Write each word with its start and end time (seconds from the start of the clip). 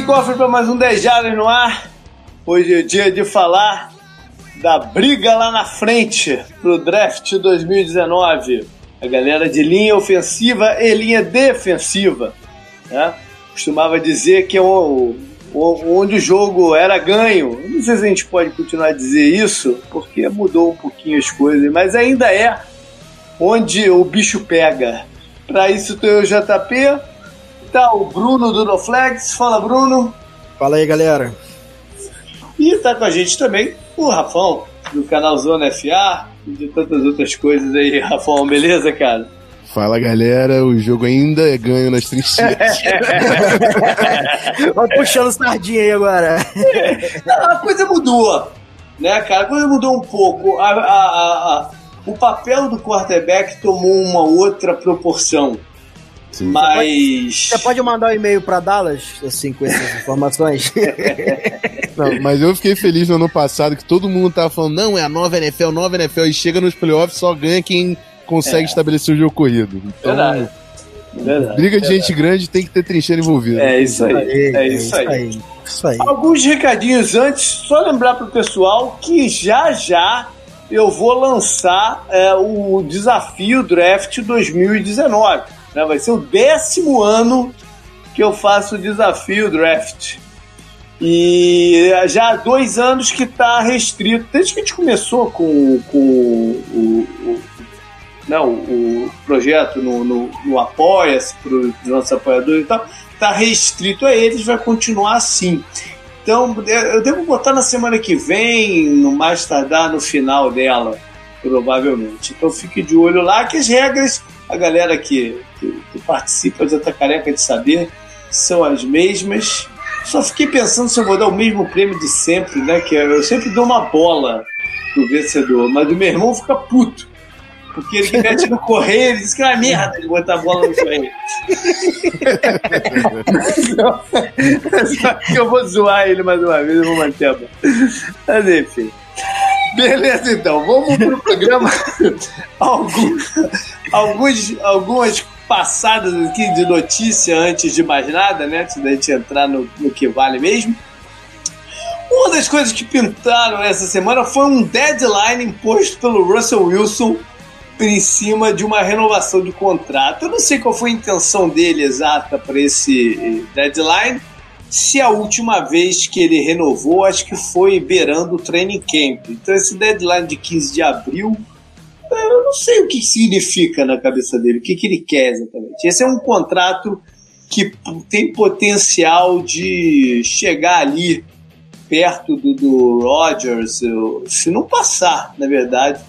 que 0.00 0.06
cofre 0.06 0.34
para 0.34 0.48
mais 0.48 0.66
um 0.66 0.78
10 0.78 1.02
Jardas 1.02 1.36
no 1.36 1.46
ar. 1.46 1.90
Hoje 2.46 2.72
é 2.72 2.80
dia 2.80 3.12
de 3.12 3.22
falar 3.22 3.92
da 4.62 4.78
briga 4.78 5.34
lá 5.34 5.52
na 5.52 5.66
frente 5.66 6.38
pro 6.62 6.78
draft 6.78 7.34
2019. 7.34 8.66
A 9.02 9.06
galera 9.06 9.46
de 9.46 9.62
linha 9.62 9.94
ofensiva 9.94 10.82
e 10.82 10.94
linha 10.94 11.22
defensiva. 11.22 12.32
Né? 12.90 13.12
Costumava 13.52 14.00
dizer 14.00 14.46
que 14.46 14.56
é 14.56 14.62
onde 14.62 16.16
o 16.16 16.20
jogo 16.20 16.74
era 16.74 16.96
ganho. 16.96 17.60
Não 17.68 17.82
sei 17.82 17.96
se 17.96 18.04
a 18.04 18.08
gente 18.08 18.24
pode 18.24 18.50
continuar 18.52 18.86
a 18.86 18.92
dizer 18.92 19.26
isso, 19.26 19.80
porque 19.90 20.26
mudou 20.30 20.70
um 20.70 20.76
pouquinho 20.76 21.18
as 21.18 21.30
coisas, 21.30 21.70
mas 21.70 21.94
ainda 21.94 22.32
é 22.32 22.58
onde 23.38 23.90
o 23.90 24.02
bicho 24.02 24.40
pega. 24.40 25.04
Para 25.46 25.70
isso 25.70 25.98
tem 25.98 26.10
o 26.10 26.22
JP, 26.22 27.09
tá 27.72 27.92
o 27.92 28.06
Bruno 28.06 28.52
do 28.52 28.64
Noflex. 28.64 29.34
Fala, 29.34 29.60
Bruno. 29.60 30.14
Fala 30.58 30.76
aí, 30.76 30.86
galera. 30.86 31.34
E 32.58 32.76
tá 32.76 32.94
com 32.94 33.04
a 33.04 33.10
gente 33.10 33.38
também 33.38 33.74
o 33.96 34.08
Rafão, 34.08 34.64
do 34.92 35.02
canal 35.04 35.36
Zona 35.38 35.70
FA 35.70 36.26
e 36.46 36.50
de 36.52 36.68
tantas 36.68 37.02
outras 37.04 37.34
coisas 37.34 37.74
aí. 37.74 38.00
Rafão, 38.04 38.46
beleza, 38.46 38.92
cara? 38.92 39.28
Fala 39.72 40.00
galera, 40.00 40.64
o 40.64 40.76
jogo 40.80 41.06
ainda 41.06 41.48
é 41.48 41.56
ganho 41.56 41.92
nas 41.92 42.04
trincheiras. 42.04 42.82
Vai 44.74 44.88
puxando 44.96 45.30
sardinha 45.30 45.82
aí 45.82 45.92
agora. 45.92 46.38
a 47.28 47.56
coisa 47.56 47.86
mudou, 47.86 48.50
né, 48.98 49.20
cara? 49.20 49.42
A 49.42 49.46
coisa 49.46 49.68
mudou 49.68 49.96
um 49.96 50.00
pouco. 50.00 50.58
A, 50.58 50.70
a, 50.70 50.74
a, 50.74 51.70
o 52.04 52.18
papel 52.18 52.68
do 52.68 52.80
quarterback 52.80 53.60
tomou 53.62 54.02
uma 54.02 54.22
outra 54.22 54.74
proporção. 54.74 55.56
Sim. 56.32 56.46
Mas. 56.46 57.48
Você 57.48 57.58
pode 57.58 57.82
mandar 57.82 58.10
um 58.10 58.14
e-mail 58.14 58.40
para 58.40 58.60
Dallas, 58.60 59.02
assim, 59.24 59.52
com 59.52 59.66
essas 59.66 60.00
informações? 60.02 60.72
não, 61.96 62.20
mas 62.20 62.40
eu 62.40 62.54
fiquei 62.54 62.76
feliz 62.76 63.08
no 63.08 63.16
ano 63.16 63.28
passado 63.28 63.76
que 63.76 63.84
todo 63.84 64.08
mundo 64.08 64.32
tava 64.32 64.50
falando, 64.50 64.74
não, 64.74 64.98
é 64.98 65.02
a 65.02 65.08
nova 65.08 65.36
NFL, 65.36 65.70
nova 65.70 65.96
NFL, 65.96 66.26
e 66.26 66.34
chega 66.34 66.60
nos 66.60 66.74
playoffs 66.74 67.18
só 67.18 67.34
ganha 67.34 67.62
quem 67.62 67.96
consegue 68.26 68.62
é. 68.62 68.66
estabelecer 68.66 69.14
o 69.14 69.18
jogo 69.18 69.32
corrido. 69.32 69.82
Então, 69.84 70.14
verdade. 70.14 70.48
Verdade, 71.12 71.56
briga 71.56 71.80
de 71.80 71.88
verdade. 71.88 71.94
gente 71.94 72.12
grande 72.12 72.48
tem 72.48 72.62
que 72.62 72.70
ter 72.70 72.84
trincheira 72.84 73.20
envolvida. 73.20 73.60
É 73.60 73.82
isso 73.82 74.04
aí. 74.04 74.14
É, 74.54 74.68
isso, 74.68 74.94
aí. 74.94 75.08
aí. 75.08 75.40
Isso 75.64 75.86
aí. 75.86 75.96
Alguns 75.98 76.44
recadinhos 76.44 77.16
antes, 77.16 77.42
só 77.42 77.80
lembrar 77.82 78.14
pro 78.14 78.28
pessoal 78.28 78.96
que 79.02 79.28
já 79.28 79.72
já 79.72 80.28
eu 80.70 80.88
vou 80.88 81.18
lançar 81.18 82.06
é, 82.08 82.32
o 82.34 82.84
desafio 82.86 83.64
Draft 83.64 84.20
2019. 84.20 85.42
Né? 85.74 85.84
Vai 85.84 85.98
ser 85.98 86.12
o 86.12 86.18
décimo 86.18 87.02
ano 87.02 87.54
que 88.14 88.22
eu 88.22 88.32
faço 88.32 88.74
o 88.74 88.78
desafio 88.78 89.50
Draft. 89.50 90.18
E 91.00 91.90
já 92.08 92.30
há 92.30 92.36
dois 92.36 92.78
anos 92.78 93.10
que 93.10 93.22
está 93.22 93.60
restrito. 93.60 94.26
Desde 94.30 94.52
que 94.52 94.60
a 94.60 94.62
gente 94.62 94.74
começou 94.74 95.30
com, 95.30 95.80
com 95.90 95.98
o, 95.98 97.06
o, 97.22 97.40
né, 98.28 98.38
o 98.38 99.10
projeto 99.24 99.80
no, 99.80 100.04
no, 100.04 100.30
no 100.44 100.58
Apoia-se 100.58 101.34
para 101.36 101.54
os 101.54 101.74
nossos 101.86 102.12
apoiadores 102.12 102.64
e 102.64 102.66
tal, 102.66 102.86
está 103.14 103.32
restrito 103.32 104.04
a 104.04 104.14
eles, 104.14 104.44
vai 104.44 104.58
continuar 104.58 105.16
assim. 105.16 105.64
Então, 106.22 106.54
eu 106.66 107.02
devo 107.02 107.24
botar 107.24 107.52
na 107.52 107.62
semana 107.62 107.98
que 107.98 108.14
vem, 108.14 108.90
no 108.90 109.12
mais 109.12 109.46
tardar 109.46 109.90
no 109.90 110.00
final 110.00 110.50
dela, 110.50 110.98
provavelmente. 111.42 112.34
Então, 112.36 112.50
fique 112.50 112.82
de 112.82 112.94
olho 112.94 113.22
lá, 113.22 113.46
que 113.46 113.56
as 113.56 113.66
regras, 113.66 114.22
a 114.50 114.56
galera 114.56 114.98
que, 114.98 115.40
que, 115.58 115.82
que 115.92 115.98
participa 116.00 116.68
já 116.68 116.76
está 116.76 116.92
careca 116.92 117.32
de 117.32 117.40
saber, 117.40 117.88
são 118.30 118.64
as 118.64 118.84
mesmas. 118.84 119.68
Só 120.04 120.22
fiquei 120.22 120.46
pensando 120.46 120.88
se 120.88 120.98
eu 120.98 121.04
vou 121.04 121.16
dar 121.16 121.28
o 121.28 121.34
mesmo 121.34 121.68
prêmio 121.68 121.98
de 121.98 122.08
sempre, 122.08 122.60
né? 122.60 122.80
Que 122.80 122.96
eu 122.96 123.22
sempre 123.22 123.50
dou 123.50 123.64
uma 123.64 123.82
bola 123.86 124.44
pro 124.94 125.06
vencedor, 125.06 125.68
mas 125.68 125.88
o 125.88 125.94
meu 125.94 126.08
irmão 126.08 126.34
fica 126.34 126.54
puto. 126.54 127.08
Porque 127.74 127.98
ele 127.98 128.20
mete 128.20 128.50
no 128.50 128.58
correio, 128.58 129.10
ele 129.10 129.18
diz 129.18 129.32
que 129.32 129.42
é 129.42 129.46
uma 129.46 129.56
merda 129.56 129.96
ele 129.96 130.08
botar 130.08 130.34
a 130.34 130.38
bola 130.38 130.66
no 130.66 130.74
correio. 130.74 131.10
Só 133.76 135.14
que 135.26 135.36
eu 135.36 135.48
vou 135.48 135.64
zoar 135.66 136.08
ele 136.08 136.22
mais 136.22 136.42
uma 136.42 136.62
vez, 136.64 136.78
eu 136.78 136.84
vou 136.84 136.96
manter 136.96 137.26
a 137.26 137.34
bola. 137.34 137.50
Mas 138.26 138.48
enfim. 138.48 138.90
Beleza, 139.74 140.32
então, 140.32 140.66
vamos 140.66 140.96
pro 140.96 141.18
programa. 141.18 141.70
alguns, 142.58 143.32
alguns, 143.92 144.56
algumas 144.62 145.20
passadas 145.46 146.14
aqui 146.28 146.48
de 146.54 146.66
notícia 146.66 147.38
antes 147.38 147.74
de 147.74 147.82
mais 147.82 148.08
nada, 148.08 148.46
né? 148.46 148.62
Antes 148.62 148.76
da 148.76 148.90
gente 148.90 149.12
entrar 149.12 149.48
no, 149.48 149.68
no 149.78 149.90
que 149.90 150.08
vale 150.08 150.38
mesmo. 150.38 150.74
Uma 152.10 152.30
das 152.30 152.48
coisas 152.48 152.72
que 152.72 152.84
pintaram 152.84 153.62
essa 153.62 153.86
semana 153.86 154.24
foi 154.24 154.44
um 154.44 154.62
deadline 154.62 155.44
imposto 155.44 155.98
pelo 155.98 156.24
Russell 156.24 156.64
Wilson 156.64 157.16
em 157.78 158.00
cima 158.00 158.52
de 158.52 158.64
uma 158.64 158.82
renovação 158.82 159.42
de 159.42 159.52
contrato. 159.52 160.24
Eu 160.24 160.30
não 160.30 160.38
sei 160.38 160.58
qual 160.58 160.74
foi 160.74 160.90
a 160.90 160.92
intenção 160.94 161.48
dele 161.48 161.82
exata 161.82 162.38
para 162.38 162.58
esse 162.60 163.14
eh, 163.14 163.42
deadline. 163.54 164.20
Se 164.70 165.00
a 165.00 165.10
última 165.10 165.60
vez 165.60 166.06
que 166.06 166.22
ele 166.22 166.40
renovou, 166.42 167.04
acho 167.04 167.26
que 167.26 167.36
foi 167.36 167.80
beirando 167.80 168.36
o 168.36 168.38
training 168.38 168.80
camp. 168.80 169.28
Então 169.28 169.52
esse 169.54 169.76
deadline 169.76 170.28
de 170.28 170.36
15 170.36 170.72
de 170.72 170.80
abril, 170.80 171.36
eu 172.10 172.44
não 172.44 172.52
sei 172.52 172.80
o 172.80 172.88
que 172.88 173.02
significa 173.02 173.84
na 173.84 173.98
cabeça 173.98 174.38
dele, 174.38 174.58
o 174.58 174.62
que, 174.62 174.76
que 174.76 174.86
ele 174.86 175.00
quer 175.00 175.32
exatamente. 175.32 175.84
Esse 175.84 176.04
é 176.04 176.06
um 176.06 176.18
contrato 176.18 177.02
que 177.48 177.72
tem 178.08 178.32
potencial 178.32 179.42
de 179.42 180.22
chegar 180.24 180.82
ali 180.82 181.24
perto 181.88 182.36
do, 182.36 182.54
do 182.54 184.24
se 184.28 184.50
não 184.52 184.62
passar, 184.62 185.34
na 185.36 185.48
verdade, 185.48 186.00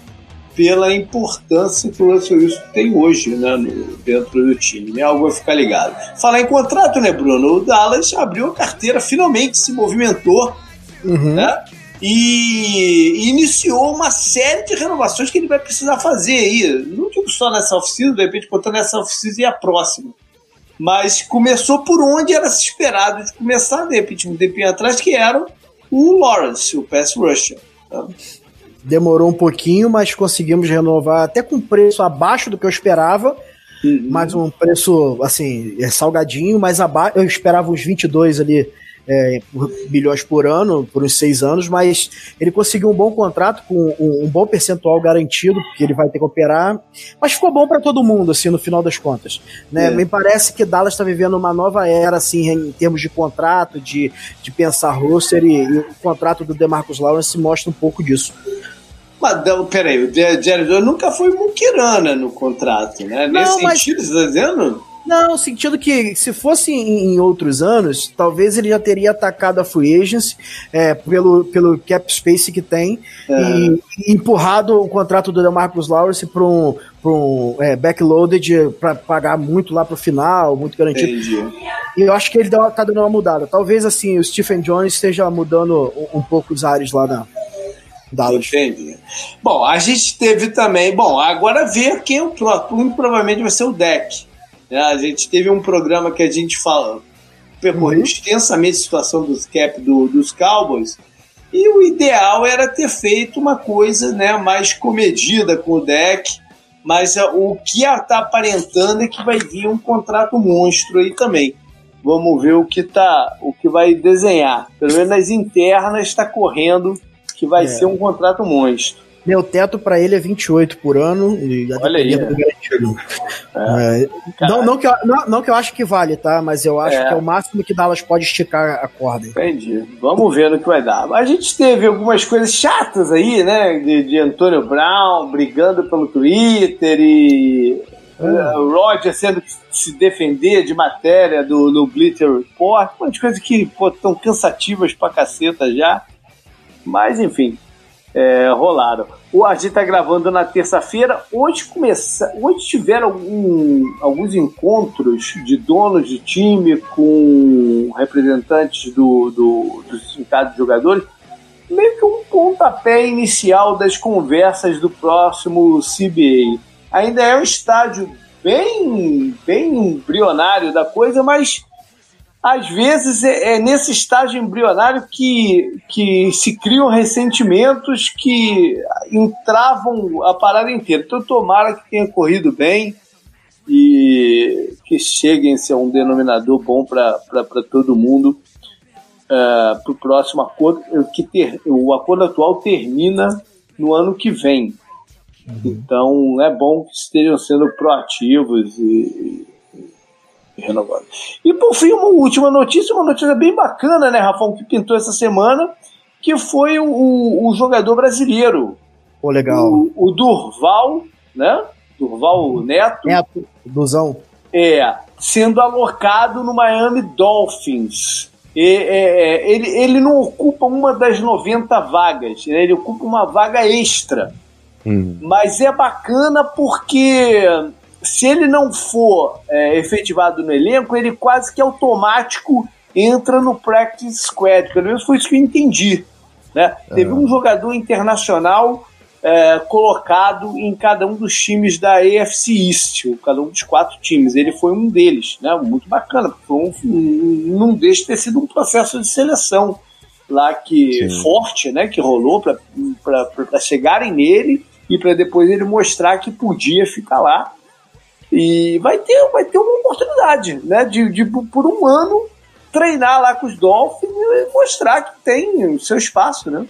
pela 0.54 0.94
importância 0.94 1.90
que 1.90 2.02
o 2.02 2.12
Russell 2.12 2.38
Wilson 2.38 2.62
tem 2.72 2.94
hoje 2.94 3.30
né, 3.30 3.56
no, 3.56 3.96
dentro 3.98 4.44
do 4.46 4.54
time. 4.54 4.92
Né? 4.92 5.02
Algo 5.02 5.28
vai 5.28 5.32
ficar 5.32 5.54
ligado. 5.54 5.96
Falar 6.20 6.40
em 6.40 6.46
contrato, 6.46 7.00
né, 7.00 7.12
Bruno? 7.12 7.54
O 7.54 7.60
Dallas 7.64 8.12
abriu 8.14 8.48
a 8.48 8.54
carteira, 8.54 9.00
finalmente 9.00 9.56
se 9.56 9.72
movimentou 9.72 10.54
uhum. 11.04 11.34
né? 11.34 11.64
e 12.02 13.28
iniciou 13.28 13.94
uma 13.94 14.10
série 14.10 14.64
de 14.64 14.74
renovações 14.74 15.30
que 15.30 15.38
ele 15.38 15.46
vai 15.46 15.60
precisar 15.60 16.00
fazer 16.00 16.34
aí. 16.34 16.84
Não 16.84 17.08
digo 17.08 17.30
só 17.30 17.48
nessa 17.48 17.76
oficina, 17.76 18.12
de 18.12 18.22
repente 18.22 18.48
contando 18.48 18.74
nessa 18.74 18.98
oficina 18.98 19.34
e 19.38 19.44
a 19.44 19.52
próxima. 19.52 20.12
Mas 20.76 21.22
começou 21.22 21.84
por 21.84 22.02
onde 22.02 22.34
era 22.34 22.50
se 22.50 22.64
esperado 22.64 23.24
de 23.24 23.32
começar, 23.34 23.84
de 23.84 23.94
repente, 23.94 24.28
um 24.28 24.36
tempinho 24.36 24.68
atrás, 24.68 25.00
que 25.00 25.14
era 25.14 25.46
o 25.88 26.18
Lawrence, 26.18 26.76
o 26.76 26.82
pass 26.82 27.14
rusher. 27.14 27.58
Tá? 27.88 28.08
Demorou 28.82 29.28
um 29.28 29.32
pouquinho, 29.32 29.88
mas 29.88 30.14
conseguimos 30.14 30.68
renovar 30.68 31.24
até 31.24 31.42
com 31.42 31.60
preço 31.60 32.02
abaixo 32.02 32.50
do 32.50 32.58
que 32.58 32.66
eu 32.66 32.70
esperava. 32.70 33.36
Uhum. 33.84 34.08
Mas 34.10 34.34
um 34.34 34.48
preço, 34.50 35.18
assim, 35.22 35.76
é 35.80 35.90
salgadinho, 35.90 36.58
mas 36.58 36.80
abaixo. 36.80 37.18
Eu 37.18 37.24
esperava 37.24 37.70
uns 37.70 37.84
22 37.84 38.40
ali 38.40 38.68
é, 39.06 39.40
bilhões 39.88 40.22
por 40.22 40.46
ano, 40.46 40.88
por 40.92 41.02
uns 41.02 41.18
seis 41.18 41.42
anos, 41.42 41.68
mas 41.68 42.34
ele 42.40 42.50
conseguiu 42.50 42.90
um 42.90 42.94
bom 42.94 43.10
contrato 43.10 43.64
com 43.66 43.74
um, 43.98 44.24
um 44.24 44.28
bom 44.28 44.46
percentual 44.46 45.00
garantido, 45.00 45.60
porque 45.60 45.82
ele 45.82 45.94
vai 45.94 46.08
ter 46.08 46.18
que 46.18 46.24
operar. 46.24 46.78
Mas 47.20 47.32
ficou 47.32 47.52
bom 47.52 47.66
para 47.66 47.80
todo 47.80 48.04
mundo, 48.04 48.30
assim, 48.30 48.50
no 48.50 48.58
final 48.58 48.82
das 48.82 48.98
contas. 48.98 49.40
Né? 49.70 49.86
É. 49.86 49.90
Me 49.90 50.06
parece 50.06 50.52
que 50.52 50.64
Dallas 50.64 50.94
está 50.94 51.04
vivendo 51.04 51.36
uma 51.36 51.52
nova 51.52 51.88
era, 51.88 52.16
assim, 52.16 52.50
em 52.50 52.72
termos 52.72 53.00
de 53.00 53.08
contrato, 53.08 53.80
de, 53.80 54.12
de 54.42 54.50
pensar 54.50 54.92
roster, 54.92 55.44
e, 55.44 55.64
e 55.64 55.78
o 55.78 55.94
contrato 56.02 56.44
do 56.44 56.54
DeMarcus 56.54 57.00
Lawrence 57.00 57.36
mostra 57.38 57.70
um 57.70 57.74
pouco 57.74 58.02
disso. 58.02 58.32
Mas 59.22 59.40
peraí, 59.70 60.04
o 60.04 60.12
Jared 60.12 60.42
Jones 60.42 60.84
nunca 60.84 61.12
foi 61.12 61.30
muquirana 61.30 62.16
no 62.16 62.32
contrato, 62.32 63.04
né? 63.04 63.28
Não, 63.28 63.40
Nesse 63.40 63.62
mas... 63.62 63.78
sentido, 63.78 64.02
você 64.02 64.12
tá 64.12 64.26
dizendo? 64.26 64.82
Não, 65.06 65.30
no 65.30 65.38
sentido 65.38 65.78
que 65.78 66.14
se 66.14 66.32
fosse 66.32 66.72
em, 66.72 67.18
outros 67.18 67.60
anos, 67.60 68.12
talvez 68.16 68.56
ele 68.56 68.68
já 68.68 68.78
teria 68.78 69.10
atacado 69.10 69.60
a 69.60 69.64
free 69.64 70.00
agency 70.00 70.36
é, 70.72 70.94
pelo, 70.94 71.44
pelo 71.44 71.78
cap 71.78 72.12
space 72.12 72.52
que 72.52 72.62
tem 72.62 73.00
é. 73.28 73.42
e, 73.42 73.82
e, 74.06 74.12
empurrado 74.12 74.80
o 74.80 74.88
contrato 74.88 75.32
do 75.32 75.42
DeMarcus 75.42 75.88
Lawrence 75.88 76.24
para 76.26 76.44
um, 76.44 76.76
pra 77.02 77.10
um 77.10 77.56
é, 77.60 77.74
backloaded 77.74 78.70
para 78.80 78.94
pagar 78.94 79.36
muito 79.36 79.74
lá 79.74 79.84
para 79.84 79.94
o 79.94 79.96
final, 79.96 80.56
muito 80.56 80.78
garantido. 80.78 81.12
Entendi. 81.12 81.52
E 81.96 82.02
eu 82.02 82.12
acho 82.12 82.30
que 82.30 82.38
ele 82.38 82.48
está 82.48 82.84
dando 82.84 83.00
uma 83.00 83.10
mudada. 83.10 83.46
Talvez 83.46 83.84
assim 83.84 84.18
o 84.18 84.24
Stephen 84.24 84.60
Jones 84.60 84.94
esteja 84.94 85.28
mudando 85.30 85.92
um, 85.96 86.18
um 86.18 86.22
pouco 86.22 86.54
os 86.54 86.64
ares 86.64 86.92
lá 86.92 87.08
na, 87.08 87.26
Dallas. 88.12 88.46
Entendi. 88.48 88.96
Bom, 89.42 89.64
a 89.64 89.78
gente 89.78 90.18
teve 90.18 90.50
também. 90.50 90.94
Bom, 90.94 91.18
agora 91.18 91.64
ver 91.64 92.02
quem 92.02 92.18
é 92.18 92.22
o 92.22 92.30
próximo. 92.30 92.94
Provavelmente 92.94 93.40
vai 93.40 93.50
ser 93.50 93.64
o 93.64 93.72
deck. 93.72 94.26
Né? 94.70 94.80
A 94.80 94.96
gente 94.96 95.28
teve 95.28 95.50
um 95.50 95.62
programa 95.62 96.10
que 96.10 96.22
a 96.22 96.30
gente 96.30 96.58
fala, 96.58 97.00
percorreu 97.60 97.98
uhum. 97.98 98.04
extensamente 98.04 98.76
a 98.76 98.80
situação 98.80 99.24
dos 99.24 99.46
cap 99.46 99.80
do, 99.80 100.08
dos 100.08 100.32
Cowboys. 100.32 100.98
E 101.52 101.68
o 101.68 101.82
ideal 101.82 102.46
era 102.46 102.68
ter 102.68 102.88
feito 102.88 103.38
uma 103.38 103.56
coisa 103.56 104.12
né, 104.12 104.36
mais 104.36 104.72
comedida 104.72 105.56
com 105.56 105.72
o 105.72 105.80
deck. 105.84 106.40
Mas 106.84 107.16
o 107.16 107.56
que 107.64 107.84
está 107.84 108.18
aparentando 108.18 109.02
é 109.02 109.08
que 109.08 109.22
vai 109.22 109.38
vir 109.38 109.68
um 109.68 109.78
contrato 109.78 110.36
monstro 110.36 110.98
aí 110.98 111.14
também. 111.14 111.54
Vamos 112.02 112.42
ver 112.42 112.54
o 112.54 112.64
que 112.64 112.82
tá, 112.82 113.36
o 113.40 113.52
que 113.52 113.68
vai 113.68 113.94
desenhar. 113.94 114.66
Pelo 114.80 114.92
menos 114.92 115.08
nas 115.08 115.30
internas 115.30 116.08
está 116.08 116.26
correndo 116.26 117.00
que 117.42 117.46
vai 117.48 117.64
é. 117.64 117.66
ser 117.66 117.86
um 117.86 117.96
contrato 117.96 118.44
monstro. 118.44 119.02
Meu 119.26 119.42
teto 119.42 119.76
para 119.76 119.98
ele 119.98 120.14
é 120.14 120.20
28 120.20 120.78
por 120.78 120.96
ano. 120.96 121.36
E 121.36 121.68
Olha 121.80 121.98
aí. 121.98 122.14
É. 122.14 124.08
É. 124.40 124.48
Não, 124.48 124.64
não, 124.64 124.78
que 124.78 124.86
eu, 124.86 124.92
não, 125.04 125.26
não, 125.26 125.42
que 125.42 125.50
eu 125.50 125.54
acho 125.54 125.72
que 125.74 125.84
vale, 125.84 126.16
tá? 126.16 126.40
Mas 126.40 126.64
eu 126.64 126.80
acho 126.80 126.96
é. 126.96 127.06
que 127.06 127.14
é 127.14 127.16
o 127.16 127.22
máximo 127.22 127.64
que 127.64 127.74
Dallas 127.74 128.00
pode 128.00 128.24
esticar 128.24 128.80
a 128.82 128.86
corda. 128.86 129.26
Entendi. 129.26 129.84
Vamos 130.00 130.34
ver 130.34 130.50
no 130.50 130.58
que 130.58 130.66
vai 130.66 130.82
dar. 130.82 131.12
A 131.12 131.24
gente 131.24 131.56
teve 131.56 131.86
algumas 131.86 132.24
coisas 132.24 132.52
chatas 132.52 133.10
aí, 133.10 133.42
né? 133.42 133.80
De, 133.80 134.04
de 134.04 134.18
Antônio 134.18 134.64
Brown 134.64 135.30
brigando 135.30 135.88
pelo 135.90 136.06
Twitter 136.06 136.98
e 137.00 137.82
é. 138.20 138.56
o 138.56 138.70
Roger 138.72 139.12
sendo 139.14 139.40
que 139.40 139.52
se 139.70 139.96
defender 139.98 140.64
de 140.64 140.74
matéria 140.74 141.44
do, 141.44 141.70
do 141.72 141.86
Glitter 141.86 142.38
Report, 142.38 142.90
umas 143.00 143.18
coisas 143.18 143.40
que 143.40 143.68
estão 143.80 144.14
cansativas 144.14 144.94
pra 144.94 145.10
caceta 145.10 145.72
já. 145.72 146.04
Mas 146.84 147.20
enfim, 147.20 147.58
é, 148.14 148.48
rolaram. 148.50 149.06
O 149.32 149.44
a 149.44 149.54
gente 149.54 149.72
tá 149.72 149.82
gravando 149.82 150.30
na 150.30 150.44
terça-feira. 150.44 151.24
Hoje 151.32 151.64
começa, 151.64 152.32
hoje 152.40 152.66
tiveram 152.66 153.08
algum, 153.08 153.84
alguns 154.00 154.34
encontros 154.34 155.34
de 155.44 155.56
donos 155.56 156.08
de 156.08 156.18
time 156.18 156.76
com 156.76 157.90
representantes 157.96 158.92
do, 158.92 159.30
do, 159.30 159.84
do 159.88 159.98
sindicato 159.98 160.52
de 160.52 160.58
jogadores. 160.58 161.04
Meio 161.70 161.98
que 161.98 162.04
um 162.04 162.22
pontapé 162.30 163.06
inicial 163.06 163.76
das 163.76 163.96
conversas 163.96 164.78
do 164.78 164.90
próximo 164.90 165.80
CBA. 165.80 166.60
Ainda 166.90 167.22
é 167.22 167.36
um 167.36 167.42
estágio 167.42 168.10
bem, 168.44 169.34
bem 169.46 169.74
embrionário 169.74 170.72
da 170.74 170.84
coisa, 170.84 171.22
mas 171.22 171.64
às 172.42 172.68
vezes 172.68 173.22
é, 173.22 173.54
é, 173.54 173.58
nesse 173.60 173.92
estágio 173.92 174.42
embrionário 174.42 175.04
que, 175.08 175.80
que 175.88 176.32
se 176.32 176.58
criam 176.58 176.88
ressentimentos 176.88 178.08
que 178.08 178.82
entravam 179.12 180.24
a 180.24 180.34
parada 180.34 180.70
inteira. 180.70 181.04
Então, 181.06 181.22
tomara 181.22 181.74
que 181.74 181.88
tenha 181.88 182.08
corrido 182.08 182.50
bem 182.50 182.96
e 183.68 184.74
que 184.84 184.98
cheguem 184.98 185.54
a 185.54 185.58
ser 185.58 185.74
um 185.74 185.88
denominador 185.88 186.60
bom 186.60 186.84
para 186.84 187.62
todo 187.70 187.94
mundo 187.94 188.30
uh, 189.30 189.32
é, 189.32 189.74
para 189.76 189.92
o 189.92 189.94
próximo 189.94 190.42
acordo. 190.42 190.82
Que 191.14 191.22
ter, 191.22 191.60
o 191.64 191.94
acordo 191.94 192.24
atual 192.24 192.56
termina 192.56 193.40
no 193.78 193.94
ano 193.94 194.16
que 194.16 194.32
vem. 194.32 194.74
Uhum. 195.46 195.60
Então, 195.64 196.42
é 196.42 196.52
bom 196.52 196.84
que 196.84 196.92
estejam 196.92 197.38
sendo 197.38 197.70
proativos 197.76 198.76
e 198.78 199.46
renovado. 200.56 201.04
E 201.44 201.52
por 201.54 201.74
fim, 201.74 201.92
uma 201.92 202.08
última 202.08 202.50
notícia, 202.50 202.94
uma 202.94 203.04
notícia 203.04 203.34
bem 203.34 203.54
bacana, 203.54 204.10
né, 204.10 204.18
Rafão, 204.18 204.52
que 204.52 204.64
pintou 204.64 204.96
essa 204.96 205.12
semana, 205.12 205.70
que 206.20 206.38
foi 206.38 206.78
o, 206.78 207.48
o 207.48 207.54
jogador 207.54 207.96
brasileiro. 207.96 208.76
Pô, 209.20 209.30
legal. 209.30 209.66
O, 209.66 209.92
o 209.96 210.10
Durval, 210.12 211.04
né? 211.34 211.62
Durval 211.98 212.60
Neto. 212.62 213.06
Neto, 213.06 213.46
Duzão. 213.64 214.16
É, 214.52 214.94
sendo 215.18 215.60
alocado 215.60 216.42
no 216.42 216.54
Miami 216.54 217.02
Dolphins. 217.02 218.30
E, 218.54 218.60
é, 218.60 219.44
é, 219.44 219.50
ele, 219.50 219.68
ele 219.68 220.00
não 220.00 220.20
ocupa 220.20 220.66
uma 220.66 220.92
das 220.92 221.20
90 221.20 221.80
vagas, 221.80 222.46
né? 222.46 222.62
ele 222.62 222.74
ocupa 222.74 223.04
uma 223.04 223.24
vaga 223.24 223.66
extra. 223.66 224.34
Hum. 224.84 225.16
Mas 225.22 225.60
é 225.60 225.72
bacana 225.72 226.44
porque 226.44 227.46
se 228.02 228.26
ele 228.26 228.46
não 228.46 228.72
for 228.72 229.40
é, 229.48 229.78
efetivado 229.78 230.42
no 230.42 230.52
elenco, 230.52 230.96
ele 230.96 231.12
quase 231.12 231.54
que 231.54 231.60
automático 231.60 232.68
entra 232.94 233.40
no 233.40 233.54
practice 233.54 234.22
squad. 234.22 234.72
Pelo 234.72 234.86
menos 234.86 235.04
foi 235.04 235.16
isso 235.16 235.28
que 235.28 235.36
eu 235.36 235.40
entendi. 235.40 236.04
Né? 236.54 236.76
Uhum. 236.90 236.96
Teve 236.96 237.12
um 237.12 237.28
jogador 237.28 237.72
internacional 237.72 238.88
é, 239.22 239.58
colocado 239.60 240.58
em 240.58 240.74
cada 240.74 241.06
um 241.06 241.14
dos 241.14 241.34
times 241.34 241.78
da 241.78 241.98
AFC 241.98 242.68
East, 242.68 243.04
cada 243.24 243.40
um 243.40 243.48
dos 243.48 243.62
quatro 243.62 243.98
times. 244.00 244.34
Ele 244.34 244.52
foi 244.52 244.72
um 244.72 244.88
deles, 244.88 245.38
né? 245.40 245.54
muito 245.62 245.88
bacana, 245.88 246.28
porque 246.28 246.46
foi 246.46 246.56
um, 246.56 246.74
um, 246.84 247.58
não 247.58 247.72
deixa 247.74 248.02
de 248.02 248.06
ter 248.08 248.16
sido 248.16 248.40
um 248.40 248.46
processo 248.46 249.00
de 249.00 249.08
seleção 249.08 249.78
lá 250.28 250.52
que 250.54 251.08
Sim. 251.08 251.22
forte, 251.22 251.70
né, 251.70 251.86
que 251.88 252.00
rolou 252.00 252.40
para 252.42 253.60
chegarem 253.60 254.12
nele 254.12 254.64
e 254.88 254.98
para 254.98 255.14
depois 255.14 255.48
ele 255.50 255.64
mostrar 255.64 256.18
que 256.18 256.30
podia 256.30 256.86
ficar 256.86 257.20
lá 257.20 257.52
e 258.32 258.78
vai 258.78 258.98
ter, 258.98 259.28
vai 259.30 259.44
ter 259.44 259.58
uma 259.58 259.78
oportunidade, 259.80 260.58
né? 260.64 260.86
De, 260.86 261.12
de 261.12 261.24
por 261.26 261.66
um 261.66 261.86
ano 261.86 262.26
treinar 262.72 263.20
lá 263.20 263.34
com 263.34 263.46
os 263.46 263.58
Dolphins 263.58 264.10
e 264.10 264.48
mostrar 264.54 265.02
que 265.02 265.20
tem 265.22 265.66
o 265.66 265.78
seu 265.78 265.98
espaço, 265.98 266.50
né? 266.50 266.66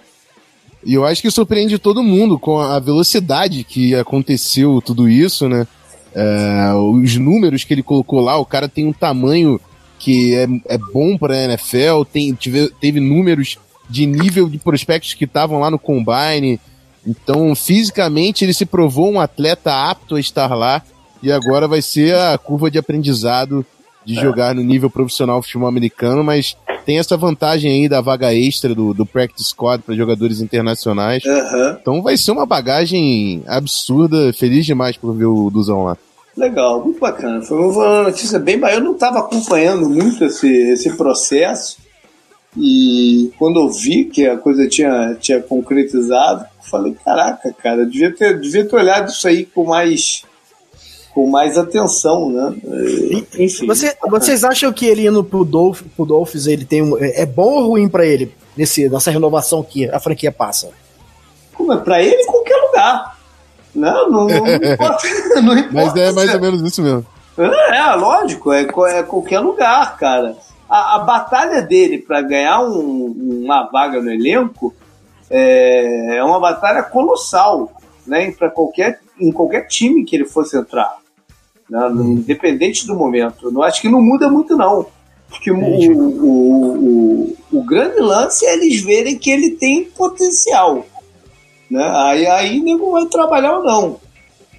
E 0.85 0.93
eu 0.93 1.05
acho 1.05 1.21
que 1.21 1.31
surpreende 1.31 1.79
todo 1.79 2.03
mundo 2.03 2.37
com 2.37 2.59
a 2.59 2.77
velocidade 2.79 3.63
que 3.63 3.95
aconteceu 3.95 4.81
tudo 4.85 5.07
isso, 5.07 5.47
né? 5.47 5.65
É, 6.13 6.73
os 6.75 7.15
números 7.15 7.63
que 7.63 7.73
ele 7.73 7.81
colocou 7.81 8.19
lá, 8.19 8.37
o 8.37 8.45
cara 8.45 8.67
tem 8.67 8.85
um 8.85 8.91
tamanho 8.91 9.59
que 9.97 10.35
é, 10.35 10.45
é 10.67 10.77
bom 10.77 11.17
para 11.17 11.33
a 11.33 11.43
NFL, 11.45 12.03
tem, 12.11 12.33
tive, 12.33 12.69
teve 12.81 12.99
números 12.99 13.57
de 13.89 14.05
nível 14.05 14.49
de 14.49 14.57
prospectos 14.57 15.13
que 15.13 15.23
estavam 15.23 15.61
lá 15.61 15.71
no 15.71 15.79
combine. 15.79 16.59
Então, 17.07 17.55
fisicamente, 17.55 18.43
ele 18.43 18.53
se 18.53 18.65
provou 18.65 19.09
um 19.09 19.19
atleta 19.21 19.89
apto 19.89 20.15
a 20.15 20.19
estar 20.19 20.53
lá 20.53 20.83
e 21.23 21.31
agora 21.31 21.67
vai 21.67 21.81
ser 21.81 22.15
a 22.15 22.37
curva 22.37 22.69
de 22.69 22.77
aprendizado 22.77 23.65
de 24.05 24.15
jogar 24.15 24.53
no 24.53 24.61
nível 24.61 24.89
profissional 24.89 25.41
futebol 25.41 25.69
americano, 25.69 26.23
mas 26.23 26.57
tem 26.85 26.99
essa 26.99 27.15
vantagem 27.15 27.71
aí 27.71 27.87
da 27.87 28.01
vaga 28.01 28.33
extra 28.33 28.75
do, 28.75 28.93
do 28.93 29.05
practice 29.05 29.45
squad 29.45 29.81
para 29.81 29.95
jogadores 29.95 30.41
internacionais. 30.41 31.23
Uhum. 31.23 31.77
Então 31.81 32.01
vai 32.01 32.17
ser 32.17 32.31
uma 32.31 32.45
bagagem 32.45 33.41
absurda. 33.47 34.33
Feliz 34.33 34.65
demais 34.65 34.97
por 34.97 35.15
ver 35.15 35.25
o 35.25 35.49
Duzão 35.49 35.85
lá. 35.85 35.97
Legal, 36.35 36.83
muito 36.83 36.99
bacana. 36.99 37.41
Foi 37.41 37.57
uma 37.57 38.03
notícia 38.03 38.37
bem. 38.37 38.59
Eu 38.59 38.81
não 38.81 38.93
estava 38.93 39.19
acompanhando 39.19 39.89
muito 39.89 40.25
esse, 40.25 40.47
esse 40.47 40.97
processo. 40.97 41.77
E 42.57 43.31
quando 43.39 43.59
eu 43.59 43.69
vi 43.69 44.05
que 44.05 44.27
a 44.27 44.37
coisa 44.37 44.67
tinha, 44.67 45.15
tinha 45.19 45.41
concretizado, 45.41 46.45
falei: 46.69 46.95
caraca, 47.05 47.53
cara, 47.53 47.85
devia 47.85 48.13
ter, 48.13 48.39
devia 48.39 48.67
ter 48.67 48.75
olhado 48.75 49.09
isso 49.09 49.27
aí 49.27 49.45
com 49.45 49.63
mais 49.65 50.23
com 51.13 51.29
mais 51.29 51.57
atenção, 51.57 52.29
né? 52.29 52.55
Enfim. 53.37 53.67
Você, 53.67 53.95
vocês 54.09 54.43
acham 54.43 54.73
que 54.73 54.85
ele 54.85 55.07
indo 55.07 55.23
pro, 55.23 55.45
Dolph, 55.45 55.81
pro 55.95 56.05
Dolphins 56.05 56.47
ele 56.47 56.65
tem 56.65 56.81
um, 56.81 56.97
é 56.97 57.25
bom 57.25 57.53
ou 57.53 57.67
ruim 57.69 57.87
para 57.87 58.05
ele 58.05 58.33
nesse, 58.57 58.89
nessa 58.89 59.11
renovação 59.11 59.63
que 59.63 59.87
a 59.89 59.99
franquia 59.99 60.31
passa? 60.31 60.71
Como 61.53 61.71
é 61.71 61.77
para 61.77 62.01
ele 62.01 62.23
em 62.23 62.25
qualquer 62.25 62.55
lugar. 62.55 63.17
Não, 63.75 64.09
não, 64.09 64.27
não, 64.27 64.47
importa, 64.47 65.07
não 65.41 65.57
importa. 65.57 65.69
Mas 65.71 65.95
é 65.95 66.11
mais 66.11 66.33
ou 66.33 66.41
menos 66.41 66.61
isso 66.63 66.81
mesmo. 66.81 67.05
É, 67.37 67.77
é 67.77 67.95
lógico, 67.95 68.51
é, 68.51 68.61
é 68.61 69.03
qualquer 69.03 69.39
lugar, 69.39 69.97
cara. 69.97 70.35
A, 70.67 70.95
a 70.95 70.99
batalha 70.99 71.61
dele 71.61 71.99
para 71.99 72.21
ganhar 72.23 72.61
um, 72.61 73.43
uma 73.45 73.69
vaga 73.69 74.01
no 74.01 74.11
elenco 74.11 74.73
é, 75.29 76.17
é 76.17 76.23
uma 76.23 76.39
batalha 76.39 76.81
colossal, 76.81 77.71
né? 78.07 78.31
Para 78.31 78.49
qualquer 78.49 78.99
em 79.19 79.31
qualquer 79.31 79.67
time 79.67 80.03
que 80.03 80.15
ele 80.15 80.25
fosse 80.25 80.57
entrar 80.57 81.02
né? 81.69 81.87
independente 81.95 82.85
do 82.85 82.95
momento. 82.95 83.49
Eu 83.49 83.63
acho 83.63 83.81
que 83.81 83.89
não 83.89 84.01
muda 84.01 84.29
muito, 84.29 84.55
não. 84.55 84.85
Porque 85.29 85.51
o, 85.51 85.57
o, 85.57 87.25
o, 87.29 87.37
o, 87.51 87.63
grande 87.63 87.99
lance 87.99 88.45
é 88.45 88.53
eles 88.53 88.81
verem 88.81 89.17
que 89.17 89.31
ele 89.31 89.51
tem 89.51 89.83
potencial. 89.83 90.85
Né? 91.69 91.83
Aí, 91.95 92.27
aí 92.27 92.61
não 92.61 92.91
vai 92.91 93.05
trabalhar 93.07 93.57
ou 93.57 93.63
não. 93.63 93.99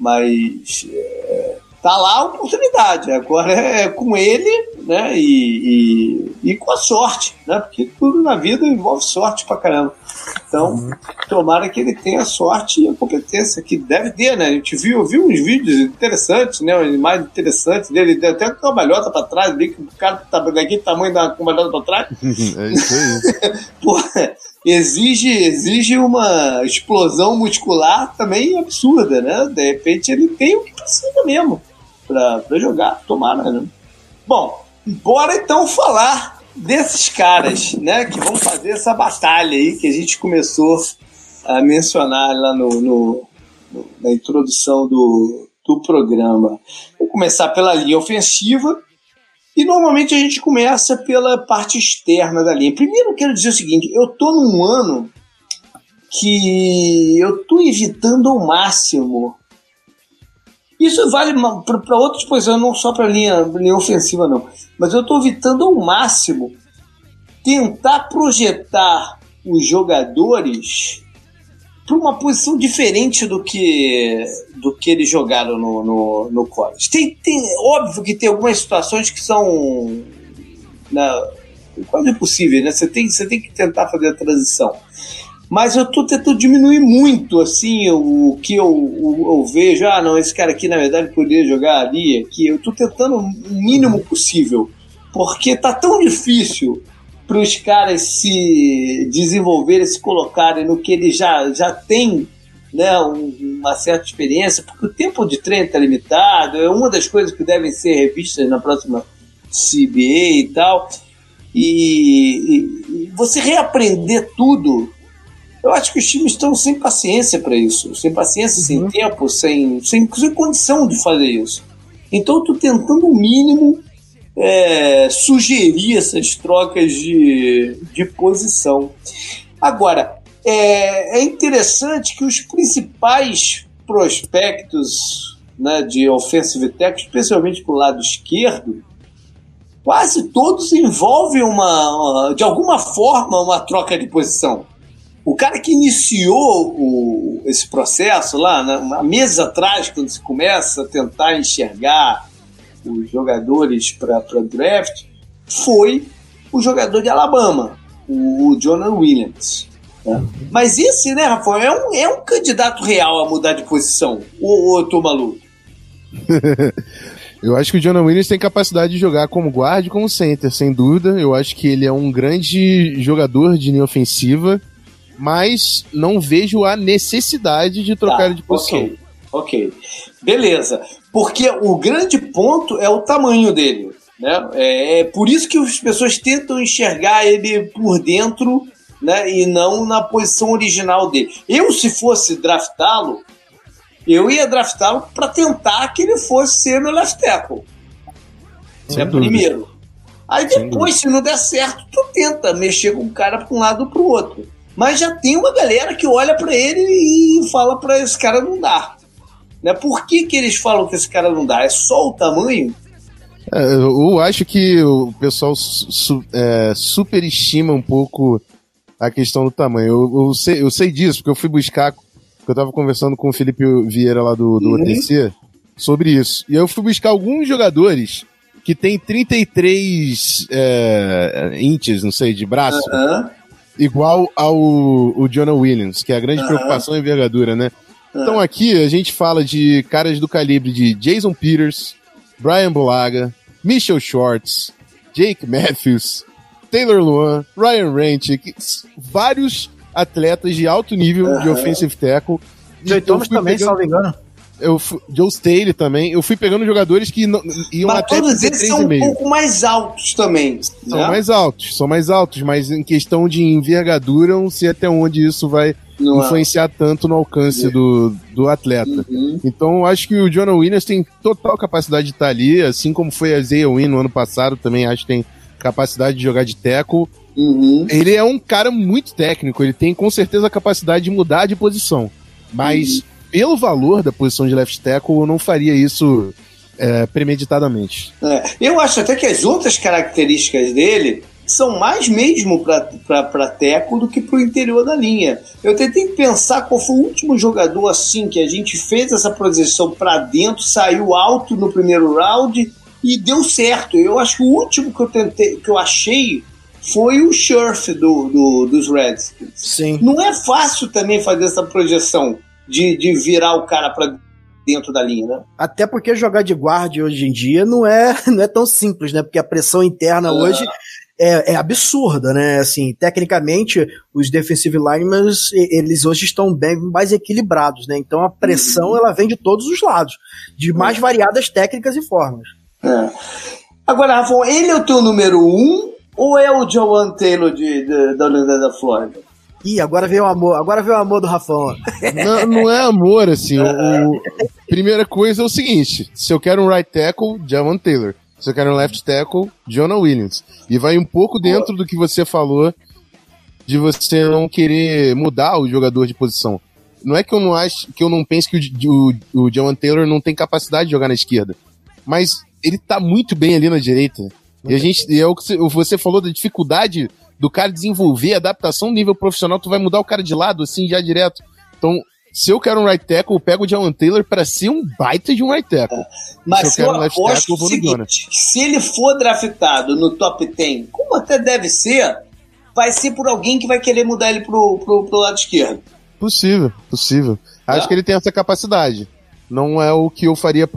Mas 0.00 0.84
é, 0.92 1.58
tá 1.80 1.96
lá 1.96 2.18
a 2.18 2.24
oportunidade. 2.24 3.12
Agora 3.12 3.52
é 3.52 3.88
com 3.88 4.16
ele 4.16 4.68
né? 4.82 5.16
e, 5.16 6.34
e, 6.42 6.50
e 6.50 6.56
com 6.56 6.72
a 6.72 6.76
sorte. 6.76 7.36
Né? 7.46 7.60
Porque 7.60 7.88
tudo 7.96 8.20
na 8.20 8.34
vida 8.34 8.66
envolve 8.66 9.04
sorte 9.04 9.46
pra 9.46 9.56
caramba. 9.56 9.94
Então, 10.46 10.74
uhum. 10.74 10.90
tomara 11.28 11.68
que 11.68 11.80
ele 11.80 11.94
tenha 11.94 12.24
sorte 12.24 12.82
e 12.82 12.88
a 12.88 12.94
competência 12.94 13.62
que 13.62 13.76
deve 13.76 14.10
ter, 14.12 14.36
né? 14.36 14.46
A 14.46 14.52
gente 14.52 14.76
viu, 14.76 15.04
viu 15.04 15.26
uns 15.26 15.40
vídeos 15.44 15.80
interessantes, 15.80 16.60
né? 16.60 16.76
Umas 16.76 16.94
imagens 16.94 17.26
interessantes 17.26 17.90
dele, 17.90 18.14
deu 18.14 18.30
até 18.30 18.46
uma 18.46 18.54
cambalhota 18.54 19.10
pra 19.10 19.22
trás, 19.22 19.56
vi 19.56 19.70
que 19.70 19.82
o 19.82 19.88
cara 19.98 20.16
tá 20.16 20.38
daquele 20.38 20.80
tamanho 20.80 21.12
da 21.12 21.30
cambalhota 21.30 21.70
pra 21.70 21.82
trás. 21.82 22.08
é 22.22 22.72
isso 22.72 22.94
aí. 22.94 24.34
Exige, 24.64 25.28
exige 25.28 25.98
uma 25.98 26.62
explosão 26.64 27.36
muscular 27.36 28.16
também 28.16 28.58
absurda, 28.58 29.20
né? 29.20 29.46
De 29.52 29.62
repente 29.72 30.10
ele 30.10 30.28
tem 30.28 30.56
o 30.56 30.64
que 30.64 30.72
precisa 30.72 31.22
mesmo 31.26 31.60
pra, 32.06 32.38
pra 32.38 32.58
jogar, 32.58 33.02
tomara, 33.06 33.42
né? 33.50 33.62
Bom, 34.26 34.64
bora 34.86 35.36
então 35.36 35.66
falar 35.66 36.38
desses 36.54 37.08
caras, 37.08 37.74
né, 37.74 38.04
que 38.04 38.18
vão 38.20 38.36
fazer 38.36 38.70
essa 38.70 38.94
batalha 38.94 39.56
aí 39.56 39.76
que 39.76 39.86
a 39.86 39.92
gente 39.92 40.18
começou 40.18 40.78
a 41.44 41.60
mencionar 41.60 42.34
lá 42.34 42.54
no, 42.54 42.68
no, 42.80 43.26
no 43.72 43.86
na 44.00 44.12
introdução 44.12 44.88
do, 44.88 45.48
do 45.66 45.80
programa. 45.82 46.58
Vou 46.98 47.08
começar 47.08 47.48
pela 47.48 47.74
linha 47.74 47.98
ofensiva. 47.98 48.78
E 49.56 49.64
normalmente 49.64 50.14
a 50.14 50.18
gente 50.18 50.40
começa 50.40 50.96
pela 50.96 51.38
parte 51.38 51.78
externa 51.78 52.42
da 52.42 52.52
linha. 52.52 52.74
Primeiro 52.74 53.10
eu 53.10 53.14
quero 53.14 53.32
dizer 53.32 53.50
o 53.50 53.52
seguinte, 53.52 53.88
eu 53.92 54.08
tô 54.08 54.32
num 54.32 54.64
ano 54.64 55.08
que 56.10 57.18
eu 57.18 57.44
tô 57.44 57.60
evitando 57.60 58.28
ao 58.28 58.44
máximo. 58.44 59.36
Isso 60.86 61.10
vale 61.10 61.32
para 61.64 61.96
outras 61.96 62.24
posições, 62.24 62.60
não 62.60 62.74
só 62.74 62.92
para 62.92 63.08
linha, 63.08 63.40
linha 63.40 63.76
ofensiva 63.76 64.28
não. 64.28 64.46
Mas 64.78 64.92
eu 64.92 65.04
tô 65.04 65.18
evitando 65.18 65.64
ao 65.64 65.74
máximo 65.74 66.54
tentar 67.42 68.08
projetar 68.08 69.18
os 69.44 69.66
jogadores 69.66 71.02
para 71.86 71.96
uma 71.96 72.18
posição 72.18 72.56
diferente 72.56 73.26
do 73.26 73.42
que 73.42 74.24
do 74.56 74.74
que 74.74 74.90
eles 74.90 75.08
jogaram 75.08 75.58
no, 75.58 75.84
no, 75.84 76.30
no 76.30 76.46
college. 76.46 76.88
Tem, 76.90 77.14
tem, 77.22 77.42
óbvio 77.58 78.02
que 78.02 78.14
tem 78.14 78.28
algumas 78.28 78.58
situações 78.58 79.10
que 79.10 79.20
são 79.22 80.02
né, 80.90 81.10
quase 81.90 82.10
impossíveis, 82.10 82.64
né? 82.64 82.70
Você 82.70 82.88
tem, 82.88 83.08
você 83.08 83.26
tem 83.26 83.40
que 83.40 83.52
tentar 83.52 83.88
fazer 83.88 84.08
a 84.08 84.14
transição. 84.14 84.74
Mas 85.48 85.76
eu 85.76 85.84
estou 85.84 86.06
tentando 86.06 86.38
diminuir 86.38 86.80
muito 86.80 87.40
assim 87.40 87.90
o 87.90 88.38
que 88.42 88.54
eu, 88.54 88.66
eu, 88.66 89.44
vejo. 89.52 89.86
Ah, 89.86 90.02
não, 90.02 90.18
esse 90.18 90.34
cara 90.34 90.52
aqui 90.52 90.68
na 90.68 90.76
verdade 90.76 91.14
poderia 91.14 91.46
jogar 91.46 91.80
ali, 91.80 92.18
aqui. 92.18 92.46
Eu 92.46 92.56
estou 92.56 92.72
tentando 92.72 93.16
o 93.16 93.30
mínimo 93.50 94.00
possível, 94.00 94.70
porque 95.12 95.56
tá 95.56 95.72
tão 95.72 96.00
difícil 96.00 96.82
para 97.26 97.38
os 97.38 97.56
caras 97.56 98.02
se 98.02 99.08
desenvolverem, 99.10 99.86
se 99.86 100.00
colocarem 100.00 100.66
no 100.66 100.78
que 100.78 100.92
eles 100.92 101.16
já, 101.16 101.52
já 101.52 101.72
têm 101.72 102.28
né, 102.72 102.98
uma 102.98 103.74
certa 103.76 104.04
experiência, 104.04 104.64
porque 104.64 104.86
o 104.86 104.92
tempo 104.92 105.24
de 105.24 105.38
treino 105.38 105.66
está 105.66 105.78
limitado, 105.78 106.58
é 106.58 106.68
uma 106.68 106.90
das 106.90 107.06
coisas 107.06 107.32
que 107.32 107.44
devem 107.44 107.70
ser 107.70 107.94
revistas 107.94 108.48
na 108.48 108.58
próxima 108.58 109.04
CBA 109.48 110.40
e 110.40 110.50
tal. 110.52 110.88
E, 111.54 112.56
e, 112.56 113.12
você 113.14 113.38
reaprender 113.38 114.28
tudo, 114.36 114.92
eu 115.64 115.72
acho 115.72 115.94
que 115.94 115.98
os 115.98 116.06
times 116.06 116.32
estão 116.32 116.54
sem 116.54 116.78
paciência 116.78 117.38
para 117.38 117.56
isso, 117.56 117.94
sem 117.94 118.12
paciência, 118.12 118.60
uhum. 118.60 118.90
sem 118.90 119.00
tempo, 119.00 119.28
sem, 119.30 119.82
sem, 119.82 120.06
sem 120.14 120.34
condição 120.34 120.86
de 120.86 121.02
fazer 121.02 121.26
isso. 121.26 121.64
Então 122.12 122.34
eu 122.34 122.40
estou 122.42 122.54
tentando 122.56 123.06
o 123.06 123.16
mínimo 123.16 123.82
é, 124.36 125.08
sugerir 125.08 125.96
essas 125.96 126.34
trocas 126.34 126.92
de, 126.92 127.78
de 127.94 128.04
posição. 128.04 128.90
Agora, 129.58 130.18
é, 130.44 131.18
é 131.18 131.22
interessante 131.22 132.14
que 132.14 132.26
os 132.26 132.40
principais 132.40 133.64
prospectos 133.86 135.38
né, 135.58 135.80
de 135.80 136.10
offensive 136.10 136.68
tackle, 136.68 137.06
especialmente 137.06 137.64
para 137.64 137.74
o 137.74 137.78
lado 137.78 138.00
esquerdo, 138.00 138.84
quase 139.82 140.28
todos 140.28 140.74
envolvem 140.74 141.42
uma, 141.42 142.34
de 142.36 142.44
alguma 142.44 142.78
forma 142.78 143.40
uma 143.40 143.60
troca 143.60 143.98
de 143.98 144.06
posição. 144.06 144.66
O 145.24 145.34
cara 145.34 145.58
que 145.58 145.72
iniciou 145.72 146.74
o, 146.76 147.42
esse 147.46 147.68
processo 147.68 148.36
lá, 148.36 148.60
uma 148.78 149.02
mesa 149.02 149.44
atrás, 149.44 149.88
quando 149.88 150.08
se 150.08 150.20
começa 150.20 150.82
a 150.82 150.86
tentar 150.86 151.38
enxergar 151.38 152.28
os 152.84 153.10
jogadores 153.10 153.92
para 153.92 154.20
draft 154.42 155.04
foi 155.46 156.06
o 156.52 156.60
jogador 156.60 157.00
de 157.00 157.08
Alabama, 157.08 157.78
o 158.08 158.56
Jonah 158.60 158.90
Williams. 158.90 159.66
Né? 160.04 160.22
Mas 160.50 160.78
esse, 160.78 161.14
né, 161.14 161.24
Rafael, 161.24 161.60
é 161.62 161.88
um, 161.88 161.94
é 161.94 162.08
um 162.08 162.20
candidato 162.20 162.84
real 162.84 163.24
a 163.24 163.28
mudar 163.28 163.54
de 163.54 163.62
posição, 163.62 164.20
ou, 164.40 164.68
ou 164.68 164.80
eu 164.80 164.88
tô 164.88 165.00
maluco? 165.00 165.38
Eu 167.42 167.58
acho 167.58 167.72
que 167.72 167.76
o 167.76 167.80
Jonah 167.80 168.00
Williams 168.00 168.26
tem 168.26 168.38
capacidade 168.38 168.94
de 168.94 168.98
jogar 168.98 169.28
como 169.28 169.50
guarda 169.50 169.86
e 169.86 169.90
como 169.90 170.08
center, 170.08 170.50
sem 170.50 170.72
dúvida. 170.72 171.10
Eu 171.20 171.34
acho 171.34 171.54
que 171.54 171.68
ele 171.68 171.84
é 171.84 171.92
um 171.92 172.10
grande 172.10 172.94
jogador 173.02 173.58
de 173.58 173.70
linha 173.70 173.84
ofensiva, 173.84 174.62
mas 175.18 175.84
não 175.92 176.20
vejo 176.20 176.64
a 176.64 176.76
necessidade 176.76 177.82
de 177.82 177.96
trocar 177.96 178.28
tá, 178.28 178.34
de 178.34 178.42
posição. 178.42 178.80
Ok, 178.80 178.98
ok. 179.32 179.72
Beleza. 180.22 180.80
Porque 181.12 181.48
o 181.48 181.76
grande 181.76 182.18
ponto 182.18 182.78
é 182.78 182.88
o 182.88 183.02
tamanho 183.02 183.52
dele. 183.52 183.90
Né? 184.18 184.50
É, 184.54 185.00
é 185.00 185.04
por 185.04 185.28
isso 185.28 185.48
que 185.48 185.58
as 185.58 185.78
pessoas 185.78 186.18
tentam 186.18 186.60
enxergar 186.60 187.26
ele 187.26 187.64
por 187.66 187.98
dentro 187.98 188.66
né, 189.00 189.30
e 189.30 189.46
não 189.46 189.84
na 189.84 190.02
posição 190.02 190.50
original 190.50 191.10
dele. 191.10 191.30
Eu, 191.48 191.70
se 191.72 191.90
fosse 191.90 192.36
draftá-lo, 192.36 193.22
eu 194.06 194.30
ia 194.30 194.46
draftá-lo 194.46 195.08
para 195.14 195.28
tentar 195.28 195.88
que 195.92 196.02
ele 196.02 196.16
fosse 196.16 196.60
ser 196.60 196.80
meu 196.80 196.92
left 196.92 197.20
tackle. 197.20 197.62
Né, 198.90 199.04
primeiro. 199.04 199.68
Aí 200.26 200.46
depois, 200.46 200.96
se 200.96 201.06
não 201.06 201.20
der 201.20 201.36
certo, 201.36 201.84
tu 201.92 202.06
tenta 202.12 202.54
mexer 202.54 202.92
com 202.92 203.02
o 203.02 203.10
cara 203.10 203.44
para 203.44 203.54
um 203.54 203.60
lado 203.60 203.84
ou 203.84 203.90
para 203.90 204.00
o 204.00 204.08
outro. 204.08 204.48
Mas 204.76 204.98
já 204.98 205.14
tem 205.14 205.36
uma 205.36 205.52
galera 205.52 205.94
que 205.94 206.06
olha 206.06 206.34
para 206.34 206.54
ele 206.54 206.80
e 206.80 207.48
fala 207.50 207.78
para 207.78 207.98
esse 208.00 208.18
cara 208.18 208.40
não 208.40 208.60
dar. 208.60 208.96
Né? 209.62 209.72
Por 209.72 210.06
que, 210.06 210.26
que 210.26 210.36
eles 210.36 210.56
falam 210.56 210.86
que 210.86 210.96
esse 210.96 211.08
cara 211.08 211.30
não 211.30 211.46
dá? 211.46 211.62
É 211.62 211.68
só 211.68 212.08
o 212.08 212.12
tamanho? 212.12 212.74
É, 213.52 213.74
eu 213.74 214.18
acho 214.20 214.44
que 214.44 214.82
o 214.82 215.12
pessoal 215.18 215.54
su 215.54 216.24
é, 216.32 216.72
superestima 216.74 217.72
um 217.72 217.82
pouco 217.82 218.40
a 218.98 219.10
questão 219.10 219.44
do 219.44 219.50
tamanho. 219.50 219.88
Eu, 219.88 220.26
eu, 220.26 220.34
sei, 220.34 220.62
eu 220.62 220.70
sei 220.70 220.90
disso, 220.90 221.18
porque 221.18 221.30
eu 221.30 221.34
fui 221.34 221.48
buscar, 221.48 221.92
porque 221.92 222.50
eu 222.50 222.54
tava 222.54 222.72
conversando 222.72 223.16
com 223.16 223.28
o 223.28 223.32
Felipe 223.32 223.64
Vieira 223.86 224.22
lá 224.22 224.34
do, 224.34 224.58
do 224.58 224.70
uhum. 224.70 224.82
OTC 224.82 225.32
sobre 225.76 226.10
isso. 226.10 226.44
E 226.48 226.54
eu 226.54 226.66
fui 226.66 226.82
buscar 226.82 227.10
alguns 227.10 227.46
jogadores 227.46 228.24
que 228.64 228.74
tem 228.74 228.98
33 228.98 230.46
é, 230.50 231.58
inches, 231.60 232.02
não 232.02 232.10
sei, 232.10 232.32
de 232.32 232.46
braço, 232.46 232.80
uhum. 232.90 233.28
Igual 233.78 234.30
ao 234.36 234.56
o 234.56 235.28
Jonah 235.28 235.54
Williams, 235.54 236.02
que 236.02 236.12
é 236.12 236.16
a 236.16 236.20
grande 236.20 236.42
uhum. 236.42 236.48
preocupação 236.48 236.94
é 236.94 236.98
envergadura, 236.98 237.56
né? 237.56 237.70
Então 238.14 238.38
aqui 238.38 238.72
a 238.82 238.88
gente 238.88 239.12
fala 239.12 239.44
de 239.44 239.84
caras 239.90 240.20
do 240.20 240.28
calibre 240.28 240.72
de 240.72 240.94
Jason 240.94 241.34
Peters, 241.34 241.96
Brian 242.38 242.72
Bulaga, 242.72 243.34
Michel 243.62 243.98
Schwartz, 243.98 244.72
Jake 245.12 245.46
Matthews, 245.46 246.24
Taylor 246.70 247.00
Luan, 247.00 247.44
Ryan 247.56 247.92
Ranchick, 247.92 248.54
vários 248.96 249.70
atletas 249.94 250.54
de 250.54 250.66
alto 250.66 250.94
nível 250.94 251.26
uhum. 251.26 251.40
de 251.40 251.48
offensive 251.48 251.96
tackle. 251.96 252.38
Joe 252.84 253.00
Thomas 253.00 253.28
também, 253.28 253.54
pegando... 253.54 253.68
salvo 253.68 253.82
engano. 253.82 254.14
Eu 254.60 254.78
fui, 254.78 255.00
Joe 255.12 255.28
Staley 255.28 255.72
também. 255.72 256.12
Eu 256.12 256.22
fui 256.22 256.36
pegando 256.36 256.64
jogadores 256.64 257.10
que 257.10 257.26
não, 257.26 257.42
iam 257.72 257.88
mas 257.88 257.98
até 257.98 258.20
todos 258.20 258.42
eles 258.42 258.66
são 258.66 258.84
um 258.84 258.98
pouco 258.98 259.28
mais 259.28 259.64
altos 259.64 260.14
também. 260.14 260.60
São 260.62 260.98
né? 260.98 261.06
mais 261.08 261.28
altos, 261.28 261.76
são 261.76 261.88
mais 261.88 262.10
altos, 262.10 262.42
mas 262.42 262.70
em 262.70 262.82
questão 262.82 263.28
de 263.28 263.42
envergadura, 263.42 264.34
não 264.34 264.50
sei 264.50 264.68
até 264.68 264.88
onde 264.88 265.26
isso 265.26 265.48
vai 265.48 265.74
não 265.98 266.22
é. 266.22 266.26
influenciar 266.26 266.64
é. 266.64 266.68
tanto 266.68 267.06
no 267.08 267.14
alcance 267.14 267.68
do, 267.70 268.14
do 268.32 268.48
atleta. 268.48 269.04
Uhum. 269.08 269.40
Então, 269.44 269.84
acho 269.84 270.08
que 270.08 270.16
o 270.16 270.30
Jonah 270.30 270.54
Williams 270.54 270.84
tem 270.84 271.06
total 271.22 271.56
capacidade 271.56 272.06
de 272.06 272.12
estar 272.12 272.28
ali, 272.28 272.62
assim 272.62 272.92
como 272.92 273.10
foi 273.10 273.34
a 273.34 273.42
Zaya 273.42 273.68
Win 273.68 273.88
no 273.88 273.98
ano 273.98 274.10
passado, 274.10 274.56
também 274.56 274.86
acho 274.86 275.02
que 275.02 275.08
tem 275.08 275.24
capacidade 275.58 276.16
de 276.16 276.22
jogar 276.22 276.44
de 276.44 276.56
teco. 276.56 277.08
Uhum. 277.36 277.86
Ele 277.88 278.14
é 278.14 278.22
um 278.22 278.38
cara 278.38 278.70
muito 278.70 279.14
técnico, 279.14 279.62
ele 279.62 279.72
tem 279.72 279.94
com 279.94 280.10
certeza 280.10 280.46
a 280.46 280.50
capacidade 280.50 281.04
de 281.04 281.10
mudar 281.10 281.46
de 281.46 281.56
posição. 281.56 282.10
Mas, 282.52 282.96
uhum. 282.96 283.02
Pelo 283.34 283.56
valor 283.56 284.00
da 284.00 284.12
posição 284.12 284.46
de 284.46 284.54
left 284.54 284.80
tackle, 284.80 285.16
eu 285.16 285.26
não 285.26 285.40
faria 285.40 285.74
isso 285.74 286.32
é, 286.78 287.04
premeditadamente. 287.04 288.14
É. 288.22 288.44
Eu 288.60 288.78
acho 288.78 289.00
até 289.00 289.16
que 289.16 289.26
as 289.26 289.44
outras 289.44 289.76
características 289.76 290.72
dele 290.72 291.24
são 291.44 291.80
mais 291.80 292.08
mesmo 292.08 292.64
para 292.64 293.48
Teco 293.48 293.98
do 293.98 294.06
que 294.06 294.20
para 294.20 294.36
o 294.36 294.40
interior 294.40 294.84
da 294.84 294.94
linha. 294.94 295.40
Eu 295.64 295.74
tentei 295.74 296.06
pensar 296.10 296.62
qual 296.62 296.78
foi 296.78 296.94
o 296.94 297.00
último 297.00 297.36
jogador 297.36 297.88
assim 297.88 298.28
que 298.28 298.40
a 298.40 298.46
gente 298.46 298.78
fez 298.78 299.10
essa 299.10 299.32
projeção 299.32 299.90
para 299.90 300.18
dentro, 300.18 300.62
saiu 300.62 301.12
alto 301.12 301.56
no 301.56 301.72
primeiro 301.72 302.14
round 302.14 302.72
e 303.02 303.18
deu 303.18 303.42
certo. 303.42 303.96
Eu 303.96 304.20
acho 304.20 304.36
que 304.36 304.42
o 304.44 304.46
último 304.46 304.94
que 304.94 305.00
eu 305.00 305.08
tentei, 305.08 305.56
que 305.56 305.68
eu 305.68 305.76
achei 305.76 306.44
foi 306.80 307.20
o 307.20 307.32
Scherf 307.32 307.92
do, 307.94 308.28
do, 308.28 308.68
dos 308.70 308.88
Redskins. 308.88 309.50
Sim. 309.56 309.98
Não 310.00 310.24
é 310.24 310.32
fácil 310.32 310.86
também 310.86 311.20
fazer 311.20 311.46
essa 311.46 311.64
projeção 311.64 312.38
de, 312.68 312.96
de 312.96 313.14
virar 313.14 313.54
o 313.54 313.66
cara 313.66 313.90
para 313.90 314.16
dentro 314.66 314.92
da 314.92 315.02
linha, 315.02 315.26
né? 315.26 315.42
Até 315.58 315.86
porque 315.86 316.14
jogar 316.14 316.42
de 316.42 316.54
guarda 316.54 317.02
hoje 317.02 317.26
em 317.26 317.32
dia 317.32 317.64
não 317.64 317.86
é, 317.86 318.16
não 318.26 318.42
é 318.42 318.48
tão 318.48 318.66
simples, 318.66 319.12
né? 319.12 319.22
Porque 319.22 319.38
a 319.38 319.44
pressão 319.44 319.82
interna 319.82 320.32
hoje 320.32 320.64
é, 321.18 321.52
é, 321.52 321.56
absurda, 321.56 322.32
né? 322.32 322.58
Assim, 322.58 322.94
tecnicamente, 322.94 323.86
os 324.12 324.30
defensive 324.30 324.78
linemen, 324.78 325.30
eles 325.70 326.04
hoje 326.04 326.24
estão 326.24 326.54
bem 326.54 326.76
mais 326.76 327.12
equilibrados, 327.12 327.86
né? 327.86 327.96
Então 327.98 328.22
a 328.22 328.30
pressão, 328.30 328.90
uhum. 328.90 328.96
ela 328.96 329.12
vem 329.12 329.28
de 329.28 329.36
todos 329.36 329.66
os 329.66 329.80
lados, 329.80 330.16
de 330.56 330.72
mais 330.72 330.98
variadas 330.98 331.48
técnicas 331.48 331.96
e 331.96 332.02
formas. 332.02 332.48
É. 332.82 333.10
Agora, 333.86 334.20
Rafa, 334.20 334.34
ele 334.46 334.68
é 334.68 334.74
o 334.74 334.84
teu 334.84 335.02
número 335.02 335.46
um 335.46 335.92
ou 336.16 336.38
é 336.38 336.50
o 336.50 336.68
Joan 336.68 337.10
Taylor 337.10 337.52
de, 337.52 337.84
de, 337.84 338.16
da 338.16 338.26
Universidade 338.26 338.60
da 338.60 338.72
Flórida? 338.72 339.20
Ih, 339.64 339.80
agora 339.80 340.06
veio 340.06 340.24
o 340.24 340.26
amor, 340.26 340.56
agora 340.56 340.82
veio 340.82 340.96
o 340.96 341.00
amor 341.00 341.20
do 341.20 341.26
Rafão. 341.26 341.74
Não, 342.14 342.46
não 342.46 342.70
é 342.70 342.80
amor, 342.80 343.30
assim. 343.30 343.58
O, 343.58 344.20
primeira 344.68 345.06
coisa 345.06 345.42
é 345.42 345.44
o 345.44 345.48
seguinte: 345.48 346.10
se 346.14 346.32
eu 346.32 346.38
quero 346.38 346.62
um 346.62 346.68
right 346.68 346.88
tackle, 346.90 347.40
Javan 347.46 347.78
Taylor. 347.78 348.14
Se 348.38 348.50
eu 348.50 348.54
quero 348.54 348.72
um 348.72 348.76
left 348.76 349.02
tackle, 349.02 349.50
Jonah 349.66 349.96
Williams. 349.96 350.44
E 350.68 350.76
vai 350.76 350.98
um 350.98 351.04
pouco 351.04 351.38
dentro 351.38 351.74
do 351.74 351.86
que 351.86 351.96
você 351.96 352.26
falou 352.26 352.74
de 353.66 353.78
você 353.78 354.24
não 354.24 354.46
querer 354.48 355.14
mudar 355.16 355.58
o 355.58 355.66
jogador 355.66 356.06
de 356.06 356.12
posição. 356.12 356.60
Não 357.02 357.16
é 357.16 357.22
que 357.22 357.34
eu 357.34 357.40
não 357.40 357.54
acho, 357.54 357.90
que 357.92 358.04
eu 358.04 358.10
não 358.10 358.22
pense 358.22 358.48
que 358.48 358.58
o, 358.86 359.14
o, 359.32 359.44
o 359.44 359.50
John 359.50 359.74
Taylor 359.74 360.06
não 360.06 360.20
tem 360.20 360.34
capacidade 360.34 360.86
de 360.86 360.92
jogar 360.92 361.08
na 361.08 361.14
esquerda. 361.14 361.56
Mas 362.04 362.42
ele 362.62 362.76
tá 362.76 363.00
muito 363.00 363.34
bem 363.34 363.54
ali 363.54 363.70
na 363.70 363.78
direita. 363.78 364.22
E 364.66 364.74
a 364.74 364.78
gente, 364.78 365.06
e 365.10 365.20
é 365.20 365.26
o 365.26 365.34
que 365.34 365.56
você 365.56 365.96
falou 365.96 366.20
da 366.20 366.30
dificuldade 366.30 367.08
do 367.38 367.50
cara 367.50 367.72
desenvolver 367.72 368.34
adaptação 368.34 368.90
nível 368.90 369.14
profissional, 369.14 369.58
tu 369.58 369.70
vai 369.70 369.78
mudar 369.78 370.00
o 370.00 370.04
cara 370.04 370.22
de 370.22 370.34
lado, 370.34 370.62
assim, 370.62 370.88
já 370.88 371.00
direto. 371.00 371.42
Então, 371.76 371.98
se 372.32 372.50
eu 372.50 372.58
quero 372.58 372.80
um 372.80 372.84
right 372.84 373.04
tackle, 373.04 373.36
eu 373.36 373.40
pego 373.40 373.64
o 373.64 373.68
Jawan 373.68 373.92
Taylor 373.92 374.24
para 374.24 374.44
ser 374.44 374.68
um 374.68 374.82
baita 374.98 375.34
de 375.34 375.42
um 375.42 375.52
right 375.52 375.68
tackle. 375.68 375.98
É. 375.98 376.06
Mas 376.44 376.74
se 376.74 376.82
eu, 376.82 376.86
quero 376.86 376.98
um 376.98 377.00
left 377.00 377.16
tackle, 377.16 377.44
eu 377.48 377.56
vou 377.56 377.70
no 377.70 377.74
seguinte, 377.74 378.28
Se 378.30 378.60
ele 378.60 378.80
for 378.80 379.16
draftado 379.18 379.94
no 379.94 380.10
top 380.10 380.46
10, 380.46 380.88
como 380.90 381.16
até 381.16 381.38
deve 381.38 381.68
ser, 381.68 382.18
vai 382.74 382.90
ser 382.90 383.12
por 383.12 383.28
alguém 383.28 383.58
que 383.58 383.66
vai 383.66 383.78
querer 383.78 384.04
mudar 384.04 384.30
ele 384.30 384.40
pro, 384.40 384.80
pro, 384.84 385.04
pro 385.04 385.18
lado 385.18 385.38
esquerdo. 385.38 385.80
Possível, 386.18 386.72
possível. 386.90 387.38
É. 387.68 387.72
Acho 387.72 387.86
que 387.86 387.94
ele 387.94 388.02
tem 388.02 388.16
essa 388.16 388.32
capacidade. 388.32 389.08
Não 389.48 389.80
é 389.80 389.92
o 389.92 390.10
que 390.10 390.26
eu 390.26 390.34
faria 390.34 390.68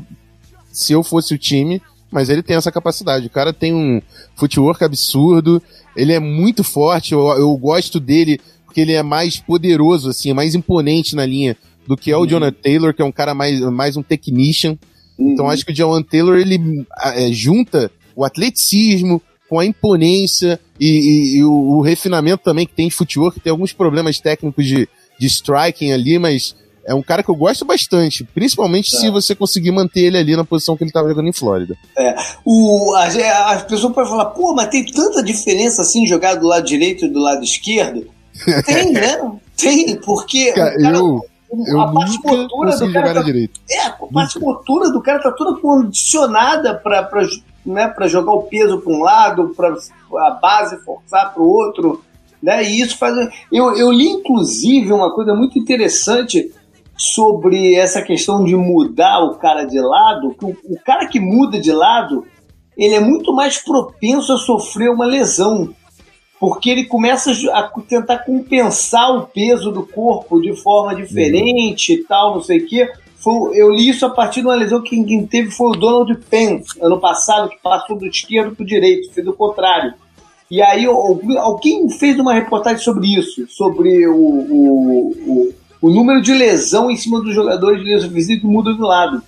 se 0.71 0.93
eu 0.93 1.01
fosse 1.01 1.33
o 1.33 1.37
time, 1.39 1.81
mas 2.11 2.29
ele 2.29 2.41
tem 2.41 2.55
essa 2.55 2.71
capacidade. 2.71 3.27
O 3.27 3.29
cara 3.29 3.53
tem 3.53 3.73
um 3.73 4.01
footwork 4.35 4.83
absurdo, 4.83 5.61
ele 5.95 6.13
é 6.13 6.19
muito 6.19 6.63
forte, 6.63 7.13
eu, 7.13 7.27
eu 7.29 7.55
gosto 7.57 7.99
dele 7.99 8.39
porque 8.65 8.81
ele 8.81 8.93
é 8.93 9.03
mais 9.03 9.37
poderoso, 9.39 10.09
assim, 10.09 10.29
é 10.29 10.33
mais 10.33 10.53
imponente 10.53 11.15
na 11.15 11.25
linha 11.25 11.57
do 11.87 11.97
que 11.97 12.11
é 12.11 12.17
o 12.17 12.19
uhum. 12.19 12.27
Jonathan 12.27 12.61
Taylor, 12.61 12.93
que 12.93 13.01
é 13.01 13.05
um 13.05 13.11
cara 13.11 13.33
mais, 13.33 13.59
mais 13.61 13.97
um 13.97 14.03
technician. 14.03 14.77
Uhum. 15.17 15.31
Então 15.31 15.49
acho 15.49 15.65
que 15.65 15.71
o 15.71 15.75
Jonathan 15.75 16.03
Taylor, 16.03 16.37
ele 16.37 16.85
é, 17.01 17.31
junta 17.31 17.89
o 18.15 18.23
atleticismo 18.23 19.21
com 19.49 19.59
a 19.59 19.65
imponência 19.65 20.59
e, 20.79 20.87
e, 20.87 21.37
e 21.37 21.43
o, 21.43 21.51
o, 21.51 21.81
refinamento 21.81 22.43
também 22.43 22.67
que 22.67 22.73
tem 22.73 22.89
de 22.89 22.93
footwork, 22.93 23.39
tem 23.39 23.49
alguns 23.49 23.71
problemas 23.71 24.19
técnicos 24.19 24.65
de, 24.65 24.87
de 25.17 25.27
striking 25.27 25.91
ali, 25.91 26.19
mas 26.19 26.55
é 26.87 26.95
um 26.95 27.03
cara 27.03 27.21
que 27.21 27.29
eu 27.29 27.35
gosto 27.35 27.65
bastante, 27.65 28.23
principalmente 28.23 28.95
é. 28.95 28.99
se 28.99 29.09
você 29.09 29.35
conseguir 29.35 29.71
manter 29.71 30.05
ele 30.05 30.17
ali 30.17 30.35
na 30.37 30.45
posição 30.45 30.77
que 30.77 30.83
ele 30.83 30.89
estava 30.89 31.09
jogando 31.09 31.27
em 31.27 31.33
Flórida. 31.33 31.75
É. 31.97 32.15
O, 32.45 32.95
a, 32.95 33.51
a 33.51 33.59
pessoa 33.59 33.91
pode 33.91 34.07
falar, 34.07 34.27
pô, 34.27 34.53
mas 34.53 34.69
tem 34.69 34.85
tanta 34.85 35.21
diferença 35.21 35.81
assim 35.81 36.07
jogar 36.07 36.35
do 36.35 36.47
lado 36.47 36.65
direito 36.65 37.05
e 37.05 37.09
do 37.09 37.19
lado 37.19 37.43
esquerdo. 37.43 38.07
Tem, 38.65 38.93
né? 38.93 39.19
Tem, 39.57 39.95
porque. 39.97 40.53
Cara, 40.53 40.79
cara, 40.79 40.95
eu, 40.95 41.21
eu 41.67 41.81
a 41.81 41.91
parte 41.91 42.19
motora 42.23 42.77
do 42.77 42.93
cara. 42.93 43.13
Tá, 43.15 43.21
direito. 43.23 43.59
É, 43.69 43.81
a 43.87 43.91
parte 43.91 44.39
motora 44.39 44.89
do 44.91 45.01
cara 45.01 45.19
tá 45.19 45.31
toda 45.31 45.59
condicionada 45.59 46.75
para 46.75 47.09
né, 47.65 47.93
jogar 48.05 48.31
o 48.31 48.43
peso 48.43 48.79
para 48.79 48.93
um 48.93 49.01
lado, 49.01 49.53
para 49.57 49.75
a 50.27 50.31
base 50.39 50.77
forçar 50.85 51.33
para 51.33 51.41
o 51.41 51.49
outro. 51.49 52.03
Né? 52.41 52.63
E 52.63 52.79
isso 52.79 52.95
faz. 52.95 53.17
Eu, 53.51 53.75
eu 53.75 53.91
li, 53.91 54.07
inclusive, 54.07 54.93
uma 54.93 55.11
coisa 55.13 55.33
muito 55.33 55.57
interessante 55.57 56.53
sobre 56.97 57.75
essa 57.75 58.01
questão 58.01 58.43
de 58.43 58.55
mudar 58.55 59.23
o 59.23 59.35
cara 59.35 59.65
de 59.65 59.79
lado, 59.79 60.35
que 60.37 60.45
o, 60.45 60.49
o 60.49 60.79
cara 60.83 61.07
que 61.07 61.19
muda 61.19 61.59
de 61.59 61.71
lado, 61.71 62.25
ele 62.75 62.95
é 62.95 62.99
muito 62.99 63.33
mais 63.33 63.57
propenso 63.57 64.33
a 64.33 64.37
sofrer 64.37 64.89
uma 64.89 65.05
lesão, 65.05 65.73
porque 66.39 66.69
ele 66.69 66.85
começa 66.85 67.31
a 67.53 67.63
tentar 67.87 68.19
compensar 68.19 69.15
o 69.15 69.27
peso 69.27 69.71
do 69.71 69.85
corpo 69.85 70.41
de 70.41 70.55
forma 70.55 70.95
diferente 70.95 71.93
uhum. 71.93 71.99
e 71.99 72.03
tal, 72.03 72.35
não 72.35 72.41
sei 72.41 72.59
o 72.59 72.67
quê. 72.67 72.91
Foi, 73.17 73.59
eu 73.59 73.71
li 73.71 73.89
isso 73.89 74.05
a 74.05 74.09
partir 74.09 74.41
de 74.41 74.47
uma 74.47 74.55
lesão 74.55 74.81
que 74.81 75.03
quem 75.03 75.25
teve 75.25 75.51
foi 75.51 75.69
o 75.69 75.79
Donald 75.79 76.15
Penn, 76.29 76.61
ano 76.81 76.99
passado, 76.99 77.49
que 77.49 77.59
passou 77.61 77.97
do 77.97 78.05
esquerdo 78.05 78.55
para 78.55 78.63
o 78.63 78.67
direito, 78.67 79.11
fez 79.13 79.27
o 79.27 79.33
contrário. 79.33 79.93
E 80.49 80.61
aí 80.61 80.85
alguém 80.85 81.89
fez 81.89 82.17
uma 82.17 82.33
reportagem 82.33 82.81
sobre 82.81 83.07
isso, 83.07 83.45
sobre 83.49 84.07
o, 84.07 84.15
o, 84.15 85.11
o 85.27 85.53
o 85.81 85.89
número 85.89 86.21
de 86.21 86.33
lesão 86.33 86.89
em 86.89 86.95
cima 86.95 87.21
dos 87.21 87.33
jogadores 87.33 87.83
de 87.83 87.89
lesão 87.89 88.09
física 88.09 88.47
muda 88.47 88.73
do 88.73 88.83
lado. 88.83 89.21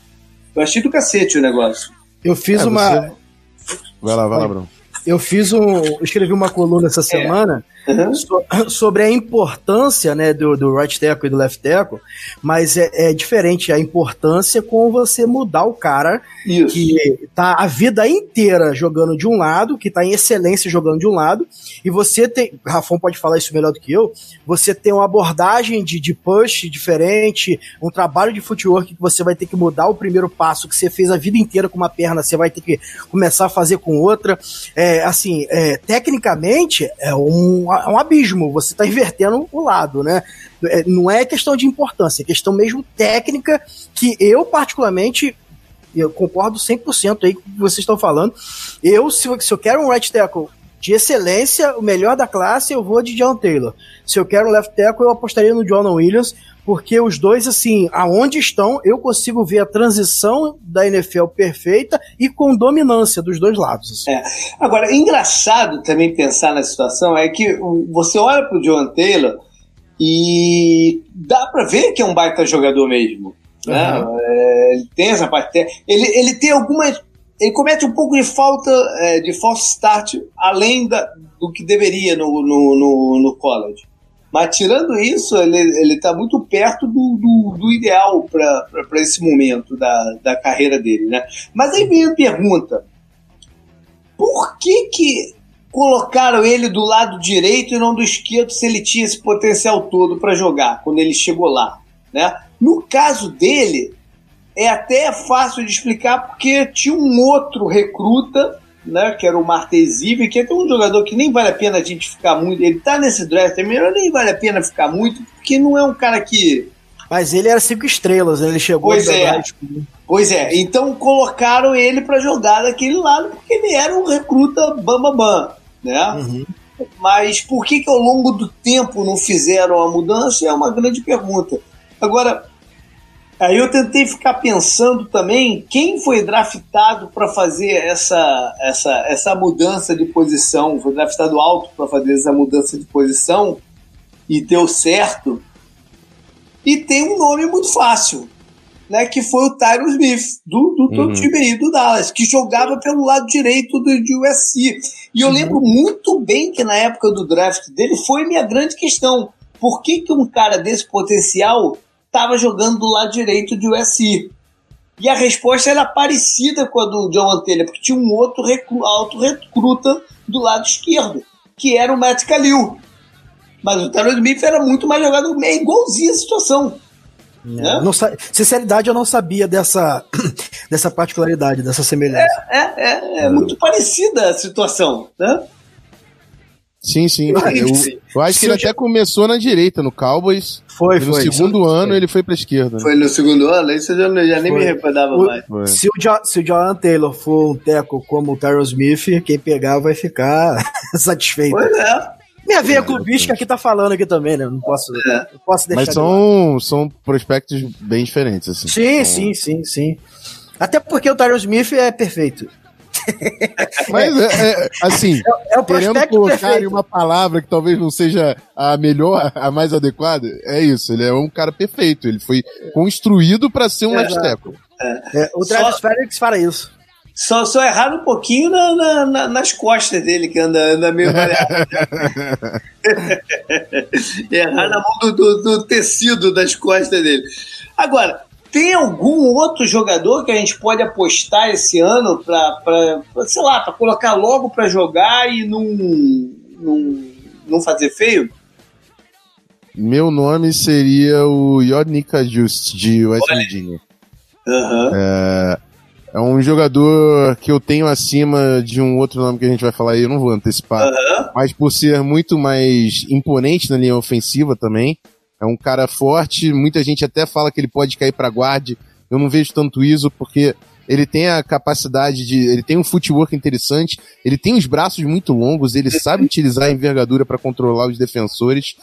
Eu 0.56 0.62
achei 0.62 0.82
do 0.82 0.90
cacete 0.90 1.38
o 1.38 1.42
negócio. 1.42 1.92
Eu 2.24 2.36
fiz 2.36 2.62
é, 2.62 2.66
uma. 2.66 2.90
Você... 2.90 3.12
Vai 4.02 4.16
lá, 4.16 4.28
vai 4.28 4.40
lá, 4.40 4.48
Bruno. 4.48 4.70
Eu 5.06 5.20
fiz 5.20 5.54
um. 5.54 5.82
escrevi 6.02 6.34
uma 6.34 6.50
coluna 6.50 6.88
essa 6.88 7.02
é. 7.02 7.04
semana 7.04 7.64
uhum. 7.90 8.14
so, 8.14 8.44
sobre 8.68 9.04
a 9.04 9.10
importância 9.10 10.14
né, 10.14 10.34
do, 10.34 10.56
do 10.56 10.76
right 10.76 11.00
tackle 11.00 11.28
e 11.28 11.30
do 11.30 11.38
left 11.38 11.60
tackle, 11.62 12.00
mas 12.42 12.78
é, 12.78 12.90
é 12.94 13.14
diferente 13.14 13.72
a 13.72 13.80
importância 13.80 14.62
com 14.62 14.92
você 14.92 15.26
mudar 15.26 15.66
o 15.66 15.74
cara 15.74 16.22
Isso. 16.46 16.74
que 16.74 17.28
tá 17.34 17.56
a 17.58 17.68
vida 17.68 18.08
inteira 18.08 18.74
jogando 18.74 19.18
de 19.18 19.28
um 19.28 19.38
lado, 19.38 19.78
que 19.78 19.90
tá 19.90 20.04
em 20.04 20.12
excelência 20.12 20.70
jogando 20.70 21.00
de 21.00 21.08
um 21.08 21.12
lado, 21.12 21.48
e 21.84 21.90
você 21.90 22.28
tem. 22.28 22.60
Rafão 22.66 23.00
pode 23.00 23.18
falar 23.18 23.38
isso 23.38 23.54
melhor 23.54 23.72
do 23.72 23.80
que 23.80 23.92
eu. 23.92 24.12
Você 24.46 24.74
tem 24.74 24.94
uma 24.94 25.06
abordagem 25.06 25.84
de, 25.84 26.00
de 26.00 26.14
push 26.14 26.70
diferente, 26.70 27.60
um 27.82 27.90
trabalho 27.90 28.34
de 28.34 28.42
footwork 28.42 28.94
que 28.94 29.02
você 29.02 29.24
vai 29.24 29.36
ter 29.36 29.46
que 29.46 29.56
mudar 29.56 29.88
o 29.88 29.96
primeiro 29.96 30.30
passo 30.30 30.68
que 30.68 30.76
você 30.76 30.90
fez 30.90 31.12
a 31.12 31.18
vida 31.18 31.38
inteira 31.38 31.70
com 31.70 31.78
uma 31.78 31.90
perna, 31.90 32.22
você 32.22 32.36
vai 32.36 32.50
ter 32.50 32.62
que 32.62 32.80
começar 33.10 33.46
a 33.46 33.50
fazer 33.50 33.78
com 33.78 33.98
outra. 34.00 34.38
É, 34.76 34.89
assim, 35.04 35.46
é, 35.50 35.78
tecnicamente 35.78 36.90
é 37.00 37.14
um 37.16 37.74
é 37.74 37.90
um 37.90 37.98
abismo, 37.98 38.52
você 38.52 38.74
está 38.74 38.86
invertendo 38.86 39.48
o 39.52 39.64
lado, 39.64 40.04
né? 40.04 40.24
É, 40.66 40.84
não 40.86 41.10
é 41.10 41.26
questão 41.26 41.56
de 41.56 41.66
importância, 41.66 42.22
é 42.22 42.26
questão 42.26 42.52
mesmo 42.54 42.84
técnica 42.96 43.62
que 43.94 44.16
eu, 44.20 44.46
particularmente, 44.46 45.36
eu 45.96 46.10
concordo 46.10 46.58
100% 46.58 47.24
aí 47.24 47.34
com 47.34 47.40
o 47.40 47.44
que 47.44 47.60
vocês 47.60 47.80
estão 47.80 47.98
falando. 47.98 48.34
Eu, 48.84 49.10
se, 49.10 49.28
se 49.40 49.54
eu 49.54 49.58
quero 49.58 49.82
um 49.82 49.90
right 49.90 50.12
tackle 50.12 50.48
de 50.80 50.94
excelência, 50.94 51.78
o 51.78 51.82
melhor 51.82 52.16
da 52.16 52.26
classe, 52.26 52.74
eu 52.74 52.84
vou 52.84 53.02
de 53.02 53.16
John 53.16 53.36
Taylor. 53.36 53.74
Se 54.06 54.20
eu 54.20 54.26
quero 54.26 54.48
um 54.48 54.52
left 54.52 54.74
tackle, 54.76 55.06
eu 55.06 55.12
apostaria 55.12 55.54
no 55.54 55.66
John 55.66 55.92
Williams, 55.94 56.36
porque 56.66 57.00
os 57.00 57.18
dois, 57.18 57.48
assim, 57.48 57.90
aonde 57.92 58.38
estão, 58.38 58.80
eu 58.86 58.98
consigo 59.00 59.44
ver 59.44 59.60
a 59.60 59.66
transição 59.66 60.58
da 60.62 60.88
NFL 60.88 61.26
perfeita 61.26 62.00
e 62.20 62.30
com 62.30 62.56
dominância 62.56 63.22
dos 63.22 63.40
dois 63.40 63.58
lados. 63.58 63.92
Assim. 63.92 64.12
É. 64.12 64.24
Agora, 64.60 64.94
engraçado 64.94 65.82
também 65.84 66.16
pensar 66.16 66.54
na 66.54 66.64
situação 66.64 67.18
é 67.18 67.28
que 67.30 67.58
você 67.92 68.18
olha 68.18 68.46
pro 68.46 68.62
John 68.62 68.88
Taylor 68.94 69.40
e 70.00 71.02
dá 71.14 71.48
para 71.48 71.66
ver 71.66 71.92
que 71.92 72.02
é 72.02 72.06
um 72.06 72.14
baita 72.14 72.46
jogador 72.46 72.88
mesmo. 72.88 73.36
Né? 73.68 74.00
Uhum. 74.00 74.18
É, 74.20 74.74
ele 74.76 74.90
tem 74.96 75.10
essa 75.10 75.28
parte. 75.28 75.58
Ele, 75.88 76.18
ele 76.18 76.36
tem 76.36 76.52
algumas. 76.52 77.02
Ele 77.40 77.52
comete 77.52 77.86
um 77.86 77.94
pouco 77.94 78.16
de 78.16 78.24
falta 78.24 78.72
é, 79.00 79.20
de 79.22 79.34
false 79.34 79.72
start 79.72 80.16
além 80.38 80.88
da, 80.88 81.08
do 81.40 81.52
que 81.52 81.64
deveria 81.64 82.16
no, 82.16 82.42
no, 82.42 82.76
no, 82.76 83.20
no 83.22 83.36
college. 83.38 83.88
Mas 84.32 84.56
tirando 84.56 85.00
isso, 85.00 85.36
ele, 85.38 85.58
ele 85.58 86.00
tá 86.00 86.14
muito 86.14 86.40
perto 86.42 86.86
do, 86.86 87.18
do, 87.20 87.58
do 87.58 87.72
ideal 87.72 88.24
para 88.24 89.02
esse 89.02 89.22
momento 89.22 89.76
da, 89.76 90.18
da 90.22 90.36
carreira 90.36 90.80
dele, 90.80 91.08
né? 91.08 91.24
Mas 91.54 91.74
aí 91.74 91.88
vem 91.88 92.06
a 92.06 92.14
pergunta: 92.14 92.86
por 94.16 94.58
que 94.60 94.86
que 94.90 95.34
colocaram 95.72 96.46
ele 96.46 96.70
do 96.70 96.84
lado 96.84 97.20
direito 97.20 97.74
e 97.74 97.80
não 97.80 97.96
do 97.96 98.04
esquerdo 98.04 98.52
se 98.52 98.66
ele 98.66 98.82
tinha 98.82 99.06
esse 99.06 99.22
potencial 99.22 99.84
todo 99.84 100.20
para 100.20 100.36
jogar 100.36 100.84
quando 100.84 101.00
ele 101.00 101.14
chegou 101.14 101.48
lá, 101.48 101.80
né? 102.14 102.36
No 102.60 102.84
caso 102.84 103.32
dele, 103.32 103.96
é 104.56 104.68
até 104.68 105.12
fácil 105.12 105.66
de 105.66 105.72
explicar 105.72 106.28
porque 106.28 106.66
tinha 106.68 106.94
um 106.94 107.20
outro 107.22 107.68
recruta 107.68 108.60
né, 108.86 109.12
que 109.12 109.28
era 109.28 109.38
o 109.38 109.46
Martesive, 109.46 110.28
que 110.28 110.40
é 110.40 110.48
um 110.52 110.68
jogador 110.68 111.04
que 111.04 111.16
nem 111.16 111.32
vale 111.32 111.50
a 111.50 111.54
pena 111.54 111.78
a 111.78 111.84
gente 111.84 112.10
ficar 112.10 112.36
muito. 112.36 112.62
Ele 112.62 112.80
tá 112.80 112.98
nesse 112.98 113.26
draft 113.28 113.56
também, 113.56 113.80
mas 113.80 113.94
nem 113.94 114.12
vale 114.12 114.32
a 114.32 114.36
pena 114.36 114.62
ficar 114.62 114.90
muito, 114.90 115.22
porque 115.36 115.60
não 115.60 115.78
é 115.78 115.84
um 115.84 115.94
cara 115.94 116.20
que. 116.22 116.70
Mas 117.10 117.34
ele 117.34 117.48
era 117.48 117.60
cinco 117.60 117.86
estrelas, 117.86 118.42
né? 118.42 118.50
ele 118.50 118.60
chegou 118.60 118.92
pois 118.92 119.08
é. 119.08 119.42
Pois 120.06 120.32
é, 120.32 120.56
então 120.56 120.96
colocaram 120.96 121.76
ele 121.76 122.02
para 122.02 122.20
jogar 122.20 122.64
daquele 122.64 122.96
lado, 122.96 123.30
porque 123.30 123.54
ele 123.54 123.74
era 123.74 123.96
um 123.98 124.06
recruta 124.06 124.74
bam, 124.76 125.16
bam, 125.16 125.52
né? 125.84 126.12
Uhum. 126.14 126.46
Mas 127.00 127.42
por 127.42 127.66
que, 127.66 127.82
que 127.82 127.90
ao 127.90 127.98
longo 127.98 128.32
do 128.32 128.48
tempo 128.48 129.04
não 129.04 129.18
fizeram 129.18 129.82
a 129.82 129.92
mudança 129.92 130.48
é 130.48 130.54
uma 130.54 130.72
grande 130.72 131.02
pergunta. 131.02 131.60
Agora, 132.00 132.49
Aí 133.40 133.58
eu 133.58 133.72
tentei 133.72 134.06
ficar 134.06 134.34
pensando 134.36 135.06
também 135.06 135.66
quem 135.70 136.02
foi 136.02 136.24
draftado 136.24 137.08
para 137.08 137.30
fazer 137.30 137.72
essa, 137.72 138.54
essa, 138.60 138.92
essa 139.08 139.34
mudança 139.34 139.96
de 139.96 140.04
posição, 140.06 140.82
foi 140.82 140.94
draftado 140.94 141.40
alto 141.40 141.70
para 141.78 141.88
fazer 141.88 142.16
essa 142.16 142.34
mudança 142.34 142.78
de 142.78 142.84
posição 142.84 143.58
e 144.28 144.42
deu 144.42 144.68
certo. 144.68 145.42
E 146.66 146.78
tem 146.78 147.10
um 147.10 147.18
nome 147.18 147.46
muito 147.46 147.72
fácil, 147.72 148.28
né, 148.90 149.06
que 149.06 149.22
foi 149.22 149.46
o 149.46 149.56
Tyron 149.56 149.88
Smith, 149.88 150.42
do, 150.46 150.76
do 150.76 151.02
uhum. 151.02 151.14
time 151.14 151.38
aí, 151.38 151.58
do 151.58 151.72
Dallas, 151.72 152.12
que 152.12 152.26
jogava 152.26 152.78
pelo 152.78 153.06
lado 153.06 153.26
direito 153.26 153.80
do, 153.80 154.04
de 154.04 154.18
USC. 154.18 154.80
E 155.16 155.22
eu 155.22 155.30
uhum. 155.30 155.34
lembro 155.34 155.62
muito 155.62 156.20
bem 156.20 156.52
que 156.52 156.66
na 156.66 156.76
época 156.76 157.10
do 157.12 157.26
draft 157.26 157.70
dele 157.70 157.96
foi 158.06 158.26
minha 158.26 158.44
grande 158.44 158.76
questão. 158.76 159.30
Por 159.62 159.82
que, 159.82 160.02
que 160.02 160.12
um 160.12 160.28
cara 160.28 160.58
desse 160.58 160.86
potencial 160.90 161.78
estava 162.20 162.38
jogando 162.38 162.80
do 162.80 162.92
lado 162.92 163.12
direito 163.12 163.58
de 163.58 163.68
USI. 163.68 164.30
E 165.00 165.08
a 165.08 165.16
resposta 165.16 165.70
era 165.70 165.86
parecida 165.86 166.68
com 166.68 166.82
a 166.82 166.86
do 166.86 167.10
John 167.10 167.32
Antelha, 167.32 167.64
porque 167.64 167.80
tinha 167.80 167.98
um 167.98 168.14
outro 168.14 168.44
recru, 168.44 168.86
alto 168.86 169.18
recruta 169.18 170.02
do 170.28 170.40
lado 170.40 170.66
esquerdo, 170.66 171.24
que 171.56 171.78
era 171.78 171.94
o 171.94 171.98
Matt 171.98 172.26
Kalil. 172.26 172.78
Mas 173.64 173.82
o 173.82 173.90
Tyron 173.90 174.10
Smith 174.10 174.44
era 174.44 174.60
muito 174.62 174.86
mais 174.88 175.02
jogado, 175.02 175.42
é 175.44 175.56
igualzinho 175.56 176.12
a 176.12 176.16
situação. 176.16 176.74
É, 177.46 177.50
né? 177.50 177.82
Não, 177.82 177.94
sinceridade, 177.94 178.90
eu 178.90 178.94
não 178.94 179.06
sabia 179.06 179.48
dessa, 179.48 180.04
dessa 180.70 180.92
particularidade, 180.92 181.64
dessa 181.64 181.84
semelhança. 181.84 182.46
É, 182.50 182.58
é, 182.58 182.82
é, 182.82 183.20
é 183.20 183.30
muito 183.30 183.56
parecida 183.56 184.30
a 184.30 184.34
situação, 184.34 185.08
né? 185.18 185.44
Sim, 186.92 187.08
sim. 187.08 187.30
Eu, 187.30 187.38
eu 188.16 188.22
acho 188.22 188.40
que 188.40 188.46
ele 188.46 188.54
até 188.54 188.74
começou 188.74 189.28
na 189.28 189.38
direita, 189.38 189.84
no 189.84 189.92
Cowboys. 189.92 190.64
Foi, 190.68 191.00
no 191.00 191.14
foi. 191.14 191.26
No 191.26 191.32
segundo 191.34 191.64
foi. 191.64 191.78
ano 191.78 191.94
ele 191.94 192.08
foi 192.08 192.24
pra 192.24 192.34
esquerda. 192.34 192.78
Né? 192.78 192.82
Foi 192.82 192.96
no 192.96 193.08
segundo 193.08 193.48
ano? 193.48 193.72
Isso 193.72 193.92
eu 193.92 193.98
já, 193.98 194.26
já 194.26 194.42
nem 194.42 194.52
me 194.52 194.64
recordava 194.64 195.18
mais. 195.18 195.46
Foi. 195.46 195.68
Se 195.68 195.88
o, 195.88 195.92
jo, 196.00 196.12
se 196.24 196.40
o 196.40 196.44
John 196.44 196.74
Taylor 196.76 197.14
for 197.14 197.52
um 197.52 197.56
teco 197.56 198.04
como 198.08 198.34
o 198.34 198.38
Tyron 198.38 198.62
Smith, 198.62 199.24
quem 199.24 199.38
pegar 199.38 199.80
vai 199.80 199.94
ficar 199.94 200.58
satisfeito. 200.96 201.52
Pois 201.52 201.72
é. 201.78 202.20
Minha 202.48 202.64
veia 202.64 202.80
é, 202.80 202.82
clubística 202.82 203.34
aqui 203.34 203.46
tá 203.46 203.60
falando 203.60 203.92
aqui 203.92 204.08
também, 204.08 204.36
né? 204.36 204.46
Não 204.46 204.60
posso, 204.60 204.92
é. 205.08 205.28
não 205.32 205.40
posso 205.46 205.68
deixar. 205.68 205.86
Mas 205.86 205.94
são, 205.94 206.60
são 206.60 206.90
prospectos 207.06 207.62
bem 207.80 208.04
diferentes, 208.04 208.50
assim. 208.50 208.68
Sim, 208.68 208.82
então... 208.82 209.06
sim, 209.06 209.34
sim, 209.36 209.64
sim. 209.64 209.98
Até 210.60 210.80
porque 210.80 211.10
o 211.10 211.16
Tyron 211.16 211.38
Smith 211.38 211.72
é 211.74 211.92
perfeito. 211.92 212.50
Mas, 213.90 214.18
é, 214.18 214.52
é, 214.52 214.70
assim, 214.82 215.22
é, 215.26 215.56
é 215.56 215.60
o 215.60 215.66
querendo 215.66 216.08
colocar 216.08 216.62
em 216.62 216.68
uma 216.68 216.84
palavra 216.84 217.42
que 217.42 217.48
talvez 217.48 217.78
não 217.78 217.90
seja 217.90 218.36
a 218.56 218.78
melhor, 218.78 219.32
a 219.36 219.52
mais 219.52 219.74
adequada, 219.74 220.28
é 220.44 220.62
isso. 220.62 220.94
Ele 220.94 221.06
é 221.06 221.14
um 221.14 221.30
cara 221.30 221.52
perfeito. 221.52 222.08
Ele 222.08 222.20
foi 222.20 222.44
construído 222.74 223.50
para 223.50 223.70
ser 223.70 223.88
um 223.88 223.96
left 223.96 224.16
tackle. 224.16 224.54
É, 225.14 225.30
o 225.36 225.46
Travis 225.46 225.76
Só... 225.76 225.90
Felix 225.90 226.18
fala 226.18 226.38
isso. 226.38 226.72
Só, 227.14 227.44
só 227.44 227.62
erraram 227.62 227.98
um 227.98 228.04
pouquinho 228.06 228.50
na, 228.50 228.74
na, 228.74 229.06
na, 229.06 229.28
nas 229.28 229.52
costas 229.52 230.02
dele, 230.02 230.30
que 230.30 230.40
anda, 230.40 230.58
anda 230.76 230.90
meio 230.90 231.12
variado. 231.12 231.48
Errar 234.32 234.70
na 234.70 234.78
mão 234.78 235.00
do, 235.02 235.12
do, 235.12 235.44
do 235.44 235.64
tecido 235.66 236.34
das 236.34 236.56
costas 236.56 237.04
dele. 237.04 237.24
Agora, 237.76 238.22
tem 238.52 238.74
algum 238.74 239.34
outro 239.34 239.66
jogador 239.66 240.26
que 240.26 240.32
a 240.32 240.36
gente 240.36 240.60
pode 240.60 240.82
apostar 240.82 241.50
esse 241.50 241.80
ano 241.80 242.24
para, 242.24 243.02
sei 243.26 243.42
lá, 243.42 243.60
para 243.60 243.74
colocar 243.74 244.16
logo 244.16 244.50
para 244.50 244.68
jogar 244.68 245.32
e 245.32 245.48
não, 245.48 245.64
não, 246.60 247.04
não 247.48 247.62
fazer 247.62 247.90
feio? 247.92 248.30
Meu 249.76 250.12
nome 250.12 250.52
seria 250.52 251.26
o 251.26 251.62
Yodnika 251.62 252.24
Just, 252.24 252.76
de 252.76 253.06
West 253.06 253.24
Olha. 253.30 253.40
Virginia. 253.40 253.80
Uhum. 254.46 254.92
É, 254.94 255.58
é, 256.16 256.20
um 256.20 256.42
jogador 256.42 257.36
que 257.38 257.52
eu 257.52 257.60
tenho 257.60 257.86
acima 257.86 258.62
de 258.64 258.82
um 258.82 258.98
outro 258.98 259.22
nome 259.22 259.38
que 259.38 259.46
a 259.46 259.50
gente 259.50 259.62
vai 259.62 259.72
falar 259.72 259.94
aí, 259.94 260.02
eu 260.02 260.10
não 260.10 260.20
vou 260.20 260.32
antecipar. 260.32 260.88
Uhum. 260.88 261.30
Mas 261.36 261.54
por 261.54 261.72
ser 261.72 262.02
muito 262.02 262.38
mais 262.38 263.06
imponente 263.10 263.70
na 263.70 263.78
linha 263.78 263.96
ofensiva 263.96 264.56
também. 264.56 264.98
É 265.42 265.46
um 265.46 265.56
cara 265.56 265.88
forte, 265.88 266.52
muita 266.52 266.84
gente 266.84 267.06
até 267.06 267.26
fala 267.26 267.52
que 267.52 267.60
ele 267.60 267.68
pode 267.68 267.98
cair 267.98 268.12
para 268.12 268.30
guarde. 268.30 268.78
Eu 269.10 269.18
não 269.18 269.30
vejo 269.30 269.54
tanto 269.54 269.84
isso 269.84 270.12
porque 270.12 270.56
ele 270.88 271.06
tem 271.06 271.28
a 271.28 271.44
capacidade 271.44 272.26
de, 272.26 272.48
ele 272.48 272.64
tem 272.64 272.76
um 272.76 272.84
footwork 272.84 273.36
interessante, 273.36 274.00
ele 274.26 274.38
tem 274.38 274.56
os 274.56 274.66
braços 274.66 275.04
muito 275.04 275.34
longos, 275.34 275.76
ele 275.76 275.92
sabe 275.92 276.26
utilizar 276.26 276.66
a 276.66 276.72
envergadura 276.72 277.24
para 277.24 277.38
controlar 277.38 277.88
os 277.88 277.98
defensores. 277.98 278.76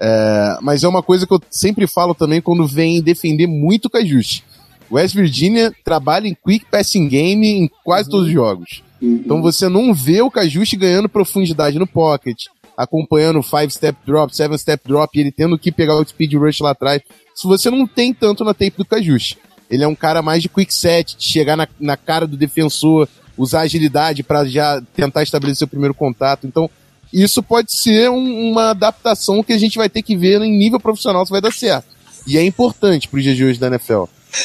É, 0.00 0.56
mas 0.62 0.82
é 0.82 0.88
uma 0.88 1.02
coisa 1.02 1.26
que 1.26 1.34
eu 1.34 1.40
sempre 1.50 1.86
falo 1.86 2.14
também 2.14 2.40
quando 2.40 2.66
vem 2.66 3.02
defender 3.02 3.46
muito 3.46 3.86
o 3.86 3.90
Cajus. 3.90 4.42
West 4.90 5.14
Virginia 5.14 5.72
trabalha 5.84 6.26
em 6.26 6.34
quick 6.34 6.64
passing 6.70 7.06
game 7.06 7.46
em 7.46 7.70
quase 7.84 8.08
uhum. 8.08 8.12
todos 8.12 8.26
os 8.26 8.32
jogos. 8.32 8.82
Uhum. 9.00 9.20
Então 9.24 9.42
você 9.42 9.68
não 9.68 9.92
vê 9.94 10.22
o 10.22 10.30
Cajus 10.30 10.72
ganhando 10.72 11.08
profundidade 11.08 11.78
no 11.78 11.86
pocket, 11.86 12.46
acompanhando 12.80 13.42
five 13.42 13.70
step 13.70 13.98
drop, 14.06 14.34
seven 14.34 14.56
step 14.56 14.82
drop, 14.86 15.18
ele 15.18 15.30
tendo 15.30 15.58
que 15.58 15.70
pegar 15.70 15.96
o 15.96 16.06
speed 16.06 16.32
rush 16.34 16.60
lá 16.60 16.70
atrás. 16.70 17.02
Se 17.34 17.46
você 17.46 17.70
não 17.70 17.86
tem 17.86 18.14
tanto 18.14 18.42
na 18.42 18.54
tape 18.54 18.74
do 18.78 18.84
Kajushi. 18.84 19.36
Ele 19.70 19.84
é 19.84 19.88
um 19.88 19.94
cara 19.94 20.20
mais 20.20 20.42
de 20.42 20.48
quick 20.48 20.72
set, 20.74 21.16
de 21.16 21.24
chegar 21.24 21.56
na, 21.56 21.68
na 21.78 21.96
cara 21.96 22.26
do 22.26 22.36
defensor, 22.36 23.06
usar 23.36 23.60
agilidade 23.60 24.22
para 24.22 24.44
já 24.44 24.82
tentar 24.96 25.22
estabelecer 25.22 25.64
o 25.64 25.70
primeiro 25.70 25.94
contato. 25.94 26.46
Então, 26.46 26.68
isso 27.12 27.42
pode 27.42 27.72
ser 27.72 28.10
um, 28.10 28.50
uma 28.50 28.70
adaptação 28.70 29.44
que 29.44 29.52
a 29.52 29.58
gente 29.58 29.78
vai 29.78 29.88
ter 29.88 30.02
que 30.02 30.16
ver 30.16 30.40
em 30.40 30.58
nível 30.58 30.80
profissional 30.80 31.24
se 31.24 31.30
vai 31.30 31.40
dar 31.40 31.52
certo. 31.52 31.86
E 32.26 32.36
é 32.36 32.44
importante 32.44 33.08
para 33.08 33.18
os 33.18 33.24
de 33.24 33.44
hoje 33.44 33.60
da 33.60 33.68
NFL. 33.68 34.04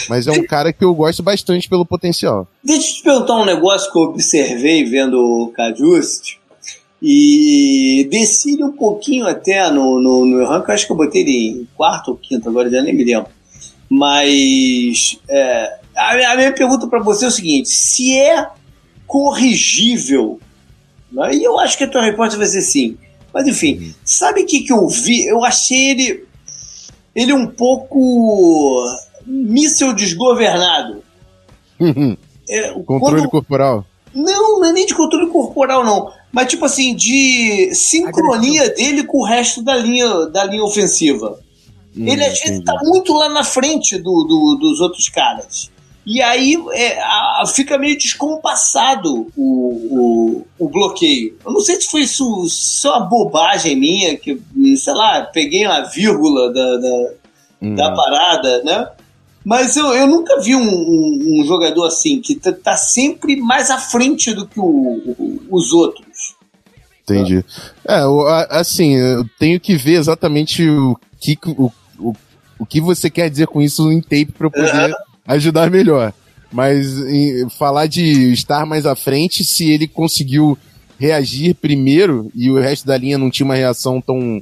Mas 0.10 0.28
é 0.28 0.32
um 0.32 0.46
cara 0.46 0.74
que 0.74 0.84
eu 0.84 0.94
gosto 0.94 1.24
bastante 1.24 1.70
pelo 1.70 1.86
potencial. 1.86 2.48
Deixa 2.64 2.88
eu 2.88 2.96
te 2.96 3.04
perguntar 3.04 3.36
um 3.36 3.46
negócio 3.46 3.92
que 3.92 3.98
eu 3.98 4.04
observei 4.04 4.84
vendo 4.84 5.16
o 5.16 5.52
Cajust 5.54 6.40
e 7.02 8.08
desci 8.10 8.64
um 8.64 8.72
pouquinho 8.72 9.28
até 9.28 9.70
no, 9.70 10.00
no, 10.00 10.26
no 10.26 10.46
ranking, 10.46 10.72
acho 10.72 10.86
que 10.88 10.92
eu 10.92 10.98
botei 10.98 11.22
ele 11.22 11.62
em 11.62 11.68
quarto 11.76 12.12
ou 12.12 12.18
quinto, 12.18 12.50
agora 12.50 12.70
já 12.70 12.82
nem 12.82 12.96
me 12.96 13.04
lembro. 13.04 13.30
Mas 13.90 15.20
é, 15.30 15.80
a, 15.96 16.32
a, 16.32 16.36
minha 16.36 16.54
pergunta 16.54 16.88
para 16.88 17.04
você 17.04 17.26
é 17.26 17.28
o 17.28 17.32
seguinte: 17.32 17.70
se 17.70 18.18
é 18.18 18.48
corrigível, 19.06 20.40
né? 21.12 21.36
e 21.36 21.44
eu 21.44 21.60
acho 21.60 21.78
que 21.78 21.84
a 21.84 21.90
tua 21.90 22.04
resposta 22.04 22.38
vai 22.38 22.48
ser 22.48 22.62
sim. 22.62 22.98
Mas 23.34 23.48
enfim, 23.48 23.78
uhum. 23.78 23.94
sabe 24.04 24.42
o 24.42 24.46
que, 24.46 24.62
que 24.62 24.72
eu 24.72 24.88
vi? 24.88 25.26
Eu 25.26 25.44
achei 25.44 25.92
ele, 25.92 26.26
ele 27.14 27.34
um 27.34 27.48
pouco 27.48 28.84
míssel 29.26 29.94
desgovernado. 29.94 31.04
Uhum. 31.80 32.16
É, 32.50 32.70
Controle 32.72 33.22
quando... 33.22 33.30
corporal. 33.30 33.86
Não, 34.14 34.62
não 34.62 34.70
é 34.70 34.72
nem 34.72 34.86
de 34.86 34.96
controle 34.96 35.30
corporal, 35.30 35.84
não. 35.84 36.10
Mas, 36.36 36.50
tipo 36.50 36.66
assim, 36.66 36.94
de 36.94 37.74
sincronia 37.74 38.70
dele 38.72 39.06
com 39.06 39.20
o 39.20 39.26
resto 39.26 39.62
da 39.62 39.74
linha, 39.78 40.26
da 40.26 40.44
linha 40.44 40.66
ofensiva. 40.66 41.40
Hum, 41.98 42.06
ele 42.06 42.26
às 42.26 42.38
vezes 42.42 42.62
tá 42.62 42.78
muito 42.84 43.14
lá 43.14 43.30
na 43.30 43.42
frente 43.42 43.98
do, 43.98 44.26
do 44.26 44.58
dos 44.60 44.82
outros 44.82 45.08
caras. 45.08 45.72
E 46.06 46.22
aí 46.22 46.62
é, 46.74 47.00
a, 47.00 47.44
fica 47.48 47.78
meio 47.78 47.98
descompassado 47.98 49.32
o, 49.34 49.40
o, 49.40 50.46
o, 50.60 50.70
bloqueio. 50.70 51.38
Eu 51.46 51.54
não 51.54 51.62
sei 51.62 51.80
se 51.80 51.88
foi 51.90 52.02
isso 52.02 52.46
só 52.50 52.98
uma 52.98 53.06
bobagem 53.06 53.80
minha, 53.80 54.18
que, 54.18 54.38
sei 54.76 54.94
lá, 54.94 55.22
peguei 55.22 55.66
uma 55.66 55.84
vírgula 55.84 56.52
da, 56.52 56.78
da, 56.78 57.12
hum. 57.62 57.76
da 57.76 57.94
parada, 57.94 58.62
né? 58.62 58.90
Mas 59.46 59.78
eu, 59.78 59.86
eu 59.94 60.06
nunca 60.06 60.42
vi 60.42 60.54
um, 60.54 60.68
um, 60.68 61.40
um 61.40 61.46
jogador 61.46 61.86
assim, 61.86 62.20
que 62.20 62.36
tá, 62.36 62.52
tá, 62.52 62.76
sempre 62.76 63.38
mais 63.38 63.72
à 63.72 63.78
frente 63.78 64.34
do 64.34 64.46
que 64.46 64.60
o, 64.60 65.40
os 65.50 65.72
outros. 65.72 66.05
Entendi. 67.06 67.46
É, 67.88 68.02
assim, 68.50 68.96
eu 68.96 69.26
tenho 69.38 69.60
que 69.60 69.76
ver 69.76 69.94
exatamente 69.94 70.68
o 70.68 70.98
que, 71.20 71.38
o, 71.46 71.72
o, 72.00 72.14
o 72.58 72.66
que 72.66 72.82
você 72.82 73.10
quer 73.10 73.30
dizer 73.30 73.48
com 73.48 73.62
isso 73.62 73.92
em 73.92 74.02
tape 74.02 74.34
para 74.36 74.48
eu 74.48 74.52
poder 74.52 74.90
uhum. 74.90 74.96
ajudar 75.28 75.70
melhor. 75.70 76.12
Mas 76.52 76.98
em, 77.00 77.48
falar 77.50 77.86
de 77.88 78.34
estar 78.34 78.66
mais 78.66 78.86
à 78.86 78.96
frente, 78.96 79.44
se 79.44 79.70
ele 79.70 79.88
conseguiu 79.88 80.58
reagir 81.00 81.56
primeiro 81.56 82.32
e 82.34 82.50
o 82.50 82.60
resto 82.60 82.88
da 82.88 82.98
linha 82.98 83.18
não 83.18 83.30
tinha 83.30 83.46
uma 83.46 83.56
reação 83.56 84.02
tão 84.02 84.42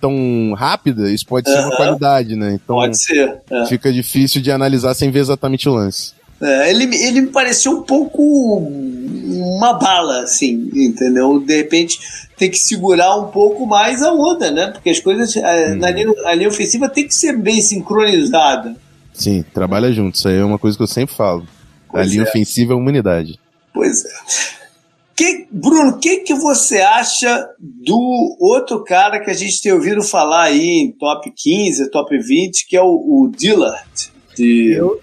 tão 0.00 0.54
rápida, 0.56 1.10
isso 1.10 1.26
pode 1.26 1.50
ser 1.50 1.58
uma 1.58 1.76
qualidade, 1.76 2.36
né? 2.36 2.54
Então, 2.62 2.76
pode 2.76 2.96
ser. 2.96 3.40
É. 3.50 3.66
Fica 3.66 3.92
difícil 3.92 4.40
de 4.40 4.50
analisar 4.50 4.94
sem 4.94 5.10
ver 5.10 5.18
exatamente 5.18 5.68
o 5.68 5.74
lance. 5.74 6.12
É, 6.40 6.70
ele, 6.70 6.84
ele 6.96 7.22
me 7.22 7.26
pareceu 7.28 7.72
um 7.72 7.82
pouco 7.82 8.22
uma 8.22 9.74
bala, 9.74 10.22
assim, 10.22 10.70
entendeu? 10.74 11.40
De 11.40 11.56
repente 11.56 11.98
tem 12.36 12.50
que 12.50 12.58
segurar 12.58 13.16
um 13.16 13.28
pouco 13.28 13.66
mais 13.66 14.02
a 14.02 14.12
onda, 14.12 14.50
né? 14.50 14.68
Porque 14.68 14.90
as 14.90 15.00
coisas 15.00 15.34
hum. 15.36 15.76
na 15.76 15.90
linha, 15.90 16.12
a 16.24 16.34
linha 16.34 16.48
ofensiva 16.48 16.88
tem 16.88 17.06
que 17.06 17.14
ser 17.14 17.36
bem 17.36 17.60
sincronizada. 17.60 18.76
Sim, 19.12 19.44
trabalha 19.52 19.92
junto. 19.92 20.14
Isso 20.14 20.28
aí 20.28 20.36
é 20.36 20.44
uma 20.44 20.58
coisa 20.58 20.76
que 20.76 20.82
eu 20.82 20.88
sempre 20.88 21.14
falo. 21.14 21.46
Pois 21.90 22.06
a 22.06 22.10
linha 22.10 22.22
é. 22.22 22.28
ofensiva 22.28 22.72
é 22.72 22.76
humanidade. 22.76 23.38
Pois 23.74 24.04
é. 24.04 24.08
Que, 25.16 25.48
Bruno, 25.50 25.96
o 25.96 25.98
que, 25.98 26.18
que 26.18 26.34
você 26.34 26.80
acha 26.80 27.48
do 27.58 28.36
outro 28.38 28.84
cara 28.84 29.18
que 29.18 29.28
a 29.28 29.34
gente 29.34 29.60
tem 29.60 29.72
ouvido 29.72 30.00
falar 30.00 30.44
aí 30.44 30.84
em 30.84 30.92
top 30.92 31.32
15, 31.34 31.90
top 31.90 32.16
20, 32.16 32.68
que 32.68 32.76
é 32.76 32.82
o, 32.82 32.86
o 32.86 33.30
Dillard? 33.36 34.12
De... 34.36 34.74
Eu, 34.74 35.00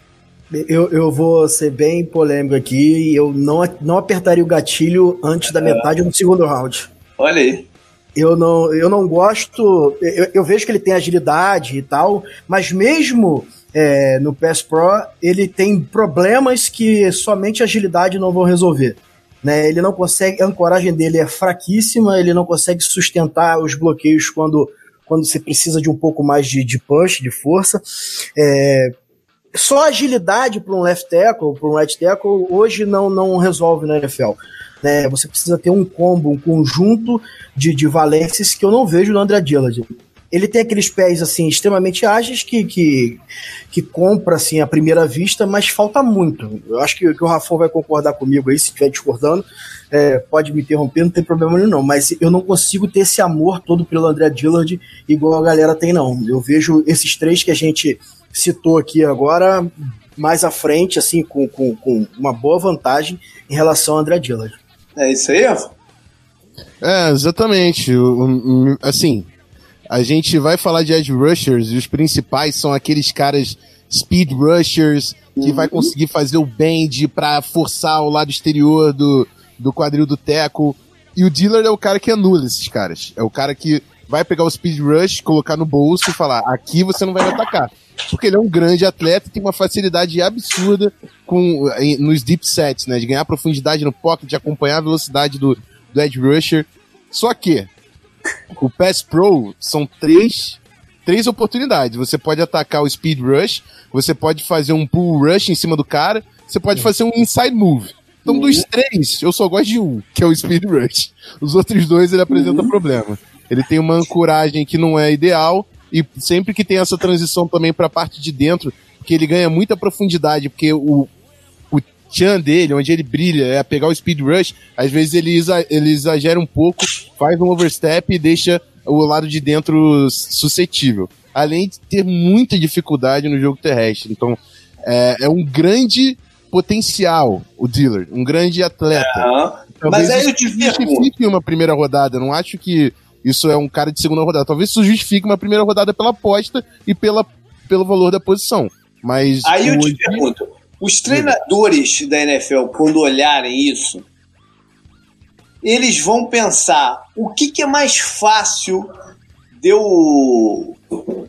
eu, 0.52 0.90
eu 0.92 1.12
vou 1.12 1.48
ser 1.48 1.72
bem 1.72 2.06
polêmico 2.06 2.56
aqui 2.56 3.12
e 3.12 3.16
eu 3.16 3.32
não, 3.34 3.62
não 3.82 3.98
apertaria 3.98 4.44
o 4.44 4.48
gatilho 4.48 5.20
antes 5.24 5.52
da 5.52 5.60
é. 5.60 5.64
metade 5.64 6.04
do 6.04 6.14
segundo 6.14 6.46
round. 6.46 6.90
Olha 7.18 7.42
aí. 7.42 7.68
Eu 8.16 8.36
não, 8.36 8.74
eu 8.74 8.90
não 8.90 9.08
gosto. 9.08 9.98
Eu, 10.02 10.28
eu 10.34 10.44
vejo 10.44 10.66
que 10.66 10.72
ele 10.72 10.80
tem 10.80 10.94
agilidade 10.94 11.78
e 11.78 11.82
tal, 11.82 12.24
mas 12.48 12.72
mesmo 12.72 13.46
é, 13.74 14.20
no 14.20 14.34
PS 14.34 14.62
Pro, 14.62 15.06
ele 15.22 15.48
tem 15.48 15.82
problemas 15.82 16.70
que 16.70 17.12
somente 17.12 17.62
agilidade 17.62 18.18
não 18.18 18.32
vão 18.32 18.44
resolver. 18.44 18.96
Né? 19.44 19.68
Ele 19.68 19.82
não 19.82 19.92
consegue, 19.92 20.42
a 20.42 20.46
ancoragem 20.46 20.94
dele 20.94 21.18
é 21.18 21.28
fraquíssima, 21.28 22.18
ele 22.20 22.34
não 22.34 22.46
consegue 22.46 22.82
sustentar 22.82 23.60
os 23.60 23.76
bloqueios 23.76 24.30
quando, 24.30 24.68
quando 25.06 25.26
você 25.26 25.40
precisa 25.40 25.82
de 25.82 25.90
um 25.90 25.96
pouco 25.96 26.24
mais 26.24 26.48
de, 26.48 26.64
de 26.64 26.80
punch, 26.80 27.22
de 27.22 27.30
força. 27.30 27.82
É, 28.38 28.92
só 29.56 29.88
agilidade 29.88 30.60
para 30.60 30.74
um 30.74 30.82
left 30.82 31.10
tackle, 31.10 31.54
para 31.54 31.70
um 31.70 31.76
right 31.76 31.98
tackle, 31.98 32.48
hoje 32.50 32.86
não, 32.86 33.10
não 33.10 33.38
resolve 33.38 33.86
na 33.86 33.98
NFL. 33.98 34.32
Né? 34.82 35.10
Você 35.10 35.28
precisa 35.28 35.58
ter 35.58 35.70
um 35.70 35.84
combo, 35.84 36.32
um 36.32 36.38
conjunto 36.38 37.22
de, 37.56 37.74
de 37.74 37.88
valências 37.88 38.54
que 38.54 38.64
eu 38.64 38.72
não 38.72 38.86
vejo 38.86 39.14
no 39.14 39.20
André 39.20 39.42
Dillard. 39.42 39.84
Ele 40.32 40.48
tem 40.48 40.62
aqueles 40.62 40.90
pés 40.90 41.22
assim 41.22 41.48
extremamente 41.48 42.06
ágeis 42.06 42.44
que, 42.44 42.64
que, 42.66 43.20
que 43.72 43.82
compra 43.82 44.36
assim 44.36 44.60
à 44.60 44.68
primeira 44.68 45.08
vista, 45.08 45.48
mas 45.48 45.70
falta 45.70 46.04
muito. 46.04 46.62
Eu 46.68 46.80
acho 46.80 46.98
que, 46.98 47.14
que 47.14 47.24
o 47.24 47.28
Rafão 47.28 47.58
vai 47.58 47.70
concordar 47.70 48.14
comigo 48.14 48.50
aí, 48.50 48.60
se 48.60 48.66
estiver 48.66 48.90
discordando. 48.90 49.46
É, 49.90 50.18
pode 50.18 50.52
me 50.52 50.62
interromper, 50.62 51.04
não 51.04 51.10
tem 51.10 51.24
problema 51.24 51.58
nenhum, 51.58 51.70
não. 51.70 51.84
Mas 51.84 52.14
eu 52.20 52.30
não 52.30 52.42
consigo 52.42 52.88
ter 52.88 53.02
esse 53.02 53.22
amor 53.22 53.62
todo 53.62 53.86
pelo 53.86 54.08
André 54.08 54.30
Dillard 54.30 54.82
igual 55.08 55.40
a 55.40 55.46
galera 55.46 55.74
tem, 55.76 55.94
não. 55.94 56.22
Eu 56.28 56.42
vejo 56.42 56.84
esses 56.86 57.16
três 57.16 57.42
que 57.42 57.52
a 57.52 57.56
gente 57.56 57.98
citou 58.36 58.78
aqui 58.78 59.04
agora 59.04 59.66
mais 60.18 60.44
à 60.44 60.52
frente, 60.52 61.00
assim, 61.00 61.24
com, 61.24 61.48
com, 61.48 61.76
com 61.76 62.08
uma 62.18 62.34
boa 62.34 62.60
vantagem 62.60 63.20
em 63.50 63.56
relação 63.56 63.96
ao 63.96 64.02
André 64.02 64.20
Dillard. 64.20 64.54
É 64.96 65.12
isso 65.12 65.32
aí, 65.32 65.46
Rafa? 65.46 65.72
É, 66.82 67.10
exatamente. 67.10 67.92
Assim, 68.82 69.26
a 69.90 70.04
gente 70.04 70.38
vai 70.38 70.58
falar 70.58 70.84
de 70.84 70.94
edge 70.94 71.12
rushers 71.12 71.70
e 71.70 71.78
os 71.78 71.88
principais 71.88 72.56
são 72.56 72.74
aqueles 72.74 73.12
caras 73.12 73.58
speed 73.92 74.32
rushers 74.32 75.14
que 75.34 75.50
uhum. 75.50 75.54
vai 75.54 75.68
conseguir 75.68 76.08
fazer 76.08 76.38
o 76.38 76.46
bend 76.46 77.08
para 77.10 77.42
forçar 77.42 78.02
o 78.02 78.10
lado 78.10 78.32
exterior 78.32 78.94
do, 78.94 79.28
do 79.60 79.74
quadril 79.74 80.06
do 80.06 80.18
teco. 80.18 80.76
E 81.16 81.24
o 81.24 81.30
dealer 81.30 81.66
é 81.66 81.70
o 81.70 81.78
cara 81.78 82.00
que 82.00 82.12
anula 82.12 82.46
esses 82.46 82.68
caras. 82.68 83.14
É 83.16 83.24
o 83.24 83.30
cara 83.30 83.54
que 83.54 83.82
vai 84.08 84.24
pegar 84.24 84.44
o 84.44 84.50
speed 84.50 84.80
rush, 84.80 85.22
colocar 85.22 85.58
no 85.58 85.66
bolso 85.66 86.10
e 86.10 86.14
falar: 86.14 86.40
aqui 86.48 86.84
você 86.84 87.06
não 87.06 87.14
vai 87.14 87.24
me 87.24 87.34
atacar. 87.34 87.72
Porque 88.10 88.28
ele 88.28 88.36
é 88.36 88.40
um 88.40 88.50
grande 88.50 88.86
atleta 88.86 89.28
e 89.28 89.32
tem 89.32 89.42
uma 89.42 89.54
facilidade 89.54 90.22
absurda 90.22 90.92
com, 91.26 91.70
nos 92.00 92.24
deep 92.24 92.46
sets, 92.46 92.88
né? 92.88 93.00
De 93.00 93.06
ganhar 93.06 93.24
profundidade 93.24 93.86
no 93.86 93.92
pocket, 93.92 94.30
de 94.30 94.36
acompanhar 94.36 94.78
a 94.78 94.82
velocidade 94.82 95.40
do, 95.40 95.58
do 95.94 96.02
edge 96.02 96.20
rusher. 96.20 96.66
Só 97.10 97.34
que 97.34 97.68
o 98.60 98.70
Pass 98.70 99.02
Pro 99.02 99.56
são 99.60 99.88
três, 100.00 100.60
três 101.06 101.28
oportunidades. 101.28 101.98
Você 101.98 102.18
pode 102.18 102.42
atacar 102.42 102.84
o 102.84 102.90
Speed 102.90 103.20
Rush, 103.20 103.64
você 103.92 104.14
pode 104.14 104.44
fazer 104.44 104.74
um 104.74 104.86
Pull 104.86 105.20
Rush 105.20 105.50
em 105.50 105.56
cima 105.56 105.78
do 105.78 105.86
cara, 105.86 106.24
você 106.48 106.60
pode 106.60 106.82
fazer 106.82 107.04
um 107.04 107.12
Inside 107.16 107.56
Move. 107.56 107.94
Então, 108.22 108.40
dos 108.40 108.64
três, 108.64 109.22
eu 109.22 109.32
só 109.32 109.48
gosto 109.48 109.68
de 109.68 109.80
um, 109.80 110.02
que 110.14 110.24
é 110.24 110.26
o 110.26 110.36
Speed 110.36 110.66
Rush. 110.66 111.14
Os 111.40 111.54
outros 111.54 111.88
dois, 111.88 112.12
ele 112.12 112.24
apresenta 112.24 112.62
uhum. 112.62 112.68
problema. 112.68 113.20
Ele 113.50 113.64
tem 113.64 113.80
uma 113.80 113.96
ancoragem 113.96 114.66
que 114.66 114.78
não 114.78 114.98
é 114.98 115.12
ideal, 115.12 115.68
e 115.92 116.04
sempre 116.18 116.54
que 116.54 116.66
tem 116.66 116.78
essa 116.78 116.98
transição 116.98 117.48
também 117.48 117.72
para 117.72 117.88
a 117.88 117.90
parte 117.90 118.22
de 118.22 118.32
dentro, 118.32 118.74
que 119.06 119.14
ele 119.14 119.28
ganha 119.28 119.50
muita 119.50 119.78
profundidade, 119.78 120.50
porque 120.50 120.74
o, 120.74 121.08
chan 122.16 122.40
dele, 122.40 122.74
onde 122.74 122.92
ele 122.92 123.04
brilha, 123.04 123.46
é 123.46 123.64
pegar 123.64 123.88
o 123.88 123.96
speed 123.96 124.22
rush, 124.22 124.56
às 124.78 124.90
vezes 124.90 125.14
ele, 125.14 125.36
exa 125.36 125.66
ele 125.70 125.90
exagera 125.92 126.40
um 126.40 126.46
pouco, 126.46 126.86
faz 127.18 127.40
um 127.40 127.50
overstep 127.50 128.14
e 128.14 128.20
deixa 128.20 128.62
o 128.86 129.04
lado 129.04 129.28
de 129.28 129.42
dentro 129.42 130.08
suscetível. 130.10 131.10
Além 131.34 131.68
de 131.68 131.80
ter 131.80 132.04
muita 132.04 132.58
dificuldade 132.58 133.28
no 133.28 133.40
jogo 133.40 133.60
terrestre. 133.62 134.12
Então, 134.12 134.38
é, 134.86 135.18
é 135.22 135.30
um 135.30 135.44
grande 135.44 136.18
potencial, 136.50 137.42
o 137.58 137.68
dealer, 137.68 138.08
um 138.12 138.24
grande 138.24 138.64
atleta. 138.64 139.66
É, 139.84 139.90
mas 139.90 140.10
aí 140.10 140.24
eu 140.24 140.34
te 140.34 140.48
justifique 140.48 141.26
uma 141.26 141.42
primeira 141.42 141.74
rodada. 141.74 142.18
Não 142.18 142.32
acho 142.32 142.58
que 142.58 142.94
isso 143.26 143.50
é 143.50 143.58
um 143.58 143.68
cara 143.68 143.92
de 143.92 144.00
segunda 144.00 144.22
rodada. 144.22 144.46
Talvez 144.46 144.70
isso 144.70 144.84
justifique 144.84 145.26
uma 145.26 145.38
primeira 145.38 145.64
rodada 145.64 145.92
pela 145.92 146.12
aposta 146.12 146.64
e 146.86 146.94
pela, 146.94 147.26
pelo 147.68 147.84
valor 147.84 148.12
da 148.12 148.20
posição. 148.20 148.70
Mas 149.04 149.44
aí 149.46 149.68
eu 149.68 149.80
te 149.80 149.96
pergunto, 149.96 150.48
os 150.80 151.02
treinadores 151.02 152.08
da 152.08 152.20
NFL, 152.20 152.66
quando 152.68 153.00
olharem 153.00 153.68
isso, 153.68 154.04
eles 155.64 156.00
vão 156.00 156.28
pensar 156.28 157.02
o 157.16 157.34
que, 157.34 157.50
que 157.50 157.64
é 157.64 157.66
mais 157.66 157.98
fácil 157.98 158.88
de 159.60 159.70
eu, 159.70 160.76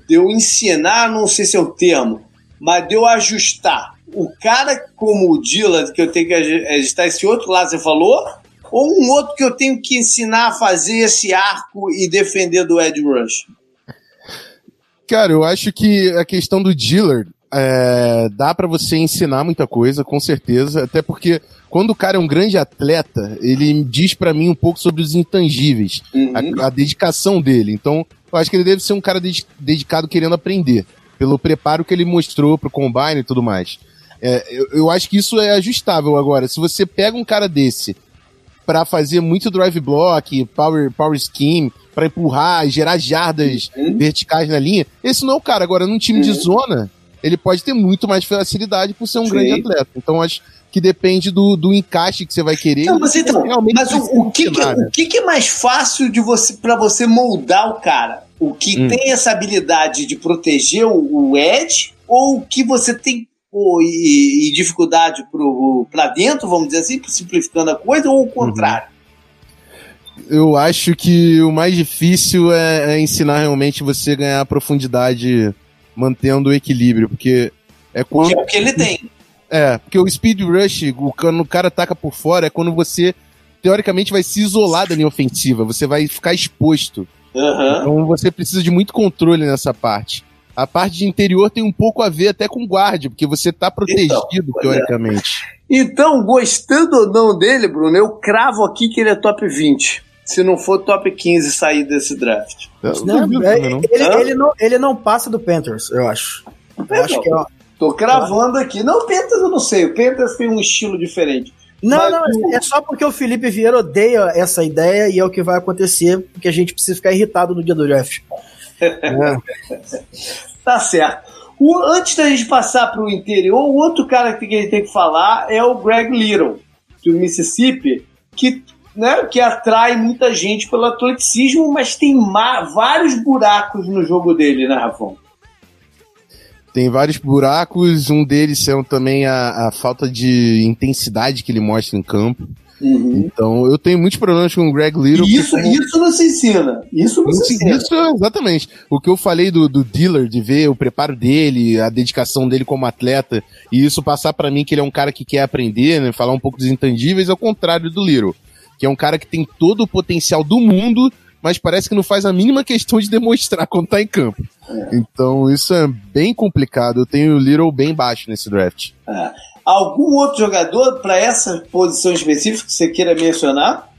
de 0.06 0.14
eu 0.14 0.28
ensinar, 0.28 1.10
não 1.10 1.26
sei 1.26 1.46
se 1.46 1.56
é 1.56 1.60
o 1.60 1.72
termo, 1.72 2.20
mas 2.60 2.86
de 2.86 2.94
eu 2.94 3.06
ajustar. 3.06 3.94
O 4.14 4.30
cara 4.42 4.86
como 4.94 5.32
o 5.32 5.40
Dillard, 5.40 5.92
que 5.94 6.02
eu 6.02 6.12
tenho 6.12 6.28
que 6.28 6.34
ajustar 6.34 7.06
esse 7.06 7.26
outro 7.26 7.50
lado 7.50 7.70
você 7.70 7.78
falou, 7.78 8.26
ou 8.70 8.86
um 8.86 9.10
outro 9.10 9.34
que 9.34 9.44
eu 9.44 9.50
tenho 9.50 9.80
que 9.80 9.98
ensinar 9.98 10.48
a 10.48 10.52
fazer 10.52 10.98
esse 10.98 11.32
arco 11.32 11.90
e 11.90 12.08
defender 12.08 12.64
do 12.64 12.80
Ed 12.80 13.00
Rush? 13.00 13.46
Cara, 15.08 15.32
eu 15.32 15.44
acho 15.44 15.72
que 15.72 16.10
a 16.16 16.24
questão 16.24 16.62
do 16.62 16.74
Dillard 16.74 17.30
é, 17.52 18.28
dá 18.32 18.54
para 18.54 18.66
você 18.66 18.96
ensinar 18.96 19.44
muita 19.44 19.66
coisa, 19.66 20.04
com 20.04 20.18
certeza, 20.18 20.84
até 20.84 21.00
porque 21.00 21.40
quando 21.70 21.90
o 21.90 21.94
cara 21.94 22.16
é 22.16 22.20
um 22.20 22.26
grande 22.26 22.58
atleta, 22.58 23.38
ele 23.40 23.84
diz 23.84 24.14
para 24.14 24.34
mim 24.34 24.48
um 24.48 24.54
pouco 24.54 24.78
sobre 24.78 25.02
os 25.02 25.14
intangíveis, 25.14 26.02
uhum. 26.12 26.60
a, 26.60 26.66
a, 26.66 26.70
dedicação 26.70 27.40
dele. 27.40 27.72
Então, 27.72 28.04
eu 28.32 28.38
acho 28.38 28.50
que 28.50 28.56
ele 28.56 28.64
deve 28.64 28.82
ser 28.82 28.92
um 28.92 29.00
cara 29.00 29.20
dedicado 29.58 30.08
querendo 30.08 30.34
aprender, 30.34 30.84
pelo 31.18 31.38
preparo 31.38 31.84
que 31.84 31.94
ele 31.94 32.04
mostrou 32.04 32.58
pro 32.58 32.70
combine 32.70 33.20
e 33.20 33.24
tudo 33.24 33.42
mais. 33.42 33.78
É, 34.20 34.44
eu, 34.50 34.68
eu, 34.72 34.90
acho 34.90 35.08
que 35.08 35.18
isso 35.18 35.38
é 35.38 35.50
ajustável 35.52 36.16
agora. 36.16 36.48
Se 36.48 36.58
você 36.58 36.86
pega 36.86 37.16
um 37.16 37.24
cara 37.24 37.48
desse 37.48 37.94
para 38.66 38.84
fazer 38.84 39.20
muito 39.20 39.50
drive 39.50 39.80
block, 39.80 40.44
power, 40.46 40.90
power 40.90 41.18
scheme, 41.18 41.72
para 41.94 42.06
empurrar, 42.06 42.68
gerar 42.68 42.98
jardas 42.98 43.70
uhum. 43.74 43.96
verticais 43.96 44.48
na 44.48 44.58
linha, 44.58 44.86
esse 45.02 45.24
não 45.24 45.34
é 45.34 45.36
o 45.36 45.40
cara. 45.40 45.64
Agora, 45.64 45.86
num 45.86 45.98
time 45.98 46.18
uhum. 46.18 46.24
de 46.24 46.32
zona, 46.32 46.90
ele 47.22 47.36
pode 47.36 47.62
ter 47.62 47.72
muito 47.72 48.06
mais 48.06 48.24
facilidade 48.24 48.92
por 48.92 49.06
ser 49.06 49.20
um 49.20 49.24
Sim. 49.24 49.30
grande 49.30 49.52
atleta. 49.52 49.88
Então 49.96 50.20
acho 50.20 50.42
que 50.70 50.80
depende 50.80 51.30
do, 51.30 51.56
do 51.56 51.72
encaixe 51.72 52.26
que 52.26 52.34
você 52.34 52.42
vai 52.42 52.56
querer. 52.56 52.84
Não, 52.84 52.98
mas 52.98 53.14
então, 53.14 53.42
mas 53.72 53.92
o, 53.92 54.20
o, 54.20 54.30
que, 54.30 54.50
que, 54.50 54.60
o 54.60 54.90
que, 54.90 55.06
que, 55.06 55.18
é 55.18 55.24
mais 55.24 55.48
fácil 55.48 56.10
de 56.12 56.20
você 56.20 56.54
para 56.54 56.76
você 56.76 57.06
moldar 57.06 57.70
o 57.70 57.80
cara? 57.80 58.24
O 58.38 58.52
que 58.52 58.78
hum. 58.78 58.88
tem 58.88 59.10
essa 59.10 59.30
habilidade 59.30 60.04
de 60.04 60.16
proteger 60.16 60.86
o, 60.86 61.30
o 61.30 61.38
Edge 61.38 61.94
ou 62.06 62.38
o 62.38 62.40
que 62.42 62.62
você 62.62 62.92
tem 62.92 63.26
e, 63.80 64.50
e, 64.50 64.52
dificuldade 64.52 65.24
para 65.90 66.08
dentro, 66.08 66.48
vamos 66.48 66.68
dizer 66.68 66.80
assim, 66.80 67.00
simplificando 67.06 67.70
a 67.70 67.76
coisa, 67.76 68.10
ou 68.10 68.24
o 68.24 68.28
contrário? 68.28 68.88
Uhum. 68.88 70.24
Eu 70.28 70.56
acho 70.56 70.94
que 70.94 71.40
o 71.42 71.52
mais 71.52 71.76
difícil 71.76 72.52
é, 72.52 72.94
é 72.94 73.00
ensinar 73.00 73.40
realmente 73.40 73.82
você 73.82 74.16
ganhar 74.16 74.44
profundidade 74.46 75.54
mantendo 75.94 76.50
o 76.50 76.52
equilíbrio, 76.52 77.08
porque 77.08 77.52
é 77.94 78.04
quando. 78.04 78.28
Que 78.28 78.34
é 78.34 78.42
o 78.42 78.46
que 78.46 78.56
ele 78.56 78.72
tem. 78.72 79.10
É, 79.48 79.78
porque 79.78 79.98
o 79.98 80.08
speed 80.08 80.40
rush, 80.42 80.92
o, 80.96 81.12
quando 81.12 81.40
o 81.40 81.46
cara 81.46 81.68
ataca 81.68 81.94
por 81.94 82.14
fora, 82.14 82.46
é 82.46 82.50
quando 82.50 82.72
você, 82.74 83.14
teoricamente, 83.62 84.12
vai 84.12 84.22
se 84.22 84.40
isolar 84.42 84.88
da 84.88 84.94
linha 84.94 85.06
ofensiva, 85.06 85.64
você 85.64 85.86
vai 85.86 86.06
ficar 86.08 86.34
exposto. 86.34 87.06
Uhum. 87.34 87.80
Então 87.80 88.06
você 88.06 88.30
precisa 88.30 88.62
de 88.62 88.70
muito 88.70 88.92
controle 88.92 89.46
nessa 89.46 89.72
parte. 89.72 90.24
A 90.56 90.66
parte 90.66 90.96
de 90.96 91.06
interior 91.06 91.50
tem 91.50 91.62
um 91.62 91.72
pouco 91.72 92.02
a 92.02 92.08
ver 92.08 92.28
até 92.28 92.48
com 92.48 92.66
guarda, 92.66 93.10
porque 93.10 93.26
você 93.26 93.52
tá 93.52 93.70
protegido, 93.70 94.24
então, 94.32 94.60
teoricamente. 94.60 95.44
É. 95.70 95.78
Então, 95.78 96.24
gostando 96.24 96.96
ou 96.96 97.12
não 97.12 97.38
dele, 97.38 97.68
Bruno, 97.68 97.96
eu 97.96 98.10
cravo 98.10 98.64
aqui 98.64 98.88
que 98.88 99.00
ele 99.00 99.10
é 99.10 99.16
top 99.16 99.46
20 99.46 100.04
se 100.24 100.42
não 100.42 100.58
for 100.58 100.78
top 100.80 101.08
15 101.08 101.52
sair 101.52 101.84
desse 101.84 102.16
draft. 102.18 102.66
Não, 102.82 103.26
não, 103.28 103.42
é, 103.44 103.58
ele, 103.58 103.80
ele, 104.20 104.34
não, 104.34 104.52
ele 104.58 104.76
não 104.76 104.96
passa 104.96 105.30
do 105.30 105.38
Panthers, 105.38 105.88
eu 105.92 106.08
acho. 106.08 106.44
Eu 106.76 106.96
é, 106.96 107.00
acho 107.00 107.20
que 107.20 107.32
é, 107.32 107.44
Tô 107.78 107.92
cravando 107.92 108.58
aqui. 108.58 108.82
Não, 108.82 108.98
o 109.00 109.06
Panthers 109.06 109.40
eu 109.40 109.50
não 109.50 109.60
sei. 109.60 109.84
O 109.84 109.94
Panthers 109.94 110.36
tem 110.36 110.48
um 110.48 110.58
estilo 110.58 110.98
diferente. 110.98 111.52
Não, 111.82 111.98
Mas, 111.98 112.36
não, 112.38 112.54
é 112.54 112.60
só 112.60 112.80
porque 112.80 113.04
o 113.04 113.12
Felipe 113.12 113.50
Vieira 113.50 113.78
odeia 113.78 114.32
essa 114.34 114.64
ideia 114.64 115.10
e 115.10 115.18
é 115.18 115.24
o 115.24 115.30
que 115.30 115.42
vai 115.42 115.58
acontecer, 115.58 116.18
porque 116.32 116.48
a 116.48 116.52
gente 116.52 116.72
precisa 116.72 116.96
ficar 116.96 117.12
irritado 117.12 117.54
no 117.54 117.62
dia 117.62 117.74
do 117.74 117.86
draft. 117.86 118.20
É. 118.80 119.38
Tá 120.64 120.78
certo. 120.80 121.30
O, 121.58 121.78
antes 121.78 122.16
da 122.16 122.28
gente 122.28 122.44
passar 122.46 122.88
para 122.88 123.02
o 123.02 123.08
interior, 123.08 123.64
o 123.64 123.76
outro 123.76 124.06
cara 124.06 124.34
que 124.34 124.44
a 124.44 124.60
gente 124.60 124.70
tem 124.70 124.82
que 124.82 124.92
falar 124.92 125.46
é 125.50 125.62
o 125.62 125.76
Greg 125.76 126.10
Little, 126.10 126.60
do 127.04 127.12
Mississippi, 127.14 128.04
que 128.34 128.62
né, 128.96 129.24
que 129.26 129.40
atrai 129.40 129.96
muita 129.96 130.34
gente 130.34 130.68
pelo 130.68 130.86
atleticismo, 130.86 131.70
mas 131.70 131.96
tem 131.96 132.16
vários 132.74 133.22
buracos 133.22 133.86
no 133.86 134.02
jogo 134.02 134.32
dele, 134.32 134.66
né, 134.66 134.74
Rafão? 134.74 135.16
Tem 136.72 136.88
vários 136.90 137.18
buracos, 137.18 138.10
um 138.10 138.24
deles 138.24 138.58
são 138.58 138.82
também 138.82 139.26
a, 139.26 139.68
a 139.68 139.72
falta 139.72 140.08
de 140.08 140.62
intensidade 140.64 141.42
que 141.42 141.52
ele 141.52 141.60
mostra 141.60 141.98
em 141.98 142.02
campo. 142.02 142.48
Uhum. 142.80 143.24
Então, 143.26 143.66
eu 143.66 143.78
tenho 143.78 143.98
muitos 143.98 144.18
problemas 144.18 144.54
com 144.54 144.68
o 144.68 144.72
Greg 144.72 144.98
Little. 144.98 145.26
Isso, 145.26 145.52
como... 145.52 145.66
isso 145.66 145.98
não 145.98 146.10
se 146.10 146.26
ensina. 146.26 146.82
Isso 146.92 147.22
não 147.22 147.30
isso, 147.30 147.44
se 147.44 147.54
ensina. 147.54 147.76
Isso, 147.76 147.94
exatamente. 148.14 148.68
O 148.90 149.00
que 149.00 149.08
eu 149.08 149.16
falei 149.16 149.50
do, 149.50 149.68
do 149.68 149.82
dealer, 149.82 150.28
de 150.28 150.40
ver 150.40 150.68
o 150.68 150.76
preparo 150.76 151.16
dele, 151.16 151.80
a 151.80 151.88
dedicação 151.88 152.48
dele 152.48 152.64
como 152.64 152.86
atleta, 152.86 153.42
e 153.72 153.84
isso 153.84 154.02
passar 154.02 154.32
para 154.32 154.50
mim 154.50 154.64
que 154.64 154.74
ele 154.74 154.80
é 154.80 154.84
um 154.84 154.90
cara 154.90 155.12
que 155.12 155.24
quer 155.24 155.42
aprender, 155.42 156.00
né, 156.00 156.12
falar 156.12 156.32
um 156.32 156.40
pouco 156.40 156.58
dos 156.58 156.66
intangíveis, 156.66 157.30
ao 157.30 157.36
contrário 157.36 157.90
do 157.90 158.04
Little 158.04 158.34
que 158.78 158.86
é 158.86 158.88
um 158.88 158.96
cara 158.96 159.18
que 159.18 159.26
tem 159.26 159.46
todo 159.58 159.82
o 159.82 159.88
potencial 159.88 160.44
do 160.44 160.60
mundo, 160.60 161.12
mas 161.42 161.58
parece 161.58 161.88
que 161.88 161.94
não 161.94 162.02
faz 162.02 162.24
a 162.24 162.32
mínima 162.32 162.64
questão 162.64 162.98
de 162.98 163.08
demonstrar 163.08 163.66
quando 163.66 163.88
tá 163.88 164.00
em 164.00 164.06
campo. 164.06 164.42
É. 164.68 164.96
Então 164.96 165.50
isso 165.50 165.72
é 165.74 165.86
bem 165.86 166.34
complicado. 166.34 167.00
Eu 167.00 167.06
tenho 167.06 167.36
o 167.36 167.38
Little 167.38 167.72
bem 167.72 167.94
baixo 167.94 168.28
nesse 168.28 168.50
draft. 168.50 168.90
É. 169.08 169.30
Algum 169.66 170.14
outro 170.14 170.38
jogador 170.38 171.00
para 171.00 171.18
essa 171.18 171.64
posição 171.72 172.12
específica 172.12 172.64
que 172.64 172.72
você 172.72 172.86
queira 172.86 173.16
mencionar? 173.16 173.90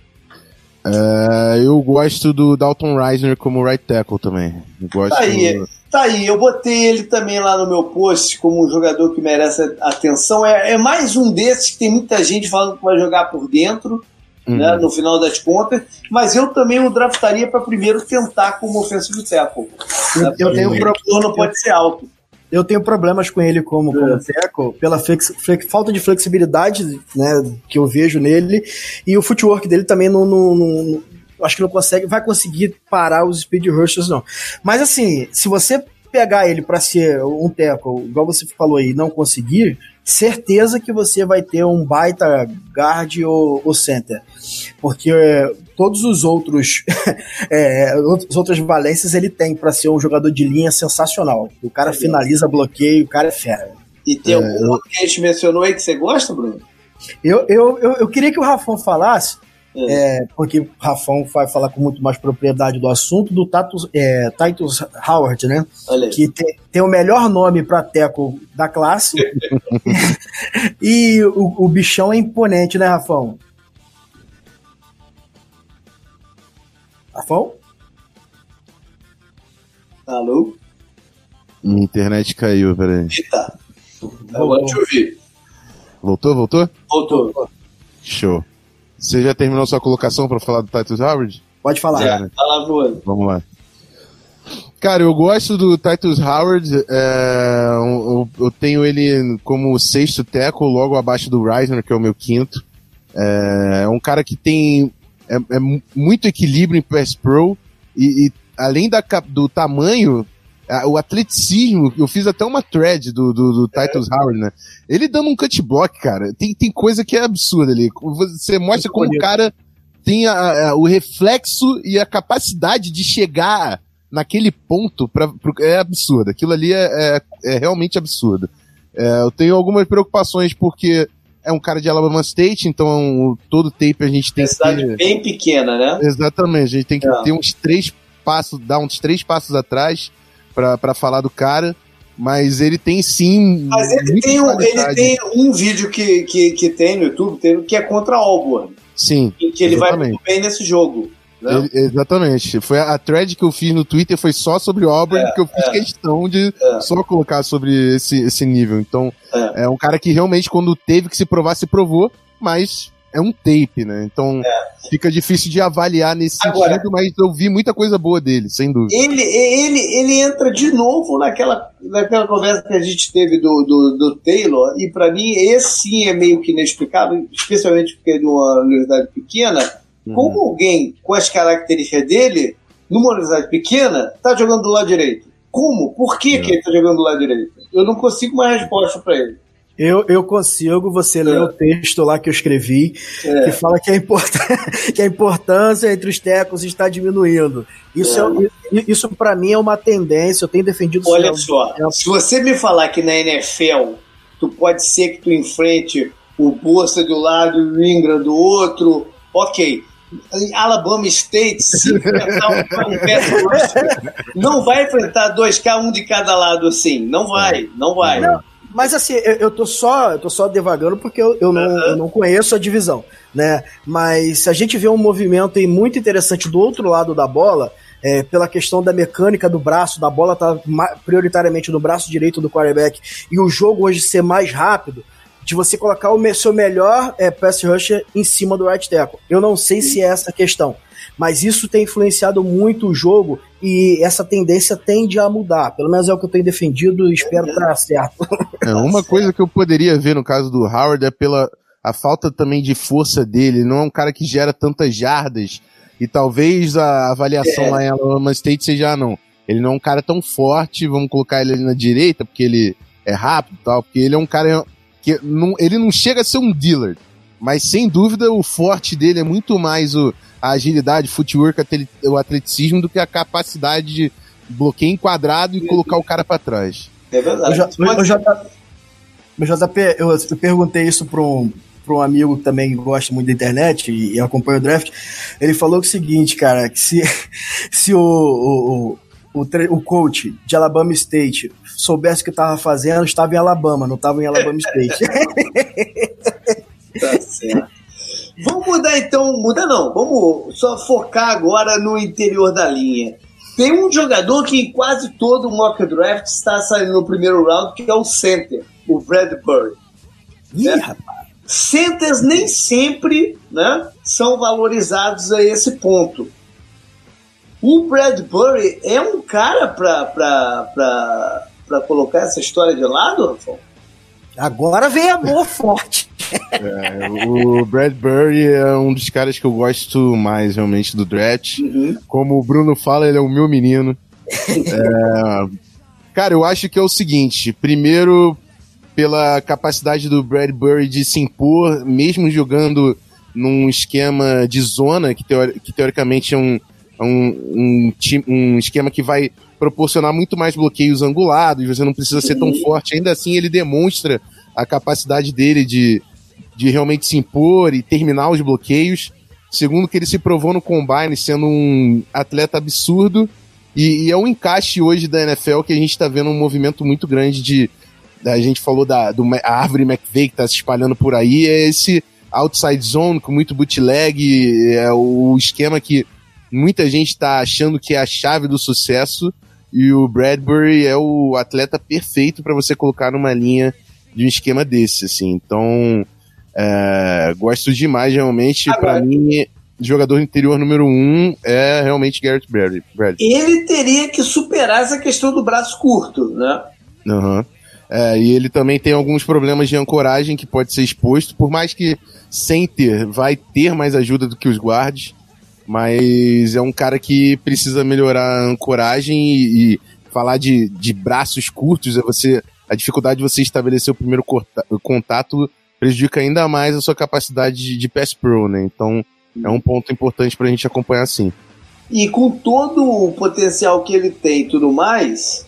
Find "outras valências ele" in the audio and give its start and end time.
48.38-49.30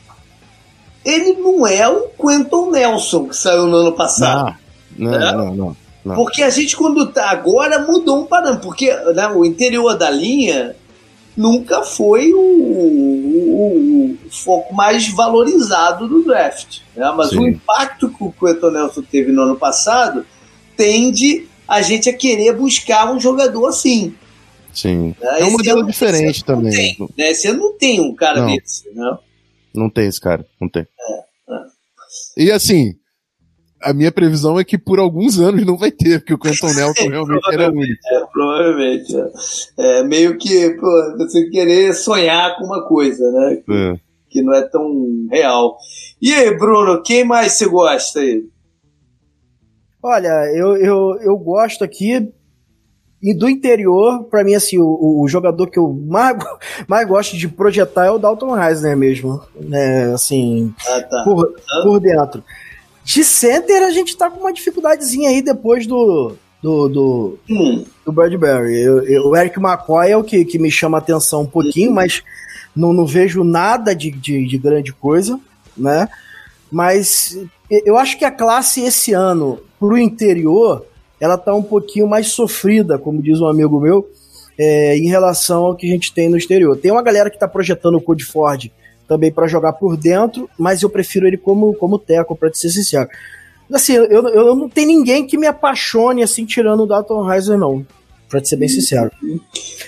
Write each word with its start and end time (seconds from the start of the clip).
ele 1.04 1.34
não 1.34 1.68
é 1.68 1.88
o 1.88 2.08
Quentin 2.10 2.72
Nelson 2.72 3.28
que 3.28 3.36
saiu 3.36 3.68
no 3.68 3.78
ano 3.78 3.92
passado. 3.92 4.56
Não, 4.98 5.12
não, 5.12 5.20
né? 5.20 5.32
não, 5.32 5.56
não. 5.56 5.78
Não. 6.04 6.16
Porque 6.16 6.42
a 6.42 6.50
gente, 6.50 6.76
quando 6.76 7.12
tá 7.12 7.30
agora, 7.30 7.80
mudou 7.80 8.22
um 8.22 8.26
parâmetro. 8.26 8.62
Porque 8.62 8.94
né, 9.14 9.28
o 9.28 9.44
interior 9.46 9.98
da 9.98 10.10
linha 10.10 10.76
nunca 11.36 11.84
foi 11.84 12.34
o, 12.34 12.40
o, 12.40 14.12
o 14.12 14.18
foco 14.30 14.74
mais 14.74 15.08
valorizado 15.10 16.08
do 16.08 16.24
draft. 16.24 16.80
Né? 16.96 17.12
Mas 17.16 17.30
Sim. 17.30 17.40
o 17.40 17.48
impacto 17.48 18.10
que 18.10 18.24
o 18.24 18.32
Quentin 18.32 18.72
Nelson 18.72 19.02
teve 19.02 19.32
no 19.32 19.44
ano 19.44 19.56
passado 19.56 20.26
tende 20.76 21.48
a 21.68 21.82
gente 21.82 22.10
a 22.10 22.14
querer 22.14 22.54
buscar 22.54 23.12
um 23.12 23.20
jogador 23.20 23.68
assim. 23.68 24.16
Sim. 24.74 25.16
Né? 25.20 25.42
É 25.42 25.46
um 25.46 25.52
modelo 25.52 25.80
ano, 25.80 25.88
diferente 25.88 26.44
também. 26.44 26.72
Tem, 26.72 27.10
né? 27.18 27.34
Você 27.34 27.54
não 27.54 27.78
tem 27.78 28.00
um 28.00 28.14
cara 28.16 28.42
não. 28.42 28.56
desse, 28.56 28.90
né? 28.94 29.18
Não 29.74 29.90
tem 29.90 30.08
esse 30.08 30.20
cara, 30.20 30.46
não 30.60 30.68
tem. 30.68 30.84
É, 30.84 31.54
é. 31.54 32.46
E 32.46 32.52
assim, 32.52 32.96
a 33.82 33.94
minha 33.94 34.12
previsão 34.12 34.60
é 34.60 34.64
que 34.64 34.78
por 34.78 35.00
alguns 35.00 35.40
anos 35.40 35.66
não 35.66 35.78
vai 35.78 35.92
ter, 35.92 36.20
porque 36.20 36.34
o 36.34 36.38
Quentin 36.38 36.76
Nelson 36.76 37.08
realmente 37.10 37.54
era 37.54 37.72
único. 37.72 38.00
É, 38.12 38.26
provavelmente. 38.32 39.16
É. 39.78 40.00
é. 40.00 40.04
meio 40.04 40.38
que 40.38 40.70
pô, 40.72 41.18
você 41.18 41.50
querer 41.50 41.94
sonhar 41.94 42.58
com 42.58 42.66
uma 42.66 42.88
coisa, 42.88 43.32
né? 43.32 43.62
Que, 43.66 43.74
é. 43.74 43.96
que 44.30 44.42
não 44.42 44.54
é 44.54 44.62
tão 44.64 45.28
real. 45.32 45.78
E 46.22 46.34
aí, 46.34 46.58
Bruno, 46.58 47.02
quem 47.02 47.24
mais 47.24 47.54
você 47.54 47.68
gosta 47.68 48.20
aí? 48.20 48.44
Olha, 50.02 50.52
eu, 50.56 50.78
eu, 50.78 51.18
eu 51.22 51.38
gosto 51.38 51.84
aqui 51.84 52.32
e 53.22 53.34
do 53.34 53.50
interior, 53.50 54.24
para 54.26 54.46
mim, 54.46 54.56
assim, 54.56 54.78
o, 54.80 55.22
o, 55.22 55.28
jogador 55.28 55.70
que 55.70 55.78
eu 55.78 55.94
mais, 55.94 56.38
mais 56.88 57.06
gosto 57.08 57.36
de 57.36 57.50
projetar 57.50 58.06
é 58.06 58.12
o 58.12 58.18
Dalton 58.18 58.54
Reisner 58.54 58.96
mesmo. 58.96 59.42
Né, 59.60 60.14
assim, 60.14 60.74
ah, 60.88 61.02
tá. 61.02 61.24
por, 61.26 61.54
por 61.84 62.00
dentro. 62.00 62.44
De 63.10 63.24
center, 63.24 63.82
a 63.82 63.90
gente 63.90 64.16
tá 64.16 64.30
com 64.30 64.40
uma 64.42 64.54
dificuldadezinha 64.54 65.32
aí 65.32 65.42
depois 65.42 65.88
do. 65.88 66.36
Do, 66.62 66.88
do, 66.90 67.40
hum. 67.50 67.84
do 68.06 68.12
Bradbury. 68.12 68.80
Eu, 68.84 69.04
eu, 69.08 69.28
o 69.30 69.36
Eric 69.36 69.58
McCoy 69.58 70.12
é 70.12 70.18
o 70.18 70.24
que, 70.24 70.46
que 70.46 70.60
me 70.60 70.70
chama 70.70 70.98
a 70.98 71.02
atenção 71.02 71.42
um 71.42 71.48
pouquinho, 71.48 71.92
mas 71.92 72.22
não, 72.76 72.94
não 72.94 73.08
vejo 73.08 73.44
nada 73.44 73.96
de, 73.96 74.12
de, 74.12 74.46
de 74.46 74.58
grande 74.60 74.94
coisa, 74.94 75.40
né? 75.76 76.08
Mas 76.72 77.36
eu 77.72 77.98
acho 77.98 78.16
que 78.16 78.26
a 78.26 78.32
classe 78.32 78.82
esse 78.82 79.12
ano, 79.12 79.60
pro 79.80 79.98
interior, 79.98 80.86
ela 81.20 81.36
tá 81.38 81.56
um 81.56 81.64
pouquinho 81.64 82.08
mais 82.08 82.28
sofrida, 82.28 83.00
como 83.00 83.24
diz 83.24 83.42
um 83.42 83.48
amigo 83.48 83.80
meu, 83.80 84.08
é, 84.56 84.96
em 84.98 85.08
relação 85.08 85.64
ao 85.64 85.76
que 85.76 85.88
a 85.88 85.90
gente 85.90 86.14
tem 86.14 86.30
no 86.30 86.38
exterior. 86.38 86.78
Tem 86.78 86.92
uma 86.92 87.02
galera 87.02 87.32
que 87.32 87.40
tá 87.40 87.48
projetando 87.48 87.96
o 87.96 88.02
Code 88.02 88.26
Ford 88.26 88.70
também 89.10 89.32
para 89.32 89.48
jogar 89.48 89.74
por 89.74 89.98
dentro, 89.98 90.48
mas 90.58 90.84
eu 90.84 90.90
prefiro 90.90 91.28
ele 91.28 91.36
como, 91.36 91.74
como 91.74 91.98
teco, 91.98 92.36
para 92.36 92.54
ser 92.54 92.70
sincero. 92.70 93.10
Assim, 93.74 93.94
eu, 93.94 94.28
eu 94.30 94.56
não 94.56 94.70
tenho 94.70 94.88
ninguém 94.88 95.26
que 95.26 95.38
me 95.38 95.48
apaixone 95.48 96.22
assim, 96.22 96.46
tirando 96.46 96.84
o 96.84 96.88
Dalton 96.88 97.32
Heiser, 97.32 97.58
não. 97.58 97.86
Pra 98.30 98.44
ser 98.44 98.58
bem 98.58 98.70
sincero. 98.70 99.10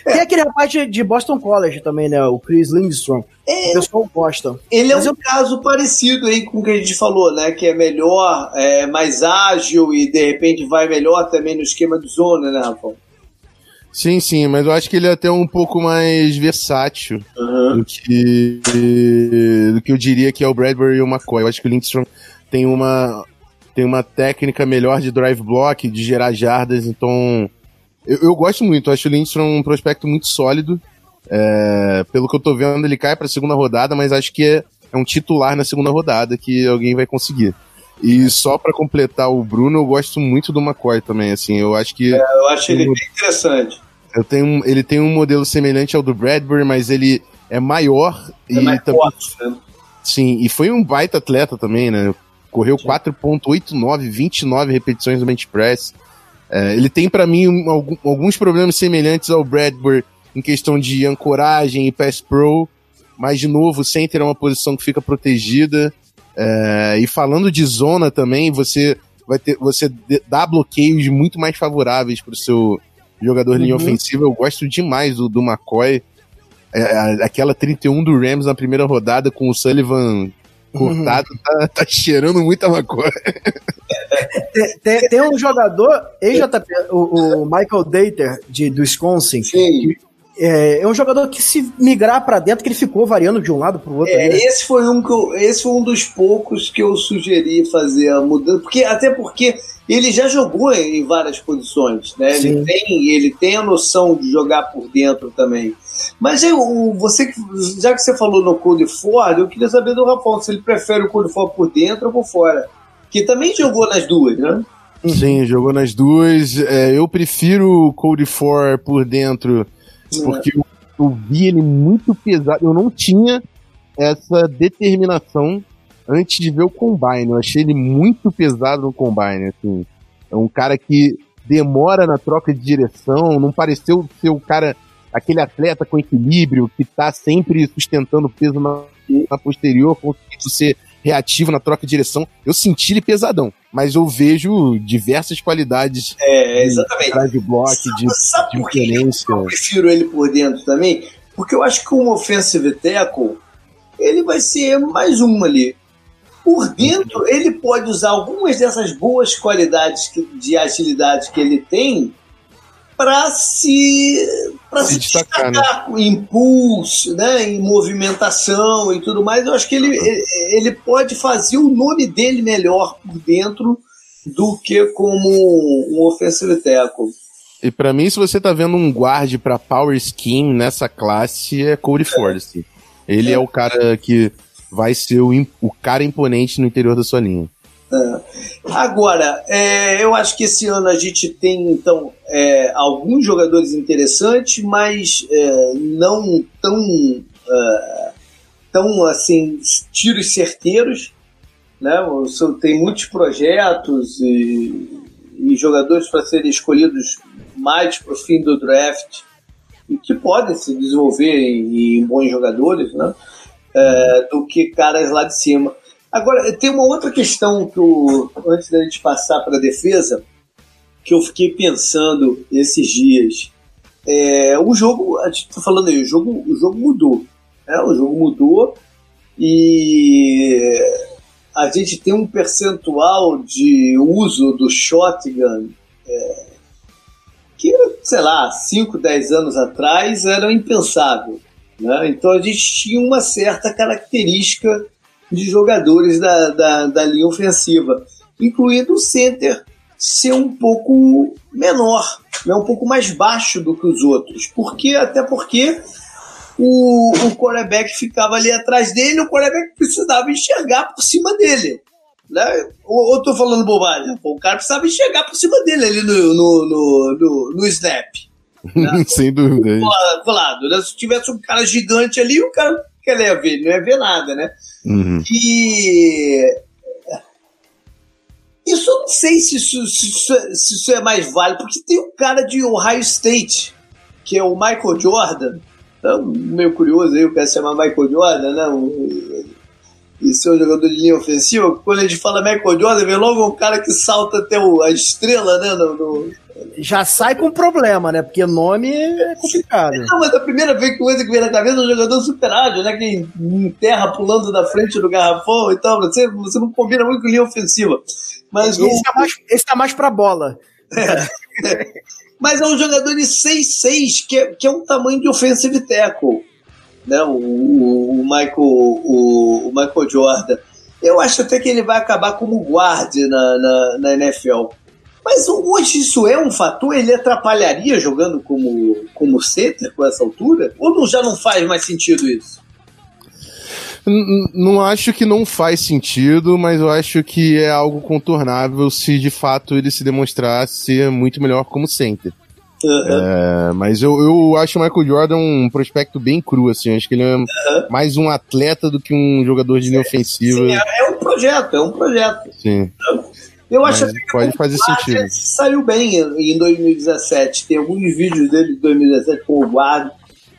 É. 0.03 0.13
Tem 0.13 0.21
aquele 0.21 0.41
rapaz 0.41 0.71
de, 0.71 0.87
de, 0.87 1.03
Boston 1.03 1.39
College 1.39 1.79
também, 1.81 2.09
né? 2.09 2.23
O 2.25 2.39
Chris 2.39 2.73
Lindstrom. 2.73 3.23
É, 3.47 3.69
o 3.69 3.73
pessoal 3.73 4.09
gosta. 4.11 4.59
Ele 4.71 4.91
é 4.91 4.97
um 4.97 5.03
eu... 5.03 5.15
caso 5.15 5.61
parecido 5.61 6.25
aí 6.25 6.43
com 6.43 6.59
o 6.59 6.63
que 6.63 6.71
a 6.71 6.77
gente 6.77 6.95
falou, 6.95 7.31
né? 7.35 7.51
Que 7.51 7.67
é 7.67 7.75
melhor, 7.75 8.51
é 8.55 8.87
mais 8.87 9.21
ágil 9.21 9.93
e 9.93 10.11
de 10.11 10.25
repente 10.25 10.65
vai 10.65 10.89
melhor 10.89 11.29
também 11.29 11.55
no 11.55 11.61
esquema 11.61 11.99
de 11.99 12.07
zona, 12.07 12.51
né, 12.51 12.59
Rafael? 12.59 12.95
Sim, 13.91 14.19
sim, 14.19 14.47
mas 14.47 14.65
eu 14.65 14.71
acho 14.71 14.89
que 14.89 14.95
ele 14.95 15.07
é 15.07 15.11
até 15.11 15.29
um 15.29 15.45
pouco 15.45 15.81
mais 15.81 16.37
versátil 16.37 17.21
uhum. 17.37 17.79
do, 17.79 17.85
que, 17.85 18.61
do 19.73 19.81
que 19.81 19.91
eu 19.91 19.97
diria 19.97 20.31
que 20.31 20.43
é 20.43 20.47
o 20.47 20.53
Bradbury 20.53 20.97
e 20.97 21.01
o 21.01 21.07
McCoy. 21.07 21.43
Eu 21.43 21.47
acho 21.47 21.61
que 21.61 21.67
o 21.67 21.69
Lindstrom 21.69 22.05
tem 22.49 22.65
uma, 22.65 23.25
tem 23.75 23.83
uma 23.83 24.01
técnica 24.01 24.65
melhor 24.65 25.01
de 25.01 25.11
drive 25.11 25.41
block, 25.41 25.89
de 25.89 26.03
gerar 26.03 26.31
jardas, 26.31 26.85
então 26.85 27.49
eu, 28.05 28.17
eu 28.21 28.35
gosto 28.35 28.63
muito. 28.63 28.89
Eu 28.89 28.93
acho 28.93 29.07
o 29.07 29.11
Lindstrom 29.11 29.57
um 29.57 29.63
prospecto 29.63 30.07
muito 30.07 30.27
sólido. 30.27 30.79
É, 31.29 32.03
pelo 32.11 32.27
que 32.27 32.35
eu 32.35 32.39
tô 32.39 32.55
vendo, 32.55 32.85
ele 32.85 32.97
cai 32.97 33.15
pra 33.15 33.27
segunda 33.27 33.53
rodada, 33.53 33.95
mas 33.95 34.11
acho 34.11 34.33
que 34.33 34.43
é, 34.43 34.63
é 34.91 34.97
um 34.97 35.03
titular 35.03 35.55
na 35.55 35.63
segunda 35.63 35.89
rodada 35.89 36.37
que 36.37 36.65
alguém 36.67 36.95
vai 36.95 37.05
conseguir. 37.05 37.53
E 38.01 38.29
só 38.29 38.57
para 38.57 38.73
completar 38.73 39.31
o 39.31 39.43
Bruno, 39.43 39.79
eu 39.79 39.85
gosto 39.85 40.19
muito 40.19 40.51
do 40.51 40.59
McCoy 40.59 41.01
também, 41.01 41.31
assim, 41.31 41.57
eu 41.57 41.75
acho 41.75 41.95
que... 41.95 42.13
É, 42.13 42.17
eu 42.17 42.47
acho 42.49 42.71
ele 42.71 42.85
bem 42.85 42.93
interessante. 43.13 43.79
Eu 44.15 44.23
tenho 44.23 44.61
ele 44.65 44.83
tem 44.83 44.99
um 44.99 45.13
modelo 45.13 45.45
semelhante 45.45 45.95
ao 45.95 46.01
do 46.01 46.13
Bradbury, 46.13 46.65
mas 46.65 46.89
ele 46.89 47.21
é 47.49 47.59
maior 47.59 48.29
é 48.49 48.53
e 48.53 48.59
mais 48.59 48.83
também, 48.83 48.99
forte, 48.99 49.35
né? 49.39 49.55
Sim, 50.03 50.39
e 50.41 50.49
foi 50.49 50.71
um 50.71 50.83
baita 50.83 51.19
atleta 51.19 51.57
também, 51.57 51.91
né? 51.91 52.13
Correu 52.49 52.75
4.89, 52.75 54.09
29 54.09 54.73
repetições 54.73 55.19
no 55.19 55.25
bench 55.25 55.47
press. 55.47 55.93
É, 56.49 56.75
ele 56.75 56.89
tem 56.89 57.07
para 57.07 57.25
mim 57.25 57.47
um, 57.47 57.97
alguns 58.03 58.35
problemas 58.35 58.75
semelhantes 58.75 59.29
ao 59.29 59.43
Bradbury 59.43 60.03
em 60.35 60.41
questão 60.41 60.77
de 60.77 61.05
ancoragem 61.05 61.87
e 61.87 61.91
pass 61.91 62.19
pro, 62.19 62.67
mas 63.17 63.39
de 63.39 63.47
novo, 63.47 63.81
o 63.81 63.85
center 63.85 64.21
é 64.21 64.23
uma 64.23 64.35
posição 64.35 64.75
que 64.75 64.83
fica 64.83 65.01
protegida. 65.01 65.93
É, 66.35 66.97
e 66.99 67.07
falando 67.07 67.51
de 67.51 67.65
zona 67.65 68.09
também, 68.09 68.51
você 68.51 68.97
vai 69.27 69.39
ter, 69.39 69.57
você 69.57 69.91
dá 70.27 70.45
bloqueios 70.45 71.07
muito 71.07 71.39
mais 71.39 71.57
favoráveis 71.57 72.21
para 72.21 72.33
o 72.33 72.35
seu 72.35 72.79
jogador 73.21 73.57
de 73.57 73.63
linha 73.63 73.75
uhum. 73.75 73.81
ofensiva. 73.81 74.23
Eu 74.23 74.33
gosto 74.33 74.67
demais 74.67 75.15
do, 75.15 75.29
do 75.29 75.41
McCoy. 75.41 76.01
É, 76.73 77.23
aquela 77.23 77.53
31 77.53 78.03
do 78.03 78.17
Rams 78.17 78.45
na 78.45 78.55
primeira 78.55 78.85
rodada 78.85 79.29
com 79.29 79.49
o 79.49 79.53
Sullivan 79.53 80.31
cortado, 80.71 81.27
uhum. 81.31 81.37
tá, 81.43 81.67
tá, 81.67 81.85
cheirando 81.87 82.41
muita 82.41 82.69
maconha. 82.69 83.11
Tem, 84.83 85.07
tem, 85.09 85.21
um 85.21 85.37
jogador, 85.37 86.01
ex-JP, 86.21 86.65
o, 86.91 87.41
o, 87.41 87.45
Michael 87.45 87.83
Dater, 87.83 88.39
de, 88.49 88.69
do 88.69 88.81
Wisconsin, 88.81 89.43
Sim. 89.43 89.95
É, 90.43 90.81
é, 90.81 90.87
um 90.87 90.93
jogador 90.95 91.27
que 91.27 91.39
se 91.39 91.71
migrar 91.77 92.25
para 92.25 92.39
dentro, 92.39 92.63
que 92.63 92.69
ele 92.69 92.75
ficou 92.75 93.05
variando 93.05 93.39
de 93.39 93.51
um 93.51 93.59
lado 93.59 93.77
para 93.77 93.93
o 93.93 93.97
outro. 93.99 94.11
É, 94.11 94.27
né? 94.27 94.37
esse, 94.37 94.65
foi 94.65 94.89
um 94.89 94.99
que 94.99 95.11
eu, 95.11 95.35
esse 95.35 95.61
foi 95.61 95.71
um 95.71 95.83
dos 95.83 96.05
poucos 96.05 96.67
que 96.71 96.81
eu 96.81 96.95
sugeri 96.95 97.63
fazer 97.69 98.09
a 98.09 98.21
mudança, 98.21 98.57
porque, 98.57 98.83
até 98.83 99.11
porque 99.11 99.53
ele 99.87 100.11
já 100.11 100.27
jogou 100.27 100.73
em 100.73 101.05
várias 101.05 101.37
posições, 101.37 102.15
né? 102.17 102.35
Ele 102.37 102.65
tem, 102.65 103.09
ele 103.09 103.35
tem 103.39 103.55
a 103.55 103.61
noção 103.61 104.15
de 104.15 104.31
jogar 104.31 104.63
por 104.63 104.87
dentro 104.87 105.29
também. 105.29 105.75
Mas 106.19 106.41
eu, 106.41 106.57
você, 106.97 107.31
já 107.79 107.93
que 107.93 108.01
você 108.01 108.17
falou 108.17 108.43
no 108.43 108.55
Cody 108.55 108.87
Ford, 108.87 109.37
eu 109.37 109.47
queria 109.47 109.69
saber 109.69 109.93
do 109.93 110.05
Rafael 110.05 110.41
se 110.41 110.49
ele 110.49 110.63
prefere 110.63 111.03
o 111.03 111.09
Cody 111.09 111.31
Ford 111.31 111.53
por 111.53 111.69
dentro 111.69 112.07
ou 112.07 112.13
por 112.13 112.25
fora. 112.25 112.67
Que 113.11 113.21
também 113.25 113.55
jogou 113.55 113.87
nas 113.87 114.07
duas, 114.07 114.39
né? 114.39 114.63
Sim, 115.05 115.45
jogou 115.45 115.71
nas 115.71 115.93
duas. 115.93 116.57
É, 116.57 116.97
eu 116.97 117.07
prefiro 117.07 117.69
o 117.69 117.93
Cody 117.93 118.25
Ford 118.25 118.79
por 118.79 119.05
dentro. 119.05 119.67
Porque 120.19 120.57
eu, 120.57 120.65
eu 120.99 121.09
vi 121.09 121.47
ele 121.47 121.61
muito 121.61 122.13
pesado. 122.13 122.65
Eu 122.65 122.73
não 122.73 122.89
tinha 122.89 123.41
essa 123.97 124.47
determinação 124.47 125.63
antes 126.07 126.39
de 126.39 126.51
ver 126.51 126.63
o 126.63 126.69
Combine. 126.69 127.31
Eu 127.31 127.37
achei 127.37 127.61
ele 127.61 127.73
muito 127.73 128.31
pesado 128.31 128.83
no 128.83 128.93
Combine, 128.93 129.49
assim. 129.49 129.85
É 130.29 130.35
um 130.35 130.47
cara 130.47 130.77
que 130.77 131.17
demora 131.45 132.05
na 132.05 132.17
troca 132.17 132.53
de 132.53 132.59
direção, 132.59 133.39
não 133.39 133.51
pareceu 133.51 134.07
ser 134.21 134.29
o 134.29 134.39
cara, 134.39 134.75
aquele 135.11 135.41
atleta 135.41 135.85
com 135.85 135.99
equilíbrio, 135.99 136.69
que 136.77 136.85
tá 136.85 137.11
sempre 137.11 137.67
sustentando 137.67 138.29
peso 138.29 138.59
na, 138.59 138.83
na 139.29 139.37
posterior, 139.37 139.95
conseguindo 139.95 140.49
ser 140.49 140.77
reativo 141.03 141.51
na 141.51 141.59
troca 141.59 141.85
de 141.85 141.89
direção. 141.89 142.27
Eu 142.45 142.53
senti 142.53 142.93
ele 142.93 143.01
pesadão, 143.01 143.51
mas 143.71 143.95
eu 143.95 144.05
vejo 144.07 144.77
diversas 144.79 145.39
qualidades. 145.39 146.15
É, 146.19 146.65
exatamente. 146.65 147.31
De 147.31 147.39
bloco, 147.39 147.71
de, 147.97 148.13
sabe 148.13 148.51
de 148.51 148.59
Eu 149.29 149.45
prefiro 149.45 149.89
ele 149.89 150.05
por 150.05 150.31
dentro 150.31 150.63
também, 150.65 151.07
porque 151.35 151.55
eu 151.55 151.63
acho 151.63 151.87
que 151.87 151.95
um 151.95 152.09
offensive 152.09 152.73
tackle, 152.73 153.37
ele 153.97 154.23
vai 154.23 154.39
ser 154.39 154.77
mais 154.79 155.21
um 155.21 155.43
ali. 155.43 155.75
Por 156.43 156.69
dentro, 156.69 157.27
ele 157.27 157.51
pode 157.51 157.89
usar 157.89 158.09
algumas 158.09 158.57
dessas 158.57 158.91
boas 158.93 159.35
qualidades 159.35 160.11
de 160.33 160.57
agilidade 160.57 161.31
que 161.31 161.39
ele 161.39 161.59
tem 161.59 162.13
para 163.01 163.31
se, 163.31 164.15
pra 164.69 164.83
se, 164.83 164.93
se 164.93 164.99
destacar, 164.99 165.51
destacar 165.51 165.91
né? 165.91 166.01
impulso, 166.03 167.15
né, 167.15 167.49
em 167.49 167.59
movimentação 167.59 168.93
e 168.93 169.01
tudo 169.01 169.23
mais. 169.23 169.43
Eu 169.43 169.55
acho 169.55 169.67
que 169.67 169.73
ele, 169.73 169.97
ele 170.51 170.71
pode 170.71 171.15
fazer 171.15 171.57
o 171.57 171.67
nome 171.67 172.05
dele 172.05 172.43
melhor 172.43 172.99
por 173.03 173.17
dentro 173.17 173.79
do 174.23 174.55
que 174.63 174.85
como 174.93 175.29
um 175.29 176.05
offensive 176.05 176.57
tackle. 176.57 177.07
E 177.63 177.71
para 177.71 177.91
mim, 177.91 178.07
se 178.07 178.19
você 178.19 178.39
tá 178.39 178.53
vendo 178.53 178.77
um 178.77 178.93
guarde 178.93 179.39
para 179.39 179.57
power 179.57 179.99
scheme 179.99 180.53
nessa 180.53 180.87
classe, 180.87 181.63
é 181.65 181.75
Cody 181.75 182.03
Force. 182.03 182.63
Ele 183.07 183.31
é. 183.31 183.33
é 183.33 183.39
o 183.39 183.47
cara 183.47 183.97
que 183.97 184.31
vai 184.71 184.93
ser 184.93 185.21
o, 185.21 185.31
o 185.59 185.71
cara 185.81 186.03
imponente 186.03 186.61
no 186.61 186.67
interior 186.67 186.95
da 186.95 187.03
sua 187.03 187.19
linha. 187.19 187.49
É. 187.93 188.21
Agora, 188.71 189.43
é, 189.47 190.03
eu 190.03 190.15
acho 190.15 190.37
que 190.37 190.45
esse 190.45 190.65
ano 190.67 190.87
a 190.87 190.95
gente 190.95 191.27
tem, 191.29 191.71
então, 191.71 192.13
é, 192.27 192.71
alguns 192.73 193.25
jogadores 193.25 193.73
interessantes, 193.73 194.63
mas 194.63 195.27
é, 195.29 195.73
não 195.73 196.43
tão, 196.61 197.23
é, 197.49 198.11
tão, 198.71 199.05
assim, 199.05 199.59
tiros 199.91 200.33
certeiros. 200.33 201.13
Né? 201.81 201.97
Tem 202.61 202.79
muitos 202.79 203.05
projetos 203.05 204.21
e, 204.21 205.01
e 205.37 205.55
jogadores 205.55 206.09
para 206.09 206.23
serem 206.23 206.49
escolhidos 206.49 207.17
mais 207.57 207.97
para 207.97 208.13
o 208.13 208.15
fim 208.15 208.41
do 208.41 208.59
draft 208.59 209.21
e 209.89 209.97
que 209.97 210.13
podem 210.13 210.55
se 210.55 210.73
desenvolver 210.75 211.25
em, 211.25 211.97
em 211.97 212.05
bons 212.05 212.29
jogadores, 212.29 212.93
né? 212.93 213.13
é, 213.75 214.27
do 214.31 214.45
que 214.45 214.71
caras 214.71 215.09
lá 215.11 215.23
de 215.23 215.37
cima. 215.37 215.75
Agora, 216.11 216.51
tem 216.57 216.69
uma 216.69 216.83
outra 216.83 217.09
questão 217.09 217.67
que 217.67 217.77
eu, 217.77 218.29
antes 218.47 218.69
da 218.69 218.83
gente 218.83 218.99
passar 218.99 219.39
para 219.41 219.57
a 219.57 219.61
defesa, 219.61 220.23
que 221.03 221.13
eu 221.13 221.21
fiquei 221.21 221.51
pensando 221.51 222.45
esses 222.51 222.87
dias. 222.87 223.51
É, 224.05 224.59
o 224.59 224.73
jogo, 224.73 225.17
a 225.19 225.27
gente 225.27 225.47
tá 225.47 225.61
falando 225.61 225.87
aí, 225.87 226.01
o 226.01 226.05
jogo, 226.05 226.43
o 226.45 226.55
jogo 226.55 226.77
mudou. 226.77 227.25
Né? 227.67 227.79
O 227.81 227.95
jogo 227.95 228.17
mudou 228.17 228.75
e 229.37 230.77
a 231.55 231.71
gente 231.71 231.97
tem 231.97 232.13
um 232.13 232.27
percentual 232.27 233.39
de 233.39 233.97
uso 233.97 234.51
do 234.53 234.69
shotgun 234.69 235.69
é, 236.05 236.45
que, 237.57 237.71
sei 238.03 238.21
lá, 238.21 238.51
5, 238.51 238.97
10 238.97 239.31
anos 239.31 239.55
atrás 239.55 240.25
era 240.25 240.51
impensável. 240.51 241.39
Né? 241.79 242.09
Então 242.09 242.31
a 242.31 242.41
gente 242.41 242.59
tinha 242.59 242.99
uma 242.99 243.21
certa 243.21 243.73
característica 243.73 244.85
de 245.31 245.49
jogadores 245.49 246.19
da, 246.19 246.49
da, 246.49 246.87
da 246.87 247.05
linha 247.05 247.27
ofensiva, 247.27 248.05
incluindo 248.39 248.93
o 248.93 248.99
center 248.99 249.63
ser 249.97 250.33
um 250.33 250.55
pouco 250.55 251.35
menor, 251.53 252.19
né? 252.45 252.55
um 252.55 252.65
pouco 252.65 252.85
mais 252.85 253.11
baixo 253.11 253.61
do 253.61 253.75
que 253.75 253.85
os 253.85 254.01
outros. 254.01 254.47
Porque, 254.47 254.95
até 254.95 255.23
porque 255.23 255.79
o, 256.57 257.11
o 257.27 257.35
quarterback 257.35 257.91
ficava 257.95 258.35
ali 258.35 258.51
atrás 258.51 258.93
dele, 258.93 259.21
o 259.21 259.29
quarterback 259.29 259.75
precisava 259.75 260.29
enxergar 260.29 260.93
por 260.95 261.03
cima 261.03 261.37
dele. 261.37 261.81
Né? 262.29 262.69
Ou, 262.83 263.13
ou 263.13 263.21
tô 263.21 263.35
falando 263.35 263.65
bobagem? 263.65 264.17
O 264.23 264.39
cara 264.39 264.55
precisava 264.55 264.85
enxergar 264.85 265.23
por 265.23 265.35
cima 265.35 265.63
dele 265.63 265.85
ali 265.85 266.01
no, 266.01 266.33
no, 266.33 266.65
no, 266.65 267.17
no, 267.19 267.53
no 267.57 267.67
snap. 267.67 268.07
Né? 268.75 269.05
Sem 269.07 269.33
dúvida. 269.33 269.79
Claro, 270.23 270.69
né? 270.69 270.81
Se 270.81 270.95
tivesse 270.95 271.29
um 271.31 271.39
cara 271.39 271.65
gigante 271.65 272.19
ali, 272.19 272.41
o 272.41 272.51
cara 272.51 272.83
que 273.01 273.11
ele 273.11 273.23
ia 273.23 273.35
ver, 273.35 273.61
não 273.61 273.71
ia 273.71 273.83
ver 273.83 273.97
nada, 273.97 274.35
né? 274.35 274.51
Uhum. 274.85 275.23
E 275.31 276.61
isso 278.67 278.89
eu 278.89 278.99
não 278.99 279.07
sei 279.07 279.39
se 279.39 279.57
isso, 279.57 279.85
se, 279.87 280.09
isso 280.09 280.33
é, 280.33 280.55
se 280.55 280.75
isso 280.75 280.91
é 280.91 281.01
mais 281.01 281.31
válido, 281.31 281.63
porque 281.63 281.81
tem 281.85 281.99
um 281.99 282.11
cara 282.15 282.43
de 282.43 282.63
Ohio 282.63 282.99
State, 282.99 283.73
que 284.23 284.37
é 284.37 284.43
o 284.43 284.55
Michael 284.55 284.99
Jordan, 284.99 285.59
então, 286.01 286.25
meio 286.25 286.73
curioso 286.73 287.15
aí, 287.15 287.23
o 287.23 287.33
cara 287.33 287.45
se 287.45 287.53
chama 287.53 287.75
Michael 287.75 288.09
Jordan, 288.09 288.53
né? 288.55 288.67
Um, 288.69 288.89
e 290.21 290.33
ser 290.33 290.51
um 290.51 290.57
jogador 290.57 290.87
de 290.87 290.95
linha 290.95 291.15
ofensiva, 291.15 291.75
quando 291.83 291.99
a 291.99 292.01
gente 292.03 292.17
fala 292.17 292.41
Michael 292.41 292.79
Jordan, 292.79 293.05
vem 293.05 293.15
logo 293.15 293.47
um 293.47 293.55
cara 293.55 293.79
que 293.79 293.91
salta 293.91 294.37
até 294.37 294.59
o, 294.59 294.81
a 294.81 294.91
estrela, 294.91 295.57
né? 295.57 295.73
No, 295.73 295.95
no, 295.95 296.31
já 296.77 297.03
sai 297.03 297.35
com 297.35 297.51
problema, 297.51 298.11
né? 298.11 298.21
Porque 298.21 298.45
nome 298.45 298.91
é 298.93 299.35
complicado. 299.35 299.93
Não, 299.93 300.19
mas 300.19 300.33
a 300.33 300.39
primeira 300.39 300.77
vez 300.77 300.93
que 300.93 300.97
coisa 300.97 301.23
que 301.23 301.31
vem 301.31 301.41
na 301.41 301.49
cabeça 301.49 301.77
é 301.77 301.79
um 301.79 301.89
jogador 301.89 302.21
super 302.21 302.51
ágil, 302.51 302.83
né? 302.83 302.97
Que 302.97 303.27
enterra 303.39 304.11
pulando 304.11 304.51
da 304.51 304.65
frente 304.65 304.99
do 304.99 305.09
garrafão 305.09 305.71
e 305.71 305.79
tal. 305.79 305.99
Você, 306.01 306.29
você 306.29 306.59
não 306.59 306.71
combina 306.71 307.03
muito 307.03 307.21
com 307.21 307.27
linha 307.27 307.43
ofensiva. 307.43 308.01
Mas 308.51 308.77
esse, 308.77 308.83
o... 308.83 309.01
tá 309.01 309.13
mais, 309.15 309.31
esse 309.49 309.65
tá 309.65 309.75
mais 309.75 309.93
pra 309.93 310.09
bola. 310.09 310.57
É. 310.93 311.85
mas 312.39 312.59
é 312.59 312.65
um 312.65 312.77
jogador 312.77 313.15
de 313.15 313.23
6'6, 313.23 314.25
que 314.27 314.37
é, 314.37 314.47
que 314.55 314.67
é 314.67 314.71
um 314.71 314.85
tamanho 314.85 315.21
de 315.21 315.29
offensive 315.29 315.79
tackle. 315.87 316.43
Né? 317.05 317.21
O, 317.23 317.31
o, 317.31 318.21
o 318.21 318.23
Michael, 318.23 318.53
o, 318.57 319.69
o 319.69 319.71
Michael 319.73 320.09
Jordan. 320.09 320.57
Eu 321.01 321.19
acho 321.19 321.41
até 321.41 321.59
que 321.59 321.69
ele 321.69 321.81
vai 321.81 321.97
acabar 321.97 322.33
como 322.33 322.59
guarda 322.59 323.27
na, 323.27 323.57
na, 323.57 323.97
na 323.99 324.13
NFL 324.13 324.67
mas 325.23 325.47
hoje 325.47 325.99
isso 325.99 326.27
é 326.27 326.37
um 326.43 326.51
fator? 326.51 326.95
Ele 326.95 327.13
atrapalharia 327.13 327.99
jogando 327.99 328.41
como, 328.41 328.95
como 329.13 329.41
center 329.41 329.93
com 329.95 330.05
essa 330.05 330.23
altura? 330.23 330.73
Ou 330.79 330.93
não, 330.93 331.07
já 331.07 331.21
não 331.21 331.35
faz 331.35 331.65
mais 331.67 331.85
sentido 331.85 332.27
isso? 332.27 332.59
Não 334.53 334.81
acho 334.81 335.13
que 335.13 335.25
não 335.25 335.45
faz 335.45 335.81
sentido, 335.81 336.57
mas 336.57 336.81
eu 336.81 336.89
acho 336.89 337.23
que 337.23 337.57
é 337.59 337.69
algo 337.69 338.01
contornável 338.01 338.89
se 338.89 339.19
de 339.19 339.29
fato 339.29 339.75
ele 339.75 339.91
se 339.91 340.03
demonstrar 340.03 340.67
ser 340.67 341.11
muito 341.11 341.39
melhor 341.39 341.65
como 341.65 341.87
center. 341.87 342.33
Uhum. 342.83 343.69
É, 343.69 343.73
mas 343.73 344.01
eu, 344.01 344.19
eu 344.19 344.57
acho 344.57 344.79
o 344.79 344.81
Michael 344.81 345.07
Jordan 345.07 345.37
um 345.37 345.69
prospecto 345.71 346.19
bem 346.19 346.41
cru, 346.41 346.69
assim. 346.69 346.95
Acho 346.95 347.07
que 347.07 347.15
ele 347.15 347.23
é 347.23 347.35
uhum. 347.35 347.45
mais 347.89 348.17
um 348.17 348.29
atleta 348.29 348.89
do 348.89 348.99
que 348.99 349.13
um 349.13 349.43
jogador 349.45 349.79
de 349.79 349.89
linha 349.89 350.01
ofensiva. 350.01 350.59
Sim, 350.59 350.73
é, 350.73 350.81
é, 350.99 351.09
um 351.09 351.17
projeto, 351.17 351.75
é 351.75 351.81
um 351.81 351.91
projeto. 351.91 352.49
Sim. 352.57 352.91
Eu 353.69 353.85
acho 353.85 354.05
que 354.07 354.19
pode 354.31 354.51
fazer 354.51 354.77
sentido. 354.77 355.25
Saiu 355.29 355.83
bem 355.83 356.17
em 356.17 356.57
2017. 356.57 357.67
Tem 357.67 357.77
alguns 357.77 358.15
vídeos 358.15 358.51
dele 358.51 358.75
de 358.75 358.81
2017 358.81 359.45
com 359.45 359.63
o 359.63 359.69
guarda. 359.69 360.11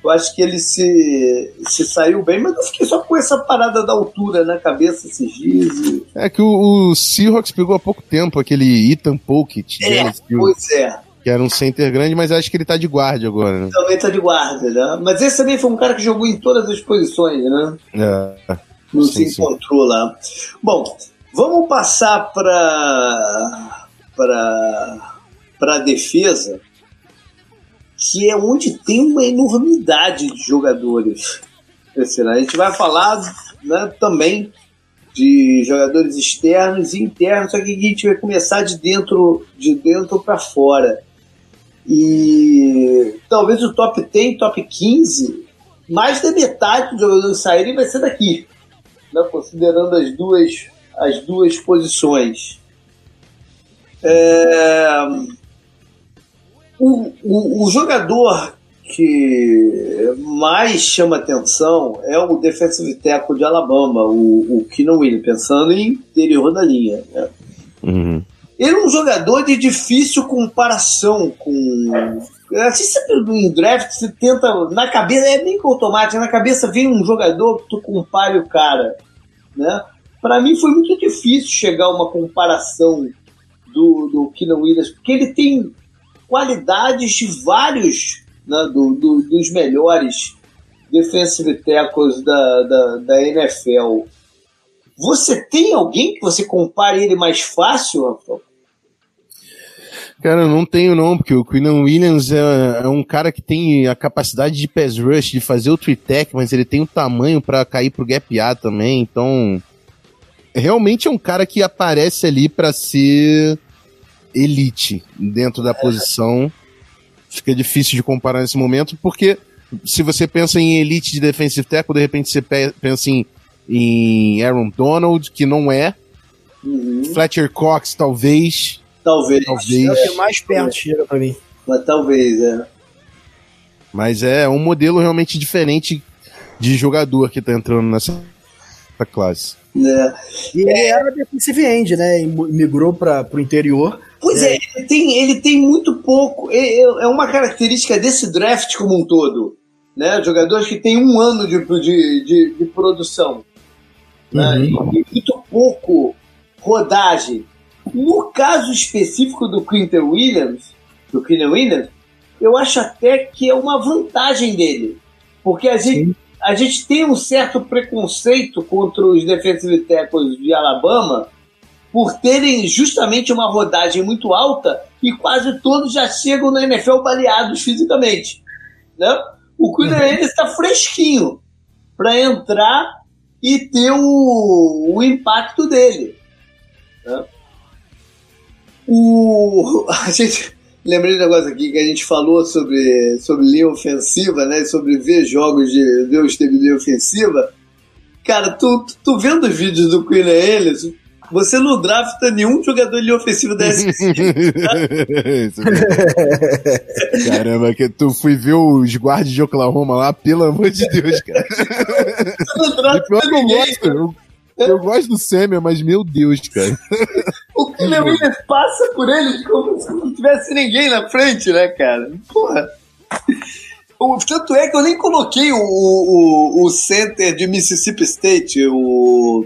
Eu 0.02 0.10
acho 0.10 0.34
que 0.34 0.42
ele 0.42 0.58
se, 0.58 1.54
se 1.68 1.84
saiu 1.84 2.24
bem, 2.24 2.40
mas 2.40 2.56
eu 2.56 2.62
fiquei 2.64 2.86
só 2.86 2.98
com 2.98 3.16
essa 3.16 3.38
parada 3.38 3.86
da 3.86 3.92
altura 3.92 4.44
na 4.44 4.58
cabeça 4.58 5.06
esses 5.06 5.32
dias. 5.32 5.72
É 6.14 6.28
que 6.28 6.42
o, 6.42 6.90
o 6.90 6.94
Seahawks 6.96 7.52
pegou 7.52 7.76
há 7.76 7.78
pouco 7.78 8.02
tempo 8.02 8.40
aquele 8.40 8.90
Ethan 8.90 9.16
Polkett. 9.16 9.78
É, 9.84 10.12
pois 10.28 10.70
é. 10.72 10.98
Que 11.22 11.30
era 11.30 11.42
um 11.42 11.50
center 11.50 11.92
grande, 11.92 12.14
mas 12.14 12.32
acho 12.32 12.50
que 12.50 12.56
ele 12.56 12.64
tá 12.64 12.76
de 12.76 12.88
guarda 12.88 13.26
agora, 13.26 13.58
né? 13.60 13.70
Também 13.72 13.98
tá 13.98 14.10
de 14.10 14.20
guarda, 14.20 14.70
né? 14.70 14.98
Mas 15.02 15.22
esse 15.22 15.36
também 15.36 15.56
foi 15.56 15.70
um 15.70 15.76
cara 15.76 15.94
que 15.94 16.02
jogou 16.02 16.26
em 16.26 16.38
todas 16.38 16.68
as 16.68 16.80
posições, 16.80 17.44
né? 17.44 17.76
É. 17.94 18.58
Não 18.92 19.04
sim, 19.04 19.28
se 19.28 19.40
encontrou 19.40 19.84
sim. 19.84 19.88
lá. 19.88 20.16
Bom, 20.62 20.96
vamos 21.34 21.68
passar 21.68 22.32
para 22.32 23.86
para 24.16 25.12
para 25.58 25.76
a 25.76 25.78
defesa 25.78 26.60
que 27.96 28.28
é 28.28 28.36
onde 28.36 28.78
tem 28.78 29.00
uma 29.00 29.24
enormidade 29.24 30.26
de 30.26 30.42
jogadores. 30.42 31.40
A 31.96 32.38
gente 32.38 32.56
vai 32.56 32.72
falar 32.72 33.20
né, 33.62 33.92
também 34.00 34.52
de 35.14 35.62
jogadores 35.64 36.16
externos 36.16 36.94
e 36.94 37.02
internos, 37.02 37.52
só 37.52 37.58
que 37.60 37.70
a 37.70 37.80
gente 37.80 38.06
vai 38.06 38.16
começar 38.16 38.62
de 38.62 38.78
dentro 38.78 39.46
de 39.56 39.74
dentro 39.74 40.18
para 40.18 40.38
fora. 40.38 41.00
E 41.87 43.18
talvez 43.28 43.62
o 43.62 43.74
top 43.74 44.03
10, 44.03 44.39
top 44.39 44.62
15, 44.62 45.47
mais 45.89 46.20
da 46.22 46.30
metade 46.33 46.93
dos 46.93 47.01
jogadores 47.01 47.39
saírem 47.39 47.74
vai 47.74 47.85
ser 47.87 48.01
daqui, 48.01 48.47
né, 49.12 49.22
considerando 49.30 49.95
as 49.97 50.16
duas, 50.16 50.66
as 50.97 51.20
duas 51.20 51.59
posições. 51.59 52.61
É, 54.03 55.09
o, 56.78 57.12
o, 57.22 57.66
o 57.66 57.70
jogador 57.70 58.55
que 58.85 60.14
mais 60.18 60.80
chama 60.83 61.16
atenção 61.16 62.01
é 62.05 62.18
o 62.18 62.37
defensive 62.37 62.95
tackle 62.97 63.39
de 63.39 63.45
Alabama, 63.45 64.05
o, 64.05 64.59
o 64.59 64.64
Keenan 64.64 64.99
Williams, 64.99 65.24
pensando 65.24 65.72
em 65.72 65.89
interior 65.89 66.53
da 66.53 66.62
linha. 66.62 67.03
Né? 67.12 67.28
Uhum. 67.83 68.22
Ele 68.62 68.76
é 68.76 68.84
um 68.84 68.88
jogador 68.88 69.42
de 69.42 69.56
difícil 69.56 70.22
comparação 70.28 71.32
com. 71.36 71.90
Assim, 72.58 72.84
sempre 72.84 73.16
em 73.36 73.52
draft 73.52 73.90
você 73.90 74.08
tenta. 74.12 74.70
Na 74.70 74.88
cabeça, 74.88 75.26
é 75.26 75.42
bem 75.42 75.58
que 75.58 75.66
automático, 75.66 76.20
na 76.20 76.28
cabeça 76.28 76.70
vem 76.70 76.86
um 76.86 77.04
jogador 77.04 77.66
tu 77.68 77.80
compare 77.82 78.38
o 78.38 78.46
cara. 78.46 78.96
Né? 79.56 79.84
Para 80.20 80.40
mim 80.40 80.54
foi 80.54 80.70
muito 80.70 80.96
difícil 80.96 81.50
chegar 81.50 81.86
a 81.86 81.90
uma 81.96 82.08
comparação 82.12 83.08
do, 83.74 84.08
do 84.12 84.32
Keenan 84.32 84.58
Williams, 84.58 84.90
porque 84.90 85.10
ele 85.10 85.34
tem 85.34 85.74
qualidades 86.28 87.10
de 87.10 87.42
vários 87.42 88.22
né, 88.46 88.70
do, 88.72 88.94
do, 88.94 89.22
dos 89.28 89.50
melhores 89.50 90.36
defensive 90.88 91.54
tackles 91.64 92.22
da, 92.22 92.62
da, 92.62 92.96
da, 92.98 93.22
NFL. 93.22 94.04
Você 94.96 95.44
tem 95.48 95.74
alguém 95.74 96.14
que 96.14 96.20
você 96.20 96.44
compare 96.44 97.02
ele 97.02 97.16
mais 97.16 97.40
fácil, 97.40 98.06
Rafael? 98.06 98.51
Cara, 100.22 100.42
eu 100.42 100.48
não 100.48 100.64
tenho 100.64 100.94
não, 100.94 101.16
porque 101.16 101.34
o 101.34 101.44
Quinnan 101.44 101.82
Williams 101.82 102.30
é, 102.30 102.38
é, 102.84 102.86
um 102.86 103.02
cara 103.02 103.32
que 103.32 103.42
tem 103.42 103.88
a 103.88 103.94
capacidade 103.96 104.56
de 104.56 104.68
pass 104.68 104.96
rush, 104.96 105.32
de 105.32 105.40
fazer 105.40 105.70
o 105.70 105.76
three 105.76 105.96
tech, 105.96 106.30
mas 106.32 106.52
ele 106.52 106.64
tem 106.64 106.80
o 106.80 106.86
tamanho 106.86 107.40
para 107.40 107.64
cair 107.64 107.90
pro 107.90 108.06
gap 108.06 108.38
A 108.38 108.54
também, 108.54 109.00
então 109.00 109.60
realmente 110.54 111.08
é 111.08 111.10
um 111.10 111.18
cara 111.18 111.44
que 111.44 111.60
aparece 111.60 112.24
ali 112.24 112.48
para 112.48 112.72
ser 112.72 113.58
elite 114.32 115.02
dentro 115.18 115.60
da 115.60 115.74
posição. 115.74 116.52
Fica 117.28 117.52
difícil 117.52 117.96
de 117.96 118.02
comparar 118.02 118.42
nesse 118.42 118.56
momento, 118.56 118.96
porque 119.02 119.36
se 119.84 120.04
você 120.04 120.28
pensa 120.28 120.60
em 120.60 120.78
elite 120.78 121.10
de 121.12 121.20
defensive 121.20 121.66
tackle, 121.66 121.94
de 121.94 122.00
repente 122.00 122.30
você 122.30 122.42
pensa 122.80 123.10
em, 123.10 123.26
em 123.68 124.42
Aaron 124.44 124.70
Donald, 124.76 125.32
que 125.32 125.46
não 125.46 125.72
é. 125.72 125.94
Uhum. 126.62 127.10
Fletcher 127.12 127.50
Cox, 127.50 127.94
talvez. 127.94 128.82
Talvez. 129.05 129.44
Talvez. 129.44 129.98
É 129.98 130.14
mais 130.14 130.40
perto 130.40 130.74
chega 130.74 131.05
pra 131.05 131.18
mim. 131.18 131.34
Mas 131.66 131.84
talvez, 131.84 132.40
é. 132.40 132.66
Mas 133.92 134.22
é 134.22 134.48
um 134.48 134.59
modelo 134.59 135.00
realmente 135.00 135.38
diferente 135.38 136.03
de 136.59 136.76
jogador 136.76 137.30
que 137.30 137.42
tá 137.42 137.53
entrando 137.53 137.88
nessa 137.88 138.20
classe. 139.11 139.57
É. 139.76 140.14
E 140.55 140.61
ele 140.61 140.86
era 140.86 141.11
defensive 141.11 141.64
end, 141.64 141.96
né? 141.96 142.24
Migrou 142.24 142.92
para 142.92 143.26
o 143.32 143.40
interior. 143.40 144.00
Pois 144.20 144.42
é. 144.42 144.55
é, 144.55 144.59
ele, 144.76 144.86
tem, 144.86 145.18
ele 145.18 145.40
tem 145.40 145.61
muito 145.61 145.96
pouco. 145.96 146.50
É, 146.50 146.57
é, 146.57 146.82
é 146.82 147.07
uma 147.07 147.30
característica 147.30 147.98
desse 147.98 148.30
draft 148.30 148.76
como 148.76 149.03
um 149.03 149.07
todo. 149.07 149.57
Né? 149.96 150.22
Jogadores 150.22 150.66
que 150.68 150.76
têm 150.76 150.98
um 150.98 151.20
ano 151.20 151.46
de, 151.46 151.59
de, 151.64 152.24
de, 152.24 152.55
de 152.59 152.64
produção. 152.66 153.44
Né? 154.32 154.48
Uhum. 154.50 154.59
Né? 154.61 154.66
E, 154.94 154.98
e 155.00 155.07
muito 155.12 155.42
pouco 155.50 156.14
rodagem. 156.61 157.44
No 157.93 158.30
caso 158.33 158.72
específico 158.72 159.49
do 159.49 159.64
Quinter 159.64 160.05
Williams, 160.05 160.74
do 161.12 161.22
Quinter 161.22 161.51
Williams, 161.51 161.89
eu 162.41 162.57
acho 162.57 162.80
até 162.80 163.18
que 163.18 163.49
é 163.49 163.55
uma 163.55 163.78
vantagem 163.78 164.57
dele. 164.57 164.99
Porque 165.43 165.68
a 165.68 165.76
gente, 165.76 166.16
a 166.43 166.55
gente 166.55 166.87
tem 166.87 167.05
um 167.05 167.16
certo 167.16 167.61
preconceito 167.61 168.62
contra 168.62 169.05
os 169.05 169.24
defensive 169.24 169.78
tackles 169.80 170.39
de 170.39 170.53
Alabama 170.53 171.28
por 171.93 172.14
terem 172.14 172.66
justamente 172.66 173.33
uma 173.33 173.51
rodagem 173.51 174.03
muito 174.03 174.33
alta 174.33 174.80
e 175.03 175.12
quase 175.12 175.61
todos 175.61 175.93
já 175.93 176.09
chegam 176.09 176.51
na 176.51 176.64
NFL 176.64 177.03
baleados 177.03 177.62
fisicamente. 177.62 178.43
Né? 178.99 179.14
O 179.59 179.76
Queen 179.76 179.93
uhum. 179.93 180.24
está 180.24 180.47
fresquinho 180.47 181.41
para 181.97 182.18
entrar 182.18 183.03
e 183.43 183.59
ter 183.59 183.91
o, 183.93 184.95
o 184.95 185.03
impacto 185.03 185.68
dele. 185.68 186.16
Né? 187.05 187.24
O, 188.87 189.87
a 189.91 190.11
gente, 190.11 190.53
lembrei 190.85 191.12
de 191.12 191.18
um 191.18 191.28
negócio 191.28 191.53
aqui 191.53 191.72
que 191.72 191.78
a 191.78 191.87
gente 191.87 192.05
falou 192.05 192.45
sobre, 192.45 193.18
sobre 193.20 193.47
linha 193.47 193.68
ofensiva, 193.68 194.45
né? 194.47 194.64
sobre 194.64 194.99
ver 194.99 195.24
jogos 195.24 195.70
de 195.70 196.07
ver 196.07 196.24
os 196.24 196.37
de 196.37 196.47
linha 196.47 196.76
ofensiva. 196.76 197.53
Cara, 198.24 198.51
tu, 198.53 198.85
tu, 198.87 198.97
tu 199.03 199.18
vendo 199.18 199.47
os 199.47 199.57
vídeos 199.57 199.91
do 199.91 200.05
Queen 200.07 200.28
Ellis, 200.28 200.93
você 201.33 201.59
não 201.59 201.80
drafta 201.80 202.30
nenhum 202.30 202.62
jogador 202.62 203.01
de 203.01 203.11
ofensivo 203.11 203.57
da 203.57 203.72
SC. 203.72 204.12
Caramba, 207.26 207.74
que 207.74 207.89
tu 207.89 208.11
fui 208.11 208.37
ver 208.37 208.53
os 208.53 208.95
guardas 208.97 209.30
de 209.30 209.43
Oklahoma 209.43 209.97
lá, 209.97 210.12
pelo 210.12 210.45
amor 210.45 210.68
de 210.70 210.87
Deus, 210.89 211.22
cara. 211.22 211.47
Você 211.49 211.64
não 212.57 212.76
drafta 212.76 213.30
ninguém. 213.30 213.76
Eu 213.83 214.05
gosto, 214.05 214.14
eu, 214.59 214.66
eu 214.68 214.78
gosto 214.78 215.09
do 215.09 215.18
Samuel, 215.18 215.62
mas 215.62 215.80
meu 215.80 216.05
Deus, 216.05 216.41
cara. 216.49 216.78
O 217.87 218.05
Williams 218.05 218.37
passa 218.47 218.93
por 218.95 219.09
ele 219.09 219.45
como 219.45 219.80
se 219.80 219.93
não 219.93 220.14
tivesse 220.14 220.55
ninguém 220.55 220.91
na 220.91 221.09
frente, 221.09 221.53
né, 221.53 221.68
cara? 221.68 222.11
Porra. 222.33 222.68
tanto 224.26 224.55
é 224.55 224.68
que 224.68 224.76
eu 224.76 224.83
nem 224.83 224.99
coloquei 224.99 225.53
o, 225.53 225.59
o, 225.59 226.64
o 226.64 226.70
center 226.70 227.35
de 227.35 227.47
Mississippi 227.47 228.05
State, 228.05 228.66
o 228.66 229.45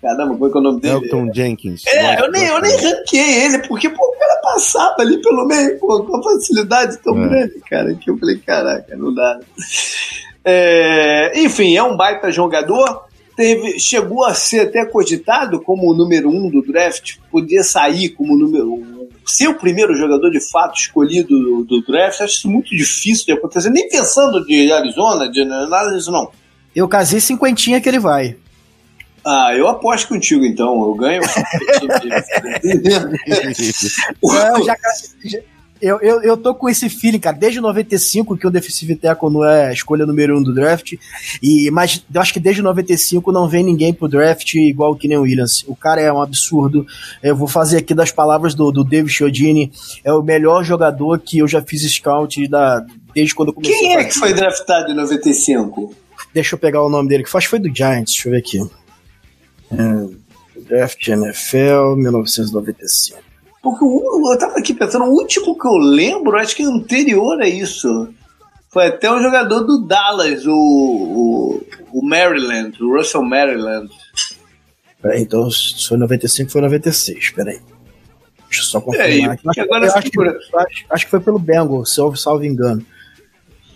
Caramba, 0.00 0.34
como 0.34 0.46
é 0.46 0.50
que 0.50 0.56
é 0.56 0.60
o 0.60 0.62
nome 0.62 0.80
dele? 0.80 0.94
Elton 0.94 1.30
Jenkins. 1.34 1.86
É, 1.86 2.20
eu 2.20 2.30
nem, 2.30 2.46
eu 2.46 2.60
nem 2.60 2.76
ranquei 2.76 3.44
ele, 3.44 3.58
porque 3.66 3.90
pô, 3.90 4.04
o 4.04 4.18
cara 4.18 4.40
passava 4.42 4.94
ali 5.00 5.20
pelo 5.20 5.44
meio, 5.46 5.78
pô, 5.78 6.04
com 6.04 6.12
uma 6.12 6.22
facilidade 6.22 6.98
tão 6.98 7.20
é. 7.24 7.28
grande, 7.28 7.60
cara, 7.68 7.94
que 7.94 8.08
eu 8.08 8.16
falei, 8.16 8.38
caraca, 8.38 8.96
não 8.96 9.12
dá. 9.12 9.40
É, 10.44 11.32
enfim, 11.40 11.76
é 11.76 11.82
um 11.82 11.96
baita 11.96 12.30
jogador. 12.30 13.07
Teve, 13.38 13.78
chegou 13.78 14.24
a 14.24 14.34
ser 14.34 14.62
até 14.62 14.84
cogitado 14.84 15.60
como 15.60 15.88
o 15.88 15.94
número 15.94 16.28
um 16.28 16.50
do 16.50 16.60
draft, 16.60 17.18
podia 17.30 17.62
sair 17.62 18.08
como 18.08 18.36
número 18.36 18.74
um, 18.74 19.08
ser 19.24 19.46
o 19.46 19.54
primeiro 19.54 19.94
jogador 19.94 20.28
de 20.32 20.40
fato 20.50 20.76
escolhido 20.76 21.28
do, 21.28 21.64
do 21.64 21.80
draft. 21.82 22.20
Acho 22.20 22.34
isso 22.34 22.50
muito 22.50 22.70
difícil 22.70 23.26
de 23.26 23.30
acontecer, 23.30 23.70
nem 23.70 23.88
pensando 23.88 24.44
de 24.44 24.72
Arizona, 24.72 25.30
de 25.30 25.44
nada 25.44 25.92
disso 25.92 26.10
não. 26.10 26.32
Eu 26.74 26.88
casei 26.88 27.20
cinquentinha 27.20 27.80
que 27.80 27.88
ele 27.88 28.00
vai. 28.00 28.36
Ah, 29.24 29.54
eu 29.54 29.68
aposto 29.68 30.08
contigo 30.08 30.44
então, 30.44 30.82
eu 30.82 30.96
ganho. 30.96 31.22
eu, 34.20 34.64
já, 34.64 34.76
eu, 35.80 36.00
eu, 36.00 36.22
eu 36.22 36.36
tô 36.36 36.54
com 36.54 36.68
esse 36.68 36.88
feeling, 36.88 37.18
cara, 37.18 37.36
desde 37.36 37.60
95 37.60 38.36
que 38.36 38.46
o 38.46 38.50
Defensive 38.50 38.96
Tackle 38.96 39.30
não 39.30 39.44
é 39.44 39.68
a 39.68 39.72
escolha 39.72 40.06
número 40.06 40.38
um 40.38 40.42
do 40.42 40.54
draft, 40.54 40.94
e, 41.42 41.70
mas 41.70 42.04
eu 42.12 42.20
acho 42.20 42.32
que 42.32 42.40
desde 42.40 42.62
95 42.62 43.30
não 43.32 43.48
vem 43.48 43.64
ninguém 43.64 43.92
pro 43.92 44.08
draft 44.08 44.54
igual 44.54 44.92
o 44.92 45.20
Williams. 45.20 45.64
O 45.66 45.76
cara 45.76 46.00
é 46.00 46.12
um 46.12 46.20
absurdo. 46.20 46.86
Eu 47.22 47.36
vou 47.36 47.48
fazer 47.48 47.78
aqui 47.78 47.94
das 47.94 48.10
palavras 48.10 48.54
do, 48.54 48.70
do 48.70 48.84
David 48.84 49.12
Chiodini, 49.12 49.72
é 50.04 50.12
o 50.12 50.22
melhor 50.22 50.64
jogador 50.64 51.18
que 51.18 51.38
eu 51.38 51.48
já 51.48 51.62
fiz 51.62 51.82
scout 51.82 52.46
da, 52.48 52.84
desde 53.14 53.34
quando 53.34 53.48
eu 53.48 53.54
comecei 53.54 53.78
Quem 53.78 53.96
é 53.96 54.04
que 54.04 54.14
foi 54.14 54.34
draftado 54.34 54.90
em 54.90 54.94
95? 54.94 55.94
Deixa 56.34 56.54
eu 56.54 56.58
pegar 56.58 56.82
o 56.82 56.88
nome 56.88 57.08
dele, 57.08 57.24
que 57.24 57.30
faz 57.30 57.44
foi 57.44 57.58
do 57.58 57.74
Giants, 57.74 58.12
deixa 58.12 58.28
eu 58.28 58.32
ver 58.32 58.38
aqui. 58.38 58.58
É, 59.70 60.62
draft 60.68 61.08
NFL 61.08 61.96
1995. 61.96 63.27
Porque 63.62 63.84
eu, 63.84 64.32
eu 64.32 64.38
tava 64.38 64.58
aqui 64.58 64.72
pensando, 64.72 65.04
o 65.04 65.12
último 65.12 65.58
que 65.58 65.66
eu 65.66 65.76
lembro, 65.76 66.36
acho 66.36 66.54
que 66.54 66.62
é 66.62 66.66
anterior 66.66 67.40
a 67.40 67.48
isso. 67.48 68.08
Foi 68.70 68.86
até 68.86 69.10
um 69.10 69.20
jogador 69.22 69.60
do 69.60 69.86
Dallas, 69.86 70.46
o, 70.46 70.52
o, 70.52 71.62
o 71.92 72.02
Maryland, 72.06 72.80
o 72.82 72.96
Russell 72.96 73.22
Maryland. 73.22 73.90
Peraí, 75.00 75.22
então 75.22 75.50
se 75.50 75.88
foi 75.88 75.96
95, 75.96 76.50
foi 76.50 76.60
96, 76.60 77.30
peraí. 77.30 77.60
Deixa 78.48 78.62
eu 78.62 78.66
só 78.66 78.80
confirmar. 78.80 79.36
É, 79.36 79.48
acho, 79.48 79.60
agora 79.60 79.86
acho, 79.92 80.10
que, 80.10 80.20
acho, 80.20 80.86
acho, 80.90 81.04
que 81.04 81.10
foi 81.10 81.20
pelo 81.20 81.38
Bengals, 81.38 81.94
se 81.94 82.00
eu 82.00 82.14
salvo 82.16 82.44
engano. 82.44 82.84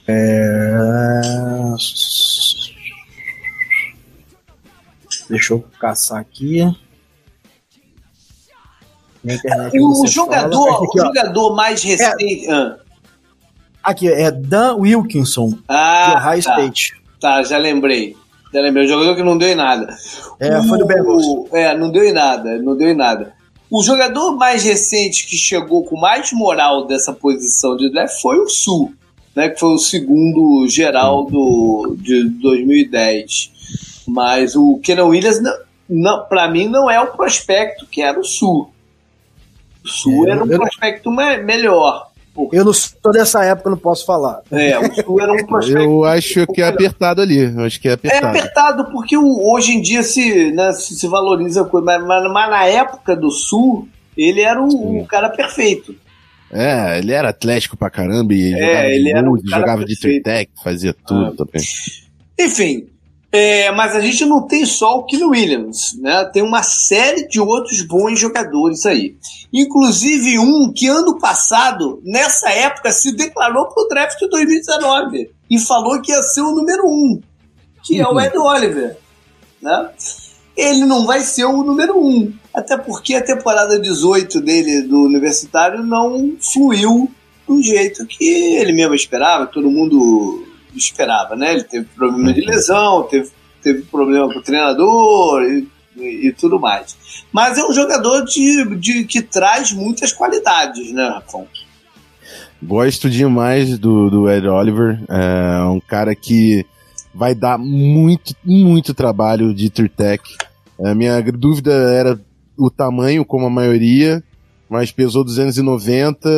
É... 0.07 0.73
Deixa 5.29 5.55
eu 5.55 5.65
caçar 5.79 6.21
aqui. 6.21 6.61
O 9.25 10.07
jogador, 10.07 10.69
aqui, 10.69 11.01
o 11.01 11.07
jogador 11.07 11.55
mais 11.55 11.83
recente. 11.83 12.47
É, 12.49 12.53
ah. 12.53 12.77
Aqui, 13.83 14.09
é 14.09 14.31
Dan 14.31 14.77
Wilkinson, 14.77 15.59
ah, 15.69 16.07
de 16.07 16.17
Ohio 16.17 16.43
tá. 16.43 16.51
State. 16.51 17.03
Tá, 17.21 17.43
já 17.43 17.59
lembrei. 17.59 18.17
Já 18.53 18.61
lembrei. 18.61 18.85
O 18.85 18.89
jogador 18.89 19.17
que 19.17 19.23
não 19.23 19.39
deu 19.39 19.49
em 19.49 19.55
nada. 19.55 19.97
É, 20.39 20.59
o, 20.59 20.65
foi 20.65 20.79
do 20.79 20.87
Bengals. 20.87 21.25
É, 21.53 21.77
não 21.77 21.91
deu 21.91 22.05
em 22.05 22.13
nada, 22.13 22.59
não 22.59 22.77
deu 22.77 22.89
em 22.89 22.97
nada. 22.97 23.35
O 23.71 23.83
jogador 23.83 24.37
mais 24.37 24.65
recente 24.65 25.27
que 25.27 25.37
chegou 25.37 25.83
com 25.85 25.97
mais 25.97 26.31
moral 26.33 26.87
dessa 26.87 27.13
posição 27.13 27.77
de 27.77 27.91
draft 27.91 28.21
foi 28.21 28.39
o 28.39 28.47
Sul, 28.47 28.93
né, 29.35 29.49
que 29.49 29.59
foi 29.59 29.71
o 29.71 29.79
segundo 29.79 30.69
geral 30.69 31.25
do, 31.25 31.97
de 31.99 32.25
2010. 32.29 33.51
Mas 34.07 34.55
o 34.55 34.79
Kenan 34.83 35.07
Williams, 35.07 35.41
não, 35.41 35.55
não, 35.89 36.25
para 36.27 36.51
mim, 36.51 36.69
não 36.69 36.91
é 36.91 37.01
o 37.01 37.13
prospecto 37.13 37.87
que 37.87 38.03
era 38.03 38.21
o 38.21 38.25
Sul. 38.25 38.72
O 39.85 39.89
Sul 39.89 40.29
era 40.29 40.43
um 40.43 40.49
prospecto 40.49 41.11
me 41.11 41.39
melhor. 41.39 42.13
Eu 42.51 42.65
não 42.65 42.73
sou 42.73 43.13
dessa 43.13 43.45
época, 43.45 43.69
não 43.69 43.77
posso 43.77 44.07
falar. 44.07 44.41
É, 44.51 44.79
o 44.79 44.95
Sul 44.95 45.21
era 45.21 45.33
um 45.33 45.45
prospecto. 45.45 45.83
Eu 45.83 46.05
acho 46.05 46.47
que 46.47 46.63
é 46.63 46.69
apertado 46.69 47.21
ali. 47.21 47.39
Eu 47.39 47.65
acho 47.65 47.81
que 47.81 47.89
é 47.89 47.93
apertado. 47.93 48.25
É 48.25 48.29
apertado 48.41 48.91
porque 48.91 49.17
hoje 49.19 49.73
em 49.73 49.83
dia 49.83 50.03
se, 50.03 50.51
né, 50.53 50.73
se, 50.73 50.95
se 50.95 51.07
valoriza 51.07 51.63
a 51.63 51.65
coisa. 51.65 51.85
Mas, 51.85 52.05
mas, 52.07 52.33
mas, 52.33 52.51
na 52.51 52.67
época 52.67 53.15
do 53.15 53.31
Sul, 53.31 53.87
ele 54.17 54.41
era 54.41 54.61
o, 54.63 55.01
o, 55.01 55.07
cara 55.07 55.29
perfeito. 55.29 55.95
É, 56.51 56.99
ele 56.99 57.13
era 57.13 57.31
atlético 57.31 57.77
pra 57.77 57.91
caramba 57.91 58.33
e 58.33 58.53
é, 58.53 58.59
jogava, 58.59 58.89
ele 58.89 59.11
era 59.11 59.31
um 59.31 59.39
jogava 59.45 59.85
de 59.85 59.99
tritec, 59.99 60.51
fazia 60.63 60.95
tudo 61.07 61.27
ah. 61.27 61.37
também. 61.37 61.63
Enfim, 62.39 62.87
é, 63.35 63.73
mas 63.73 63.97
a 63.97 64.01
gente 64.01 64.27
não 64.27 64.43
tem 64.43 64.67
só 64.67 64.99
o 64.99 65.05
Kino 65.05 65.31
Williams, 65.31 65.97
né? 65.99 66.23
Tem 66.35 66.43
uma 66.43 66.63
série 66.63 67.27
de 67.27 67.41
outros 67.41 67.81
bons 67.81 68.21
jogadores 68.21 68.85
aí. 68.85 69.17
Inclusive 69.51 70.39
um 70.39 70.71
que 70.71 70.87
ano 70.87 71.19
passado, 71.19 71.99
nessa 72.05 72.51
época, 72.51 72.93
se 72.93 73.11
declarou 73.17 73.69
para 73.69 73.83
o 73.83 73.89
draft 73.89 74.19
de 74.19 74.29
2019 74.29 75.31
e 75.49 75.59
falou 75.59 76.03
que 76.03 76.13
ia 76.13 76.23
ser 76.23 76.43
o 76.43 76.55
número 76.55 76.87
um, 76.87 77.23
que 77.83 78.03
uhum. 78.03 78.07
é 78.07 78.09
o 78.09 78.13
uhum. 78.13 78.21
Ed 78.21 78.39
Oliver, 78.39 78.99
né? 79.63 79.91
Ele 80.55 80.85
não 80.85 81.07
vai 81.07 81.21
ser 81.21 81.47
o 81.47 81.63
número 81.63 81.99
um, 81.99 82.31
até 82.53 82.77
porque 82.77 83.15
a 83.15 83.25
temporada 83.25 83.79
18 83.79 84.43
dele 84.43 84.83
do 84.83 85.05
universitário 85.05 85.83
não 85.83 86.37
fluiu 86.39 87.11
do 87.49 87.63
jeito 87.63 88.07
que 88.07 88.25
ele 88.57 88.75
mesmo 88.75 88.95
esperava, 88.95 89.47
todo 89.47 89.71
mundo 89.71 90.52
esperava, 90.75 91.37
né? 91.37 91.53
Ele 91.53 91.65
teve 91.65 91.87
problema 91.87 92.33
de 92.33 92.41
lesão, 92.41 93.03
teve, 93.05 93.31
teve 93.63 93.83
problema 93.83 94.33
com 94.33 94.39
o 94.39 94.43
treinador 94.43 95.43
e, 95.43 95.69
e, 95.97 96.29
e 96.29 96.33
tudo 96.33 96.59
mais. 96.59 96.97
Mas 97.33 97.59
é 97.59 97.65
um 97.65 97.73
jogador 97.73 98.25
de, 98.25 98.77
de, 98.77 99.05
que 99.05 99.23
traz 99.23 99.73
muitas 99.73 100.13
qualidades, 100.13 100.93
né, 100.93 101.09
Rafão? 101.09 101.47
Gosto 102.63 103.11
demais 103.11 103.79
do, 103.79 104.09
do 104.09 104.31
Ed 104.31 104.47
Oliver. 104.47 105.01
É 105.09 105.65
um 105.65 105.81
cara 105.81 106.15
que 106.15 106.65
vai 107.15 107.35
dar 107.35 107.59
muito, 107.59 108.35
muito 108.45 108.95
trabalho 108.95 109.53
de 109.53 109.69
Turtec. 109.69 110.23
A 110.83 110.95
minha 110.95 111.21
dúvida 111.23 111.73
era 111.73 112.21
o 112.57 112.71
tamanho, 112.71 113.25
como 113.25 113.47
a 113.47 113.51
maioria, 113.51 114.23
mas 114.69 114.91
pesou 114.91 115.25
290 115.25 116.29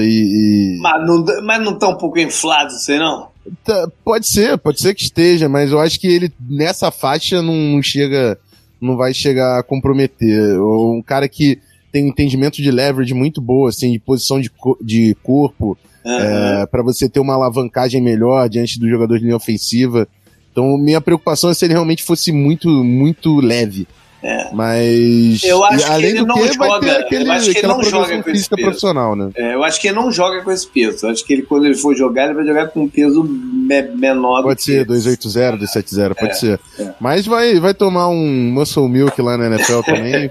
e. 0.00 0.76
e... 0.76 0.80
Mas, 0.80 1.06
não, 1.06 1.24
mas 1.42 1.62
não 1.62 1.78
tá 1.78 1.88
um 1.88 1.98
pouco 1.98 2.18
inflado, 2.18 2.72
sei 2.72 2.98
não? 2.98 3.28
Tá, 3.62 3.88
pode 4.04 4.26
ser, 4.26 4.56
pode 4.58 4.80
ser 4.80 4.94
que 4.94 5.02
esteja, 5.02 5.48
mas 5.48 5.70
eu 5.70 5.78
acho 5.78 6.00
que 6.00 6.06
ele 6.06 6.32
nessa 6.48 6.90
faixa 6.90 7.42
não, 7.42 7.82
chega, 7.82 8.38
não 8.80 8.96
vai 8.96 9.12
chegar 9.12 9.58
a 9.58 9.62
comprometer. 9.62 10.58
Um 10.60 11.02
cara 11.04 11.28
que 11.28 11.58
tem 11.92 12.04
um 12.04 12.08
entendimento 12.08 12.62
de 12.62 12.70
leverage 12.70 13.14
muito 13.14 13.40
boa, 13.40 13.68
assim, 13.68 13.92
de 13.92 13.98
posição 13.98 14.40
de, 14.40 14.50
de 14.80 15.14
corpo, 15.22 15.78
uhum. 16.04 16.12
é, 16.12 16.66
para 16.66 16.82
você 16.82 17.08
ter 17.08 17.20
uma 17.20 17.34
alavancagem 17.34 18.02
melhor 18.02 18.48
diante 18.48 18.80
do 18.80 18.88
jogador 18.88 19.18
de 19.18 19.24
linha 19.24 19.36
ofensiva. 19.36 20.08
Então, 20.50 20.78
minha 20.78 21.00
preocupação 21.00 21.50
é 21.50 21.54
se 21.54 21.64
ele 21.64 21.74
realmente 21.74 22.02
fosse 22.02 22.32
muito, 22.32 22.68
muito 22.68 23.40
leve. 23.40 23.86
É. 24.24 24.48
Mas. 24.54 25.44
Eu 25.44 25.62
acho 25.62 25.92
além 25.92 26.12
que 26.12 26.18
ele 26.18 26.26
não 26.26 26.34
que, 26.36 26.52
joga. 26.54 26.98
Aquele, 26.98 27.28
eu 27.28 27.32
acho 27.32 27.52
que 27.52 27.58
ele 27.58 27.66
não 27.66 27.82
joga 27.82 28.22
com 28.22 28.30
esse 28.30 28.48
peso. 28.48 28.62
profissional, 28.62 29.14
né? 29.14 29.30
É, 29.36 29.54
eu 29.54 29.62
acho 29.62 29.78
que 29.78 29.88
ele 29.88 29.96
não 29.96 30.10
joga 30.10 30.42
com 30.42 30.50
esse 30.50 30.66
peso. 30.66 31.04
Eu 31.04 31.10
acho 31.10 31.22
que 31.26 31.34
ele, 31.34 31.42
quando 31.42 31.66
ele 31.66 31.74
for 31.74 31.94
jogar, 31.94 32.24
ele 32.24 32.34
vai 32.34 32.46
jogar 32.46 32.68
com 32.68 32.84
um 32.84 32.88
peso 32.88 33.22
me 33.22 33.82
menor. 33.82 34.42
Pode 34.42 34.62
ser 34.62 34.86
280, 34.86 35.58
270, 35.58 36.14
pode 36.14 36.32
é, 36.32 36.34
ser. 36.34 36.60
É. 36.78 36.94
Mas 36.98 37.26
vai, 37.26 37.60
vai 37.60 37.74
tomar 37.74 38.08
um 38.08 38.50
muscle 38.50 38.88
milk 38.88 39.20
lá 39.20 39.36
na 39.36 39.46
NFL 39.46 39.80
também. 39.82 40.30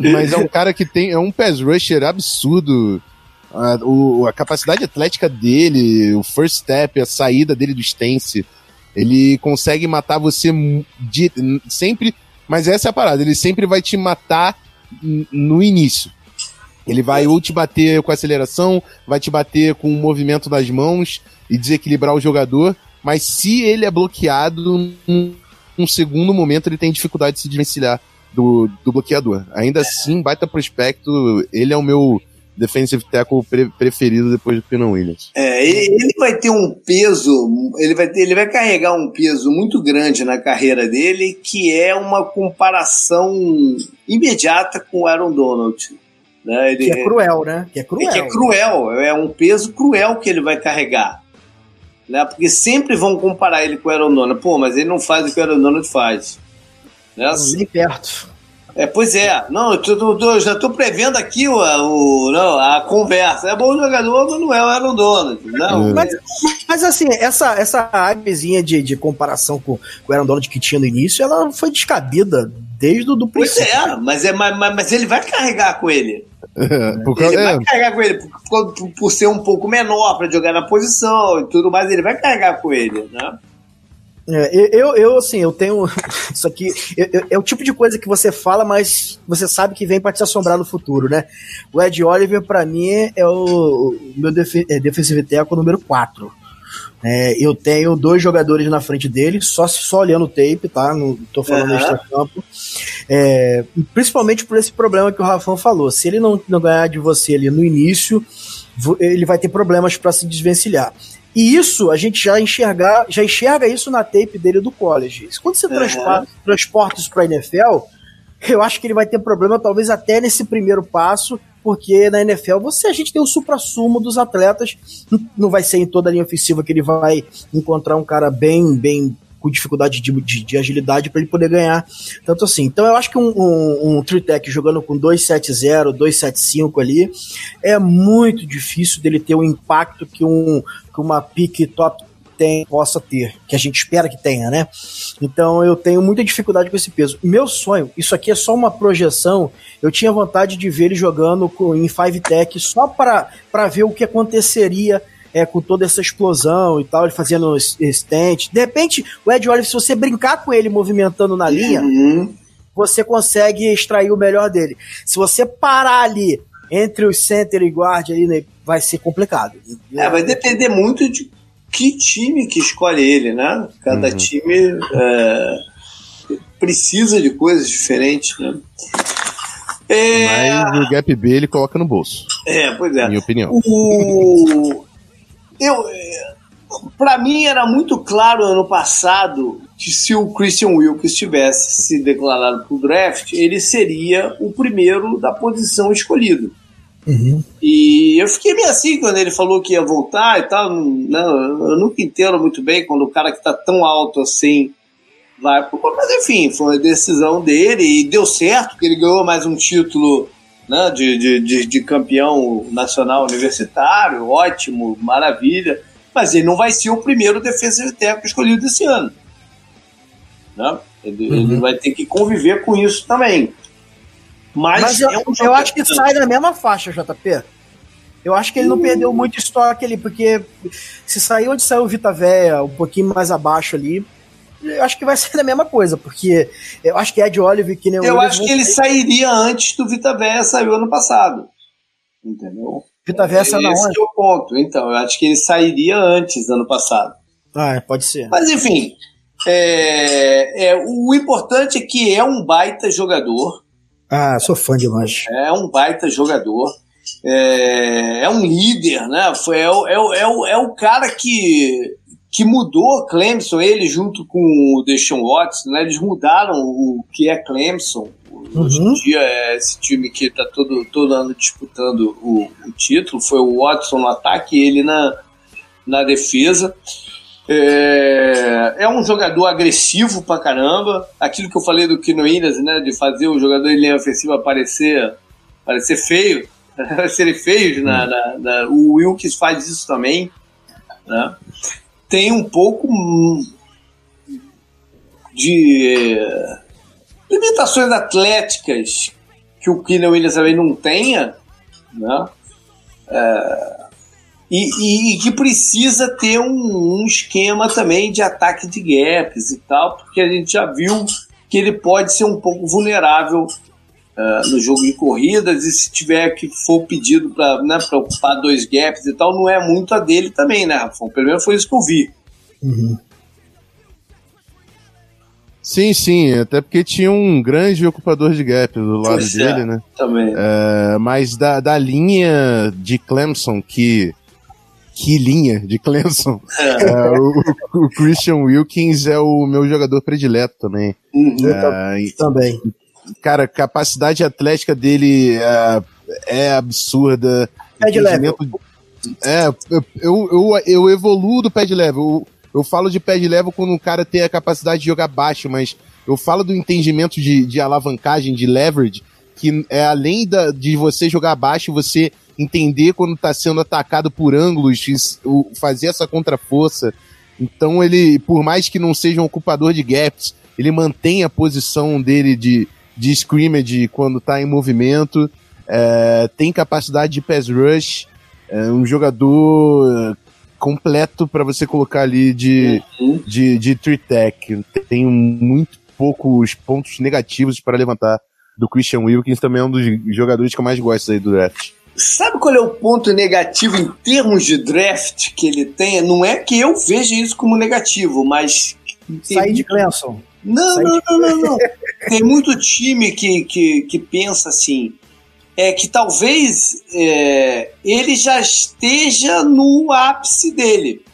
Mas 0.00 0.32
é 0.32 0.38
um 0.38 0.48
cara 0.48 0.72
que 0.72 0.86
tem. 0.86 1.10
É 1.10 1.18
um 1.18 1.30
pass 1.30 1.60
rusher 1.60 2.02
absurdo. 2.04 3.02
A, 3.52 3.78
o, 3.82 4.26
a 4.26 4.32
capacidade 4.32 4.82
atlética 4.82 5.28
dele, 5.28 6.14
o 6.14 6.22
first 6.22 6.56
step, 6.56 6.98
a 6.98 7.06
saída 7.06 7.54
dele 7.54 7.74
do 7.74 7.80
stance 7.80 8.44
ele 8.94 9.38
consegue 9.38 9.86
matar 9.86 10.18
você 10.18 10.52
de, 11.00 11.32
sempre, 11.68 12.14
mas 12.48 12.68
essa 12.68 12.88
é 12.88 12.90
a 12.90 12.92
parada, 12.92 13.22
ele 13.22 13.34
sempre 13.34 13.66
vai 13.66 13.82
te 13.82 13.96
matar 13.96 14.56
no 15.32 15.62
início. 15.62 16.10
Ele 16.86 17.02
vai 17.02 17.26
ou 17.26 17.40
te 17.40 17.52
bater 17.52 18.02
com 18.02 18.12
aceleração, 18.12 18.82
vai 19.06 19.18
te 19.18 19.30
bater 19.30 19.74
com 19.74 19.88
o 19.88 20.00
movimento 20.00 20.50
das 20.50 20.68
mãos 20.68 21.22
e 21.48 21.56
desequilibrar 21.56 22.14
o 22.14 22.20
jogador, 22.20 22.76
mas 23.02 23.22
se 23.22 23.62
ele 23.62 23.84
é 23.86 23.90
bloqueado, 23.90 24.94
num, 25.06 25.34
num 25.76 25.86
segundo 25.86 26.34
momento 26.34 26.68
ele 26.68 26.78
tem 26.78 26.92
dificuldade 26.92 27.36
de 27.36 27.42
se 27.42 27.48
desvencilhar 27.48 28.00
do, 28.32 28.68
do 28.84 28.92
bloqueador. 28.92 29.44
Ainda 29.54 29.80
assim, 29.80 30.20
baita 30.20 30.46
prospecto, 30.46 31.46
ele 31.52 31.72
é 31.72 31.76
o 31.76 31.82
meu 31.82 32.20
defensive 32.56 33.04
tackle 33.10 33.42
pre 33.42 33.68
preferido 33.70 34.30
depois 34.30 34.56
do 34.56 34.62
Pino 34.62 34.92
Williams. 34.92 35.30
É, 35.34 35.66
ele, 35.66 35.94
ele, 35.94 36.14
vai 36.18 36.36
ter 36.36 36.50
um 36.50 36.70
peso, 36.70 37.72
ele 37.78 37.94
vai, 37.94 38.08
ter, 38.08 38.20
ele 38.20 38.34
vai 38.34 38.48
carregar 38.48 38.94
um 38.94 39.10
peso 39.10 39.50
muito 39.50 39.82
grande 39.82 40.24
na 40.24 40.38
carreira 40.38 40.86
dele, 40.86 41.38
que 41.42 41.72
é 41.72 41.94
uma 41.94 42.24
comparação 42.24 43.34
imediata 44.06 44.78
com 44.80 45.02
o 45.02 45.06
Aaron 45.06 45.32
Donald. 45.32 45.94
Né? 46.44 46.72
Ele, 46.72 46.84
que 46.84 46.92
é 46.92 47.04
cruel, 47.04 47.44
né? 47.44 47.66
Que 47.72 47.80
é 47.80 47.84
cruel. 47.84 48.08
É, 48.08 48.12
que 48.12 48.18
é 48.18 48.28
cruel, 48.28 48.90
é 48.92 49.14
um 49.14 49.28
peso 49.28 49.72
cruel 49.72 50.16
que 50.16 50.28
ele 50.28 50.40
vai 50.40 50.60
carregar. 50.60 51.22
Né? 52.08 52.24
Porque 52.24 52.48
sempre 52.48 52.96
vão 52.96 53.16
comparar 53.16 53.64
ele 53.64 53.78
com 53.78 53.88
o 53.88 53.92
Aaron 53.92 54.14
Donald. 54.14 54.40
Pô, 54.40 54.58
mas 54.58 54.76
ele 54.76 54.88
não 54.88 55.00
faz 55.00 55.30
o 55.30 55.34
que 55.34 55.40
o 55.40 55.42
Aaron 55.42 55.60
Donald 55.60 55.88
faz. 55.88 56.38
Né? 57.16 57.32
Nem 57.56 57.66
perto. 57.66 58.33
É, 58.76 58.86
pois 58.86 59.14
é. 59.14 59.44
Não, 59.50 59.72
eu, 59.72 59.82
tô, 59.82 60.16
tô, 60.16 60.40
já 60.40 60.52
estou 60.52 60.70
prevendo 60.70 61.16
aqui 61.16 61.46
o, 61.46 61.56
o, 61.56 62.32
não, 62.32 62.58
a 62.58 62.80
conversa. 62.80 63.48
É 63.48 63.56
bom 63.56 63.72
jogador, 63.74 64.30
mas 64.30 64.40
não 64.40 64.52
é 64.52 64.62
o 64.62 64.66
Aaron 64.66 64.94
Donald. 64.94 65.40
Não. 65.44 65.94
Mas, 65.94 66.10
mas 66.68 66.82
assim, 66.82 67.06
essa, 67.12 67.54
essa 67.54 67.88
áreazinha 67.92 68.62
de, 68.62 68.82
de 68.82 68.96
comparação 68.96 69.60
com, 69.60 69.76
com 69.76 70.12
o 70.12 70.12
Aaron 70.12 70.26
Donald 70.26 70.48
que 70.48 70.58
tinha 70.58 70.80
no 70.80 70.86
início, 70.86 71.22
ela 71.22 71.52
foi 71.52 71.70
descabida 71.70 72.50
desde 72.78 73.10
o 73.10 73.14
do 73.14 73.28
princípio. 73.28 73.64
Pois 73.72 73.84
é, 73.84 73.96
mas, 73.96 74.24
é 74.24 74.32
mas, 74.32 74.74
mas 74.74 74.92
ele 74.92 75.06
vai 75.06 75.22
carregar 75.22 75.80
com 75.80 75.88
ele. 75.88 76.26
É, 76.56 76.92
porque, 77.04 77.24
ele 77.24 77.36
é. 77.36 77.44
vai 77.44 77.64
carregar 77.64 77.92
com 77.92 78.02
ele 78.02 78.18
por, 78.48 78.74
por, 78.74 78.90
por 78.90 79.10
ser 79.10 79.26
um 79.26 79.38
pouco 79.38 79.68
menor 79.68 80.18
para 80.18 80.30
jogar 80.30 80.52
na 80.52 80.62
posição 80.62 81.40
e 81.40 81.48
tudo 81.48 81.70
mais, 81.70 81.90
ele 81.90 82.02
vai 82.02 82.20
carregar 82.20 82.60
com 82.60 82.72
ele, 82.72 83.08
né? 83.12 83.38
É, 84.26 84.70
eu, 84.72 84.96
eu, 84.96 85.18
assim, 85.18 85.38
eu 85.38 85.52
tenho. 85.52 85.84
Isso 86.32 86.46
aqui 86.46 86.68
é 87.28 87.38
o 87.38 87.42
tipo 87.42 87.62
de 87.62 87.72
coisa 87.72 87.98
que 87.98 88.08
você 88.08 88.32
fala, 88.32 88.64
mas 88.64 89.20
você 89.28 89.46
sabe 89.46 89.74
que 89.74 89.86
vem 89.86 90.00
para 90.00 90.12
te 90.12 90.22
assombrar 90.22 90.56
no 90.56 90.64
futuro, 90.64 91.08
né? 91.08 91.24
O 91.72 91.82
Ed 91.82 92.02
Oliver, 92.02 92.42
para 92.42 92.64
mim, 92.64 92.88
é 93.14 93.26
o 93.26 93.94
meu 94.16 94.32
def, 94.32 94.54
é, 94.68 94.80
defensive 94.80 95.22
tackle 95.22 95.56
número 95.56 95.78
4. 95.78 96.32
É, 97.06 97.36
eu 97.38 97.54
tenho 97.54 97.94
dois 97.96 98.22
jogadores 98.22 98.66
na 98.66 98.80
frente 98.80 99.10
dele, 99.10 99.38
só, 99.42 99.66
só 99.68 99.98
olhando 99.98 100.24
o 100.24 100.28
tape, 100.28 100.70
tá? 100.72 100.94
Não 100.94 101.14
tô 101.34 101.42
falando 101.42 101.68
uhum. 101.70 101.76
extra 101.76 101.98
campo. 101.98 102.42
É, 103.06 103.62
principalmente 103.92 104.46
por 104.46 104.56
esse 104.56 104.72
problema 104.72 105.12
que 105.12 105.20
o 105.20 105.24
Rafão 105.24 105.54
falou. 105.54 105.90
Se 105.90 106.08
ele 106.08 106.18
não, 106.18 106.40
não 106.48 106.58
ganhar 106.58 106.88
de 106.88 106.98
você 106.98 107.34
ali 107.34 107.50
no 107.50 107.62
início, 107.62 108.24
ele 108.98 109.26
vai 109.26 109.38
ter 109.38 109.50
problemas 109.50 109.98
para 109.98 110.12
se 110.12 110.26
desvencilhar. 110.26 110.94
E 111.34 111.56
isso 111.56 111.90
a 111.90 111.96
gente 111.96 112.22
já 112.22 112.40
enxergar, 112.40 113.06
já 113.08 113.24
enxerga 113.24 113.66
isso 113.66 113.90
na 113.90 114.04
tape 114.04 114.38
dele 114.38 114.60
do 114.60 114.70
college. 114.70 115.28
Quando 115.42 115.56
você 115.56 115.66
uhum. 115.66 116.26
transporta, 116.44 117.00
isso 117.00 117.10
para 117.10 117.22
a 117.22 117.26
NFL, 117.26 117.80
eu 118.48 118.62
acho 118.62 118.80
que 118.80 118.86
ele 118.86 118.94
vai 118.94 119.06
ter 119.06 119.18
problema, 119.18 119.58
talvez 119.58 119.90
até 119.90 120.20
nesse 120.20 120.44
primeiro 120.44 120.82
passo, 120.82 121.40
porque 121.62 122.10
na 122.10 122.20
NFL 122.20 122.58
você 122.58 122.88
a 122.88 122.92
gente 122.92 123.12
tem 123.12 123.20
o 123.20 123.26
supra-sumo 123.26 123.98
dos 123.98 124.18
atletas, 124.18 124.76
não 125.36 125.50
vai 125.50 125.62
ser 125.62 125.78
em 125.78 125.86
toda 125.86 126.10
a 126.10 126.12
linha 126.12 126.24
ofensiva 126.24 126.62
que 126.62 126.72
ele 126.72 126.82
vai 126.82 127.24
encontrar 127.52 127.96
um 127.96 128.04
cara 128.04 128.30
bem, 128.30 128.76
bem 128.76 129.16
com 129.44 129.50
dificuldade 129.50 130.00
de, 130.00 130.10
de, 130.22 130.42
de 130.42 130.56
agilidade 130.56 131.10
para 131.10 131.20
ele 131.20 131.28
poder 131.28 131.50
ganhar 131.50 131.86
tanto 132.24 132.46
assim. 132.46 132.64
Então 132.64 132.86
eu 132.86 132.96
acho 132.96 133.10
que 133.10 133.18
um, 133.18 133.30
um, 133.36 133.98
um 133.98 134.02
Tritec 134.02 134.50
jogando 134.50 134.80
com 134.80 134.96
270, 134.96 135.92
275 135.92 136.80
ali 136.80 137.12
é 137.62 137.78
muito 137.78 138.46
difícil 138.46 139.02
dele 139.02 139.20
ter 139.20 139.34
o 139.34 139.44
impacto 139.44 140.06
que, 140.06 140.24
um, 140.24 140.62
que 140.94 140.98
uma 140.98 141.20
pique 141.20 141.66
top 141.66 142.02
tem, 142.38 142.64
possa 142.64 142.98
ter, 142.98 143.34
que 143.46 143.54
a 143.54 143.58
gente 143.58 143.76
espera 143.76 144.08
que 144.08 144.20
tenha, 144.20 144.50
né? 144.50 144.66
Então 145.20 145.62
eu 145.62 145.76
tenho 145.76 146.00
muita 146.00 146.24
dificuldade 146.24 146.70
com 146.70 146.76
esse 146.76 146.90
peso. 146.90 147.18
Meu 147.22 147.46
sonho, 147.46 147.90
isso 147.98 148.14
aqui 148.14 148.30
é 148.30 148.34
só 148.34 148.54
uma 148.54 148.70
projeção, 148.70 149.52
eu 149.82 149.90
tinha 149.90 150.10
vontade 150.10 150.56
de 150.56 150.70
ver 150.70 150.86
ele 150.86 150.94
jogando 150.94 151.52
em 151.76 151.86
5 151.86 152.26
Tech 152.26 152.58
só 152.58 152.88
para 152.88 153.68
ver 153.70 153.84
o 153.84 153.90
que 153.90 154.04
aconteceria 154.04 155.02
é, 155.34 155.44
com 155.44 155.60
toda 155.60 155.84
essa 155.84 156.00
explosão 156.00 156.80
e 156.80 156.84
tal, 156.84 157.04
ele 157.04 157.12
fazendo 157.12 157.58
stent. 157.58 158.48
De 158.52 158.60
repente, 158.60 159.04
o 159.26 159.32
Ed 159.32 159.48
Oliver, 159.48 159.66
se 159.66 159.74
você 159.74 159.96
brincar 159.96 160.44
com 160.44 160.52
ele 160.52 160.68
movimentando 160.68 161.36
na 161.36 161.50
linha, 161.50 161.82
uhum. 161.82 162.32
você 162.74 163.02
consegue 163.02 163.66
extrair 163.72 164.12
o 164.12 164.16
melhor 164.16 164.48
dele. 164.48 164.76
Se 165.04 165.16
você 165.16 165.44
parar 165.44 166.02
ali 166.02 166.40
entre 166.70 167.04
o 167.04 167.12
center 167.12 167.62
e 167.62 167.70
guard, 167.70 168.10
ali, 168.10 168.26
né, 168.26 168.44
vai 168.64 168.80
ser 168.80 168.98
complicado. 168.98 169.58
É, 169.92 170.08
vai 170.08 170.22
depender 170.22 170.68
muito 170.68 171.08
de 171.10 171.28
que 171.70 171.98
time 171.98 172.46
que 172.46 172.60
escolhe 172.60 173.02
ele, 173.02 173.34
né? 173.34 173.68
Cada 173.82 174.08
uhum. 174.08 174.16
time 174.16 174.78
é, 174.94 175.56
precisa 176.60 177.20
de 177.20 177.30
coisas 177.30 177.68
diferentes, 177.68 178.38
né? 178.38 178.54
É... 179.88 180.62
Mas 180.62 180.86
o 180.86 180.90
gap 180.90 181.14
B 181.14 181.30
ele 181.30 181.46
coloca 181.46 181.78
no 181.78 181.86
bolso. 181.86 182.24
É, 182.46 182.72
pois 182.76 182.96
é. 182.96 183.06
Minha 183.08 183.20
opinião. 183.20 183.60
O... 183.64 184.84
Eu, 185.60 185.84
para 186.96 187.18
mim 187.18 187.44
era 187.44 187.66
muito 187.66 187.98
claro 187.98 188.44
ano 188.44 188.66
passado 188.66 189.60
que 189.76 189.90
se 189.90 190.14
o 190.14 190.32
Christian 190.32 190.70
Wilkes 190.70 191.14
tivesse 191.14 191.82
se 191.82 192.02
declarado 192.02 192.64
para 192.64 192.74
o 192.74 192.80
draft, 192.80 193.32
ele 193.32 193.60
seria 193.60 194.36
o 194.40 194.52
primeiro 194.52 195.18
da 195.18 195.32
posição 195.32 195.92
escolhido. 195.92 196.52
Uhum. 197.06 197.42
E 197.60 198.16
eu 198.20 198.26
fiquei 198.28 198.54
meio 198.54 198.68
assim 198.68 198.98
quando 198.98 199.18
ele 199.18 199.30
falou 199.30 199.60
que 199.60 199.74
ia 199.74 199.84
voltar 199.84 200.38
e 200.38 200.44
tal. 200.44 200.70
Não, 200.70 201.70
eu 201.70 201.78
nunca 201.78 202.02
entendo 202.02 202.38
muito 202.38 202.62
bem 202.62 202.86
quando 202.86 203.02
o 203.02 203.10
cara 203.10 203.30
que 203.30 203.38
está 203.38 203.52
tão 203.52 203.84
alto 203.84 204.20
assim 204.20 204.72
vai 205.40 205.68
pro. 205.68 205.78
Mas 205.96 206.10
enfim, 206.12 206.50
foi 206.50 206.76
uma 206.76 206.82
decisão 206.82 207.42
dele 207.42 207.82
e 207.82 208.04
deu 208.04 208.24
certo, 208.24 208.78
que 208.78 208.86
ele 208.86 208.96
ganhou 208.96 209.24
mais 209.24 209.44
um 209.44 209.54
título 209.54 210.28
né, 210.68 210.90
de, 210.90 211.18
de, 211.18 211.40
de, 211.40 211.66
de 211.66 211.80
campeão 211.82 212.66
nacional 212.70 213.24
universitário, 213.24 214.28
ótimo, 214.28 214.96
maravilha, 215.00 215.80
mas 216.14 216.34
ele 216.34 216.44
não 216.44 216.56
vai 216.56 216.70
ser 216.70 216.90
o 216.90 216.98
primeiro 216.98 217.40
defesa 217.40 217.92
técnico 217.92 218.26
escolhido 218.26 218.66
esse 218.66 218.84
ano. 218.84 219.12
Né? 220.56 220.78
Ele, 221.02 221.30
uhum. 221.30 221.36
ele, 221.36 221.56
vai 221.56 221.74
ter 221.74 221.90
que 221.92 222.06
conviver 222.06 222.64
com 222.64 222.76
isso 222.76 223.06
também. 223.06 223.52
Mas, 224.54 224.82
mas 224.82 225.00
eu, 225.00 225.10
é 225.10 225.18
um 225.18 225.34
eu 225.40 225.54
acho 225.54 225.74
que 225.74 225.84
sai 225.84 226.12
na 226.12 226.26
mesma 226.26 226.54
faixa, 226.54 226.92
JP. 226.92 227.42
Eu 228.24 228.34
acho 228.34 228.52
que 228.52 228.58
ele 228.60 228.68
não 228.68 228.80
perdeu 228.80 229.12
muito 229.12 229.38
estoque 229.38 229.84
ali, 229.84 229.98
porque 229.98 230.40
se 231.04 231.20
sair 231.20 231.48
onde 231.48 231.62
saiu 231.62 231.82
o 231.82 231.88
Vita 231.88 232.10
Véia, 232.10 232.62
um 232.62 232.70
pouquinho 232.70 233.12
mais 233.12 233.30
abaixo 233.30 233.76
ali, 233.76 234.06
eu 234.64 234.82
acho 234.82 234.98
que 234.98 235.04
vai 235.04 235.16
ser 235.18 235.38
a 235.38 235.44
mesma 235.44 235.64
coisa, 235.64 235.96
porque 235.96 236.50
eu 236.82 236.96
acho 236.96 237.12
que 237.14 237.20
Ed 237.20 237.40
Olive, 237.40 237.76
que 237.76 237.90
nem 237.90 238.04
Eu 238.04 238.20
acho 238.20 238.42
que 238.42 238.50
ele 238.50 238.64
sairia 238.64 239.30
antes 239.30 239.76
do 239.76 239.88
Vita 239.88 240.16
Véia 240.16 240.42
saiu 240.42 240.74
ano 240.74 240.88
passado. 240.88 241.48
Entendeu? 242.24 242.82
Vita 243.06 243.26
Véia 243.26 243.44
saiu 243.44 243.62
na 243.62 243.72
Esse 243.72 243.98
é 243.98 244.02
o 244.02 244.08
ponto. 244.14 244.56
Então, 244.56 244.90
eu 244.90 244.96
acho 244.96 245.18
que 245.18 245.26
ele 245.26 245.36
sairia 245.36 245.96
antes 245.98 246.48
ano 246.48 246.66
passado. 246.66 247.14
Ah, 247.54 247.80
pode 247.86 248.04
ser. 248.04 248.28
Mas 248.28 248.50
enfim, 248.50 248.96
é, 249.46 250.70
é, 250.70 250.84
o 250.86 251.14
importante 251.14 251.78
é 251.78 251.82
que 251.82 252.14
é 252.14 252.24
um 252.24 252.44
baita 252.44 252.90
jogador. 252.90 253.62
Ah, 254.10 254.38
sou 254.38 254.56
fã 254.56 254.76
demais. 254.76 255.24
É 255.28 255.52
um 255.52 255.68
baita 255.68 256.08
jogador. 256.08 256.72
É, 257.24 258.24
é 258.24 258.30
um 258.30 258.40
líder, 258.40 259.06
né? 259.08 259.34
Foi, 259.34 259.58
é, 259.58 259.66
é, 259.66 260.20
é, 260.20 260.26
o, 260.26 260.46
é 260.46 260.56
o 260.56 260.74
cara 260.74 261.10
que 261.10 261.96
que 262.34 262.44
mudou 262.44 263.06
Clemson, 263.06 263.60
ele 263.60 263.86
junto 263.86 264.26
com 264.26 264.40
o 264.40 264.82
Deshaun 264.84 265.22
Watson, 265.22 265.70
né, 265.70 265.82
eles 265.82 266.00
mudaram 266.00 266.56
o 266.56 267.04
que 267.12 267.30
é 267.30 267.36
Clemson. 267.36 268.08
Hoje 268.52 268.78
em 268.78 268.88
uhum. 268.88 268.94
dia 268.94 269.20
é 269.20 269.56
esse 269.56 269.78
time 269.78 270.10
que 270.10 270.26
está 270.26 270.44
todo, 270.44 270.84
todo 270.86 271.14
ano 271.14 271.32
disputando 271.32 272.18
o, 272.20 272.50
o, 272.66 272.72
título. 272.72 273.22
Foi 273.22 273.38
o 273.38 273.60
Watson 273.60 274.00
no 274.00 274.08
ataque 274.08 274.56
e 274.56 274.66
ele 274.66 274.82
na, 274.82 275.16
na 275.86 276.02
defesa. 276.02 276.74
É, 277.48 278.74
é, 278.78 278.88
um 278.88 279.04
jogador 279.04 279.46
agressivo 279.46 280.20
pra 280.22 280.40
caramba. 280.40 281.08
Aquilo 281.20 281.48
que 281.48 281.56
eu 281.56 281.62
falei 281.62 281.86
do 281.86 282.00
Kino 282.00 282.24
Williams, 282.24 282.60
né? 282.62 282.80
De 282.80 282.92
fazer 282.96 283.28
o 283.28 283.38
jogador 283.38 283.70
em 283.70 283.78
linha 283.78 283.94
ofensiva 283.94 284.40
parecer, 284.40 285.14
parecer 285.64 285.96
feio. 285.96 286.48
Serem 287.10 287.34
feios. 287.34 287.82
Na, 287.82 288.06
na, 288.06 288.38
na, 288.38 288.68
o 288.68 288.94
Wilkes 288.94 289.36
faz 289.36 289.68
isso 289.68 289.86
também. 289.86 290.30
Né? 291.06 291.36
Tem 292.14 292.30
um 292.30 292.44
pouco 292.44 292.88
de 295.34 296.16
limitações 297.28 297.90
atléticas 297.90 299.10
que 299.60 299.68
o 299.68 299.82
Keenan 299.82 300.10
Williams 300.10 300.34
também 300.34 300.54
não 300.54 300.76
tenha, 300.76 301.34
né? 301.92 302.28
É, 303.08 303.86
e, 304.48 305.14
e, 305.16 305.18
que 305.18 305.32
precisa 305.32 306.16
ter 306.16 306.38
um, 306.38 307.00
um, 307.00 307.04
esquema 307.04 307.68
também 307.68 308.12
de 308.12 308.22
ataque 308.22 308.68
de 308.68 308.80
gaps 308.80 309.50
e 309.50 309.58
tal, 309.58 309.96
porque 309.96 310.20
a 310.20 310.28
gente 310.28 310.52
já 310.52 310.66
viu 310.66 311.04
que 311.50 311.58
ele 311.58 311.72
pode 311.72 312.12
ser 312.12 312.26
um 312.26 312.40
pouco 312.40 312.64
vulnerável 312.64 313.48
uh, 314.16 314.50
no 314.50 314.60
jogo 314.60 314.82
de 314.82 314.92
corridas 314.94 315.64
e 315.64 315.72
se 315.72 315.90
tiver 315.90 316.30
que 316.30 316.48
for 316.48 316.86
pedido 316.86 317.30
para 317.30 317.62
né, 317.62 317.78
ocupar 317.92 318.40
dois 318.40 318.64
gaps 318.64 319.06
e 319.06 319.14
tal, 319.14 319.34
não 319.34 319.48
é 319.48 319.66
muito 319.66 319.94
a 319.94 320.00
dele 320.00 320.30
também, 320.30 320.66
né, 320.66 320.76
Rafão? 320.76 321.08
Pelo 321.08 321.26
menos 321.26 321.44
foi 321.44 321.54
isso 321.54 321.68
que 321.68 321.74
eu 321.74 321.82
vi. 321.82 322.10
Uhum. 322.62 322.98
Sim, 325.62 325.94
sim, 325.94 326.34
até 326.34 326.60
porque 326.60 326.84
tinha 326.84 327.10
um 327.10 327.42
grande 327.42 327.86
ocupador 327.86 328.32
de 328.34 328.44
gap 328.44 328.74
do 328.74 328.98
lado 328.98 329.14
pois 329.14 329.34
é, 329.34 329.46
dele, 329.46 329.60
é, 329.62 329.64
né? 329.64 329.82
Também. 329.96 330.34
É, 330.36 330.98
mas 330.98 331.36
da, 331.38 331.58
da 331.58 331.78
linha 331.78 332.72
de 332.76 332.98
Clemson, 332.98 333.62
que. 333.62 334.14
Que 334.96 335.18
linha 335.18 335.58
de 335.58 335.78
Clemson? 335.78 336.40
É. 336.60 336.84
É, 336.84 337.10
o, 337.18 337.32
o, 337.74 337.88
Christian 337.88 338.36
Wilkins 338.36 339.06
é 339.06 339.18
o 339.18 339.44
meu 339.46 339.66
jogador 339.66 340.00
predileto 340.02 340.54
também. 340.60 340.94
Uhum, 341.12 341.36
é, 341.48 342.12
também 342.16 342.60
cara, 343.22 343.46
capacidade 343.46 344.24
atlética 344.24 344.74
dele 344.74 345.36
é, 345.36 345.82
é 346.26 346.52
absurda. 346.52 347.48
Pad 347.78 348.00
level. 348.00 348.36
É, 349.22 349.48
eu, 349.70 349.84
eu, 350.00 350.62
eu 350.66 350.90
evoluo 350.90 351.42
do 351.42 351.50
pad 351.50 351.72
level. 351.74 352.02
Eu, 352.02 352.60
eu 352.60 352.64
falo 352.64 352.90
de 352.90 353.00
pad 353.00 353.26
level 353.26 353.52
quando 353.52 353.74
o 353.74 353.80
cara 353.80 354.04
tem 354.04 354.22
a 354.22 354.28
capacidade 354.28 354.80
de 354.80 354.86
jogar 354.86 355.08
baixo, 355.08 355.48
mas 355.50 355.76
eu 356.06 356.16
falo 356.16 356.44
do 356.44 356.54
entendimento 356.54 357.20
de, 357.20 357.44
de 357.44 357.60
alavancagem, 357.60 358.34
de 358.34 358.46
leverage, 358.46 359.02
que 359.36 359.66
é 359.68 359.84
além 359.84 360.26
da, 360.26 360.50
de 360.50 360.76
você 360.76 361.08
jogar 361.08 361.34
baixo, 361.34 361.72
você 361.72 362.12
entender 362.38 362.92
quando 362.92 363.14
está 363.14 363.32
sendo 363.32 363.60
atacado 363.60 364.10
por 364.10 364.34
ângulos, 364.34 364.84
fazer 365.54 365.88
essa 365.88 366.06
contraforça. 366.06 366.92
Então 367.38 367.82
ele, 367.82 368.18
por 368.20 368.42
mais 368.42 368.68
que 368.68 368.78
não 368.78 368.94
seja 368.94 369.20
um 369.20 369.24
ocupador 369.24 369.72
de 369.72 369.82
gaps, 369.82 370.34
ele 370.58 370.70
mantém 370.70 371.24
a 371.24 371.30
posição 371.30 372.00
dele 372.00 372.36
de, 372.36 372.68
de 372.96 373.12
scrimmage 373.12 373.88
quando 373.88 374.18
está 374.18 374.40
em 374.40 374.46
movimento, 374.46 375.30
é, 375.66 376.28
tem 376.36 376.52
capacidade 376.52 377.12
de 377.12 377.20
pass 377.20 377.48
rush, 377.48 378.06
é 378.48 378.70
um 378.70 378.84
jogador 378.84 380.16
completo 380.58 381.26
para 381.26 381.44
você 381.44 381.66
colocar 381.66 382.02
ali 382.02 382.32
de, 382.32 382.82
uhum. 383.00 383.22
de, 383.26 383.58
de 383.58 383.74
three 383.74 383.98
tech. 383.98 384.64
Tem 384.88 385.04
muito 385.04 385.78
poucos 385.96 386.54
pontos 386.54 386.98
negativos 387.00 387.60
para 387.60 387.76
levantar 387.76 388.20
do 388.56 388.68
Christian 388.68 389.00
Wilkins, 389.00 389.40
também 389.40 389.60
é 389.60 389.64
um 389.64 389.70
dos 389.70 389.84
jogadores 390.14 390.54
que 390.54 390.60
eu 390.60 390.64
mais 390.64 390.78
gosto 390.78 391.10
aí 391.10 391.18
do 391.18 391.32
draft. 391.32 391.70
Sabe 391.96 392.38
qual 392.38 392.54
é 392.54 392.60
o 392.60 392.70
ponto 392.70 393.12
negativo 393.12 393.76
em 393.76 393.88
termos 394.02 394.44
de 394.44 394.58
draft 394.58 395.32
que 395.34 395.46
ele 395.46 395.64
tem? 395.64 396.02
Não 396.02 396.24
é 396.24 396.36
que 396.36 396.58
eu 396.58 396.74
veja 396.76 397.14
isso 397.14 397.36
como 397.36 397.56
negativo, 397.56 398.24
mas. 398.24 398.76
Sair 399.22 399.52
de 399.52 399.62
Clemson. 399.62 400.20
Não, 400.44 400.76
não, 400.76 401.00
não, 401.08 401.18
não, 401.18 401.40
não. 401.40 401.58
Tem 402.08 402.22
muito 402.22 402.58
time 402.58 403.12
que, 403.12 403.44
que, 403.44 403.82
que 403.82 403.98
pensa 403.98 404.50
assim, 404.50 404.92
é 405.56 405.72
que 405.72 405.88
talvez 405.88 406.82
é, 406.92 407.72
ele 407.84 408.16
já 408.16 408.40
esteja 408.40 409.42
no 409.44 409.90
ápice 409.92 410.52
dele. 410.52 411.04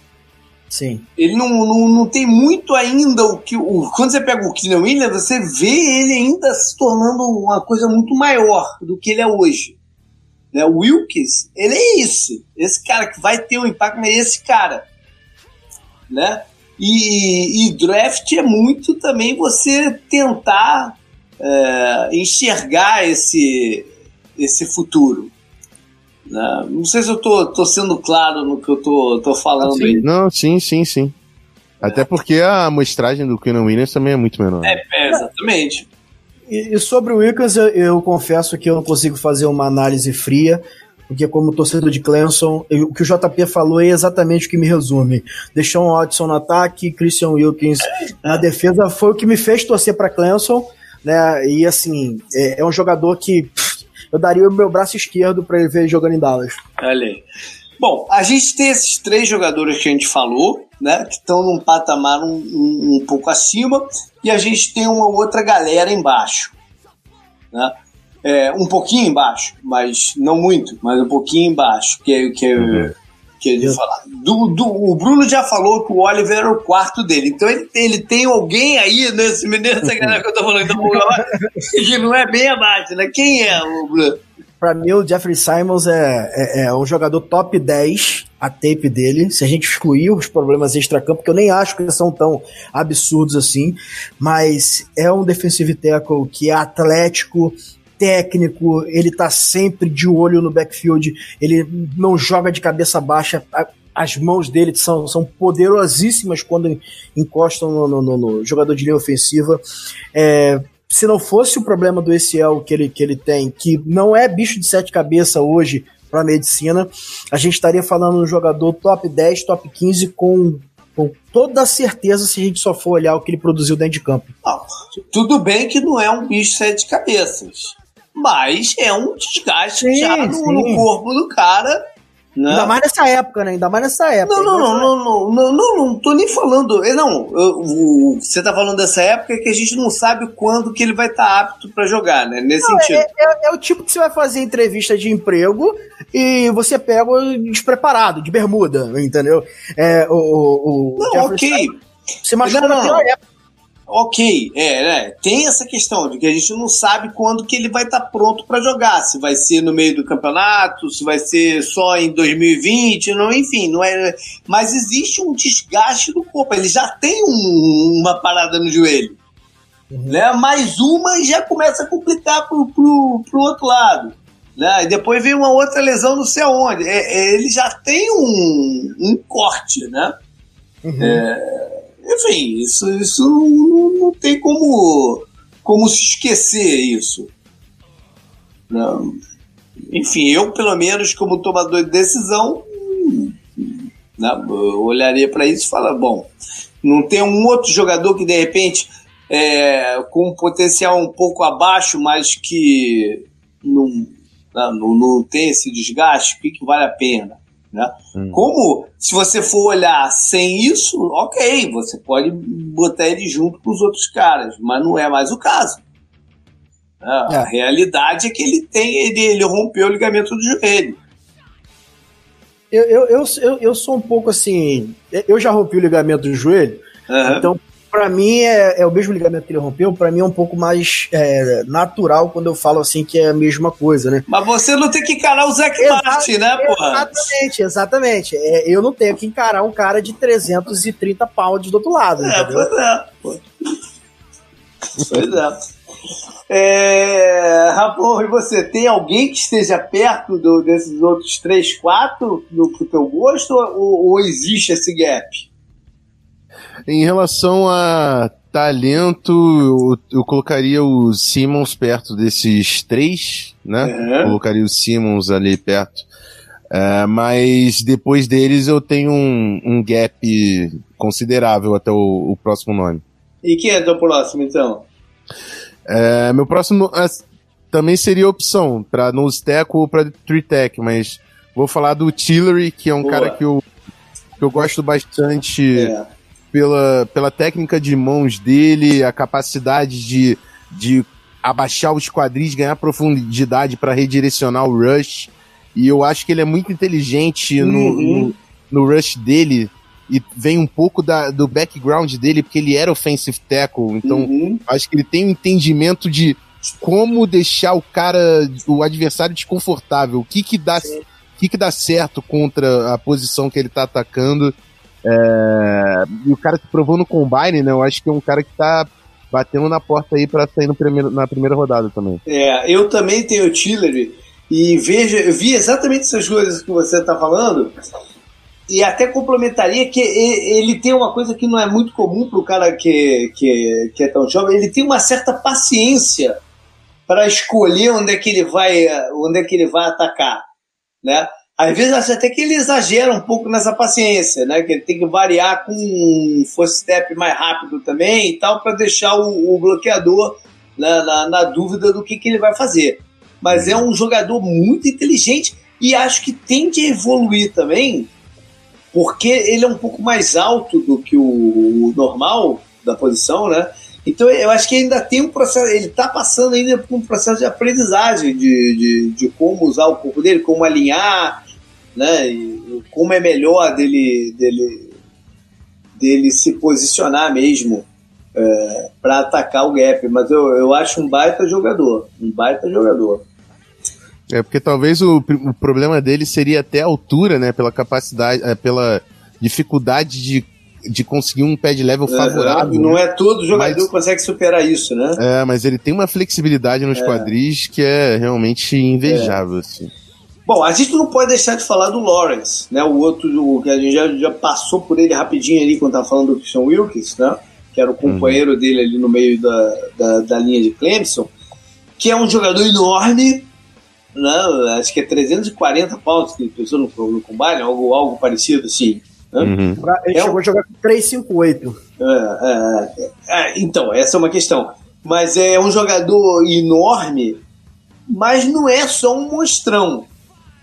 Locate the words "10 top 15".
119.09-120.09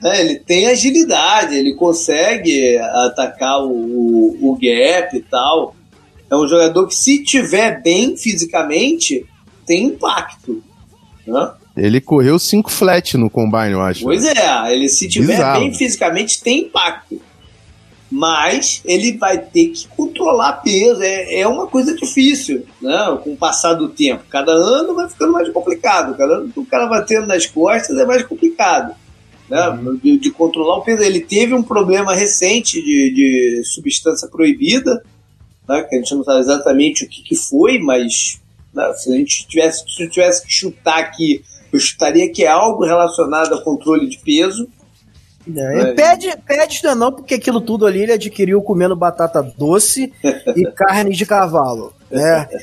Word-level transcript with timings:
Né? 0.01 0.21
Ele 0.21 0.35
tem 0.35 0.67
agilidade, 0.67 1.55
ele 1.55 1.73
consegue 1.75 2.77
atacar 2.77 3.63
o, 3.63 3.71
o, 3.71 4.51
o 4.51 4.55
gap 4.55 5.15
e 5.15 5.21
tal. 5.21 5.75
É 6.29 6.35
um 6.35 6.47
jogador 6.47 6.87
que, 6.87 6.95
se 6.95 7.23
tiver 7.23 7.81
bem 7.81 8.15
fisicamente, 8.17 9.25
tem 9.65 9.85
impacto. 9.85 10.61
Né? 11.25 11.51
Ele 11.75 12.01
correu 12.01 12.37
5 12.37 12.71
flat 12.71 13.17
no 13.17 13.29
combine, 13.29 13.71
eu 13.71 13.81
acho. 13.81 14.03
Pois 14.03 14.25
é, 14.25 14.73
ele 14.73 14.89
se 14.89 15.07
tiver 15.07 15.33
Bizarro. 15.33 15.59
bem 15.61 15.73
fisicamente, 15.73 16.41
tem 16.41 16.61
impacto 16.61 17.21
mas 18.09 18.81
ele 18.85 19.17
vai 19.17 19.37
ter 19.37 19.67
que 19.67 19.87
controlar 19.89 20.53
peso. 20.53 21.01
É, 21.01 21.41
é 21.41 21.47
uma 21.47 21.67
coisa 21.67 21.93
difícil, 21.95 22.65
né? 22.81 23.17
Com 23.23 23.33
o 23.33 23.37
passar 23.37 23.73
do 23.73 23.89
tempo. 23.89 24.23
Cada 24.29 24.51
ano 24.51 24.95
vai 24.95 25.09
ficando 25.09 25.33
mais 25.33 25.49
complicado. 25.49 26.15
Cada 26.17 26.35
ano 26.35 26.51
o 26.55 26.65
cara 26.65 26.87
vai 26.87 27.03
tendo 27.03 27.27
nas 27.27 27.45
costas 27.45 27.97
é 27.97 28.05
mais 28.05 28.23
complicado. 28.23 28.95
Né? 29.49 29.69
Uhum. 29.69 29.95
De, 29.95 30.17
de, 30.17 30.31
controlar 30.31 30.77
o 30.77 30.83
peso. 30.83 31.01
Ele 31.01 31.21
teve 31.21 31.53
um 31.53 31.63
problema 31.63 32.13
recente 32.13 32.81
de, 32.81 33.13
de 33.13 33.63
substância 33.63 34.27
proibida, 34.27 35.01
né? 35.67 35.83
que 35.83 35.95
a 35.95 35.99
gente 35.99 36.15
não 36.15 36.23
sabe 36.23 36.39
exatamente 36.39 37.05
o 37.05 37.09
que, 37.09 37.23
que 37.23 37.35
foi, 37.35 37.79
mas 37.79 38.39
né? 38.73 38.93
se 38.93 39.13
a 39.13 39.15
gente 39.15 39.47
tivesse, 39.47 39.83
se 39.87 40.03
eu 40.03 40.09
tivesse 40.09 40.45
que 40.45 40.51
chutar 40.51 40.99
aqui, 40.99 41.43
eu 41.71 41.79
chutaria 41.79 42.31
que 42.31 42.43
é 42.43 42.47
algo 42.47 42.85
relacionado 42.85 43.53
a 43.53 43.63
controle 43.63 44.07
de 44.07 44.17
peso. 44.19 44.67
É, 45.55 45.79
é. 45.79 45.93
Pede, 45.93 46.37
pede 46.45 46.83
não, 46.83 46.95
não, 46.95 47.11
porque 47.11 47.35
aquilo 47.35 47.61
tudo 47.61 47.85
ali 47.85 48.03
ele 48.03 48.11
adquiriu 48.11 48.61
comendo 48.61 48.95
batata 48.95 49.41
doce 49.41 50.11
e 50.55 50.65
carne 50.75 51.15
de 51.15 51.25
cavalo. 51.25 51.93
Né? 52.11 52.47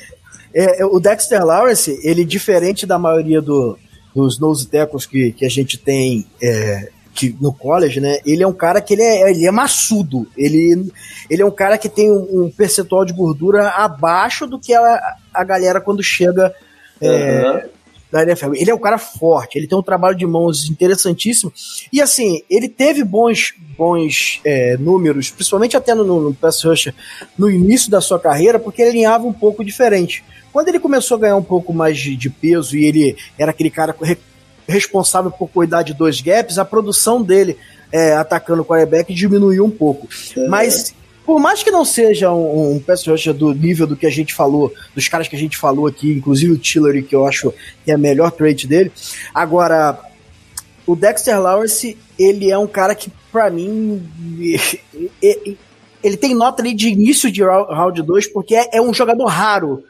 É, 0.57 0.83
é, 0.83 0.85
o 0.85 1.01
Dexter 1.01 1.45
Lawrence, 1.45 1.99
ele 2.01 2.23
diferente 2.23 2.85
da 2.85 2.97
maioria 2.97 3.41
do, 3.41 3.77
dos 4.15 4.39
nose 4.39 4.67
tackles 4.67 5.05
que, 5.05 5.31
que 5.33 5.45
a 5.45 5.49
gente 5.49 5.77
tem 5.77 6.25
é, 6.41 6.89
que, 7.13 7.35
no 7.41 7.53
college, 7.53 7.99
né? 7.99 8.19
Ele 8.25 8.43
é 8.43 8.47
um 8.47 8.53
cara 8.53 8.79
que 8.79 8.93
ele 8.93 9.03
é, 9.03 9.29
ele 9.29 9.45
é 9.45 9.51
maçudo. 9.51 10.27
Ele, 10.37 10.91
ele 11.29 11.41
é 11.41 11.45
um 11.45 11.51
cara 11.51 11.77
que 11.77 11.89
tem 11.89 12.11
um, 12.11 12.45
um 12.45 12.51
percentual 12.51 13.03
de 13.03 13.13
gordura 13.13 13.69
abaixo 13.69 14.47
do 14.47 14.59
que 14.59 14.73
a, 14.73 15.15
a 15.33 15.43
galera 15.43 15.81
quando 15.81 16.01
chega 16.01 16.53
uhum 17.01 17.75
da 18.15 18.23
NFL. 18.23 18.53
Ele 18.55 18.71
é 18.71 18.73
um 18.73 18.79
cara 18.79 18.97
forte, 18.97 19.57
ele 19.57 19.67
tem 19.67 19.77
um 19.77 19.83
trabalho 19.83 20.15
de 20.15 20.25
mãos 20.25 20.69
interessantíssimo. 20.69 21.51
E 21.91 22.01
assim, 22.01 22.41
ele 22.49 22.69
teve 22.69 23.03
bons, 23.03 23.53
bons 23.77 24.39
é, 24.45 24.77
números, 24.77 25.29
principalmente 25.29 25.75
até 25.75 25.93
no, 25.93 26.05
no 26.05 26.33
pass 26.33 26.63
rusher, 26.63 26.93
no 27.37 27.49
início 27.49 27.91
da 27.91 27.99
sua 27.99 28.19
carreira, 28.19 28.57
porque 28.57 28.81
ele 28.81 28.91
alinhava 28.91 29.27
um 29.27 29.33
pouco 29.33 29.65
diferente. 29.65 30.23
Quando 30.55 30.69
ele 30.69 30.79
começou 30.79 31.17
a 31.17 31.19
ganhar 31.19 31.35
um 31.35 31.43
pouco 31.43 31.73
mais 31.73 31.97
de, 31.97 32.15
de 32.15 32.29
peso 32.29 32.77
e 32.77 32.85
ele 32.85 33.17
era 33.37 33.51
aquele 33.51 33.69
cara 33.69 33.93
re, 34.01 34.17
responsável 34.65 35.29
por 35.29 35.49
cuidar 35.49 35.83
de 35.83 35.93
dois 35.93 36.21
gaps, 36.21 36.57
a 36.57 36.63
produção 36.63 37.21
dele 37.21 37.57
é, 37.91 38.13
atacando 38.13 38.61
o 38.61 38.65
quarterback 38.65 39.13
diminuiu 39.13 39.65
um 39.65 39.69
pouco. 39.69 40.07
É. 40.33 40.47
Mas 40.47 40.95
por 41.25 41.41
mais 41.41 41.61
que 41.61 41.69
não 41.69 41.83
seja 41.83 42.31
um, 42.31 42.75
um 42.75 42.79
pass 42.79 43.05
rusher 43.05 43.33
do 43.33 43.53
nível 43.53 43.85
do 43.85 43.97
que 43.97 44.05
a 44.05 44.09
gente 44.09 44.33
falou, 44.33 44.73
dos 44.95 45.09
caras 45.09 45.27
que 45.27 45.35
a 45.35 45.39
gente 45.39 45.57
falou 45.57 45.87
aqui, 45.87 46.13
inclusive 46.13 46.53
o 46.53 46.57
Tillery, 46.57 47.03
que 47.03 47.17
eu 47.17 47.27
acho 47.27 47.53
que 47.83 47.91
é 47.91 47.95
a 47.95 47.97
melhor 47.97 48.31
trade 48.31 48.65
dele, 48.65 48.93
agora, 49.33 49.99
o 50.87 50.95
Dexter 50.95 51.37
Lawrence, 51.37 51.97
ele 52.17 52.49
é 52.49 52.57
um 52.57 52.65
cara 52.65 52.95
que, 52.95 53.11
para 53.29 53.49
mim, 53.49 54.01
ele 55.21 56.15
tem 56.15 56.33
nota 56.33 56.61
ali 56.61 56.73
de 56.73 56.87
início 56.87 57.29
de 57.29 57.43
round 57.43 58.01
2, 58.01 58.27
porque 58.27 58.55
é, 58.55 58.77
é 58.77 58.81
um 58.81 58.93
jogador 58.93 59.25
raro 59.25 59.83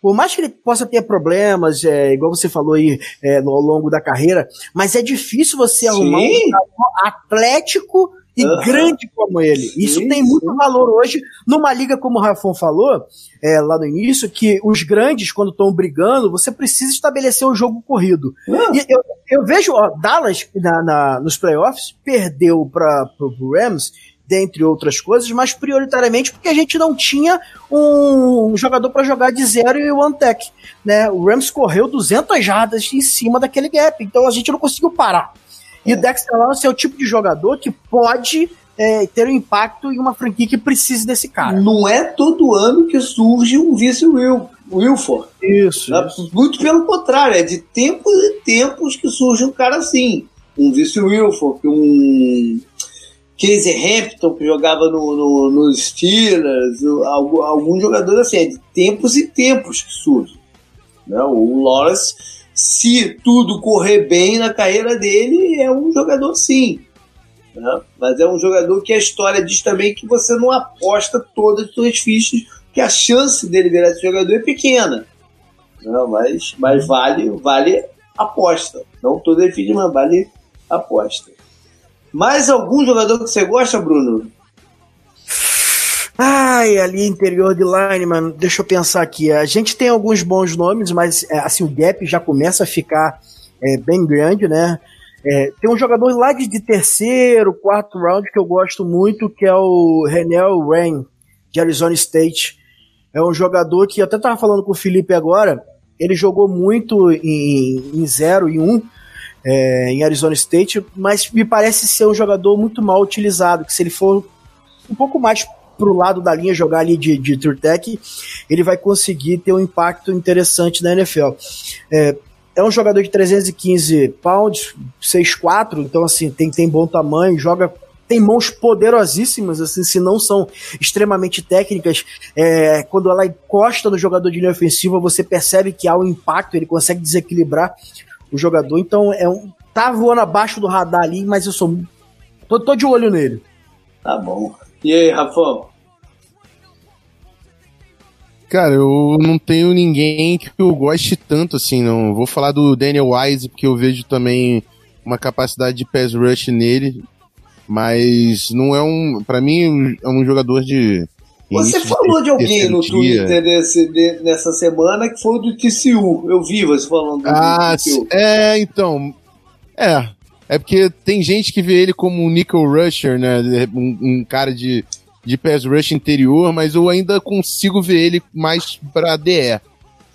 por 0.00 0.14
mais 0.14 0.34
que 0.34 0.40
ele 0.40 0.48
possa 0.48 0.86
ter 0.86 1.02
problemas, 1.02 1.84
é, 1.84 2.12
igual 2.12 2.34
você 2.34 2.48
falou 2.48 2.74
aí 2.74 2.98
é, 3.22 3.38
ao 3.38 3.60
longo 3.60 3.90
da 3.90 4.00
carreira, 4.00 4.48
mas 4.74 4.94
é 4.94 5.02
difícil 5.02 5.58
você 5.58 5.80
Sim. 5.80 5.88
arrumar 5.88 6.18
um 6.18 7.06
atlético 7.06 8.10
e 8.36 8.44
uhum. 8.44 8.60
grande 8.64 9.10
como 9.14 9.40
ele. 9.40 9.70
Isso 9.76 9.98
sim, 10.00 10.08
tem 10.08 10.22
muito 10.22 10.50
sim. 10.50 10.56
valor 10.56 10.88
hoje 10.90 11.20
numa 11.46 11.72
liga, 11.72 11.98
como 11.98 12.18
o 12.18 12.22
Rafon 12.22 12.54
falou 12.54 13.04
é, 13.42 13.60
lá 13.60 13.78
no 13.78 13.86
início, 13.86 14.30
que 14.30 14.58
os 14.64 14.82
grandes, 14.82 15.32
quando 15.32 15.50
estão 15.50 15.72
brigando, 15.72 16.30
você 16.30 16.50
precisa 16.50 16.92
estabelecer 16.92 17.46
um 17.46 17.54
jogo 17.54 17.82
corrido. 17.82 18.32
Uhum. 18.48 18.74
E 18.74 18.84
eu, 18.88 19.00
eu, 19.30 19.44
vejo, 19.44 19.72
ó, 19.72 19.90
Dallas 20.00 20.48
na, 20.54 20.82
na, 20.82 21.20
nos 21.20 21.36
playoffs 21.36 21.94
perdeu 22.04 22.64
para 22.72 23.10
o 23.20 23.54
Rams 23.54 23.92
dentre 24.30 24.62
outras 24.62 25.00
coisas, 25.00 25.28
mas 25.32 25.52
prioritariamente 25.52 26.30
porque 26.30 26.48
a 26.48 26.54
gente 26.54 26.78
não 26.78 26.94
tinha 26.94 27.40
um, 27.68 28.56
jogador 28.56 28.88
para 28.90 29.02
jogar 29.02 29.32
de 29.32 29.44
zero 29.44 29.76
e 29.76 29.90
one 29.90 30.14
tech, 30.16 30.52
né? 30.84 31.10
O 31.10 31.24
Rams 31.24 31.50
correu 31.50 31.88
200 31.88 32.44
jardas 32.44 32.92
em 32.92 33.00
cima 33.00 33.40
daquele 33.40 33.68
gap, 33.68 34.02
então 34.04 34.28
a 34.28 34.30
gente 34.30 34.52
não 34.52 34.58
conseguiu 34.60 34.92
parar. 34.92 35.32
E 35.84 35.92
o 35.92 36.00
Dexter 36.00 36.38
Lawrence 36.38 36.64
é 36.64 36.70
o 36.70 36.74
tipo 36.74 36.96
de 36.96 37.04
jogador 37.04 37.58
que 37.58 37.72
pode 37.72 38.48
é, 38.78 39.04
ter 39.08 39.26
um 39.26 39.30
impacto 39.30 39.92
em 39.92 39.98
uma 39.98 40.14
franquia 40.14 40.46
que 40.46 40.56
precise 40.56 41.04
desse 41.04 41.28
cara. 41.28 41.60
Não 41.60 41.88
é 41.88 42.04
todo 42.04 42.54
ano 42.54 42.86
que 42.86 43.00
surge 43.00 43.58
um 43.58 43.74
vice 43.74 44.06
Will, 44.06 44.48
Wilford. 44.70 45.26
Isso, 45.42 45.90
né? 45.90 46.06
isso, 46.06 46.30
Muito 46.32 46.60
pelo 46.60 46.86
contrário, 46.86 47.36
é 47.36 47.42
de 47.42 47.58
tempos 47.58 48.12
e 48.12 48.40
tempos 48.44 48.94
que 48.94 49.08
surge 49.08 49.44
um 49.44 49.50
cara 49.50 49.78
assim. 49.78 50.28
Um 50.56 50.70
vice 50.70 51.00
Wilford, 51.00 51.66
um 51.66 52.60
Casey 53.40 53.74
Hampton, 53.74 54.34
que 54.34 54.44
jogava 54.44 54.90
no, 54.90 55.16
no, 55.16 55.50
nos 55.50 55.86
Steelers, 55.86 56.84
alguns 56.84 57.40
algum 57.40 57.80
jogadores 57.80 58.26
assim, 58.26 58.36
é 58.36 58.44
de 58.44 58.58
tempos 58.74 59.16
e 59.16 59.28
tempos 59.28 59.80
que 59.80 59.92
surge. 59.92 60.38
Né? 61.06 61.22
O 61.22 61.62
Lawrence, 61.62 62.14
se 62.52 63.14
tudo 63.24 63.62
correr 63.62 64.06
bem 64.06 64.38
na 64.38 64.52
carreira 64.52 64.98
dele, 64.98 65.58
é 65.58 65.72
um 65.72 65.90
jogador 65.90 66.34
sim. 66.34 66.80
Né? 67.54 67.80
Mas 67.98 68.20
é 68.20 68.26
um 68.28 68.38
jogador 68.38 68.82
que 68.82 68.92
a 68.92 68.98
história 68.98 69.42
diz 69.42 69.62
também 69.62 69.94
que 69.94 70.06
você 70.06 70.36
não 70.36 70.50
aposta 70.50 71.18
todas 71.34 71.68
as 71.68 71.74
suas 71.74 71.98
fichas, 71.98 72.42
que 72.74 72.80
a 72.80 72.90
chance 72.90 73.48
dele 73.48 73.70
virar 73.70 73.88
esse 73.88 74.02
jogador 74.02 74.34
é 74.34 74.40
pequena. 74.40 75.06
Não, 75.82 76.06
mas, 76.06 76.54
mas 76.58 76.86
vale, 76.86 77.30
vale 77.30 77.82
aposta. 78.18 78.82
Não 79.02 79.18
todas 79.18 79.48
as 79.48 79.54
fichas, 79.54 79.74
mas 79.74 79.90
vale 79.90 80.28
aposta. 80.68 81.39
Mais 82.12 82.50
algum 82.50 82.84
jogador 82.84 83.18
que 83.18 83.30
você 83.30 83.44
gosta, 83.44 83.80
Bruno? 83.80 84.30
Ai, 86.22 86.76
ali 86.78 87.06
interior 87.06 87.54
de 87.54 87.62
line, 87.62 88.04
mano. 88.04 88.32
Deixa 88.32 88.60
eu 88.60 88.66
pensar 88.66 89.00
aqui. 89.00 89.32
A 89.32 89.46
gente 89.46 89.76
tem 89.76 89.88
alguns 89.88 90.22
bons 90.22 90.54
nomes, 90.54 90.92
mas 90.92 91.24
é, 91.30 91.38
assim 91.38 91.64
o 91.64 91.68
gap 91.68 92.04
já 92.04 92.20
começa 92.20 92.64
a 92.64 92.66
ficar 92.66 93.20
é, 93.62 93.78
bem 93.78 94.06
grande, 94.06 94.46
né? 94.46 94.78
É, 95.24 95.52
tem 95.60 95.70
um 95.70 95.76
jogador 95.76 96.14
lá 96.16 96.32
de, 96.32 96.60
terceiro, 96.60 97.54
quarto 97.54 97.98
round 97.98 98.30
que 98.30 98.38
eu 98.38 98.44
gosto 98.44 98.84
muito, 98.84 99.30
que 99.30 99.46
é 99.46 99.54
o 99.54 100.06
Renel 100.08 100.60
Rain, 100.68 101.06
de 101.50 101.60
Arizona 101.60 101.94
State. 101.94 102.58
É 103.14 103.22
um 103.22 103.32
jogador 103.32 103.86
que 103.86 104.00
eu 104.00 104.04
até 104.04 104.18
tava 104.18 104.36
falando 104.36 104.62
com 104.62 104.72
o 104.72 104.76
Felipe 104.76 105.12
agora. 105.14 105.62
Ele 105.98 106.14
jogou 106.14 106.48
muito 106.48 107.10
em, 107.10 107.92
em 107.94 108.06
zero 108.06 108.48
e 108.48 108.58
um 108.58 108.82
é, 109.44 109.90
em 109.90 110.02
Arizona 110.02 110.34
State, 110.34 110.84
mas 110.96 111.30
me 111.30 111.44
parece 111.44 111.88
ser 111.88 112.06
um 112.06 112.14
jogador 112.14 112.56
muito 112.56 112.82
mal 112.82 113.00
utilizado, 113.00 113.64
que 113.64 113.72
se 113.72 113.82
ele 113.82 113.90
for 113.90 114.24
um 114.88 114.94
pouco 114.94 115.18
mais 115.18 115.46
pro 115.78 115.94
lado 115.94 116.20
da 116.20 116.34
linha, 116.34 116.52
jogar 116.52 116.80
ali 116.80 116.96
de, 116.96 117.16
de 117.16 117.54
Tech, 117.56 117.98
ele 118.50 118.62
vai 118.62 118.76
conseguir 118.76 119.38
ter 119.38 119.52
um 119.52 119.60
impacto 119.60 120.12
interessante 120.12 120.82
na 120.82 120.92
NFL. 120.92 121.30
É, 121.90 122.16
é 122.54 122.62
um 122.62 122.70
jogador 122.70 123.02
de 123.02 123.08
315 123.08 124.08
pounds, 124.20 124.74
6'4, 125.00 125.78
então 125.78 126.04
assim, 126.04 126.30
tem, 126.30 126.50
tem 126.50 126.68
bom 126.68 126.86
tamanho, 126.86 127.38
joga 127.38 127.72
tem 128.10 128.18
mãos 128.18 128.50
poderosíssimas, 128.50 129.60
assim, 129.60 129.84
se 129.84 130.00
não 130.00 130.18
são 130.18 130.48
extremamente 130.80 131.42
técnicas. 131.42 132.04
É, 132.34 132.82
quando 132.82 133.08
ela 133.08 133.24
encosta 133.24 133.88
no 133.88 133.96
jogador 133.96 134.28
de 134.32 134.40
linha 134.40 134.50
ofensiva, 134.50 134.98
você 134.98 135.22
percebe 135.22 135.72
que 135.72 135.86
há 135.86 135.96
um 135.96 136.04
impacto, 136.04 136.56
ele 136.56 136.66
consegue 136.66 137.00
desequilibrar 137.00 137.72
o 138.32 138.38
jogador. 138.38 138.78
Então, 138.78 139.12
é 139.12 139.28
um, 139.28 139.52
tá 139.72 139.92
voando 139.92 140.20
abaixo 140.20 140.60
do 140.60 140.66
radar 140.66 141.02
ali, 141.02 141.24
mas 141.24 141.46
eu 141.46 141.52
sou. 141.52 141.78
tô, 142.48 142.60
tô 142.60 142.74
de 142.74 142.86
olho 142.86 143.10
nele. 143.10 143.42
Tá 144.02 144.16
bom. 144.16 144.54
E 144.82 144.92
aí, 144.92 145.10
Rafa? 145.10 145.68
Cara, 148.48 148.74
eu 148.74 149.16
não 149.20 149.38
tenho 149.38 149.72
ninguém 149.72 150.36
que 150.36 150.50
eu 150.58 150.74
goste 150.74 151.14
tanto 151.14 151.56
assim, 151.56 151.82
não. 151.82 152.14
Vou 152.14 152.26
falar 152.26 152.50
do 152.50 152.74
Daniel 152.74 153.10
Wise, 153.10 153.48
porque 153.48 153.66
eu 153.66 153.76
vejo 153.76 154.02
também 154.02 154.62
uma 155.04 155.16
capacidade 155.16 155.76
de 155.76 155.84
pass 155.84 156.14
rush 156.14 156.48
nele, 156.48 157.04
mas 157.68 158.50
não 158.50 158.74
é 158.74 158.82
um, 158.82 159.22
para 159.24 159.40
mim 159.40 159.96
é 160.02 160.08
um 160.08 160.24
jogador 160.24 160.62
de 160.64 161.06
você 161.50 161.80
falou 161.80 162.22
de 162.22 162.30
alguém 162.30 162.68
no 162.68 162.80
Twitter 162.80 163.42
desse, 163.42 163.86
de, 163.88 164.20
nessa 164.22 164.52
semana 164.52 165.08
que 165.08 165.20
foi 165.20 165.40
do 165.40 165.56
TCU. 165.56 166.30
Eu 166.30 166.42
vi 166.42 166.64
você 166.64 166.88
falando 166.88 167.22
do 167.22 167.28
ah, 167.28 167.76
TCU. 167.76 168.06
É, 168.10 168.58
então. 168.58 169.14
É. 169.76 170.08
É 170.48 170.58
porque 170.58 170.90
tem 171.04 171.22
gente 171.22 171.52
que 171.52 171.62
vê 171.62 171.74
ele 171.74 171.92
como 171.92 172.24
um 172.24 172.28
nickel 172.28 172.64
rusher, 172.64 173.18
né? 173.18 173.40
Um, 173.72 173.98
um 174.00 174.24
cara 174.28 174.52
de, 174.52 174.84
de 175.24 175.36
pass 175.36 175.64
rush 175.64 175.92
interior, 175.92 176.52
mas 176.52 176.74
eu 176.74 176.88
ainda 176.88 177.20
consigo 177.20 177.80
ver 177.80 178.00
ele 178.00 178.22
mais 178.34 178.80
pra 178.92 179.16
DE. 179.16 179.60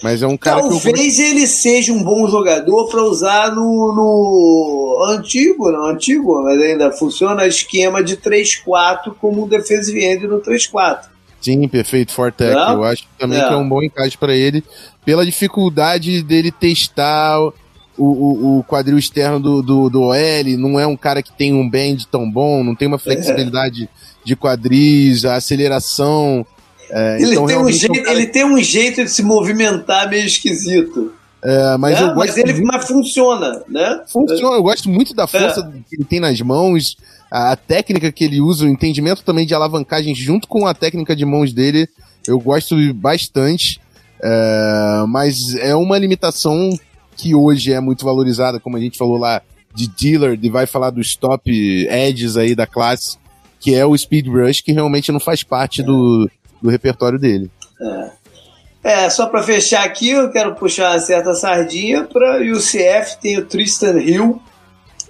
Mas 0.03 0.22
é 0.22 0.28
um 0.28 0.36
cara 0.36 0.62
Talvez 0.62 1.20
eu... 1.20 1.26
ele 1.26 1.48
seja 1.48 1.94
um 1.94 2.03
bom 2.03 2.28
jogador 2.28 2.90
para 2.90 3.02
usar 3.03 3.56
no, 3.56 3.94
no 3.94 5.06
antigo, 5.10 5.72
não 5.72 5.86
antigo, 5.86 6.44
mas 6.44 6.62
ainda 6.62 6.91
funciona 6.91 7.48
esquema 7.48 8.03
de 8.03 8.18
3-4 8.18 9.16
como 9.20 9.45
um 9.45 9.48
defensive 9.48 10.03
end 10.03 10.28
no 10.28 10.41
3-4. 10.41 11.15
Sim, 11.45 11.67
perfeito, 11.67 12.11
Fortec. 12.11 12.55
Eu 12.55 12.84
acho 12.84 13.03
também 13.19 13.39
é. 13.39 13.47
que 13.47 13.53
é 13.53 13.55
um 13.55 13.69
bom 13.69 13.84
encaixe 13.84 14.17
para 14.17 14.34
ele, 14.34 14.63
pela 15.05 15.23
dificuldade 15.23 16.23
dele 16.23 16.51
testar 16.51 17.39
o, 17.39 17.53
o, 17.97 18.57
o, 18.57 18.63
quadril 18.63 18.97
externo 18.97 19.39
do, 19.39 19.61
do, 19.61 19.89
do 19.91 20.01
OL, 20.01 20.57
não 20.57 20.80
é 20.80 20.88
um 20.88 20.97
cara 20.97 21.22
que 21.22 21.31
tem 21.31 21.53
um 21.53 21.69
bend 21.69 22.07
tão 22.07 22.30
bom, 22.30 22.63
não 22.63 22.73
tem 22.73 22.88
uma 22.88 22.97
flexibilidade 22.97 23.84
é. 23.84 23.88
de 24.26 24.35
quadris, 24.35 25.23
a 25.23 25.35
aceleração. 25.35 26.43
É, 26.89 27.22
ele, 27.22 27.34
então, 27.34 27.45
tem 27.45 27.57
um 27.59 27.72
jeito, 27.72 27.95
é 27.95 28.01
um 28.01 28.03
cara... 28.03 28.17
ele 28.17 28.27
tem 28.27 28.43
um 28.43 28.57
jeito 28.57 29.03
de 29.03 29.11
se 29.11 29.22
movimentar 29.22 30.09
meio 30.09 30.26
esquisito. 30.26 31.13
É, 31.43 31.77
mas, 31.77 32.01
é, 32.01 32.13
mas 32.15 32.38
ele 32.38 32.53
muito... 32.53 32.65
mas 32.65 32.88
funciona, 32.88 33.61
né? 33.69 34.01
Funciona, 34.07 34.55
eu 34.55 34.63
gosto 34.63 34.89
muito 34.89 35.13
da 35.13 35.27
força 35.27 35.59
é. 35.59 35.80
que 35.88 35.95
ele 35.95 36.05
tem 36.05 36.19
nas 36.19 36.41
mãos, 36.41 36.97
a 37.38 37.56
técnica 37.57 38.14
que 38.14 38.24
ele 38.24 38.40
usa, 38.40 38.66
o 38.66 38.70
entendimento 38.70 39.22
também 39.22 39.45
de 39.45 39.53
alavancagem 39.53 40.16
junto 40.16 40.48
com 40.48 40.66
a 40.66 40.74
técnica 40.74 41.14
de 41.14 41.26
mãos 41.26 41.52
dele, 41.52 41.90
eu 42.26 42.40
gosto 42.40 42.76
bastante. 42.94 43.82
É, 44.24 45.03
mas 45.10 45.53
é 45.56 45.76
uma 45.76 45.98
limitação 45.98 46.70
que 47.18 47.36
hoje 47.36 47.74
é 47.74 47.82
muito 47.82 48.06
valorizada, 48.06 48.57
como 48.57 48.78
a 48.78 48.80
gente 48.80 48.98
falou 48.98 49.18
lá 49.18 49.41
de 49.74 49.90
dealer, 49.90 50.38
de 50.38 50.49
vai 50.49 50.66
falar 50.66 50.91
dos 50.91 51.18
top 51.18 51.52
edges 51.90 52.38
aí 52.38 52.56
da 52.56 52.66
classe, 52.66 53.18
que 53.60 53.76
é 53.76 53.86
o 53.86 53.98
speed 53.98 54.28
rush, 54.28 54.62
que 54.62 54.72
realmente 54.72 55.12
não 55.12 55.20
faz 55.20 55.44
parte 55.44 55.84
do, 55.84 56.30
do 56.62 56.70
repertório 56.70 57.20
dele. 57.20 57.52
É. 57.82 58.26
É, 58.82 59.10
só 59.10 59.26
para 59.26 59.44
fechar 59.44 59.84
aqui, 59.84 60.12
eu 60.12 60.32
quero 60.32 60.56
puxar 60.56 60.91
uma 60.91 60.99
certa 60.99 61.34
sardinha 61.34 62.03
para 62.03 62.40
o 62.40 62.52
UCF, 62.53 63.20
tem 63.20 63.38
o 63.38 63.45
Tristan 63.45 63.99
Hill, 63.99 64.40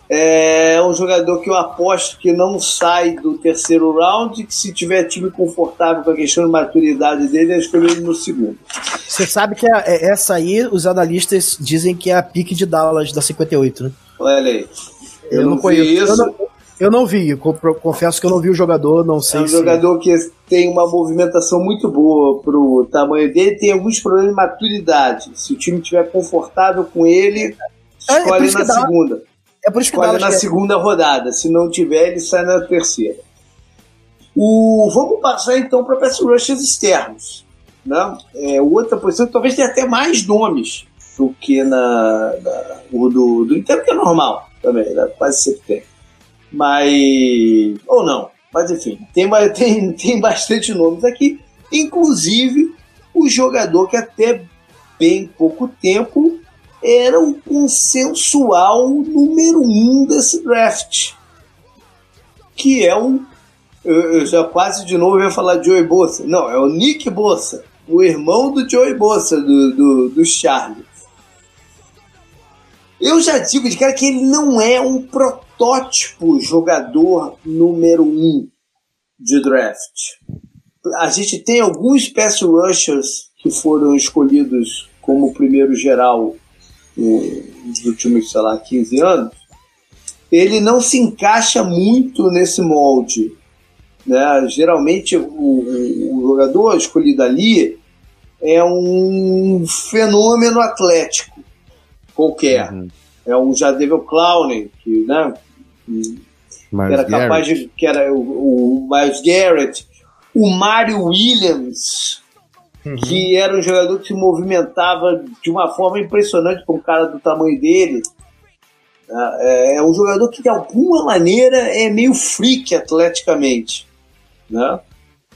é 0.09 0.81
um 0.83 0.93
jogador 0.93 1.41
que 1.41 1.49
eu 1.49 1.55
aposto 1.55 2.17
que 2.19 2.31
não 2.31 2.59
sai 2.59 3.15
do 3.15 3.37
terceiro 3.37 3.91
round, 3.97 4.45
que 4.45 4.53
se 4.53 4.71
tiver 4.71 5.05
time 5.05 5.31
confortável 5.31 6.03
com 6.03 6.11
a 6.11 6.15
questão 6.15 6.45
de 6.45 6.51
maturidade 6.51 7.27
dele, 7.27 7.53
ele 7.53 8.01
no 8.01 8.13
segundo. 8.13 8.57
Você 9.07 9.25
sabe 9.25 9.55
que 9.55 9.67
a, 9.67 9.83
é, 9.85 10.11
essa 10.11 10.35
aí, 10.35 10.65
os 10.67 10.85
analistas 10.85 11.57
dizem 11.59 11.95
que 11.95 12.11
é 12.11 12.15
a 12.15 12.23
pique 12.23 12.53
de 12.53 12.65
Dallas 12.65 13.11
da 13.11 13.21
58, 13.21 13.85
né? 13.85 13.91
Olha 14.19 14.51
aí. 14.51 14.67
Eu, 15.31 15.41
eu 15.41 15.43
não, 15.43 15.51
não 15.51 15.57
conheço. 15.57 16.11
Eu 16.11 16.17
não, 16.17 16.35
eu 16.79 16.91
não 16.91 17.05
vi, 17.05 17.35
confesso 17.37 18.19
que 18.19 18.27
eu 18.27 18.31
não 18.31 18.39
vi 18.39 18.49
o 18.49 18.53
jogador, 18.53 19.05
não 19.05 19.21
sei. 19.21 19.39
É 19.39 19.43
um 19.43 19.47
se... 19.47 19.53
jogador 19.53 19.97
que 19.99 20.13
tem 20.47 20.69
uma 20.69 20.85
movimentação 20.87 21.63
muito 21.63 21.89
boa 21.89 22.41
pro 22.41 22.87
tamanho 22.91 23.33
dele, 23.33 23.55
tem 23.55 23.71
alguns 23.71 23.99
problemas 23.99 24.29
de 24.29 24.35
maturidade. 24.35 25.31
Se 25.35 25.53
o 25.53 25.57
time 25.57 25.79
estiver 25.79 26.11
confortável 26.11 26.83
com 26.83 27.07
ele, 27.07 27.55
é, 28.09 28.13
é 28.13 28.17
escolhe 28.19 28.49
é 28.49 28.51
na 28.51 28.65
segunda. 28.65 29.23
É 29.65 29.71
por 29.71 29.81
isso 29.81 29.91
que 29.91 29.97
Escolhe 29.97 30.19
na 30.19 30.31
segunda 30.31 30.77
rodada. 30.77 31.31
Se 31.31 31.49
não 31.49 31.69
tiver, 31.69 32.09
ele 32.09 32.19
sai 32.19 32.45
na 32.45 32.61
terceira. 32.61 33.17
O, 34.35 34.89
vamos 34.93 35.19
passar 35.21 35.57
então 35.57 35.83
para 35.83 35.95
pass 35.95 36.19
rushers 36.19 36.61
externos. 36.61 37.45
Né? 37.83 38.17
É, 38.35 38.61
outra 38.61 38.97
posição 38.97 39.27
talvez 39.27 39.55
tenha 39.55 39.67
até 39.67 39.85
mais 39.85 40.25
nomes 40.25 40.85
do 41.17 41.33
que 41.39 41.63
na, 41.63 42.35
na 42.41 42.81
o 42.91 43.09
do, 43.09 43.45
do 43.45 43.57
interno, 43.57 43.83
que 43.83 43.91
é 43.91 43.93
normal 43.93 44.49
também, 44.61 44.93
né? 44.93 45.07
quase 45.17 45.41
sempre 45.41 45.61
tem. 45.65 45.83
Mas. 46.51 47.79
Ou 47.87 48.05
não. 48.05 48.29
Mas 48.53 48.69
enfim, 48.69 48.99
tem, 49.13 49.29
tem, 49.53 49.91
tem 49.93 50.19
bastante 50.19 50.73
nomes 50.73 51.03
aqui. 51.03 51.39
Inclusive 51.71 52.75
o 53.13 53.27
jogador 53.27 53.87
que 53.87 53.97
até 53.97 54.43
bem 54.99 55.27
pouco 55.27 55.67
tempo 55.67 56.39
era 56.85 57.19
o 57.19 57.33
consensual 57.41 58.89
número 58.89 59.61
um 59.61 60.05
desse 60.05 60.43
draft. 60.43 61.13
Que 62.55 62.85
é 62.85 62.95
um. 62.95 63.25
Eu, 63.83 64.25
já 64.25 64.43
quase 64.43 64.85
de 64.85 64.97
novo 64.97 65.19
ia 65.19 65.31
falar 65.31 65.57
de 65.57 65.67
Joey 65.67 65.83
Bossa. 65.83 66.23
Não, 66.25 66.49
é 66.49 66.57
o 66.57 66.67
Nick 66.67 67.09
Bossa, 67.09 67.63
o 67.87 68.03
irmão 68.03 68.51
do 68.51 68.67
Joey 68.69 68.93
Bossa, 68.93 69.39
do, 69.39 69.75
do, 69.75 70.09
do 70.09 70.25
Charlie. 70.25 70.85
Eu 72.99 73.19
já 73.21 73.39
digo 73.39 73.69
de 73.69 73.77
cara 73.77 73.93
que 73.93 74.05
ele 74.05 74.21
não 74.21 74.59
é 74.61 74.79
um 74.79 75.01
protótipo 75.01 76.39
jogador 76.39 77.37
número 77.45 78.03
um 78.03 78.47
de 79.19 79.41
draft. 79.41 80.17
A 80.97 81.09
gente 81.09 81.39
tem 81.39 81.59
alguns 81.59 82.07
pass 82.07 82.41
rushers 82.41 83.29
que 83.37 83.51
foram 83.51 83.95
escolhidos 83.95 84.89
como 85.01 85.33
primeiro 85.33 85.75
geral 85.75 86.35
nos 86.97 87.85
últimos, 87.85 88.31
sei 88.31 88.41
lá, 88.41 88.57
15 88.57 89.01
anos, 89.01 89.33
ele 90.31 90.59
não 90.59 90.81
se 90.81 90.97
encaixa 90.97 91.63
muito 91.63 92.29
nesse 92.29 92.61
molde. 92.61 93.33
Né? 94.05 94.47
Geralmente, 94.49 95.17
o, 95.17 95.23
o 95.27 96.21
jogador 96.21 96.77
escolhido 96.77 97.23
ali 97.23 97.77
é 98.41 98.63
um 98.63 99.65
fenômeno 99.67 100.59
atlético 100.59 101.43
qualquer. 102.15 102.71
Uhum. 102.71 102.87
É 103.25 103.35
um 103.35 103.55
Jadeville 103.55 104.05
Clowney, 104.07 104.71
que, 104.83 105.05
né? 105.05 105.33
Miles 105.87 106.11
era 106.71 107.03
capaz 107.03 107.47
Garrett. 107.47 107.55
de. 107.55 107.71
que 107.75 107.85
era 107.85 108.13
o, 108.13 108.85
o 108.85 108.89
Miles 108.89 109.21
Garrett, 109.21 109.87
o 110.33 110.49
Mario 110.49 111.05
Williams, 111.05 112.21
uhum. 112.85 112.95
que 112.95 113.35
era 113.35 113.57
um 113.57 113.61
jogador 113.61 113.99
que 113.99 114.07
se 114.07 114.13
movimentava 114.13 115.23
de 115.41 115.49
uma 115.49 115.73
forma 115.73 115.99
impressionante 115.99 116.63
para 116.65 116.75
um 116.75 116.79
cara 116.79 117.05
do 117.05 117.19
tamanho 117.19 117.59
dele. 117.59 118.01
É, 119.09 119.77
é 119.77 119.83
um 119.83 119.93
jogador 119.93 120.29
que, 120.29 120.41
de 120.41 120.49
alguma 120.49 121.05
maneira, 121.05 121.57
é 121.57 121.89
meio 121.89 122.13
freak 122.13 122.73
atleticamente. 122.75 123.87
Né? 124.49 124.79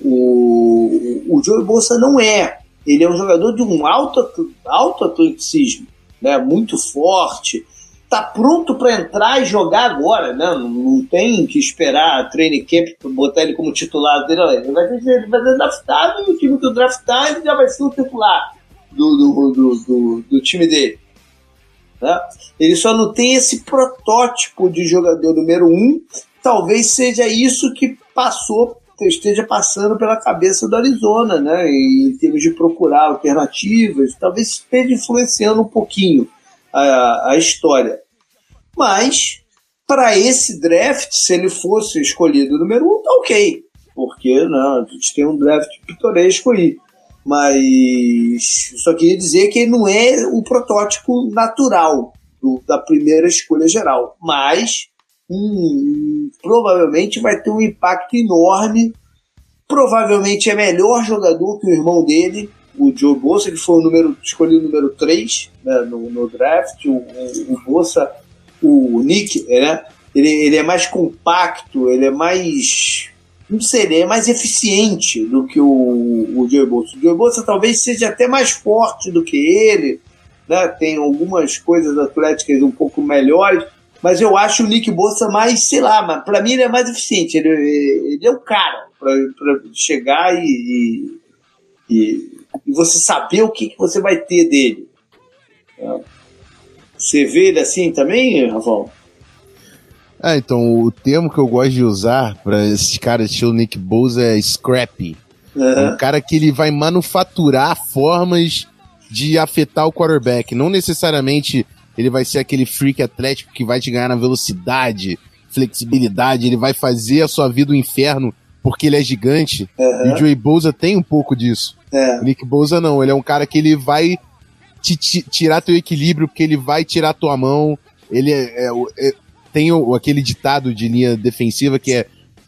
O, 0.02 1.26
o 1.30 1.44
Joey 1.44 1.64
Bolsa 1.64 1.98
não 1.98 2.20
é. 2.20 2.60
Ele 2.86 3.04
é 3.04 3.10
um 3.10 3.18
jogador 3.18 3.54
de 3.54 3.62
um 3.62 3.86
alto, 3.86 4.54
alto 4.66 5.06
atleticismo, 5.06 5.88
né? 6.22 6.38
muito 6.38 6.78
forte. 6.78 7.66
Tá 8.10 8.24
pronto 8.24 8.74
para 8.74 9.02
entrar 9.02 9.40
e 9.40 9.46
jogar 9.46 9.92
agora, 9.92 10.34
né? 10.34 10.46
Não, 10.46 10.68
não 10.68 11.06
tem 11.06 11.46
que 11.46 11.60
esperar 11.60 12.22
a 12.22 12.30
training 12.30 12.66
camp 12.66 12.88
para 13.00 13.12
botar 13.12 13.44
ele 13.44 13.54
como 13.54 13.72
titular 13.72 14.26
dele. 14.26 14.42
Ele 14.42 14.72
vai, 14.72 14.88
ser, 15.00 15.30
vai 15.30 15.44
ser 15.44 15.58
draftado 15.58 16.24
e 16.28 16.32
o 16.32 16.38
time 16.38 16.58
que 16.58 16.66
o 16.66 16.74
draftar 16.74 17.32
ele 17.32 17.46
já 17.46 17.54
vai 17.54 17.68
ser 17.68 17.84
o 17.84 17.92
titular 17.92 18.56
do, 18.92 19.16
do, 19.16 19.52
do, 19.52 19.76
do, 19.86 20.24
do 20.28 20.42
time 20.42 20.68
dele. 20.68 20.98
Né? 22.02 22.20
Ele 22.60 22.76
só 22.76 22.98
não 22.98 23.14
tem 23.14 23.36
esse 23.36 23.62
protótipo 23.62 24.70
de 24.70 24.86
jogador 24.86 25.36
número 25.36 25.68
um. 25.68 26.02
Talvez 26.42 26.96
seja 26.96 27.28
isso 27.28 27.74
que 27.74 27.96
passou, 28.16 28.82
esteja 29.02 29.44
passando 29.44 29.98
pela 29.98 30.18
cabeça 30.18 30.68
do 30.68 30.76
Arizona, 30.76 31.40
né? 31.40 31.70
Em 31.70 32.18
termos 32.20 32.42
de 32.42 32.52
procurar 32.52 33.04
alternativas, 33.04 34.16
talvez 34.20 34.50
esteja 34.50 34.94
influenciando 34.94 35.62
um 35.62 35.68
pouquinho 35.68 36.28
a, 36.74 37.32
a 37.32 37.38
história. 37.38 38.00
Mas, 38.78 39.42
para 39.88 40.18
esse 40.18 40.60
draft, 40.60 41.10
se 41.12 41.34
ele 41.34 41.50
fosse 41.50 42.02
escolhido 42.02 42.58
número 42.58 42.86
um, 42.86 43.02
tá 43.02 43.12
ok. 43.20 43.64
Porque 43.96 44.34
né, 44.48 44.58
a 44.58 44.86
gente 44.90 45.14
tem 45.14 45.26
um 45.26 45.38
draft 45.38 45.70
pitoresco 45.86 46.52
aí 46.52 46.78
mas 47.30 48.74
só 48.78 48.96
queria 48.96 49.16
dizer 49.16 49.50
que 49.50 49.60
ele 49.60 49.72
não 49.72 49.88
é 49.88 50.26
o 50.32 50.42
protótipo 50.42 51.30
natural 51.32 52.12
do, 52.42 52.60
da 52.66 52.80
primeira 52.80 53.28
escolha 53.28 53.68
geral, 53.68 54.18
mas 54.20 54.88
hum, 55.30 56.32
provavelmente 56.42 57.20
vai 57.20 57.40
ter 57.42 57.52
um 57.52 57.62
impacto 57.62 58.16
enorme. 58.16 58.94
Provavelmente 59.68 60.50
é 60.50 60.56
melhor 60.56 61.04
jogador 61.04 61.60
que 61.60 61.68
o 61.68 61.72
irmão 61.72 62.04
dele, 62.04 62.50
o 62.80 62.94
Joe 62.96 63.16
Bolsa, 63.16 63.52
que 63.52 63.58
foi 63.58 63.80
o 63.80 63.84
número, 63.84 64.18
escolhido 64.24 64.64
número 64.64 64.90
3 64.90 65.52
né, 65.64 65.82
no, 65.82 66.10
no, 66.10 66.30
draft. 66.30 66.86
O, 66.86 66.92
o, 66.92 67.54
o 67.54 67.62
Bolsa, 67.66 68.10
o 68.62 69.02
Nick, 69.04 69.46
né, 69.48 69.84
ele, 70.16 70.30
ele 70.30 70.56
é 70.56 70.64
mais 70.64 70.88
compacto, 70.88 71.90
ele 71.90 72.06
é 72.06 72.12
mais 72.12 73.10
não 73.50 73.60
sei, 73.60 73.84
ele 73.84 74.00
é 74.02 74.06
mais 74.06 74.28
eficiente 74.28 75.26
do 75.26 75.48
que 75.48 75.60
o, 75.60 75.66
o 75.66 76.48
Joey 76.48 76.68
Bolsa. 76.68 76.96
O 76.96 77.02
Joey 77.02 77.18
Bolsa 77.18 77.44
talvez 77.44 77.82
seja 77.82 78.10
até 78.10 78.28
mais 78.28 78.52
forte 78.52 79.12
do 79.12 79.24
que 79.24 79.36
ele, 79.38 80.00
né? 80.48 80.68
tem 80.68 80.98
algumas 80.98 81.58
coisas 81.58 81.98
atléticas 81.98 82.62
um 82.62 82.70
pouco 82.70 83.02
melhores, 83.02 83.66
mas 84.04 84.22
eu 84.22 84.38
acho 84.38 84.64
o 84.64 84.68
Nick 84.68 84.92
Bolsa 84.92 85.28
mais, 85.30 85.68
sei 85.68 85.82
lá, 85.82 86.20
para 86.20 86.42
mim 86.42 86.54
ele 86.54 86.62
é 86.62 86.70
mais 86.70 86.88
eficiente, 86.88 87.38
ele, 87.38 87.50
ele 87.50 88.28
é 88.28 88.32
o 88.32 88.40
cara 88.40 88.88
para 89.00 89.12
chegar 89.74 90.36
e, 90.36 91.20
e, 91.90 91.96
e, 91.96 92.39
você 92.68 93.00
saber 93.00 93.42
o 93.44 93.50
que, 93.50 93.70
que 93.70 93.78
você 93.78 94.02
vai 94.02 94.18
ter 94.18 94.50
dele. 94.50 94.88
Você 96.98 97.26
vê 97.26 97.48
ele 97.48 97.60
assim 97.60 97.92
também, 97.92 98.48
Rafael? 98.50 98.90
Ah, 100.22 100.36
então 100.36 100.82
o 100.82 100.92
termo 100.92 101.32
que 101.32 101.38
eu 101.38 101.48
gosto 101.48 101.72
de 101.72 101.84
usar 101.84 102.36
para 102.44 102.66
esses 102.66 102.98
caras 102.98 103.32
estilo 103.32 103.54
Nick 103.54 103.78
Bosa 103.78 104.22
é 104.22 104.42
scrappy. 104.42 105.16
Uhum. 105.56 105.64
É 105.64 105.92
um 105.92 105.98
cara 105.98 106.20
que 106.22 106.36
ele 106.36 106.52
vai 106.52 106.70
manufaturar 106.72 107.78
formas 107.88 108.68
de 109.10 109.38
afetar 109.38 109.88
o 109.88 109.94
quarterback. 109.94 110.54
Não 110.54 110.70
necessariamente 110.70 111.66
ele 111.98 112.10
vai 112.10 112.26
ser 112.26 112.40
aquele 112.40 112.66
freak 112.66 113.02
atlético 113.02 113.54
que 113.54 113.66
vai 113.66 113.80
te 113.80 113.92
ganhar 113.92 114.10
na 114.10 114.16
velocidade, 114.16 115.18
flexibilidade, 115.50 116.48
ele 116.48 116.58
vai 116.58 116.74
fazer 116.74 117.22
a 117.22 117.28
sua 117.28 117.50
vida 117.50 117.72
um 117.72 117.76
inferno 117.76 118.34
porque 118.62 118.88
ele 118.88 118.98
é 118.98 119.04
gigante. 119.04 119.70
Uhum. 119.78 120.06
E 120.06 120.14
o 120.14 120.18
Joey 120.18 120.36
Bosa 120.36 120.74
tem 120.74 120.98
um 120.98 121.04
pouco 121.04 121.36
disso. 121.36 121.78
É. 121.92 122.20
O 122.20 122.24
Nick 122.24 122.46
Bosa 122.46 122.80
não, 122.80 123.02
ele 123.02 123.12
é 123.12 123.16
um 123.16 123.22
cara 123.22 123.46
que 123.46 123.58
ele 123.58 123.76
vai 123.76 124.18
te, 124.82 124.96
te, 124.96 125.22
tirar 125.22 125.62
teu 125.62 125.76
equilíbrio, 125.76 126.28
porque 126.28 126.44
ele 126.44 126.58
vai 126.58 126.84
tirar 126.84 127.14
tua 127.14 127.36
mão. 127.36 127.78
Ele 128.12 128.32
é, 128.32 128.68
é, 128.68 128.70
é 129.00 129.14
tem 129.52 129.72
o, 129.72 129.96
aquele 129.96 130.22
ditado 130.22 130.74
de 130.74 130.88
linha 130.88 131.18
defensiva 131.18 131.80
que 131.80 131.94
é 131.94 132.06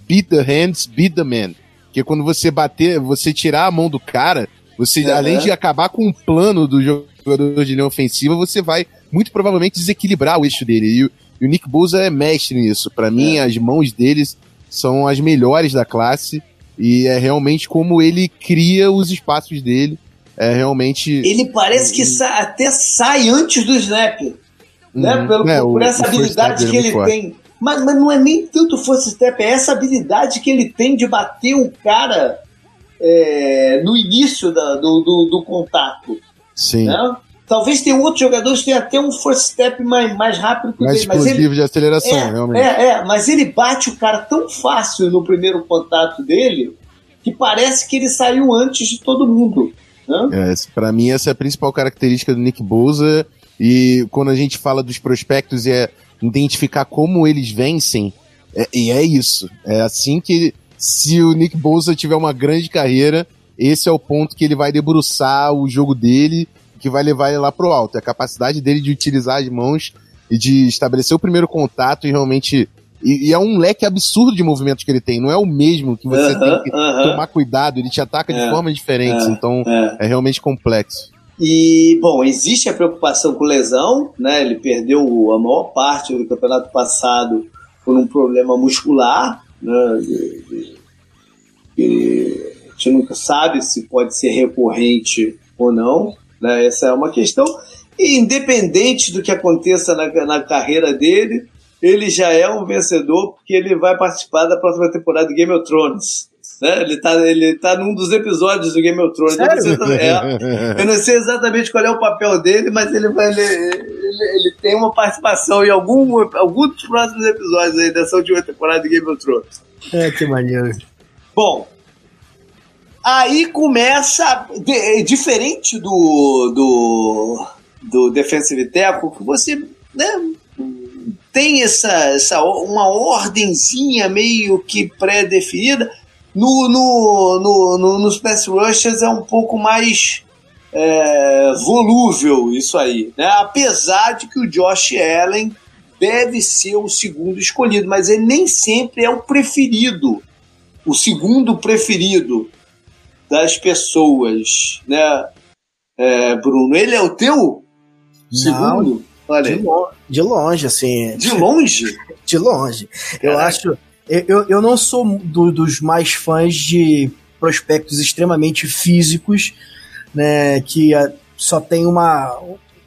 beat 0.07 0.27
the 0.27 0.41
hands, 0.41 0.85
beat 0.85 1.13
the 1.15 1.23
man. 1.23 1.53
Que 1.91 2.01
é 2.01 2.03
quando 2.03 2.23
você 2.23 2.49
bater, 2.51 2.99
você 2.99 3.33
tirar 3.33 3.65
a 3.65 3.71
mão 3.71 3.89
do 3.89 3.99
cara, 3.99 4.47
você, 4.77 5.03
uhum. 5.03 5.15
além 5.15 5.39
de 5.39 5.51
acabar 5.51 5.89
com 5.89 6.07
o 6.07 6.13
plano 6.13 6.67
do 6.67 6.81
jogador 6.81 7.65
de 7.65 7.73
linha 7.73 7.85
ofensiva, 7.85 8.35
você 8.35 8.61
vai 8.61 8.85
muito 9.11 9.31
provavelmente 9.31 9.79
desequilibrar 9.79 10.39
o 10.39 10.45
eixo 10.45 10.65
dele. 10.65 10.87
E 10.87 11.03
o, 11.05 11.11
e 11.41 11.45
o 11.45 11.49
Nick 11.49 11.67
Bosa 11.67 12.01
é 12.01 12.09
mestre 12.09 12.59
nisso. 12.59 12.89
Para 12.89 13.11
mim, 13.11 13.37
é. 13.37 13.43
as 13.43 13.57
mãos 13.57 13.91
deles 13.91 14.37
são 14.71 15.07
as 15.07 15.19
melhores 15.19 15.73
da 15.73 15.85
classe. 15.85 16.41
E 16.79 17.05
é 17.05 17.19
realmente 17.19 17.69
como 17.69 18.01
ele 18.01 18.27
cria 18.27 18.91
os 18.91 19.11
espaços 19.11 19.61
dele. 19.61 19.99
É 20.35 20.51
realmente. 20.51 21.11
Ele 21.11 21.45
parece 21.51 21.93
que 21.93 22.03
sa 22.03 22.39
até 22.39 22.71
sai 22.71 23.29
antes 23.29 23.63
do 23.63 23.75
snap 23.75 24.19
né? 24.93 25.15
Uhum. 25.15 25.27
Pelo, 25.27 25.49
é, 25.49 25.61
por 25.61 25.81
essa 25.81 26.05
habilidade 26.05 26.67
que 26.69 26.75
ele 26.75 27.05
tem. 27.05 27.35
Mas, 27.59 27.83
mas 27.83 27.95
não 27.95 28.11
é 28.11 28.17
nem 28.17 28.45
tanto 28.47 28.77
força 28.77 29.11
step, 29.11 29.41
é 29.41 29.51
essa 29.51 29.71
habilidade 29.73 30.39
que 30.39 30.49
ele 30.49 30.69
tem 30.69 30.95
de 30.95 31.07
bater 31.07 31.53
o 31.53 31.71
cara 31.83 32.39
é, 32.99 33.81
no 33.83 33.95
início 33.95 34.51
da, 34.51 34.75
do, 34.75 35.01
do, 35.01 35.29
do, 35.29 35.43
contato. 35.43 36.17
Sim. 36.55 36.85
Né? 36.85 37.15
Talvez 37.51 37.81
tenha 37.81 37.97
outros 37.97 38.21
jogadores 38.21 38.59
que 38.59 38.65
tenham 38.67 38.79
até 38.79 38.97
um 38.97 39.11
first 39.11 39.51
step 39.51 39.83
mais, 39.83 40.15
mais 40.15 40.37
rápido 40.37 40.71
que 40.71 40.85
mais 40.85 40.99
dele. 40.99 41.07
Mais 41.09 41.19
explosivo 41.19 41.53
de 41.53 41.61
aceleração, 41.61 42.17
é, 42.17 42.31
realmente. 42.31 42.61
É, 42.61 42.83
é, 42.85 43.03
mas 43.03 43.27
ele 43.27 43.43
bate 43.43 43.89
o 43.89 43.97
cara 43.97 44.19
tão 44.19 44.47
fácil 44.47 45.11
no 45.11 45.21
primeiro 45.21 45.61
contato 45.65 46.23
dele 46.23 46.73
que 47.21 47.29
parece 47.29 47.89
que 47.89 47.97
ele 47.97 48.07
saiu 48.07 48.53
antes 48.53 48.87
de 48.87 49.01
todo 49.01 49.27
mundo. 49.27 49.73
Né? 50.07 50.29
É, 50.31 50.53
para 50.73 50.93
mim, 50.93 51.11
essa 51.11 51.29
é 51.29 51.33
a 51.33 51.35
principal 51.35 51.73
característica 51.73 52.33
do 52.33 52.39
Nick 52.39 52.63
Bosa 52.63 53.27
e 53.59 54.07
quando 54.11 54.31
a 54.31 54.35
gente 54.35 54.57
fala 54.57 54.81
dos 54.81 54.97
prospectos 54.97 55.67
é 55.67 55.89
identificar 56.21 56.85
como 56.85 57.27
eles 57.27 57.51
vencem, 57.51 58.13
é, 58.55 58.65
e 58.73 58.91
é 58.91 59.03
isso. 59.03 59.49
É 59.65 59.81
assim 59.81 60.21
que, 60.21 60.53
se 60.77 61.21
o 61.21 61.33
Nick 61.33 61.57
Bosa 61.57 61.93
tiver 61.97 62.15
uma 62.15 62.31
grande 62.31 62.69
carreira, 62.69 63.27
esse 63.59 63.89
é 63.89 63.91
o 63.91 63.99
ponto 63.99 64.37
que 64.37 64.45
ele 64.45 64.55
vai 64.55 64.71
debruçar 64.71 65.51
o 65.51 65.67
jogo 65.67 65.93
dele, 65.93 66.47
que 66.81 66.89
vai 66.89 67.03
levar 67.03 67.29
ele 67.29 67.37
lá 67.37 67.51
pro 67.51 67.71
alto. 67.71 67.95
É 67.95 67.99
a 67.99 68.01
capacidade 68.01 68.59
dele 68.59 68.81
de 68.81 68.91
utilizar 68.91 69.39
as 69.39 69.47
mãos 69.47 69.93
e 70.29 70.37
de 70.37 70.67
estabelecer 70.67 71.15
o 71.15 71.19
primeiro 71.19 71.47
contato 71.47 72.07
e 72.07 72.11
realmente. 72.11 72.67
E, 73.03 73.29
e 73.29 73.33
é 73.33 73.39
um 73.39 73.57
leque 73.57 73.85
absurdo 73.85 74.35
de 74.35 74.43
movimentos 74.43 74.83
que 74.83 74.91
ele 74.91 75.01
tem. 75.01 75.21
Não 75.21 75.31
é 75.31 75.37
o 75.37 75.45
mesmo 75.45 75.97
que 75.97 76.07
você 76.07 76.33
uh 76.33 76.35
-huh, 76.35 76.39
tem 76.39 76.63
que 76.63 76.69
uh 76.69 76.79
-huh. 76.79 77.11
tomar 77.11 77.27
cuidado. 77.27 77.79
Ele 77.79 77.89
te 77.89 78.01
ataca 78.01 78.33
é, 78.33 78.43
de 78.45 78.51
formas 78.51 78.73
diferentes. 78.73 79.27
É, 79.27 79.31
então 79.31 79.63
é. 79.65 79.97
é 80.01 80.07
realmente 80.07 80.41
complexo. 80.41 81.11
E, 81.39 81.97
bom, 82.01 82.23
existe 82.23 82.69
a 82.69 82.73
preocupação 82.73 83.33
com 83.33 83.43
lesão, 83.43 84.11
né? 84.17 84.41
Ele 84.41 84.55
perdeu 84.55 85.31
a 85.31 85.39
maior 85.39 85.71
parte 85.73 86.15
do 86.15 86.27
campeonato 86.27 86.71
passado 86.71 87.47
por 87.83 87.97
um 87.97 88.05
problema 88.05 88.55
muscular, 88.55 89.43
né? 89.61 90.01
E, 91.77 92.51
a 92.67 92.71
gente 92.73 92.91
nunca 92.91 93.15
sabe 93.15 93.61
se 93.63 93.87
pode 93.87 94.15
ser 94.15 94.29
recorrente 94.29 95.37
ou 95.57 95.71
não, 95.71 96.15
né? 96.41 96.65
Essa 96.65 96.87
é 96.87 96.93
uma 96.93 97.11
questão. 97.11 97.45
E, 97.97 98.17
independente 98.17 99.13
do 99.13 99.21
que 99.21 99.31
aconteça 99.31 99.95
na, 99.95 100.07
na 100.25 100.41
carreira 100.41 100.91
dele, 100.93 101.47
ele 101.81 102.09
já 102.09 102.31
é 102.33 102.49
um 102.49 102.65
vencedor 102.65 103.33
porque 103.33 103.53
ele 103.53 103.75
vai 103.75 103.97
participar 103.97 104.45
da 104.45 104.57
próxima 104.57 104.91
temporada 104.91 105.27
de 105.27 105.35
Game 105.35 105.51
of 105.51 105.65
Thrones. 105.65 106.29
Né? 106.61 106.81
Ele, 106.81 107.01
tá, 107.01 107.15
ele 107.27 107.55
tá 107.55 107.75
num 107.75 107.95
dos 107.95 108.11
episódios 108.11 108.73
do 108.73 108.81
Game 108.81 108.99
of 109.01 109.15
Thrones. 109.15 109.37
Eu 109.39 109.77
não, 109.77 109.87
sei, 109.87 109.97
é, 109.97 110.81
eu 110.81 110.85
não, 110.85 110.95
sei, 110.95 111.15
exatamente 111.15 111.71
qual 111.71 111.83
é 111.83 111.89
o 111.89 111.99
papel 111.99 112.39
dele, 112.39 112.69
mas 112.69 112.93
ele, 112.93 113.09
vai, 113.09 113.31
ele, 113.31 113.41
ele, 113.41 114.35
ele, 114.35 114.55
tem 114.61 114.75
uma 114.75 114.93
participação 114.93 115.65
em 115.65 115.71
algum, 115.71 116.19
algum 116.37 116.67
dos 116.67 116.83
próximos 116.83 117.25
episódios 117.25 117.79
aí 117.79 117.91
dessa 117.91 118.15
última 118.15 118.43
temporada 118.43 118.83
de 118.83 118.89
Game 118.89 119.07
of 119.07 119.19
Thrones. 119.19 119.63
É, 119.91 120.11
que 120.11 120.27
maneiro. 120.27 120.69
Bom, 121.35 121.67
aí 123.03 123.47
começa. 123.47 124.47
De, 124.63 125.03
diferente 125.03 125.79
do, 125.79 126.51
do, 126.53 127.47
do 127.81 128.09
Defensive 128.11 128.65
Tackle, 128.65 129.11
que 129.11 129.23
você 129.23 129.63
né, 129.93 130.31
tem 131.31 131.63
essa, 131.63 131.91
essa 132.09 132.43
uma 132.43 132.89
ordenzinha 132.89 134.09
meio 134.09 134.59
que 134.59 134.87
pré-definida 134.87 135.91
no, 136.33 136.69
no, 136.69 137.39
no, 137.39 137.77
no, 137.77 137.99
nos 137.99 138.17
pass 138.17 138.47
rushers 138.47 139.01
é 139.01 139.09
um 139.09 139.21
pouco 139.21 139.57
mais 139.57 140.23
é, 140.71 141.53
volúvel 141.63 142.51
isso 142.53 142.77
aí, 142.77 143.13
né? 143.17 143.25
Apesar 143.25 144.13
de 144.13 144.27
que 144.27 144.39
o 144.39 144.49
Josh 144.49 144.93
Allen 144.93 145.55
deve 145.99 146.41
ser 146.41 146.77
o 146.77 146.87
segundo 146.87 147.37
escolhido, 147.37 147.87
mas 147.87 148.09
ele 148.09 148.25
nem 148.25 148.47
sempre 148.47 149.03
é 149.03 149.09
o 149.09 149.21
preferido, 149.21 150.23
o 150.85 150.95
segundo 150.95 151.57
preferido 151.57 152.49
das 153.31 153.57
pessoas, 153.57 154.81
né? 154.85 155.25
É, 155.97 156.35
Bruno, 156.35 156.75
ele 156.75 156.93
é 156.93 157.01
o 157.01 157.15
teu 157.15 157.63
segundo? 158.29 159.05
Olha 159.25 159.55
de, 159.55 159.63
lo 159.63 159.89
de 160.09 160.21
longe, 160.21 160.67
assim. 160.67 161.15
De 161.15 161.31
longe? 161.31 161.97
de 162.25 162.37
longe. 162.37 162.89
Eu 163.23 163.39
acho. 163.39 163.77
Eu, 164.09 164.45
eu 164.49 164.61
não 164.61 164.75
sou 164.75 165.17
do, 165.19 165.49
dos 165.49 165.79
mais 165.79 166.11
fãs 166.11 166.53
de 166.53 167.09
prospectos 167.39 167.99
extremamente 167.99 168.67
físicos, 168.67 169.53
né? 170.13 170.59
Que 170.59 170.93
a, 170.93 171.13
só 171.37 171.61
tem 171.61 171.85
uma. 171.85 172.37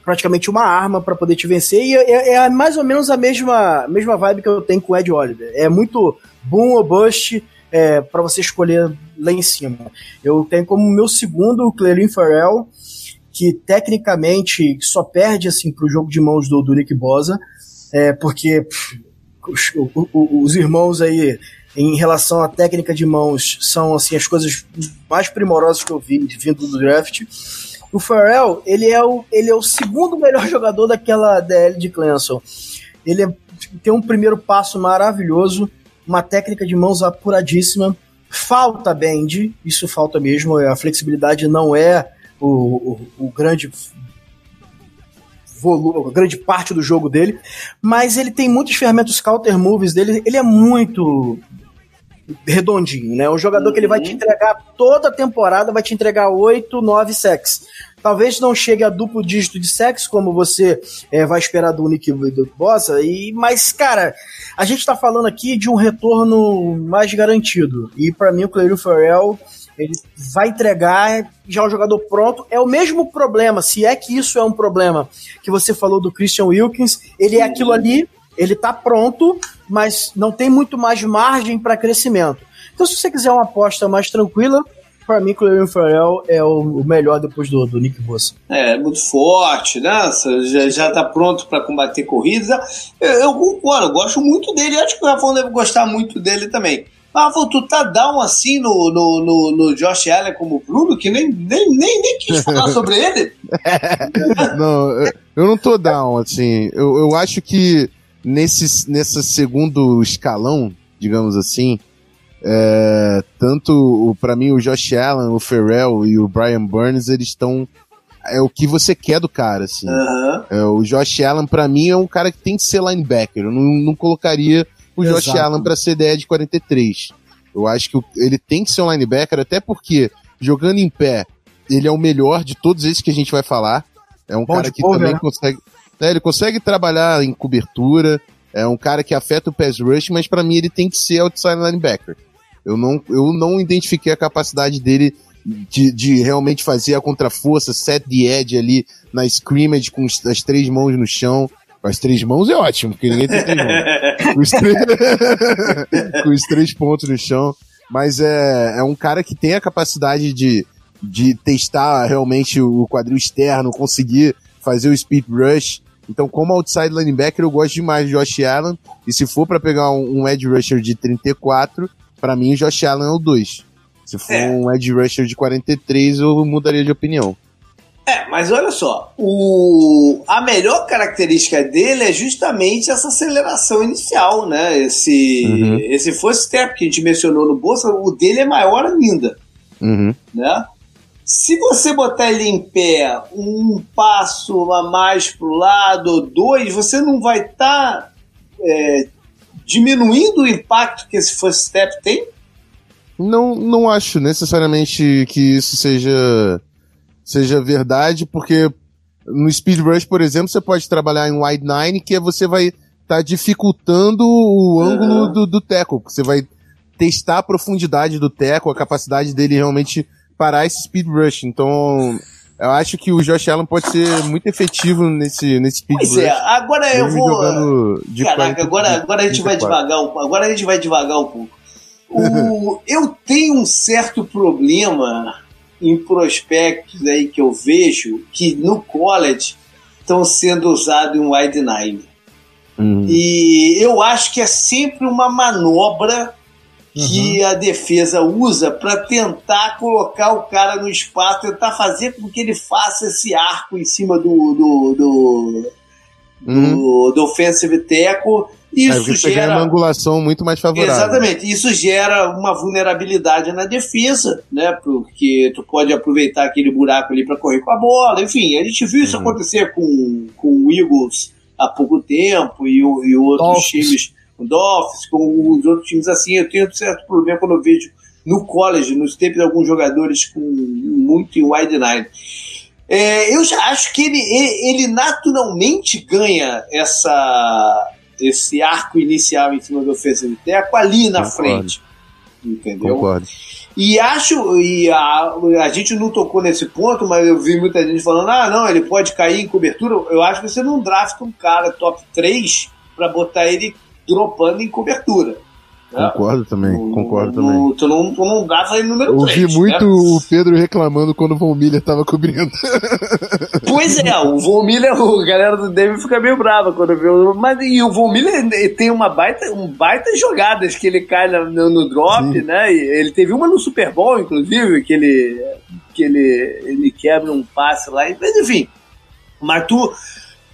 praticamente 0.05 0.51
uma 0.51 0.65
arma 0.65 1.01
para 1.01 1.15
poder 1.15 1.37
te 1.37 1.47
vencer. 1.47 1.83
E 1.83 1.95
é, 1.97 2.35
é, 2.35 2.51
mais 2.51 2.77
ou 2.77 2.85
menos 2.85 3.09
a 3.09 3.17
mesma, 3.17 3.87
mesma 3.89 4.15
vibe 4.19 4.43
que 4.43 4.49
eu 4.49 4.61
tenho 4.61 4.83
com 4.83 4.93
o 4.93 4.97
Ed 4.97 5.11
Oliver. 5.11 5.51
É 5.55 5.71
muito 5.71 6.19
boom 6.43 6.73
ou 6.73 6.85
bust 6.85 7.43
é, 7.75 8.01
para 8.01 8.23
você 8.23 8.41
escolher 8.41 8.97
lá 9.19 9.33
em 9.33 9.43
cima. 9.43 9.91
Eu 10.23 10.47
tenho 10.49 10.65
como 10.65 10.89
meu 10.89 11.09
segundo 11.09 11.67
o 11.67 11.73
Clelin 11.73 12.07
Farrell 12.09 12.69
que 13.33 13.53
tecnicamente 13.53 14.79
só 14.81 15.03
perde 15.03 15.49
assim 15.49 15.73
para 15.73 15.85
o 15.85 15.89
jogo 15.89 16.09
de 16.09 16.21
mãos 16.21 16.49
do, 16.49 16.63
do 16.63 16.73
Nick 16.73 16.95
Bosa, 16.95 17.37
é, 17.93 18.13
porque 18.13 18.63
pff, 18.63 19.03
os, 19.49 19.73
os, 20.15 20.55
irmãos 20.55 21.03
aí 21.03 21.37
em 21.77 21.97
relação 21.97 22.41
à 22.45 22.49
técnica 22.49 22.95
de 22.95 23.05
mãos 23.05 23.59
são 23.61 23.93
assim 23.93 24.15
as 24.15 24.29
coisas 24.29 24.65
mais 25.11 25.29
primorosas 25.29 25.83
que 25.83 25.91
eu 25.91 25.99
vi 25.99 26.21
vindo 26.39 26.65
do 26.69 26.79
draft. 26.79 27.23
O 27.93 27.99
Farrell, 27.99 28.63
ele 28.65 28.89
é 28.89 29.03
o, 29.03 29.25
ele 29.33 29.51
é 29.51 29.55
o 29.55 29.63
segundo 29.63 30.17
melhor 30.17 30.47
jogador 30.49 30.87
daquela 30.87 31.41
DL 31.41 31.77
de 31.77 31.91
Clemson. 31.91 32.41
Ele 33.05 33.25
é, 33.25 33.37
tem 33.83 33.93
um 33.93 34.01
primeiro 34.01 34.39
passo 34.39 34.79
maravilhoso, 34.79 35.69
uma 36.07 36.23
técnica 36.23 36.67
de 36.67 36.75
mãos 36.75 37.03
apuradíssima. 37.03 37.97
Falta 38.29 38.93
bend, 38.93 39.55
isso 39.65 39.87
falta 39.87 40.19
mesmo. 40.19 40.57
A 40.59 40.77
flexibilidade 40.77 41.47
não 41.47 41.75
é 41.75 42.09
o, 42.41 42.49
o, 43.19 43.27
o 43.27 43.31
grande 43.31 43.71
volume, 45.65 46.13
grande 46.13 46.37
parte 46.37 46.75
do 46.75 46.83
jogo 46.83 47.09
dele, 47.09 47.39
mas 47.81 48.19
ele 48.19 48.31
tem 48.31 48.49
muitos 48.49 48.75
ferramentas 48.77 49.21
counter 49.21 49.59
moves 49.59 49.95
dele, 49.95 50.23
ele 50.27 50.37
é 50.37 50.43
muito 50.43 51.39
redondinho, 52.47 53.15
né? 53.17 53.29
O 53.29 53.39
jogador 53.39 53.67
uhum. 53.67 53.73
que 53.73 53.81
ele 53.81 53.89
vai 53.89 54.01
te 54.01 54.11
uhum. 54.11 54.17
entregar 54.17 54.57
toda 54.77 55.09
a 55.09 55.13
temporada, 55.13 55.73
vai 55.73 55.83
te 55.83 55.95
entregar 55.95 56.31
8, 56.31 56.81
9 56.81 57.15
sacks. 57.15 57.67
Talvez 58.03 58.39
não 58.39 58.55
chegue 58.55 58.85
a 58.85 58.91
duplo 58.91 59.25
dígito 59.25 59.59
de 59.59 59.67
sacks, 59.67 60.07
como 60.07 60.33
você 60.33 60.81
é, 61.11 61.25
vai 61.25 61.39
esperar 61.39 61.73
do 61.73 61.89
Nick 61.89 62.11
e 62.11 62.31
do 62.31 62.51
Bossa, 62.57 63.01
e, 63.01 63.33
mas, 63.33 63.73
cara, 63.73 64.15
a 64.57 64.65
gente 64.65 64.85
tá 64.85 64.95
falando 64.95 65.27
aqui 65.27 65.57
de 65.57 65.71
um 65.71 65.75
retorno 65.75 66.77
mais 66.77 67.13
garantido. 67.15 67.91
E 67.97 68.13
para 68.13 68.31
mim, 68.31 68.45
o 68.45 68.49
Cleary 68.49 68.77
Farrell 68.77 69.39
ele 69.79 69.93
vai 70.33 70.49
entregar 70.49 71.31
já 71.49 71.65
o 71.65 71.71
jogador 71.71 71.99
pronto. 72.01 72.47
É 72.51 72.61
o 72.61 72.67
mesmo 72.67 73.11
problema, 73.11 73.61
se 73.61 73.85
é 73.85 73.95
que 73.97 74.17
isso 74.17 74.39
é 74.39 74.45
um 74.45 74.53
problema, 74.53 75.09
que 75.43 75.51
você 75.51 75.75
falou 75.75 76.01
do 76.01 76.13
Christian 76.13 76.47
Wilkins. 76.47 77.01
Ele 77.19 77.37
é 77.37 77.43
aquilo 77.43 77.73
ali, 77.73 78.09
ele 78.37 78.55
tá 78.55 78.73
pronto, 78.73 79.39
mas 79.69 80.13
não 80.15 80.31
tem 80.31 80.51
muito 80.51 80.77
mais 80.77 81.03
margem 81.03 81.59
para 81.59 81.77
crescimento. 81.77 82.45
Então, 82.75 82.87
se 82.87 82.97
você 82.97 83.11
quiser 83.11 83.31
uma 83.31 83.43
aposta 83.43 83.89
mais 83.89 84.11
tranquila, 84.11 84.63
para 85.07 85.21
mim, 85.21 85.35
Clevin 85.35 85.67
Farrell 85.67 86.23
é 86.27 86.43
o, 86.43 86.83
melhor 86.85 87.21
depois 87.21 87.51
do, 87.51 87.67
do 87.67 87.79
Nick 87.79 88.01
Bossa. 88.01 88.35
É, 88.49 88.79
muito 88.79 89.05
forte, 89.05 89.81
né? 89.81 90.11
Já, 90.51 90.69
já 90.69 90.91
tá 90.91 91.05
pronto 91.05 91.47
para 91.47 91.61
combater 91.61 92.05
corridas. 92.05 92.93
Eu, 93.01 93.11
eu 93.11 93.35
concordo, 93.35 93.89
eu 93.89 93.93
gosto 93.93 94.21
muito 94.21 94.55
dele. 94.55 94.79
Acho 94.79 94.99
que 94.99 95.05
o 95.05 95.09
Rafão 95.09 95.35
deve 95.35 95.51
gostar 95.51 95.87
muito 95.87 96.19
dele 96.19 96.49
também. 96.49 96.87
Ah, 97.15 97.31
tu 97.49 97.63
tá 97.69 97.85
down 97.85 98.21
assim 98.21 98.59
no, 98.59 98.91
no, 98.91 99.25
no, 99.25 99.57
no, 99.57 99.75
Josh 99.77 100.09
Allen 100.09 100.35
como 100.35 100.57
o 100.57 100.63
Bruno, 100.67 100.99
que 100.99 101.09
nem, 101.11 101.31
nem, 101.31 101.71
nem, 101.71 102.03
nem 102.03 102.19
quis 102.19 102.43
falar 102.43 102.67
sobre 102.73 102.99
ele. 102.99 103.33
não, 104.59 104.91
eu 105.37 105.47
não 105.47 105.57
tô 105.57 105.79
down, 105.79 106.17
assim. 106.17 106.71
Eu, 106.73 106.99
eu 106.99 107.15
acho 107.15 107.41
que 107.41 107.89
nesse, 108.25 108.91
nesse 108.91 109.23
segundo 109.23 110.03
escalão, 110.03 110.73
digamos 110.99 111.37
assim, 111.37 111.79
é, 112.43 113.23
tanto 113.39 114.17
para 114.21 114.37
mim 114.37 114.53
o 114.53 114.61
Josh 114.61 114.93
Allen, 114.93 115.29
o 115.29 115.41
Ferrell 115.41 116.07
e 116.07 116.19
o 116.19 116.29
Brian 116.29 116.65
Burns, 116.65 117.09
eles 117.09 117.29
estão 117.29 117.69
é 118.27 118.41
o 118.41 118.49
que 118.49 118.67
você 118.67 118.95
quer 118.95 119.21
do 119.21 119.29
cara, 119.29 119.65
assim. 119.65 119.89
Uhum. 119.89 120.45
É, 120.51 120.65
o 120.65 120.83
Josh 120.83 121.21
Allen, 121.21 121.47
para 121.47 121.69
mim, 121.69 121.89
é 121.89 121.97
um 121.97 122.07
cara 122.07 122.33
que 122.33 122.39
tem 122.39 122.57
que 122.57 122.63
ser 122.63 122.83
linebacker. 122.83 123.45
Eu 123.45 123.53
não, 123.53 123.61
não 123.61 123.95
colocaria 123.95 124.67
o 124.97 125.05
Josh 125.05 125.29
Allen 125.29 125.63
para 125.63 125.77
ser 125.77 125.95
DE 125.95 126.17
de 126.17 126.27
43. 126.27 127.11
Eu 127.55 127.67
acho 127.67 127.91
que 127.91 127.99
ele 128.17 128.39
tem 128.39 128.65
que 128.65 128.71
ser 128.71 128.83
um 128.83 128.91
linebacker, 128.91 129.39
até 129.39 129.61
porque 129.61 130.11
jogando 130.41 130.79
em 130.79 130.89
pé, 130.89 131.27
ele 131.71 131.87
é 131.87 131.91
o 131.91 131.99
melhor 131.99 132.43
de 132.45 132.55
todos 132.55 132.85
esses 132.85 133.03
que 133.03 133.11
a 133.11 133.15
gente 133.15 133.31
vai 133.31 133.43
falar. 133.43 133.85
É 134.27 134.37
um 134.37 134.45
Bom 134.45 134.55
cara 134.55 134.71
que 134.71 134.83
também 134.83 135.13
né? 135.13 135.19
consegue. 135.19 135.59
Né, 136.01 136.11
ele 136.11 136.21
consegue 136.21 136.61
trabalhar 136.61 137.23
em 137.23 137.33
cobertura. 137.33 138.21
É 138.53 138.67
um 138.67 138.77
cara 138.77 139.03
que 139.03 139.15
afeta 139.15 139.51
o 139.51 139.53
pass 139.53 139.81
rush, 139.81 140.11
mas 140.11 140.27
para 140.27 140.43
mim 140.43 140.57
ele 140.57 140.71
tem 140.71 140.89
que 140.89 140.97
ser 140.97 141.21
outside 141.21 141.57
linebacker. 141.57 142.17
Eu 142.65 142.77
não, 142.77 143.03
eu 143.09 143.33
não 143.33 143.61
identifiquei 143.61 144.13
a 144.13 144.17
capacidade 144.17 144.81
dele 144.81 145.15
de, 145.45 145.93
de 145.93 146.23
realmente 146.23 146.65
fazer 146.65 146.95
a 146.95 147.01
contraforça, 147.01 147.75
set 147.75 148.05
the 148.09 148.25
edge 148.41 148.57
ali 148.57 148.87
na 149.13 149.27
scrimmage 149.27 149.91
com 149.91 150.07
as 150.07 150.43
três 150.43 150.69
mãos 150.69 150.97
no 150.97 151.07
chão. 151.07 151.51
Com 151.83 151.89
as 151.89 151.99
três 151.99 152.23
mãos 152.23 152.49
é 152.49 152.57
ótimo, 152.57 152.93
porque 152.93 153.11
ninguém 153.11 153.29
tem 153.29 153.45
três 153.45 153.59
mãos. 153.59 154.35
Com 154.35 154.41
os 154.41 154.51
três, 154.51 154.75
com 156.23 156.29
os 156.31 156.43
três 156.43 156.75
pontos 156.75 157.09
no 157.09 157.19
chão. 157.19 157.55
Mas 157.91 158.21
é, 158.21 158.79
é 158.79 158.83
um 158.83 158.95
cara 158.95 159.23
que 159.23 159.35
tem 159.35 159.55
a 159.55 159.61
capacidade 159.61 160.33
de, 160.33 160.67
de 161.03 161.35
testar 161.35 162.07
realmente 162.07 162.61
o 162.61 162.89
quadril 162.89 163.17
externo, 163.17 163.71
conseguir 163.71 164.35
fazer 164.61 164.89
o 164.89 164.97
speed 164.97 165.27
rush. 165.29 165.83
Então, 166.09 166.29
como 166.29 166.53
outside 166.53 166.95
linebacker, 166.95 167.45
eu 167.45 167.51
gosto 167.51 167.75
demais 167.75 168.07
de 168.07 168.13
Josh 168.13 168.41
Allen. 168.41 168.79
E 169.07 169.13
se 169.13 169.27
for 169.27 169.47
para 169.47 169.61
pegar 169.61 169.91
um, 169.91 170.21
um, 170.21 170.29
edge 170.29 170.47
rusher 170.47 170.81
de 170.81 170.95
34, 170.95 171.89
para 172.21 172.37
mim 172.37 172.55
o 172.55 172.57
Josh 172.57 172.85
Allen 172.85 173.09
é 173.09 173.11
o 173.11 173.19
2. 173.19 173.65
Se 174.05 174.19
for 174.19 174.35
é. 174.35 174.51
um 174.51 174.73
edge 174.73 174.93
rusher 174.93 175.27
de 175.27 175.35
43, 175.35 176.21
eu 176.21 176.45
mudaria 176.45 176.85
de 176.85 176.93
opinião. 176.93 177.37
É, 178.07 178.29
mas 178.29 178.53
olha 178.53 178.71
só, 178.71 179.15
o, 179.17 180.23
a 180.29 180.43
melhor 180.43 180.87
característica 180.87 181.65
dele 181.65 182.05
é 182.05 182.13
justamente 182.13 182.91
essa 182.91 183.09
aceleração 183.09 183.83
inicial, 183.83 184.47
né? 184.47 184.79
Esse, 184.79 185.47
uhum. 185.47 185.79
esse 185.81 186.13
first 186.13 186.43
step 186.43 186.75
que 186.75 186.85
a 186.85 186.89
gente 186.89 187.01
mencionou 187.01 187.49
no 187.49 187.57
Bolsa, 187.57 187.89
o 187.89 188.11
dele 188.11 188.41
é 188.41 188.45
maior 188.45 188.85
ainda, 188.85 189.39
uhum. 189.81 190.15
né? 190.35 190.65
Se 191.25 191.59
você 191.59 191.95
botar 191.95 192.31
ele 192.31 192.45
em 192.45 192.61
pé 192.61 193.23
um 193.33 193.83
passo 193.97 194.71
a 194.73 194.91
mais 194.91 195.31
para 195.31 195.47
o 195.47 195.57
lado, 195.57 196.21
dois, 196.21 196.75
você 196.75 197.01
não 197.01 197.19
vai 197.19 197.47
estar 197.47 197.57
tá, 197.57 198.13
é, 198.61 199.09
diminuindo 199.65 200.43
o 200.43 200.47
impacto 200.47 201.09
que 201.09 201.17
esse 201.17 201.35
first 201.35 201.69
step 201.69 202.03
tem? 202.03 202.29
Não, 203.19 203.55
não 203.55 203.89
acho 203.89 204.21
necessariamente 204.21 205.25
que 205.29 205.57
isso 205.57 205.77
seja 205.77 206.61
seja 207.25 207.63
verdade, 207.63 208.27
porque 208.27 208.71
no 209.27 209.51
Speed 209.51 209.81
Rush, 209.81 210.05
por 210.05 210.21
exemplo, 210.21 210.49
você 210.49 210.61
pode 210.61 210.87
trabalhar 210.89 211.27
em 211.27 211.43
Wide 211.43 211.65
Nine, 211.65 212.01
que 212.01 212.19
você 212.19 212.47
vai 212.47 212.67
estar 212.67 212.77
tá 213.09 213.23
dificultando 213.23 214.25
o 214.27 214.81
ângulo 214.83 215.27
uhum. 215.27 215.33
do, 215.33 215.47
do 215.47 215.61
teco. 215.61 216.03
Você 216.05 216.23
vai 216.23 216.47
testar 216.99 217.39
a 217.39 217.43
profundidade 217.43 218.19
do 218.19 218.29
teco, 218.29 218.69
a 218.69 218.75
capacidade 218.75 219.35
dele 219.35 219.55
realmente 219.55 220.07
parar 220.37 220.67
esse 220.67 220.83
Speed 220.83 221.07
Rush. 221.07 221.45
Então, 221.45 222.19
eu 222.59 222.71
acho 222.71 222.97
que 222.97 223.13
o 223.13 223.21
Josh 223.21 223.49
Allen 223.49 223.67
pode 223.67 223.91
ser 223.91 224.23
muito 224.25 224.47
efetivo 224.47 225.05
nesse, 225.05 225.59
nesse 225.59 225.79
speed 225.79 225.99
pois 225.99 226.17
é, 226.17 226.29
rush. 226.29 226.39
Pois 226.39 226.47
é, 226.47 226.57
agora 226.57 226.97
eu 226.97 227.11
vou. 227.11 228.01
Caraca, 228.25 228.63
agora, 228.63 228.95
agora 228.95 229.23
a 229.23 229.27
gente 229.27 229.43
vai 229.43 229.57
devagar 229.57 230.01
um 230.01 230.07
pouco. 230.07 230.21
Agora 230.21 230.47
a 230.47 230.49
gente 230.51 230.65
vai 230.65 230.79
devagar 230.79 231.19
um 231.19 231.25
pouco. 231.25 231.51
O, 232.09 232.81
eu 232.87 233.17
tenho 233.27 233.55
um 233.55 233.67
certo 233.67 234.25
problema 234.25 235.43
em 235.83 235.97
prospectos 235.97 237.05
aí 237.07 237.27
que 237.29 237.41
eu 237.41 237.53
vejo 237.53 238.25
que 238.33 238.55
no 238.55 238.81
college 238.81 239.57
estão 240.01 240.25
sendo 240.25 240.71
usados 240.71 241.17
em 241.17 241.27
wide 241.27 241.61
nine. 241.61 242.05
Uhum. 242.79 243.07
E 243.09 243.77
eu 243.83 244.01
acho 244.01 244.33
que 244.33 244.41
é 244.41 244.47
sempre 244.47 245.07
uma 245.07 245.29
manobra 245.29 246.35
que 246.95 247.41
uhum. 247.43 247.49
a 247.49 247.55
defesa 247.55 248.21
usa 248.21 248.71
para 248.71 248.97
tentar 248.99 249.79
colocar 249.79 250.33
o 250.33 250.43
cara 250.43 250.77
no 250.77 250.89
espaço, 250.89 251.41
tentar 251.41 251.73
fazer 251.73 252.13
com 252.13 252.29
que 252.29 252.41
ele 252.41 252.55
faça 252.55 253.07
esse 253.09 253.35
arco 253.35 253.77
em 253.77 253.85
cima 253.85 254.17
do, 254.17 254.55
do, 254.55 254.95
do, 254.97 255.73
uhum. 256.47 256.71
do, 256.71 257.13
do 257.13 257.25
offensive 257.25 257.79
tackle 257.81 258.47
isso 258.77 259.29
é, 259.29 259.33
gera 259.33 259.57
uma 259.57 259.65
angulação 259.65 260.21
muito 260.21 260.45
mais 260.45 260.59
favorável. 260.59 260.93
Exatamente. 260.93 261.49
Isso 261.51 261.73
gera 261.73 262.37
uma 262.37 262.53
vulnerabilidade 262.55 263.53
na 263.53 263.65
defesa, 263.65 264.43
né? 264.51 264.73
Porque 264.83 265.53
tu 265.55 265.63
pode 265.63 265.93
aproveitar 265.93 266.45
aquele 266.45 266.71
buraco 266.71 267.13
ali 267.13 267.25
para 267.25 267.37
correr 267.37 267.61
com 267.61 267.71
a 267.71 267.79
bola. 267.79 268.23
Enfim, 268.23 268.59
a 268.59 268.65
gente 268.65 268.85
viu 268.87 269.05
isso 269.05 269.17
uhum. 269.17 269.23
acontecer 269.23 269.73
com, 269.73 270.27
com 270.37 270.49
o 270.49 270.73
Eagles 270.73 271.33
há 271.57 271.69
pouco 271.69 272.03
tempo 272.03 272.67
e, 272.67 272.79
e 272.79 273.17
outros 273.17 273.49
Dolphins. 273.49 273.71
times, 273.71 274.14
o 274.39 274.45
Dolphins, 274.45 275.07
com 275.07 275.51
os 275.53 275.65
outros 275.65 275.89
times 275.89 276.09
assim. 276.09 276.37
Eu 276.37 276.49
tenho 276.49 276.75
certo 276.75 277.07
problema 277.07 277.39
quando 277.39 277.55
eu 277.55 277.63
vejo 277.63 277.91
no 278.25 278.47
college, 278.47 278.95
nos 278.95 279.17
tempos, 279.17 279.41
alguns 279.41 279.67
jogadores 279.67 280.27
com 280.27 280.41
muito 280.41 281.39
em 281.39 281.45
wide 281.45 281.79
nine. 281.79 282.07
É, 282.89 283.35
eu 283.35 283.41
acho 283.63 283.93
que 283.93 284.05
ele, 284.05 284.19
ele 284.19 284.87
naturalmente 284.89 285.99
ganha 286.01 286.65
essa, 286.71 287.93
esse 288.21 288.61
arco 288.63 288.99
inicial 288.99 289.55
em 289.55 289.61
cima 289.61 289.83
do 289.83 289.93
ofensivo 289.93 290.37
teco 290.45 290.77
ali 290.77 291.09
na 291.11 291.23
Concordo. 291.23 291.37
frente. 291.37 291.83
Entendeu? 292.45 292.95
Concordo. 292.95 293.27
E 293.77 293.99
acho, 293.99 294.57
e 294.61 294.89
a, 294.89 295.35
a 295.63 295.69
gente 295.71 295.95
não 295.95 296.09
tocou 296.09 296.41
nesse 296.41 296.67
ponto, 296.67 297.09
mas 297.09 297.27
eu 297.27 297.41
vi 297.41 297.59
muita 297.59 297.85
gente 297.85 298.03
falando: 298.03 298.29
ah, 298.29 298.49
não, 298.49 298.69
ele 298.69 298.83
pode 298.83 299.15
cair 299.15 299.41
em 299.41 299.49
cobertura. 299.49 299.95
Eu 300.11 300.23
acho 300.23 300.43
que 300.43 300.49
você 300.49 300.63
não 300.63 300.81
drafta 300.81 301.25
um 301.25 301.33
cara 301.33 301.73
top 301.73 302.03
3 302.15 302.71
para 302.95 303.09
botar 303.09 303.47
ele 303.47 303.75
dropando 304.07 304.63
em 304.63 304.69
cobertura. 304.69 305.37
Concordo 305.95 306.45
também, 306.45 306.73
no, 306.73 306.93
concordo 306.93 307.41
no, 307.41 307.49
também. 307.49 307.77
Tu 307.77 307.89
não, 307.89 308.15
tu 308.15 308.25
não 308.25 308.47
dava 308.47 308.77
ele 308.79 308.89
número 308.89 309.17
3. 309.25 309.45
Ouvi 309.45 309.59
muito 309.59 309.85
né? 309.85 309.87
o 309.87 310.21
Pedro 310.29 310.57
reclamando 310.57 311.15
quando 311.15 311.33
o 311.33 311.37
Von 311.37 311.55
Miller 311.55 311.81
tava 311.81 312.05
cobrindo. 312.05 312.51
Pois 313.67 313.99
é, 313.99 314.19
o 314.19 314.39
Von 314.39 314.63
Miller, 314.63 314.93
a 314.93 315.25
galera 315.25 315.57
do 315.57 315.71
David 315.71 316.01
fica 316.01 316.21
meio 316.21 316.37
brava 316.37 316.73
quando 316.73 316.97
vê 316.97 317.09
o. 317.09 317.35
Mas 317.35 317.59
e 317.61 317.83
o 317.83 317.91
Von 317.91 318.13
Miller 318.13 318.49
tem 318.77 318.91
uma 318.91 319.09
baita, 319.09 319.47
um 319.53 319.67
baita 319.67 320.15
jogadas 320.17 320.77
que 320.77 320.87
ele 320.87 321.01
cai 321.01 321.29
no, 321.29 321.71
no 321.71 321.89
drop, 321.89 322.33
Sim. 322.33 322.43
né? 322.43 322.73
E 322.73 322.79
ele 323.01 323.11
teve 323.11 323.33
uma 323.33 323.49
no 323.49 323.59
Super 323.59 323.93
Bowl, 323.93 324.21
inclusive, 324.21 324.83
que 324.83 324.93
ele, 324.93 325.45
que 325.93 326.05
ele, 326.05 326.61
ele 326.65 326.91
quebra 326.91 327.33
um 327.33 327.43
passe 327.43 327.91
lá. 327.91 328.05
Mas 328.21 328.37
enfim. 328.37 328.69
Mas 329.41 329.67
tu. 329.67 329.93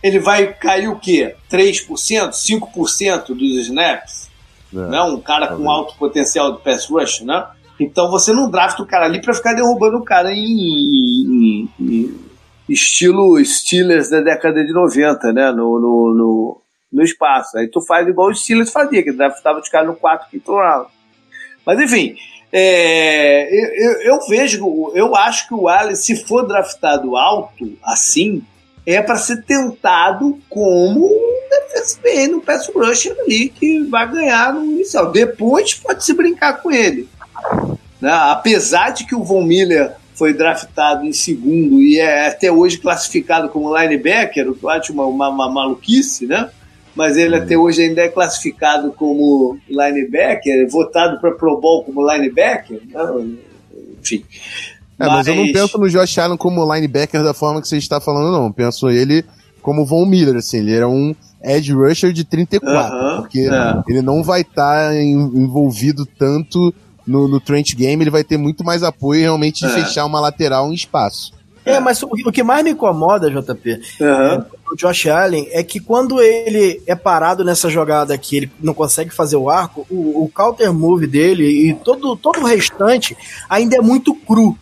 Ele 0.03 0.19
vai 0.19 0.53
cair 0.55 0.89
o 0.89 0.99
quê? 0.99 1.35
3%, 1.51 2.31
5% 2.31 3.27
dos 3.29 3.67
snaps? 3.67 4.31
É, 4.73 4.77
né? 4.77 5.03
Um 5.03 5.21
cara 5.21 5.49
com 5.49 5.71
alto 5.71 5.97
potencial 5.97 6.53
de 6.53 6.63
pass 6.63 6.87
rush, 6.89 7.21
né? 7.23 7.47
Então 7.79 8.11
você 8.11 8.33
não 8.33 8.51
drafta 8.51 8.83
o 8.83 8.87
cara 8.87 9.07
ali 9.07 9.21
para 9.21 9.35
ficar 9.35 9.55
derrubando 9.55 9.99
o 9.99 10.05
cara 10.05 10.33
em, 10.33 10.39
em, 10.39 11.69
em, 11.81 12.21
estilo 12.69 13.43
Steelers 13.45 14.11
da 14.11 14.21
década 14.21 14.65
de 14.65 14.73
90, 14.73 15.33
né? 15.33 15.51
No, 15.51 15.81
no, 15.81 16.15
no, 16.15 16.63
no, 16.93 17.03
espaço. 17.03 17.57
Aí 17.57 17.69
tu 17.69 17.81
faz 17.81 18.07
igual 18.07 18.31
os 18.31 18.43
Steelers 18.43 18.71
fazia, 18.71 19.03
que 19.03 19.13
draftava 19.13 19.59
os 19.59 19.69
caras 19.69 19.89
no 19.89 19.97
4, 19.97 20.29
quinto 20.31 20.55
round. 20.55 20.91
Mas 21.67 21.81
enfim, 21.81 22.17
é, 22.53 23.49
eu, 23.85 24.03
eu, 24.03 24.19
vejo, 24.29 24.93
eu 24.95 25.15
acho 25.15 25.49
que 25.49 25.55
o 25.55 25.69
Allen, 25.69 25.95
se 25.95 26.17
for 26.27 26.47
draftado 26.47 27.17
alto, 27.17 27.79
assim, 27.83 28.43
é 28.93 29.03
para 29.03 29.17
ser 29.17 29.43
tentado 29.43 30.39
como 30.49 31.11
bem 32.03 32.29
no 32.29 32.41
pass 32.41 32.69
rusher 32.75 33.17
ali 33.21 33.49
que 33.49 33.85
vai 33.85 34.11
ganhar 34.11 34.53
no 34.53 34.65
inicial. 34.65 35.11
Depois 35.11 35.75
pode 35.75 36.05
se 36.05 36.13
brincar 36.13 36.61
com 36.61 36.71
ele. 36.71 37.09
Né? 38.01 38.11
Apesar 38.11 38.91
de 38.91 39.07
que 39.07 39.15
o 39.15 39.23
Von 39.23 39.45
Miller 39.45 39.93
foi 40.15 40.35
draftado 40.35 41.07
em 41.07 41.13
segundo 41.13 41.81
e 41.81 41.99
é 41.99 42.29
até 42.29 42.53
hoje 42.53 42.79
classificado 42.79 43.49
como 43.49 43.77
linebacker, 43.77 44.47
eu 44.63 44.69
acho 44.69 44.93
uma, 44.93 45.07
uma, 45.07 45.29
uma 45.29 45.51
maluquice, 45.51 46.27
né? 46.27 46.51
Mas 46.95 47.17
ele 47.17 47.37
até 47.37 47.57
uhum. 47.57 47.63
hoje 47.63 47.83
ainda 47.83 48.03
é 48.03 48.09
classificado 48.09 48.93
como 48.93 49.59
linebacker, 49.69 50.69
votado 50.69 51.21
para 51.21 51.31
Pro 51.31 51.59
Bowl 51.59 51.85
como 51.85 52.07
linebacker, 52.07 52.81
né? 52.87 53.37
enfim. 53.99 54.25
É, 55.01 55.07
mas... 55.07 55.27
mas... 55.27 55.27
eu 55.27 55.35
não 55.35 55.53
penso 55.53 55.79
no 55.79 55.89
Josh 55.89 56.19
Allen 56.19 56.37
como 56.37 56.73
linebacker 56.73 57.23
da 57.23 57.35
forma 57.35 57.61
que 57.61 57.67
você 57.67 57.79
está 57.79 58.01
falando, 58.01 58.31
não. 58.31 58.47
Eu 58.47 58.53
penso 58.53 58.89
ele 58.89 59.25
como 59.63 59.85
Von 59.85 60.07
Miller, 60.07 60.37
assim, 60.37 60.59
ele 60.59 60.75
era 60.75 60.89
um 60.89 61.15
edge 61.43 61.73
rusher 61.73 62.13
de 62.13 62.25
34, 62.25 62.71
uh 62.71 63.01
-huh, 63.01 63.17
porque 63.21 63.41
é. 63.41 63.83
ele 63.89 64.03
não 64.03 64.23
vai 64.23 64.43
estar 64.43 64.91
tá 64.91 65.03
envolvido 65.03 66.07
tanto 66.07 66.73
no, 67.07 67.27
no 67.27 67.41
Trent 67.41 67.75
Game, 67.75 68.03
ele 68.03 68.11
vai 68.11 68.25
ter 68.25 68.37
muito 68.37 68.65
mais 68.65 68.83
apoio 68.83 69.23
realmente 69.23 69.61
de 69.61 69.67
é. 69.67 69.83
fechar 69.83 70.05
uma 70.05 70.21
lateral 70.21 70.71
em 70.71 70.75
espaço. 70.75 71.33
É, 71.65 71.79
mas 71.79 72.03
o, 72.03 72.09
o 72.27 72.33
que 72.33 72.43
mais 72.43 72.65
me 72.65 72.71
incomoda, 72.71 73.31
JP, 73.31 73.81
uhum. 74.01 74.07
é, 74.07 74.45
o 74.73 74.77
Josh 74.77 75.07
Allen, 75.07 75.47
é 75.51 75.63
que 75.63 75.79
quando 75.79 76.21
ele 76.21 76.83
é 76.87 76.95
parado 76.95 77.45
nessa 77.45 77.69
jogada 77.69 78.15
aqui, 78.15 78.39
ele 78.39 78.53
não 78.61 78.73
consegue 78.73 79.11
fazer 79.11 79.37
o 79.37 79.51
arco, 79.51 79.87
o, 79.91 80.25
o 80.25 80.31
counter 80.35 80.73
move 80.73 81.07
dele 81.07 81.45
e 81.45 81.75
todo, 81.75 82.17
todo 82.17 82.41
o 82.41 82.47
restante 82.47 83.17
ainda 83.49 83.77
é 83.77 83.81
muito 83.81 84.15
cru. 84.15 84.57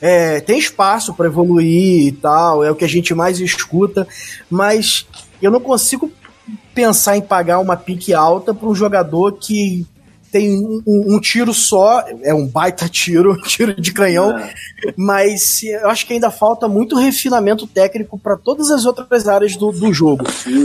É, 0.00 0.40
tem 0.40 0.58
espaço 0.58 1.14
para 1.14 1.26
evoluir 1.26 2.08
e 2.08 2.12
tal, 2.12 2.62
é 2.62 2.70
o 2.70 2.74
que 2.74 2.84
a 2.84 2.88
gente 2.88 3.14
mais 3.14 3.40
escuta, 3.40 4.06
mas 4.50 5.06
eu 5.40 5.50
não 5.50 5.60
consigo 5.60 6.10
pensar 6.74 7.16
em 7.16 7.22
pagar 7.22 7.58
uma 7.58 7.76
pique 7.76 8.12
alta 8.12 8.52
para 8.52 8.68
um 8.68 8.74
jogador 8.74 9.32
que 9.32 9.86
tem 10.30 10.58
um, 10.58 10.82
um, 10.86 11.18
tiro 11.18 11.54
só, 11.54 12.04
é 12.22 12.34
um 12.34 12.46
baita 12.46 12.88
tiro, 12.90 13.40
tiro 13.40 13.80
de 13.80 13.92
canhão, 13.92 14.36
é. 14.36 14.52
mas 14.96 15.62
eu 15.62 15.88
acho 15.88 16.06
que 16.06 16.12
ainda 16.12 16.30
falta 16.30 16.68
muito 16.68 16.98
refinamento 16.98 17.66
técnico 17.66 18.18
para 18.18 18.36
todas 18.36 18.70
as 18.70 18.84
outras 18.84 19.26
áreas 19.26 19.56
do, 19.56 19.72
do 19.72 19.92
jogo. 19.94 20.24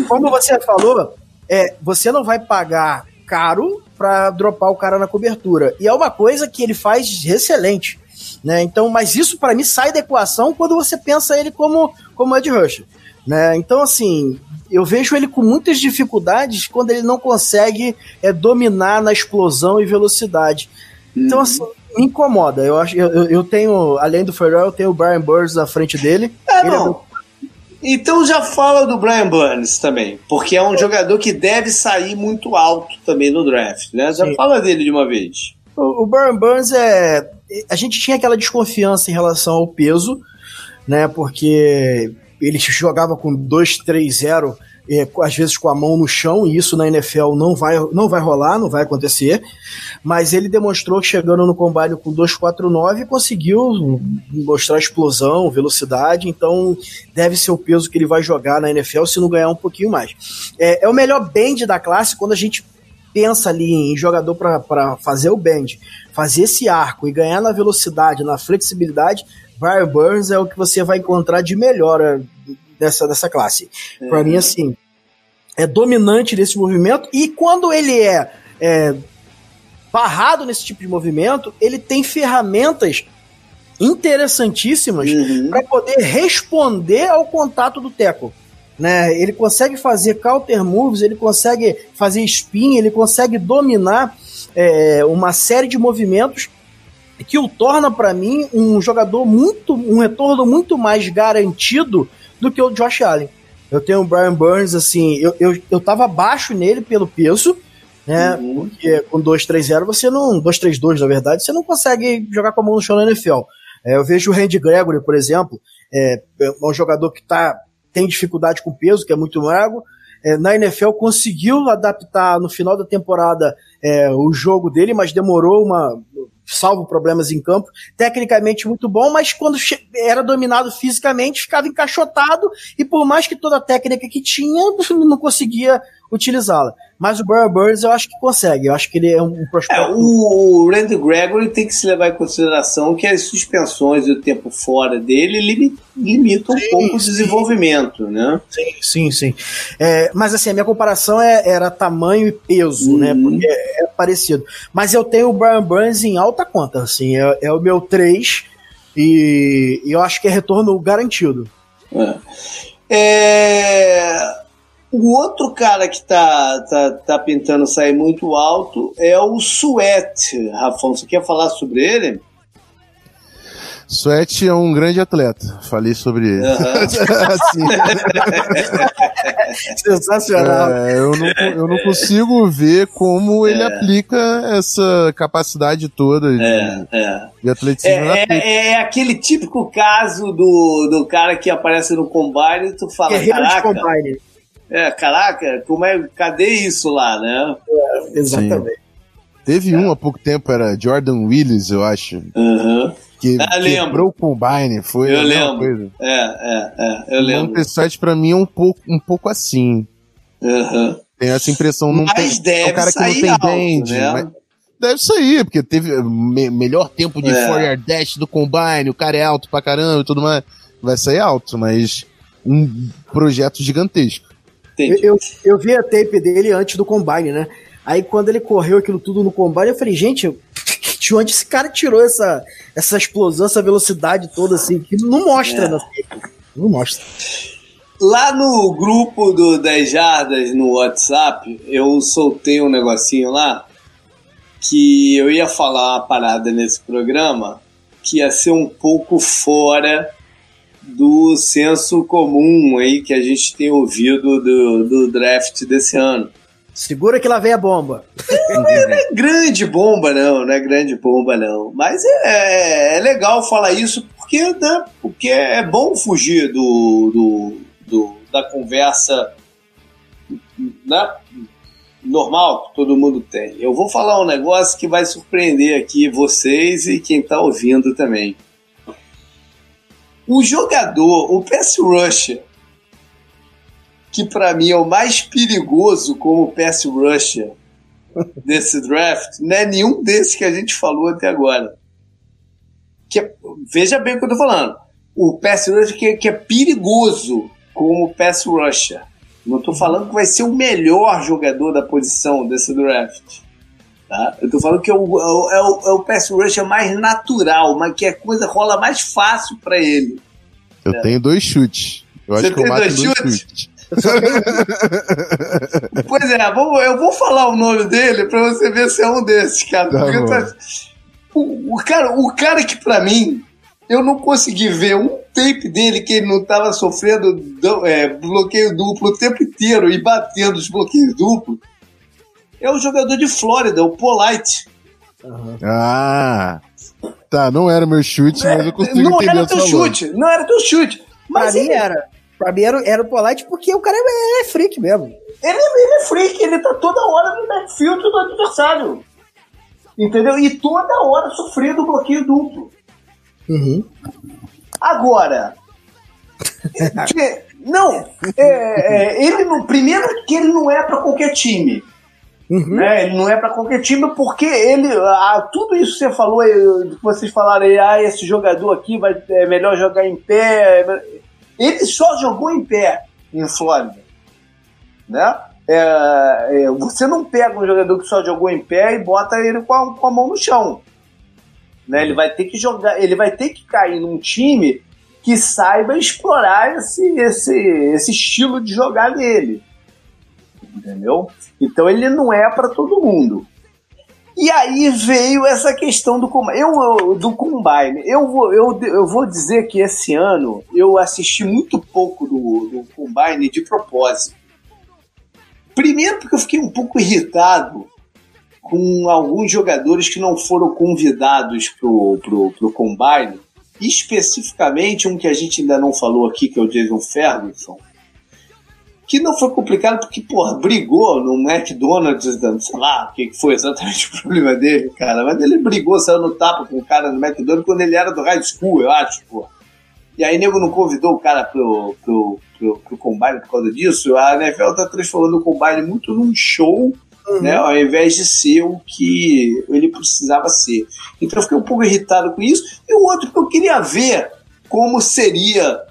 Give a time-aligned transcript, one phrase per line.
[0.09, 1.15] Como você falou,
[1.47, 5.73] é, você não vai pagar caro para dropar o cara na cobertura.
[5.79, 7.97] E é uma coisa que ele faz excelente.
[8.43, 8.63] Né?
[8.63, 12.49] Então, mas isso para mim sai da equação quando você pensa ele como, como Ed
[12.49, 12.83] Rush.
[13.25, 13.55] Né?
[13.55, 14.39] Então, assim,
[14.69, 19.85] eu vejo ele com muitas dificuldades quando ele não consegue é, dominar na explosão e
[19.85, 20.69] velocidade.
[21.15, 21.43] Então, uhum.
[21.43, 21.63] assim,
[21.95, 22.63] me incomoda.
[22.63, 25.97] Eu, acho, eu, eu tenho, além do Ferrell, eu tenho o Brian Burns na frente
[25.97, 26.33] dele.
[26.47, 27.01] É, não.
[27.07, 27.11] É
[27.83, 32.55] então já fala do Brian Burns também, porque é um jogador que deve sair muito
[32.55, 34.13] alto também no draft, né?
[34.13, 34.35] Já Sim.
[34.35, 35.55] fala dele de uma vez.
[35.75, 37.31] O, o Brian Burns é.
[37.69, 40.21] A gente tinha aquela desconfiança em relação ao peso,
[40.87, 41.07] né?
[41.07, 44.57] Porque ele jogava com 2-3-0,
[44.89, 48.09] é, às vezes com a mão no chão, e isso na NFL não vai, não
[48.09, 49.41] vai rolar, não vai acontecer.
[50.03, 54.01] Mas ele demonstrou que chegando no combate com 2-4-9 conseguiu
[54.31, 56.75] mostrar explosão, velocidade, então
[57.13, 59.91] deve ser o peso que ele vai jogar na NFL se não ganhar um pouquinho
[59.91, 60.53] mais.
[60.59, 62.65] É, é o melhor bend da classe quando a gente
[63.13, 65.79] pensa ali em jogador para fazer o bend,
[66.11, 69.25] fazer esse arco e ganhar na velocidade, na flexibilidade,
[69.59, 72.19] Brian Burns é o que você vai encontrar de melhor é,
[72.79, 73.69] dessa, dessa classe.
[74.01, 74.07] É.
[74.07, 74.75] Para mim, assim,
[75.55, 78.95] é dominante nesse movimento e quando ele é, é
[79.91, 83.05] barrado nesse tipo de movimento, ele tem ferramentas
[83.79, 85.49] interessantíssimas uhum.
[85.49, 88.33] para poder responder ao contato do teco.
[88.81, 89.15] Né?
[89.21, 94.17] Ele consegue fazer counter moves, ele consegue fazer spin, ele consegue dominar
[94.55, 96.49] é, uma série de movimentos
[97.27, 102.09] que o torna para mim um jogador muito, um retorno muito mais garantido
[102.39, 103.29] do que o Josh Allen.
[103.69, 107.55] Eu tenho o Brian Burns, assim, eu, eu, eu tava baixo nele pelo peso,
[108.07, 108.35] né?
[108.35, 108.67] Uhum.
[108.67, 110.41] Porque com 2-3-0 você não.
[110.41, 113.41] 2-3-2, na verdade, você não consegue jogar com a mão no chão na NFL.
[113.85, 115.61] É, eu vejo o Randy Gregory, por exemplo,
[115.93, 117.55] é, é um jogador que tá,
[117.91, 119.83] tem dificuldade com peso, que é muito magro.
[120.23, 125.65] É, na NFL conseguiu adaptar no final da temporada é, o jogo dele, mas demorou
[125.65, 125.99] uma
[126.45, 129.57] salvo problemas em campo, tecnicamente muito bom, mas quando
[129.95, 135.17] era dominado fisicamente ficava encaixotado e por mais que toda a técnica que tinha, não
[135.17, 135.81] conseguia
[136.11, 136.73] utilizá-la.
[136.99, 139.81] Mas o Burrow Burns eu acho que consegue, eu acho que ele é um prospecto.
[139.81, 144.21] É, o Randy Gregory tem que se levar em consideração que as suspensões e o
[144.21, 145.39] tempo fora dele
[145.97, 146.95] limitam sim, um pouco sim.
[146.95, 148.39] o desenvolvimento, né?
[148.49, 149.35] Sim, sim, sim.
[149.79, 153.13] É, mas assim, a minha comparação é, era tamanho e peso, né?
[153.13, 153.31] uhum.
[153.31, 153.39] né?
[153.39, 154.45] Porque é, é, parecido.
[154.71, 158.43] Mas eu tenho o Brian Burns em alta conta, assim, é, é o meu 3
[158.95, 161.49] e, e eu acho que é retorno garantido.
[161.91, 162.15] É.
[162.89, 164.41] é...
[164.91, 170.49] O outro cara que tá, tá, tá pintando sair muito alto é o Suete.
[170.49, 172.21] Rafão, você quer falar sobre ele?
[173.91, 175.59] Sweat é um grande atleta.
[175.63, 176.47] Falei sobre ele.
[176.47, 176.55] Uhum.
[177.27, 177.59] assim,
[179.75, 180.73] Sensacional.
[180.73, 183.51] É, eu, não, eu não consigo ver como é.
[183.51, 184.17] ele aplica
[184.57, 187.27] essa capacidade toda de, é, é.
[187.43, 188.11] de atleticismo.
[188.11, 192.89] É, é, é, aquele típico caso do, do cara que aparece no combine e tu
[192.89, 193.73] fala, Guerreiro caraca...
[193.73, 194.30] De combine
[194.71, 197.55] é, caraca, como é, cadê isso lá, né?
[197.69, 198.75] É, exatamente.
[198.75, 198.81] Sim.
[199.43, 199.77] Teve é.
[199.77, 202.23] um há pouco tempo, era Jordan Willis, eu acho.
[202.33, 202.93] Uhum.
[203.19, 205.57] Que ah, quebrou o Combine, foi Eu lembro.
[205.57, 205.91] Coisa.
[205.99, 207.43] É, é, é, eu lembro.
[207.43, 209.85] O Montessite pra mim é um pouco, um pouco assim.
[210.41, 210.97] Uhum.
[211.19, 214.31] Tem essa impressão, não mas tem, deve é o cara que não tem alto, né?
[214.79, 217.45] Deve sair, porque teve me, melhor tempo de é.
[217.45, 220.43] forward dash do Combine, o cara é alto pra caramba e tudo mais.
[220.81, 222.05] Vai sair alto, mas
[222.43, 224.30] um projeto gigantesco.
[225.01, 227.47] Eu, eu vi a tape dele antes do combine, né?
[227.85, 230.37] Aí quando ele correu aquilo tudo no combine, eu falei, gente,
[230.99, 232.43] de onde esse cara tirou essa,
[232.75, 234.79] essa explosão, essa velocidade toda assim?
[234.79, 236.17] Que não mostra é.
[236.55, 237.03] Não mostra.
[237.99, 243.67] Lá no grupo do 10 Jardas no WhatsApp, eu soltei um negocinho lá
[244.59, 247.61] que eu ia falar uma parada nesse programa
[248.03, 250.09] que ia ser um pouco fora
[250.81, 256.29] do senso comum aí que a gente tem ouvido do, do draft desse ano.
[256.73, 258.05] Segura que lá vem a bomba.
[258.49, 261.71] não é grande bomba, não, não é grande bomba, não.
[261.73, 268.15] Mas é, é legal falar isso porque, né, porque é bom fugir do, do, do
[268.31, 269.33] da conversa
[270.85, 271.09] né,
[272.01, 273.57] normal que todo mundo tem.
[273.59, 278.35] Eu vou falar um negócio que vai surpreender aqui vocês e quem está ouvindo também.
[280.33, 282.41] O jogador, o pass rusher,
[284.13, 287.51] que para mim é o mais perigoso como pass rusher
[288.45, 291.77] desse draft, não é nenhum desses que a gente falou até agora.
[293.09, 293.35] Que é,
[293.73, 294.77] veja bem o que eu tô falando.
[295.13, 299.01] O pass rusher que, que é perigoso como pass rusher.
[299.45, 303.41] Não estou falando que vai ser o melhor jogador da posição desse draft.
[304.11, 304.35] Tá?
[304.41, 307.79] Eu tô falando que é o, é, é, o, é o pass rusher mais natural,
[307.79, 310.19] mas que a coisa rola mais fácil para ele.
[310.83, 311.01] Eu é.
[311.01, 312.03] tenho dois chutes.
[312.27, 313.39] Eu Você acho que eu mato dois, dois chutes.
[313.39, 313.71] chutes.
[316.09, 316.45] pois é,
[316.87, 319.89] eu vou falar o nome dele pra você ver se é um desses, cara.
[319.89, 320.55] Tá tá,
[321.33, 323.45] o, o, cara, o cara que pra mim,
[323.87, 327.41] eu não consegui ver um tape dele que ele não tava sofrendo
[327.85, 331.59] é, bloqueio duplo o tempo inteiro e batendo os bloqueios duplos
[332.61, 334.67] é o jogador de Flórida, o Polite.
[335.23, 335.57] Uhum.
[335.63, 336.61] Ah,
[337.29, 340.43] tá, não era meu chute, mas eu consigo não entender era teu chute, não era
[340.45, 341.03] teu chute.
[341.29, 342.09] Mas pra mim era.
[342.37, 345.05] Pra mim era, era o Polite porque o cara é, é freak mesmo.
[345.05, 349.03] Ele, ele é freak, ele tá toda hora no backfield do adversário.
[349.97, 350.39] Entendeu?
[350.39, 352.71] E toda hora sofrendo bloqueio duplo.
[353.47, 353.83] Uhum.
[354.79, 355.53] Agora,
[357.07, 358.05] que, não, é,
[358.37, 361.83] é, ele no primeiro que ele não é para qualquer time.
[362.51, 362.75] Uhum.
[362.75, 363.05] Né?
[363.05, 364.89] Ele não é para qualquer time porque ele.
[365.53, 369.77] Tudo isso que você falou, que vocês falaram ah, esse jogador aqui vai, é melhor
[369.77, 370.85] jogar em pé.
[371.57, 373.95] Ele só jogou em pé em Flórida.
[375.07, 375.39] Né?
[375.65, 379.61] É, é, você não pega um jogador que só jogou em pé e bota ele
[379.61, 380.81] com a, com a mão no chão.
[381.87, 382.03] Né?
[382.03, 384.83] Ele vai ter que jogar, ele vai ter que cair num time
[385.23, 387.57] que saiba explorar esse, esse,
[387.93, 389.63] esse estilo de jogar dele
[390.75, 391.27] entendeu?
[391.59, 393.45] Então ele não é para todo mundo.
[394.35, 398.01] E aí veio essa questão do eu, do combine.
[398.05, 402.87] Eu vou, eu, eu vou dizer que esse ano eu assisti muito pouco do, do
[402.95, 404.35] combine de propósito.
[405.75, 407.87] Primeiro porque eu fiquei um pouco irritado
[408.61, 413.39] com alguns jogadores que não foram convidados pro, pro, pro combine,
[413.81, 417.77] especificamente um que a gente ainda não falou aqui, que é o Jason Ferguson
[419.11, 424.07] que não foi complicado porque, porra, brigou no McDonald's, sei lá o que foi exatamente
[424.15, 425.25] o problema dele, cara.
[425.25, 428.21] Mas ele brigou, saiu no tapa com o cara no McDonald's quando ele era do
[428.21, 429.49] high school, eu acho, porra.
[430.17, 434.15] E aí nego não convidou o cara pro, pro, pro, pro combine por causa disso.
[434.15, 436.93] A NFL tá transformando o combine muito num show,
[437.27, 437.41] uhum.
[437.41, 437.57] né?
[437.57, 440.87] Ao invés de ser o que ele precisava ser.
[441.21, 442.63] Então eu fiquei um pouco irritado com isso.
[442.87, 444.31] E o outro que eu queria ver
[444.69, 445.81] como seria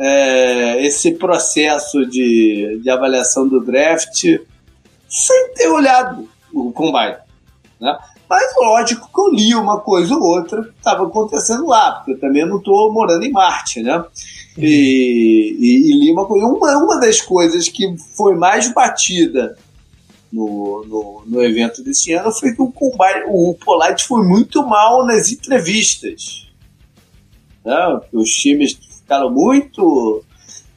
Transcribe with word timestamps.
é, 0.00 0.86
esse 0.86 1.12
processo 1.12 2.06
de, 2.06 2.80
de 2.82 2.88
avaliação 2.88 3.46
do 3.46 3.60
draft 3.60 4.24
sem 5.06 5.54
ter 5.54 5.68
olhado 5.68 6.26
o 6.54 6.72
combine. 6.72 7.16
Né? 7.78 7.98
Mas 8.28 8.54
lógico 8.56 9.10
que 9.12 9.20
eu 9.20 9.28
li 9.30 9.54
uma 9.54 9.80
coisa 9.80 10.14
ou 10.14 10.22
outra 10.22 10.62
que 10.62 10.70
estava 10.78 11.04
acontecendo 11.04 11.66
lá, 11.66 11.92
porque 11.92 12.12
eu 12.12 12.20
também 12.20 12.46
não 12.46 12.58
estou 12.58 12.92
morando 12.92 13.24
em 13.24 13.32
Marte, 13.32 13.82
né? 13.82 14.04
E, 14.56 15.56
e, 15.58 15.90
e, 15.90 15.98
li 15.98 16.12
uma 16.12 16.24
coisa. 16.26 16.46
Uma, 16.46 16.76
uma 16.78 17.00
das 17.00 17.20
coisas 17.20 17.68
que 17.68 17.96
foi 18.16 18.36
mais 18.36 18.72
batida 18.72 19.56
no, 20.32 20.84
no, 20.86 21.22
no 21.26 21.42
evento 21.42 21.82
desse 21.82 22.12
ano 22.12 22.30
foi 22.30 22.54
que 22.54 22.62
o, 22.62 22.70
combine, 22.70 23.24
o 23.26 23.54
Polite 23.54 24.06
foi 24.06 24.24
muito 24.24 24.64
mal 24.64 25.04
nas 25.04 25.30
entrevistas. 25.32 26.48
Né? 27.64 28.00
Os 28.12 28.30
times 28.30 28.78
ficaram 29.10 29.28
muito 29.28 30.22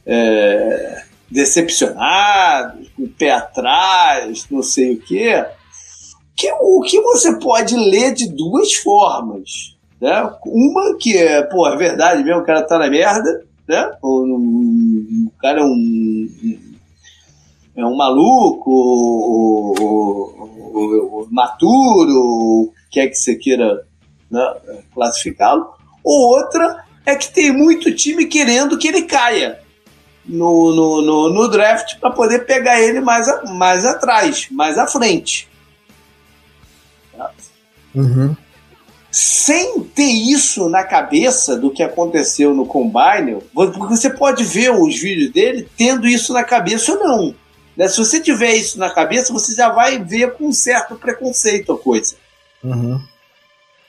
é, 0.04 1.04
decepcionados, 1.30 2.88
com 2.96 3.04
o 3.04 3.08
pé 3.08 3.30
atrás, 3.30 4.46
não 4.50 4.60
sei 4.60 4.94
o 4.94 5.00
quê. 5.00 5.46
Que, 6.36 6.50
o 6.60 6.80
que 6.80 7.00
você 7.00 7.38
pode 7.38 7.76
ler 7.76 8.12
de 8.12 8.28
duas 8.28 8.74
formas. 8.74 9.76
Né? 10.00 10.32
Uma 10.46 10.96
que 10.98 11.16
é, 11.16 11.42
pô, 11.42 11.68
é 11.68 11.76
verdade 11.76 12.24
mesmo, 12.24 12.40
o 12.40 12.44
cara 12.44 12.66
tá 12.66 12.76
na 12.76 12.90
merda, 12.90 13.44
né? 13.68 13.92
O, 14.02 15.28
o 15.28 15.30
cara 15.38 15.60
é 15.60 15.64
um, 15.64 16.28
é 17.76 17.86
um 17.86 17.96
maluco, 17.96 18.68
o, 18.68 19.74
o, 19.78 21.22
o 21.22 21.28
maturo, 21.30 22.72
quer 22.90 23.06
que 23.06 23.14
você 23.14 23.36
queira 23.36 23.86
né, 24.28 24.54
classificá-lo. 24.92 25.72
Ou 26.02 26.36
outra 26.36 26.83
é 27.04 27.14
que 27.14 27.32
tem 27.32 27.52
muito 27.52 27.94
time 27.94 28.26
querendo 28.26 28.78
que 28.78 28.88
ele 28.88 29.02
caia 29.02 29.60
no, 30.24 30.74
no, 30.74 31.02
no, 31.02 31.30
no 31.30 31.48
draft 31.48 31.98
para 31.98 32.10
poder 32.10 32.46
pegar 32.46 32.80
ele 32.80 33.00
mais, 33.00 33.28
a, 33.28 33.44
mais 33.44 33.84
atrás, 33.84 34.48
mais 34.50 34.78
à 34.78 34.86
frente. 34.86 35.48
Uhum. 37.94 38.34
Sem 39.10 39.80
ter 39.84 40.10
isso 40.10 40.68
na 40.68 40.82
cabeça 40.82 41.56
do 41.56 41.70
que 41.70 41.82
aconteceu 41.82 42.52
no 42.52 42.66
Combine, 42.66 43.40
porque 43.52 43.78
você 43.78 44.10
pode 44.10 44.42
ver 44.42 44.70
os 44.70 44.98
vídeos 44.98 45.32
dele 45.32 45.68
tendo 45.76 46.08
isso 46.08 46.32
na 46.32 46.42
cabeça 46.42 46.92
ou 46.92 46.98
não. 46.98 47.34
Né? 47.76 47.86
Se 47.86 47.98
você 47.98 48.20
tiver 48.20 48.54
isso 48.54 48.78
na 48.78 48.90
cabeça, 48.90 49.32
você 49.32 49.54
já 49.54 49.68
vai 49.68 50.02
ver 50.02 50.32
com 50.32 50.48
um 50.48 50.52
certo 50.52 50.96
preconceito 50.96 51.72
a 51.72 51.78
coisa. 51.78 52.16
Uhum. 52.64 53.00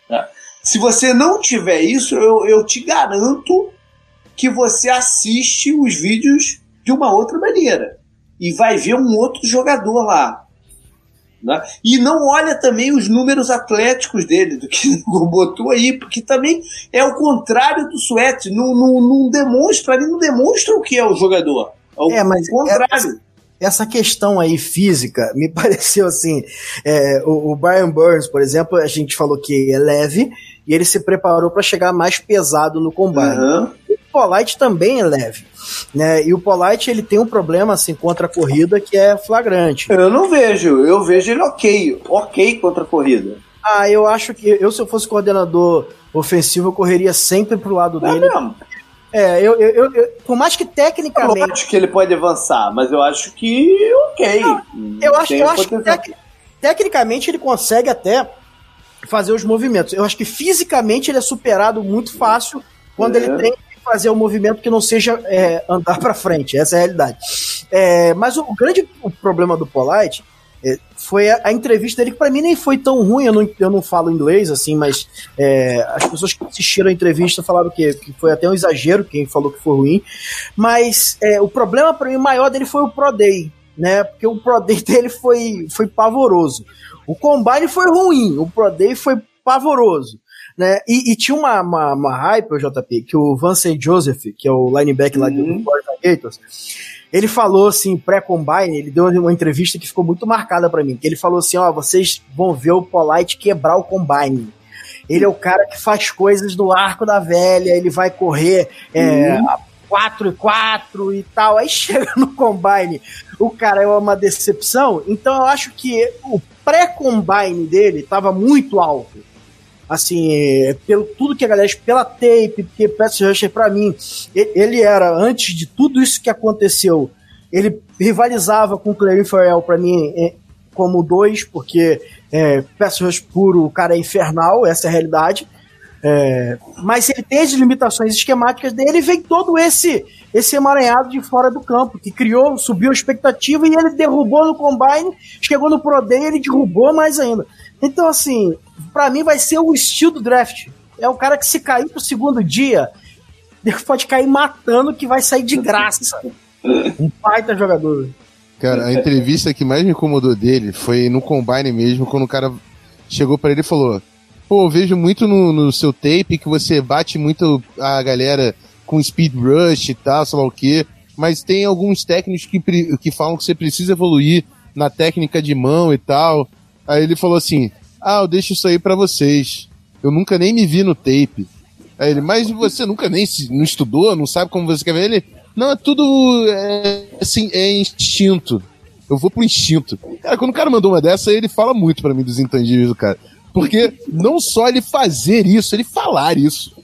Tá? 0.08 0.30
Se 0.66 0.80
você 0.80 1.14
não 1.14 1.40
tiver 1.40 1.82
isso, 1.82 2.16
eu, 2.16 2.48
eu 2.48 2.66
te 2.66 2.80
garanto 2.80 3.70
que 4.36 4.50
você 4.50 4.90
assiste 4.90 5.72
os 5.72 5.94
vídeos 5.94 6.60
de 6.84 6.92
uma 6.92 7.14
outra 7.14 7.38
maneira 7.38 8.00
e 8.40 8.52
vai 8.52 8.76
ver 8.76 8.96
um 8.96 9.16
outro 9.16 9.46
jogador 9.48 10.04
lá. 10.04 10.44
Né? 11.42 11.62
E 11.84 12.00
não 12.00 12.28
olha 12.28 12.56
também 12.56 12.92
os 12.92 13.08
números 13.08 13.52
atléticos 13.52 14.26
dele, 14.26 14.58
do 14.58 14.68
que 14.68 15.02
botou 15.06 15.70
aí, 15.70 15.94
porque 16.00 16.20
também 16.20 16.64
é 16.92 17.04
o 17.04 17.14
contrário 17.14 17.88
do 17.88 18.00
Suete. 18.00 18.50
Não, 18.50 18.74
não, 18.74 19.00
não 19.00 19.30
demonstra, 19.30 19.94
ele 19.94 20.08
não 20.08 20.18
demonstra 20.18 20.76
o 20.76 20.82
que 20.82 20.98
é 20.98 21.06
o 21.06 21.14
jogador. 21.14 21.74
É 21.96 22.02
o 22.02 22.12
é, 22.12 22.24
mas 22.24 22.50
contrário. 22.50 23.22
É, 23.22 23.66
essa 23.68 23.86
questão 23.86 24.40
aí 24.40 24.58
física 24.58 25.32
me 25.38 25.48
pareceu 25.48 26.08
assim. 26.08 26.44
É, 26.84 27.22
o, 27.24 27.52
o 27.52 27.56
Brian 27.56 27.92
Burns, 27.92 28.28
por 28.28 28.42
exemplo, 28.42 28.80
a 28.80 28.88
gente 28.88 29.16
falou 29.16 29.40
que 29.40 29.72
é 29.72 29.78
leve 29.78 30.32
e 30.68 30.74
ele 30.74 30.86
se 30.86 31.00
preparou 31.02 31.52
para 31.52 31.62
chegar 31.62 31.94
mais 31.94 32.18
pesado 32.18 32.80
no 32.80 32.92
combate. 32.92 33.40
Uhum. 33.40 33.72
O 33.90 33.98
Polite 34.12 34.58
também 34.58 35.00
é 35.00 35.04
leve. 35.04 35.46
Né? 35.94 36.24
E 36.24 36.34
o 36.34 36.40
Polite 36.40 36.90
ele 36.90 37.04
tem 37.04 37.20
um 37.20 37.26
problema 37.26 37.74
assim 37.74 37.94
contra 37.94 38.26
a 38.26 38.30
corrida 38.30 38.80
que 38.80 38.98
é 38.98 39.18
flagrante. 39.18 39.92
Eu 39.92 40.10
não 40.10 40.30
vejo, 40.30 40.86
eu 40.86 41.04
vejo 41.04 41.32
ele 41.32 41.42
ok, 41.42 42.02
ok 42.10 42.60
contra 42.60 42.84
a 42.84 42.88
corrida. 42.88 43.38
Ah, 43.64 43.90
eu 43.90 44.06
acho 44.06 44.34
que 44.34 44.48
eu 44.48 44.72
se 44.72 44.82
eu 44.82 44.88
fosse 44.88 45.08
coordenador 45.08 45.88
ofensivo 46.14 46.70
eu 46.70 46.74
correria 46.74 47.14
sempre 47.14 47.58
pro 47.58 47.76
lado 47.76 47.98
é 48.06 48.12
dele. 48.12 48.30
Mesmo. 48.30 48.56
É, 49.12 49.40
eu, 49.40 49.56
eu, 49.56 49.70
eu, 49.70 49.94
eu, 49.94 50.08
por 50.26 50.36
mais 50.36 50.58
que 50.58 50.66
tecnicamente. 50.66 51.40
Eu 51.40 51.54
acho 51.54 51.68
que 51.70 51.76
ele 51.76 51.88
pode 51.88 52.14
avançar, 52.14 52.74
mas 52.74 52.92
eu 52.92 53.02
acho 53.02 53.32
que 53.34 53.74
ok. 54.10 54.42
Não, 54.42 54.62
eu 55.02 55.16
acho, 55.16 55.34
eu 55.34 55.50
acho 55.50 55.70
que 55.70 55.80
tec, 55.80 56.14
tecnicamente 56.60 57.32
ele 57.32 57.38
consegue 57.38 57.90
até 57.90 58.30
fazer 59.06 59.32
os 59.34 59.44
movimentos. 59.44 59.94
Eu 59.94 60.04
acho 60.04 60.18
que 60.18 60.26
fisicamente 60.26 61.12
ele 61.12 61.18
é 61.18 61.22
superado 61.22 61.84
muito 61.84 62.18
fácil 62.18 62.64
quando 62.96 63.16
é. 63.16 63.20
ele 63.20 63.38
tem 63.38 63.52
que 63.52 63.80
fazer 63.84 64.10
um 64.10 64.16
movimento 64.16 64.62
que 64.62 64.70
não 64.70 64.82
seja 64.82 65.20
é, 65.26 65.64
andar 65.70 66.00
para 66.00 66.14
frente. 66.14 66.58
Essa 66.58 66.76
é 66.76 66.78
a 66.78 66.82
realidade. 66.82 67.18
É, 67.72 68.14
mas 68.14 68.38
o, 68.38 68.42
o, 68.44 68.56
grande 68.56 68.88
o 69.02 69.12
problema 69.12 69.56
do 69.56 69.66
Polite 69.66 70.24
é, 70.64 70.80
foi 70.96 71.30
a, 71.30 71.42
a, 71.44 71.52
entrevista 71.52 72.02
dele, 72.02 72.12
que 72.12 72.18
para 72.18 72.32
mim 72.32 72.42
nem 72.42 72.56
foi 72.56 72.78
tão 72.78 73.04
ruim. 73.04 73.26
Eu 73.26 73.34
não, 73.34 73.50
eu 73.60 73.70
não 73.70 73.82
falo 73.82 74.10
inglês, 74.10 74.50
assim, 74.50 74.76
mas 74.76 75.08
é, 75.38 75.86
as 75.96 76.06
pessoas 76.08 76.34
que 76.34 76.44
assistiram 76.46 76.90
a 76.90 76.94
entrevista 76.94 77.44
falaram 77.44 77.70
que, 77.70 77.94
que 77.94 78.14
foi 78.14 78.32
até 78.32 78.50
um 78.50 78.54
exagero 78.54 79.04
quem 79.04 79.26
falou 79.26 79.52
que 79.52 79.62
foi 79.62 79.76
ruim. 79.76 80.04
Mas 80.56 81.18
é, 81.22 81.40
o 81.40 81.48
problema 81.48 81.94
para 81.94 82.10
mim 82.10 82.18
maior 82.18 82.50
dele 82.50 82.66
foi 82.66 82.82
o 82.82 82.90
Pro 82.90 83.12
Day 83.12 83.52
né? 83.78 84.04
Porque 84.04 84.28
o 84.28 84.38
Pro 84.38 84.60
Day 84.60 84.82
dele 84.84 85.10
foi, 85.10 85.68
foi 85.70 85.88
pavoroso. 85.88 86.66
O 87.08 87.16
Combine 87.16 87.68
foi 87.68 87.90
ruim, 87.90 88.38
o 88.38 88.48
Pro 88.48 88.72
Day 88.72 88.96
foi 88.96 89.16
pavoroso. 89.44 90.20
Né? 90.58 90.80
E, 90.88 91.12
e 91.12 91.16
tinha 91.16 91.38
uma, 91.38 91.62
uma, 91.62 91.94
uma 91.94 92.16
hype, 92.16 92.52
o 92.52 92.58
JP, 92.58 93.02
que 93.02 93.18
o 93.18 93.36
Vance 93.36 93.78
Joseph, 93.80 94.24
que 94.38 94.48
é 94.48 94.52
o 94.52 94.72
linebacker 94.78 95.20
lá 95.20 95.28
uhum. 95.28 95.58
do 95.58 95.64
Florida 95.64 95.92
Gators, 96.02 96.40
ele 97.12 97.28
falou 97.28 97.68
assim, 97.68 97.98
pré-combine, 97.98 98.78
ele 98.78 98.92
deu 98.92 99.06
uma 99.08 99.34
entrevista 99.34 99.78
que 99.78 99.88
ficou 99.88 100.04
muito 100.04 100.26
marcada 100.26 100.70
para 100.70 100.84
mim, 100.84 100.98
que 100.98 101.08
ele 101.08 101.16
falou 101.16 101.40
assim, 101.40 101.58
ó, 101.58 101.72
vocês 101.72 102.22
vão 102.36 102.54
ver 102.54 102.72
o 102.72 102.82
Polite 102.82 103.38
quebrar 103.38 103.76
o 103.78 103.84
combine. 103.84 104.50
Ele 105.08 105.24
é 105.24 105.28
o 105.28 105.34
cara 105.34 105.66
que 105.68 105.80
faz 105.80 106.10
coisas 106.10 106.56
do 106.56 106.72
arco 106.74 107.06
da 107.06 107.20
velha, 107.20 107.72
ele 107.72 107.90
vai 107.90 108.10
correr 108.10 108.68
é, 108.94 109.36
uhum. 109.36 109.46
4 109.88 110.30
e 110.30 110.34
4 110.34 111.14
e 111.14 111.24
tal. 111.24 111.58
Aí 111.58 111.70
chega 111.70 112.12
no 112.18 112.34
combine, 112.34 113.02
o 113.40 113.50
cara 113.50 113.84
é 113.84 113.88
uma 113.88 114.16
decepção. 114.16 115.04
Então 115.08 115.36
eu 115.36 115.46
acho 115.46 115.72
que 115.74 116.12
o 116.24 116.42
pré-combine 116.64 117.68
dele 117.68 118.04
tava 118.04 118.32
muito 118.32 118.80
alto. 118.80 119.20
Assim, 119.88 120.32
pelo 120.88 121.04
tudo 121.04 121.36
que 121.36 121.46
a 121.46 121.48
galera, 121.48 121.70
pela 121.86 122.04
tape, 122.04 122.64
porque 122.64 122.88
Pass 122.88 123.22
Rusher 123.22 123.52
pra 123.52 123.70
mim, 123.70 123.96
ele 124.34 124.82
era, 124.82 125.16
antes 125.16 125.54
de 125.54 125.68
tudo 125.68 126.02
isso 126.02 126.20
que 126.22 126.30
aconteceu, 126.30 127.12
ele 127.52 127.80
rivalizava 128.00 128.80
com 128.80 128.92
o 128.92 128.96
Clary 128.96 129.24
Farrell 129.24 129.62
pra 129.62 129.78
mim 129.78 130.12
é, 130.18 130.34
como 130.74 131.04
dois, 131.04 131.44
porque 131.44 132.02
é, 132.32 132.64
Pass 132.78 133.00
Rush 133.00 133.20
puro, 133.20 133.64
o 133.64 133.72
cara 133.72 133.96
é 133.96 134.00
infernal, 134.00 134.66
essa 134.66 134.88
é 134.88 134.90
a 134.90 134.92
realidade. 134.92 135.48
É, 136.04 136.58
mas 136.84 137.10
ele 137.10 137.24
tem 137.24 137.40
as 137.40 137.52
limitações 137.52 138.14
esquemáticas 138.14 138.74
dele 138.74 139.00
e 139.00 139.02
vem 139.02 139.22
todo 139.22 139.58
esse 139.58 140.06
esse 140.36 140.54
emaranhado 140.54 141.08
de 141.08 141.22
fora 141.22 141.50
do 141.50 141.62
campo, 141.62 141.98
que 141.98 142.12
criou, 142.12 142.58
subiu 142.58 142.90
a 142.90 142.94
expectativa 142.94 143.66
e 143.66 143.74
ele 143.74 143.92
derrubou 143.92 144.46
no 144.46 144.54
combine, 144.54 145.16
chegou 145.42 145.70
no 145.70 145.80
Pro 145.80 146.02
Day 146.02 146.26
ele 146.26 146.42
derrubou 146.42 146.94
mais 146.94 147.18
ainda. 147.18 147.48
Então, 147.82 148.06
assim, 148.06 148.54
para 148.92 149.10
mim 149.10 149.24
vai 149.24 149.40
ser 149.40 149.60
o 149.60 149.74
estilo 149.74 150.12
do 150.12 150.22
draft. 150.22 150.68
É 151.00 151.08
o 151.08 151.14
cara 151.14 151.38
que 151.38 151.48
se 151.48 151.62
cair 151.62 151.88
pro 151.88 152.02
segundo 152.02 152.44
dia, 152.44 152.90
pode 153.88 154.08
cair 154.08 154.28
matando 154.28 154.94
que 154.94 155.08
vai 155.08 155.22
sair 155.22 155.44
de 155.44 155.56
graça. 155.56 156.20
Um 157.00 157.12
baita 157.22 157.56
jogador. 157.56 158.10
Cara, 158.60 158.88
a 158.88 158.94
entrevista 158.94 159.54
que 159.54 159.64
mais 159.64 159.84
me 159.84 159.92
incomodou 159.92 160.36
dele 160.36 160.74
foi 160.74 161.10
no 161.10 161.22
combine 161.22 161.72
mesmo, 161.72 162.08
quando 162.08 162.24
o 162.24 162.28
cara 162.28 162.52
chegou 163.08 163.38
para 163.38 163.52
ele 163.52 163.60
e 163.62 163.64
falou: 163.64 164.02
Pô, 164.50 164.66
eu 164.66 164.70
vejo 164.70 164.96
muito 164.96 165.28
no, 165.28 165.54
no 165.54 165.72
seu 165.72 165.94
tape 165.94 166.40
que 166.40 166.50
você 166.50 166.82
bate 166.82 167.20
muito 167.20 167.62
a 167.80 168.02
galera 168.02 168.56
com 168.86 169.02
speed 169.02 169.34
rush 169.36 169.90
e 169.90 169.94
tal, 169.94 170.26
sei 170.26 170.40
lá 170.40 170.46
o 170.46 170.52
quê. 170.52 170.86
Mas 171.18 171.44
tem 171.44 171.66
alguns 171.66 172.04
técnicos 172.04 172.46
que, 172.46 172.60
que 172.98 173.12
falam 173.12 173.38
que 173.38 173.44
você 173.44 173.56
precisa 173.56 173.94
evoluir 173.94 174.44
na 174.76 174.90
técnica 174.90 175.42
de 175.42 175.56
mão 175.56 175.94
e 175.94 175.98
tal. 175.98 176.48
Aí 176.88 177.04
ele 177.04 177.16
falou 177.16 177.38
assim: 177.38 177.72
Ah, 178.02 178.20
eu 178.22 178.28
deixo 178.28 178.54
isso 178.54 178.68
aí 178.68 178.78
para 178.78 178.96
vocês. 178.96 179.70
Eu 180.04 180.12
nunca 180.12 180.38
nem 180.38 180.54
me 180.54 180.66
vi 180.66 180.84
no 180.84 180.94
tape. 180.94 181.48
Aí 181.98 182.12
ele, 182.12 182.22
mas 182.22 182.50
você 182.50 182.86
nunca 182.86 183.10
nem 183.10 183.26
se, 183.26 183.52
não 183.52 183.64
estudou, 183.64 184.16
não 184.16 184.28
sabe 184.28 184.52
como 184.52 184.68
você 184.68 184.84
quer 184.84 184.94
ver? 184.94 185.06
Ele, 185.06 185.24
Não, 185.56 185.72
é 185.72 185.76
tudo. 185.76 186.46
É, 186.50 187.06
assim, 187.22 187.50
é 187.54 187.78
instinto. 187.78 188.62
Eu 189.10 189.18
vou 189.18 189.30
pro 189.30 189.44
instinto. 189.44 189.98
Cara, 190.22 190.38
quando 190.38 190.52
o 190.52 190.54
cara 190.54 190.70
mandou 190.70 190.92
uma 190.92 191.02
dessa, 191.02 191.32
ele 191.32 191.48
fala 191.48 191.74
muito 191.74 192.02
para 192.02 192.14
mim 192.14 192.24
dos 192.24 192.40
intangíveis 192.40 192.88
do 192.88 192.96
cara. 192.96 193.18
Porque 193.54 193.94
não 194.12 194.40
só 194.40 194.68
ele 194.68 194.82
fazer 194.82 195.46
isso, 195.46 195.74
ele 195.74 195.84
falar 195.84 196.38
isso. 196.38 196.76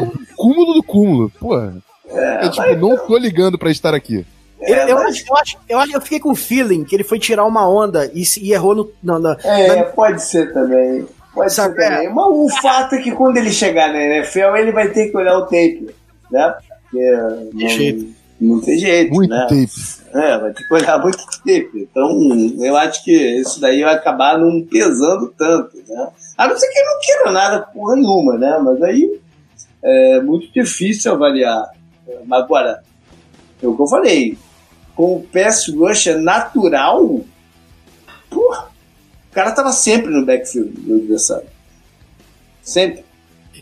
O 0.00 0.27
cúmulo 0.38 0.74
do 0.74 0.82
cúmulo. 0.82 1.30
Porra. 1.38 1.76
É, 2.08 2.46
eu, 2.46 2.50
tipo, 2.50 2.76
não 2.76 2.96
tô 2.96 3.18
ligando 3.18 3.58
para 3.58 3.70
estar 3.70 3.94
aqui. 3.94 4.24
É, 4.60 4.90
eu, 4.90 4.96
mas... 4.96 5.24
eu, 5.26 5.36
acho, 5.36 5.56
eu, 5.68 5.78
acho, 5.78 5.92
eu 5.96 6.00
fiquei 6.00 6.20
com 6.20 6.30
o 6.30 6.36
feeling 6.36 6.84
que 6.84 6.96
ele 6.96 7.04
foi 7.04 7.18
tirar 7.18 7.44
uma 7.44 7.68
onda 7.68 8.10
e, 8.14 8.22
e 8.40 8.52
errou 8.52 8.74
no. 8.74 8.90
No, 9.02 9.36
é, 9.44 9.76
na... 9.76 9.84
pode 9.84 10.22
ser 10.22 10.52
também. 10.52 11.06
Pode 11.34 11.52
Sabe, 11.52 11.74
ser 11.74 11.90
também. 11.90 12.06
É. 12.06 12.10
Mas 12.10 12.26
o 12.26 12.48
fato 12.60 12.94
é 12.94 13.02
que 13.02 13.12
quando 13.12 13.36
ele 13.36 13.50
chegar 13.50 13.92
na 13.92 14.00
NFL, 14.00 14.56
ele 14.56 14.72
vai 14.72 14.88
ter 14.88 15.08
que 15.08 15.16
olhar 15.16 15.36
o 15.36 15.42
tape, 15.42 15.94
né? 16.30 16.54
Porque 16.82 17.10
não, 17.52 17.68
jeito. 17.68 18.14
não 18.40 18.60
tem 18.60 18.78
jeito. 18.78 19.12
Muito 19.12 19.30
né? 19.30 19.46
tape. 19.48 19.98
É, 20.14 20.38
vai 20.38 20.52
ter 20.52 20.66
que 20.66 20.74
olhar 20.74 20.98
muito 21.00 21.18
tape. 21.18 21.70
Então, 21.74 22.64
eu 22.64 22.76
acho 22.76 23.04
que 23.04 23.12
isso 23.12 23.60
daí 23.60 23.82
vai 23.82 23.94
acabar 23.94 24.38
não 24.38 24.62
pesando 24.62 25.32
tanto, 25.36 25.76
né? 25.86 26.08
A 26.36 26.48
não 26.48 26.56
ser 26.56 26.66
que 26.68 26.78
ele 26.78 26.88
não 26.88 27.00
queira 27.00 27.32
nada 27.32 27.60
porra 27.60 27.94
nenhuma, 27.94 28.38
né? 28.38 28.58
Mas 28.60 28.82
aí 28.82 29.20
é 29.82 30.20
muito 30.20 30.52
difícil 30.52 31.12
avaliar. 31.12 31.70
Mas 32.26 32.42
agora, 32.42 32.82
é 33.62 33.66
o 33.66 33.74
que 33.74 33.82
eu 33.82 33.86
falei, 33.86 34.38
com 34.94 35.16
o 35.16 35.22
pass 35.22 35.68
rush 35.68 36.06
natural, 36.16 37.20
porra, 38.30 38.68
o 39.30 39.34
cara 39.34 39.52
tava 39.52 39.72
sempre 39.72 40.10
no 40.10 40.24
backfield 40.24 40.70
do 40.70 40.94
adversário. 40.94 41.46
Sempre. 42.62 43.08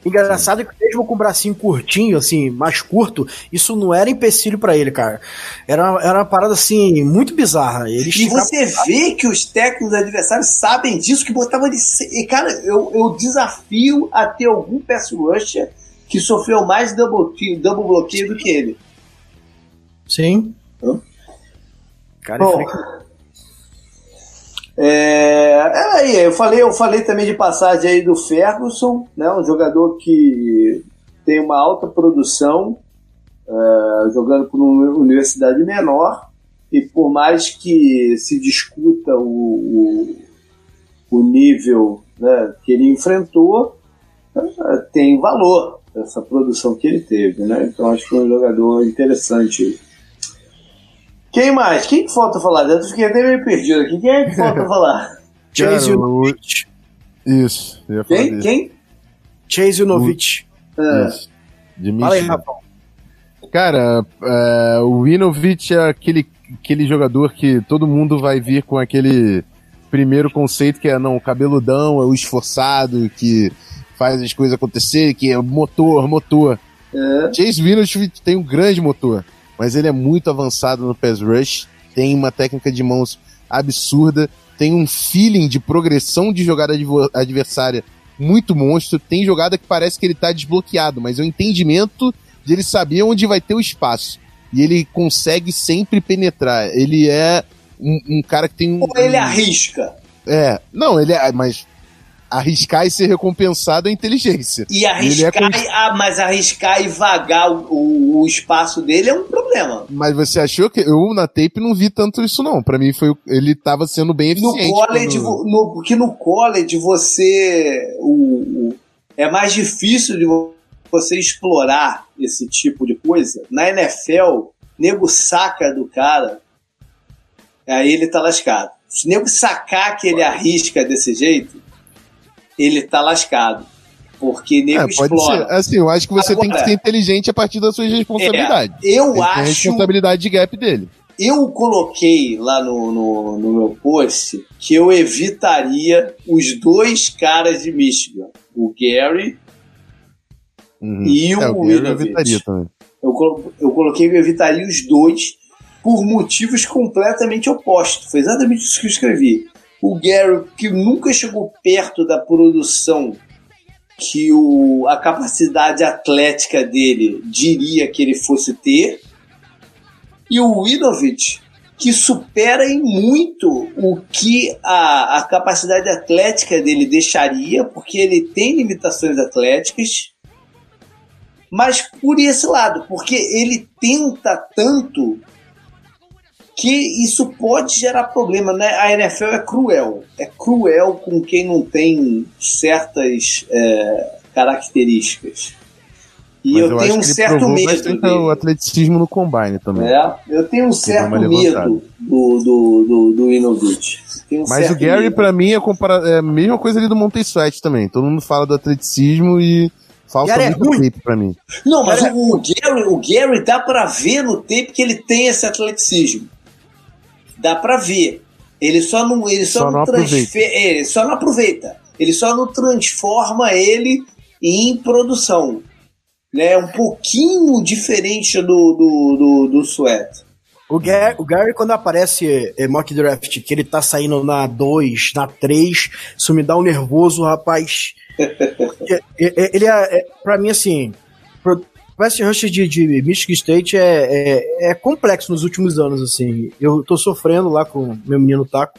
Engraçado 0.05 0.65
que 0.65 0.73
mesmo 0.81 1.05
com 1.05 1.15
o 1.15 1.19
bracinho 1.19 1.55
curtinho, 1.55 2.17
assim, 2.17 2.49
mais 2.49 2.81
curto, 2.81 3.27
isso 3.53 3.75
não 3.75 3.93
era 3.93 4.09
empecilho 4.09 4.57
para 4.57 4.77
ele, 4.77 4.93
cara. 4.93 5.21
Era, 5.67 5.83
era 6.01 6.19
uma 6.19 6.25
parada, 6.25 6.55
assim, 6.55 7.03
muito 7.03 7.35
bizarra. 7.35 7.91
Ele 7.91 8.09
e 8.09 8.29
você 8.29 8.67
vê 8.87 9.15
que 9.15 9.27
os 9.27 9.45
técnicos 9.45 9.93
adversários 9.93 10.49
sabem 10.51 10.99
disso, 10.99 11.25
que 11.25 11.33
botavam 11.33 11.67
ele... 11.67 11.77
E, 12.13 12.25
cara, 12.27 12.53
eu, 12.65 12.93
eu 12.95 13.17
desafio 13.19 14.09
a 14.13 14.27
ter 14.27 14.47
algum 14.47 14.79
pass 14.79 15.11
rusher 15.11 15.73
que 16.09 16.21
sofreu 16.21 16.65
mais 16.65 16.95
double, 16.95 17.57
double 17.57 17.87
bloqueio 17.87 18.29
do 18.29 18.37
que 18.37 18.49
ele. 18.49 18.79
Sim. 20.09 20.55
Hã? 20.83 21.01
Cara, 22.23 22.45
Bom, 22.45 22.65
é, 24.79 25.53
é, 25.53 25.93
aí, 25.95 26.21
eu 26.21 26.33
falei, 26.33 26.61
eu 26.61 26.71
falei 26.71 27.03
também 27.03 27.25
de 27.25 27.33
passagem 27.33 27.91
aí 27.91 28.03
do 28.03 28.15
Ferguson, 28.15 29.09
né, 29.17 29.33
um 29.33 29.43
jogador 29.43 29.97
que 29.97 30.85
tem 31.25 31.41
uma 31.41 31.59
alta 31.59 31.87
produção, 31.87 32.79
uh, 33.49 34.11
jogando 34.13 34.49
por 34.49 34.61
uma 34.61 34.91
universidade 34.99 35.65
menor, 35.65 36.29
e 36.71 36.83
por 36.83 37.11
mais 37.11 37.49
que 37.49 38.19
se 38.19 38.39
discuta 38.39 39.17
o, 39.17 40.17
o, 41.11 41.19
o 41.19 41.23
nível 41.23 42.03
né, 42.19 42.55
que 42.63 42.73
ele 42.73 42.91
enfrentou, 42.91 43.79
uh, 44.35 44.43
tem 44.93 45.19
valor 45.19 45.81
essa 45.97 46.21
produção 46.23 46.75
que 46.75 46.87
ele 46.87 47.01
teve, 47.01 47.43
né? 47.43 47.71
Então 47.73 47.91
acho 47.91 48.03
que 48.05 48.11
foi 48.11 48.25
um 48.25 48.29
jogador 48.29 48.85
interessante 48.85 49.79
quem 51.37 51.53
mais? 51.53 51.85
Quem 51.87 52.07
que 52.07 52.15
falta 52.15 52.41
falar? 52.41 52.67
Eu 52.67 52.83
fiquei 52.83 53.05
até 53.05 53.23
meio 53.23 53.45
perdido 53.45 53.83
aqui. 53.83 54.01
Quem 54.01 54.11
é 54.11 54.25
que 54.25 54.37
falta 54.37 54.65
falar? 54.67 55.19
Chase 55.53 55.93
Unovich. 55.93 56.67
Isso. 57.27 57.85
Quem? 58.09 58.39
Quem? 58.39 58.71
Chase 59.47 59.83
Unovich. 59.83 60.47
É. 60.79 61.07
Isso. 61.09 61.29
De 61.77 61.93
Fala 61.93 62.15
aí, 62.15 62.23
Rafael. 62.23 62.59
Cara, 63.53 64.07
é, 64.23 64.81
o 64.81 65.07
Inovich 65.07 65.75
é 65.75 65.91
aquele, 65.91 66.27
aquele 66.55 66.87
jogador 66.87 67.35
que 67.35 67.61
todo 67.69 67.87
mundo 67.87 68.19
vai 68.19 68.41
vir 68.41 68.63
com 68.63 68.79
aquele 68.79 69.45
primeiro 69.91 70.31
conceito 70.31 70.81
que 70.81 70.89
é 70.89 70.99
não, 70.99 71.17
o 71.17 71.21
cabeludão, 71.21 72.01
é 72.01 72.07
o 72.07 72.15
esforçado, 72.15 73.11
que 73.11 73.53
faz 73.97 74.21
as 74.23 74.33
coisas 74.33 74.55
acontecer, 74.55 75.15
que 75.15 75.31
é 75.31 75.39
motor, 75.39 76.07
motor. 76.09 76.59
É. 76.95 77.35
Chase 77.35 77.63
Winovich 77.63 78.11
tem 78.23 78.37
um 78.37 78.43
grande 78.43 78.81
motor 78.81 79.25
mas 79.59 79.75
ele 79.75 79.89
é 79.89 79.93
muito 79.93 80.31
avançado 80.31 80.87
no 80.87 80.95
pass 80.95 81.21
rush, 81.21 81.69
tem 81.95 82.15
uma 82.15 82.31
técnica 82.31 82.71
de 82.71 82.83
mãos 82.83 83.19
absurda, 83.49 84.29
tem 84.59 84.75
um 84.75 84.87
feeling 84.87 85.49
de 85.49 85.59
progressão 85.59 86.33
de 86.33 86.45
jogada 86.45 86.75
adversária 87.15 87.85
muito 88.19 88.55
monstro, 88.55 88.99
tem 88.99 89.25
jogada 89.25 89.59
que 89.59 89.67
parece 89.67 89.99
que 89.99 90.07
ele 90.07 90.15
tá 90.15 90.33
desbloqueado, 90.33 91.01
mas 91.01 91.19
é 91.19 91.23
o 91.23 91.25
entendimento 91.25 92.15
de 92.45 92.53
ele 92.53 92.63
saber 92.63 93.03
onde 93.03 93.27
vai 93.27 93.41
ter 93.41 93.55
o 93.55 93.61
espaço. 93.61 94.19
E 94.53 94.63
ele 94.63 94.87
consegue 94.87 95.53
sempre 95.53 96.01
penetrar. 96.01 96.69
Ele 96.69 97.09
é 97.11 97.45
um, 97.79 98.01
um 98.09 98.23
cara 98.23 98.49
que 98.49 98.55
tem 98.55 98.73
um. 98.73 98.83
Ou 98.83 98.89
ele 98.97 99.17
arrisca. 99.17 99.97
É, 100.27 100.61
não, 100.73 100.99
ele 100.99 101.13
é. 101.13 101.33
Mas 101.33 101.67
arriscar 102.31 102.87
e 102.87 102.91
ser 102.91 103.07
recompensado 103.07 103.89
é 103.89 103.93
inteligência. 103.93 104.67
E 104.71 104.85
arriscar, 104.85 105.43
é 105.43 105.69
ah, 105.71 105.95
mas 105.97 106.19
arriscar 106.19 106.83
e 106.83 106.89
vagar 106.89 107.51
o, 107.53 108.21
o, 108.21 108.27
espaço 108.27 108.83
dele 108.83 109.11
é 109.11 109.15
um 109.15 109.25
problema. 109.25 109.87
Mas 109.89 110.15
você 110.15 110.41
achou 110.41 110.69
que 110.69 110.81
eu 110.81 111.15
na 111.15 111.27
tape 111.27 111.61
não 111.61 111.75
vi 111.75 111.91
tanto 111.91 112.23
isso 112.23 112.43
não? 112.43 112.63
Para 112.63 112.79
mim 112.79 112.93
foi 112.93 113.15
ele 113.27 113.53
estava 113.53 113.87
sendo 113.87 114.13
bem 114.13 114.33
eficiente. 114.33 114.69
No 114.69 114.75
college, 114.75 115.21
quando... 115.21 115.45
no, 115.45 115.73
porque 115.73 115.97
no 115.97 116.15
college 116.15 116.77
você 116.77 117.97
o, 118.01 118.71
o, 118.71 118.77
é 119.17 119.31
mais 119.31 119.53
difícil 119.53 120.19
de 120.19 120.27
você 120.91 121.19
explorar 121.19 122.07
esse 122.19 122.47
tipo 122.47 122.87
de 122.87 122.95
coisa. 122.97 123.43
Na 123.51 123.69
NFL, 123.69 124.49
nego 124.79 125.09
saca 125.09 125.73
do 125.73 125.87
cara, 125.87 126.41
aí 127.67 127.93
ele 127.93 128.09
tá 128.09 128.21
lascado. 128.21 128.71
Se 128.89 129.09
nego 129.09 129.29
sacar 129.29 129.97
que 129.97 130.09
ele 130.09 130.23
arrisca 130.23 130.85
desse 130.85 131.15
jeito, 131.15 131.61
ele 132.59 132.83
tá 132.83 133.01
lascado. 133.01 133.67
Porque 134.19 134.63
nego 134.65 134.83
é, 134.83 134.87
explora. 134.87 135.47
Ser. 135.47 135.55
Assim, 135.55 135.77
eu 135.77 135.91
acho 135.91 136.09
que 136.09 136.15
você 136.15 136.33
Agora, 136.33 136.49
tem 136.49 136.57
que 136.57 136.65
ser 136.65 136.73
inteligente 136.73 137.31
a 137.31 137.35
partir 137.35 137.61
das 137.61 137.75
suas 137.75 137.91
responsabilidades. 137.93 138.77
É, 138.83 138.99
eu 138.99 139.23
acho. 139.23 139.41
A 139.41 139.43
responsabilidade 139.43 140.23
de 140.23 140.31
gap 140.31 140.57
dele. 140.57 140.89
Eu 141.19 141.49
coloquei 141.49 142.37
lá 142.39 142.63
no, 142.63 142.93
no, 142.93 143.39
no, 143.39 143.53
meu 143.53 143.79
post 143.83 144.45
que 144.59 144.75
eu 144.75 144.93
evitaria 144.93 146.15
os 146.29 146.61
dois 146.61 147.09
caras 147.09 147.63
de 147.63 147.73
Michigan, 147.73 148.27
o 148.55 148.75
Gary 148.79 149.39
uhum. 150.81 151.07
e 151.07 151.35
o, 151.35 151.43
é, 151.43 151.51
o 151.51 151.71
Eu 151.71 151.87
evitaria 151.87 152.41
também. 152.41 152.67
Eu, 153.03 153.55
eu 153.61 153.71
coloquei 153.71 154.11
que 154.11 154.15
eu 154.15 154.21
evitaria 154.21 154.67
os 154.67 154.87
dois 154.87 155.37
por 155.83 156.05
motivos 156.05 156.67
completamente 156.67 157.49
opostos. 157.49 158.11
Foi 158.11 158.21
exatamente 158.21 158.63
isso 158.63 158.81
que 158.81 158.87
eu 158.87 158.91
escrevi 158.91 159.47
o 159.87 160.01
Gary, 160.01 160.45
que 160.57 160.69
nunca 160.69 161.13
chegou 161.13 161.53
perto 161.63 162.05
da 162.07 162.19
produção 162.19 163.17
que 163.99 164.33
o, 164.33 164.87
a 164.89 164.97
capacidade 164.97 165.83
atlética 165.85 166.65
dele 166.65 167.23
diria 167.25 167.91
que 167.91 168.03
ele 168.03 168.15
fosse 168.15 168.53
ter, 168.53 169.01
e 170.31 170.41
o 170.41 170.61
Winovich, 170.61 171.41
que 171.79 171.93
supera 171.93 172.69
em 172.69 172.83
muito 172.83 173.69
o 173.77 174.01
que 174.11 174.57
a, 174.63 175.19
a 175.19 175.23
capacidade 175.23 175.89
atlética 175.89 176.61
dele 176.61 176.85
deixaria, 176.85 177.65
porque 177.65 177.99
ele 177.99 178.23
tem 178.23 178.57
limitações 178.57 179.19
atléticas, 179.19 180.13
mas 181.51 181.89
por 182.01 182.19
esse 182.19 182.47
lado, 182.47 182.87
porque 182.89 183.15
ele 183.15 183.69
tenta 183.81 184.37
tanto 184.55 185.21
que 186.57 187.05
isso 187.05 187.27
pode 187.39 187.79
gerar 187.79 188.05
problema, 188.05 188.53
né? 188.53 188.67
A 188.67 188.93
NFL 188.93 189.25
é 189.27 189.39
cruel, 189.39 190.05
é 190.19 190.25
cruel 190.25 190.95
com 190.95 191.21
quem 191.21 191.47
não 191.47 191.61
tem 191.61 192.25
certas 192.41 193.45
é, 193.51 194.17
características. 194.35 195.55
E 196.43 196.53
Mas 196.53 196.63
eu, 196.63 196.71
eu 196.71 196.79
tenho 196.79 196.97
um 196.97 197.03
certo 197.03 197.49
medo. 197.49 198.07
o 198.23 198.31
atleticismo 198.31 198.99
no 198.99 199.07
combine 199.07 199.59
também. 199.59 199.87
É, 199.87 200.15
eu 200.29 200.49
tenho 200.49 200.69
um 200.69 200.73
certo 200.73 201.11
medo 201.11 201.83
do, 201.99 202.39
do, 202.39 202.87
do, 202.89 203.13
do 203.17 203.33
Inovich. 203.33 203.99
Um 204.33 204.45
Mas 204.49 204.71
o 204.71 204.79
Gary, 204.79 205.11
para 205.11 205.33
mim, 205.33 205.53
é, 205.53 205.61
compara... 205.61 206.09
é 206.09 206.19
a 206.19 206.23
mesma 206.23 206.57
coisa 206.57 206.79
ali 206.79 206.89
do 206.89 206.97
Monte 206.97 207.21
Sweat 207.21 207.61
também. 207.61 207.89
Todo 207.89 208.05
mundo 208.07 208.23
fala 208.23 208.47
do 208.47 208.55
atleticismo 208.55 209.41
e 209.41 209.71
falta 210.07 210.33
Gary 210.33 210.45
é 210.45 210.57
muito 210.57 210.75
é 210.75 210.91
tape 210.91 211.03
pra 211.03 211.17
mim. 211.17 211.35
Não, 211.67 211.85
mas 211.85 212.01
o, 212.03 212.37
o, 212.37 212.41
Gary, 212.41 212.83
o 212.85 212.97
Gary 212.97 213.45
dá 213.45 213.59
pra 213.59 213.87
ver 213.87 214.23
no 214.23 214.37
tape 214.37 214.73
que 214.73 214.81
ele 214.81 214.95
tem 214.95 215.27
esse 215.27 215.45
atleticismo 215.45 216.29
dá 217.47 217.55
para 217.55 217.77
ver. 217.77 218.23
Ele 218.61 218.83
só 218.83 219.07
não, 219.07 219.29
ele 219.29 219.47
só, 219.47 219.61
só 219.61 219.65
não, 219.71 219.79
não 219.81 219.85
transfer, 219.85 220.51
ele 220.53 220.85
só 220.85 221.05
não 221.05 221.13
aproveita. 221.15 221.77
Ele 221.99 222.13
só 222.13 222.35
não 222.35 222.53
transforma 222.53 223.53
ele 223.53 224.03
em 224.43 224.77
produção. 224.77 225.63
Né? 226.35 226.57
Um 226.59 226.69
pouquinho 226.69 227.63
diferente 227.63 228.41
do, 228.41 228.47
do, 228.47 229.17
do, 229.19 229.49
do 229.53 229.61
Sweat. 229.61 230.27
O 230.69 230.81
Gary, 230.81 231.15
o 231.19 231.25
Gary, 231.25 231.55
quando 231.55 231.71
aparece 231.71 232.53
é, 232.59 232.67
mock 232.67 232.93
draft, 232.93 233.41
que 233.41 233.55
ele 233.55 233.63
tá 233.63 233.81
saindo 233.81 234.25
na 234.25 234.49
2, 234.49 235.13
na 235.15 235.29
3, 235.29 235.91
isso 236.19 236.35
me 236.35 236.43
dá 236.43 236.57
um 236.57 236.63
nervoso, 236.63 237.23
rapaz. 237.23 237.95
ele 239.17 239.65
é, 239.65 239.99
é, 239.99 240.07
pra 240.25 240.37
mim, 240.37 240.51
assim, 240.51 240.93
pass 241.97 242.19
rush 242.21 242.51
de, 242.51 242.69
de 242.69 243.03
Michigan 243.03 243.33
State 243.33 243.77
é, 243.77 243.81
é, 243.81 244.71
é, 244.71 244.75
complexo 244.75 245.33
nos 245.33 245.43
últimos 245.43 245.79
anos, 245.79 246.03
assim. 246.03 246.51
Eu 246.61 246.83
tô 246.83 246.97
sofrendo 246.97 247.49
lá 247.49 247.65
com 247.65 247.97
meu 248.07 248.21
menino 248.21 248.45
Taco. 248.45 248.79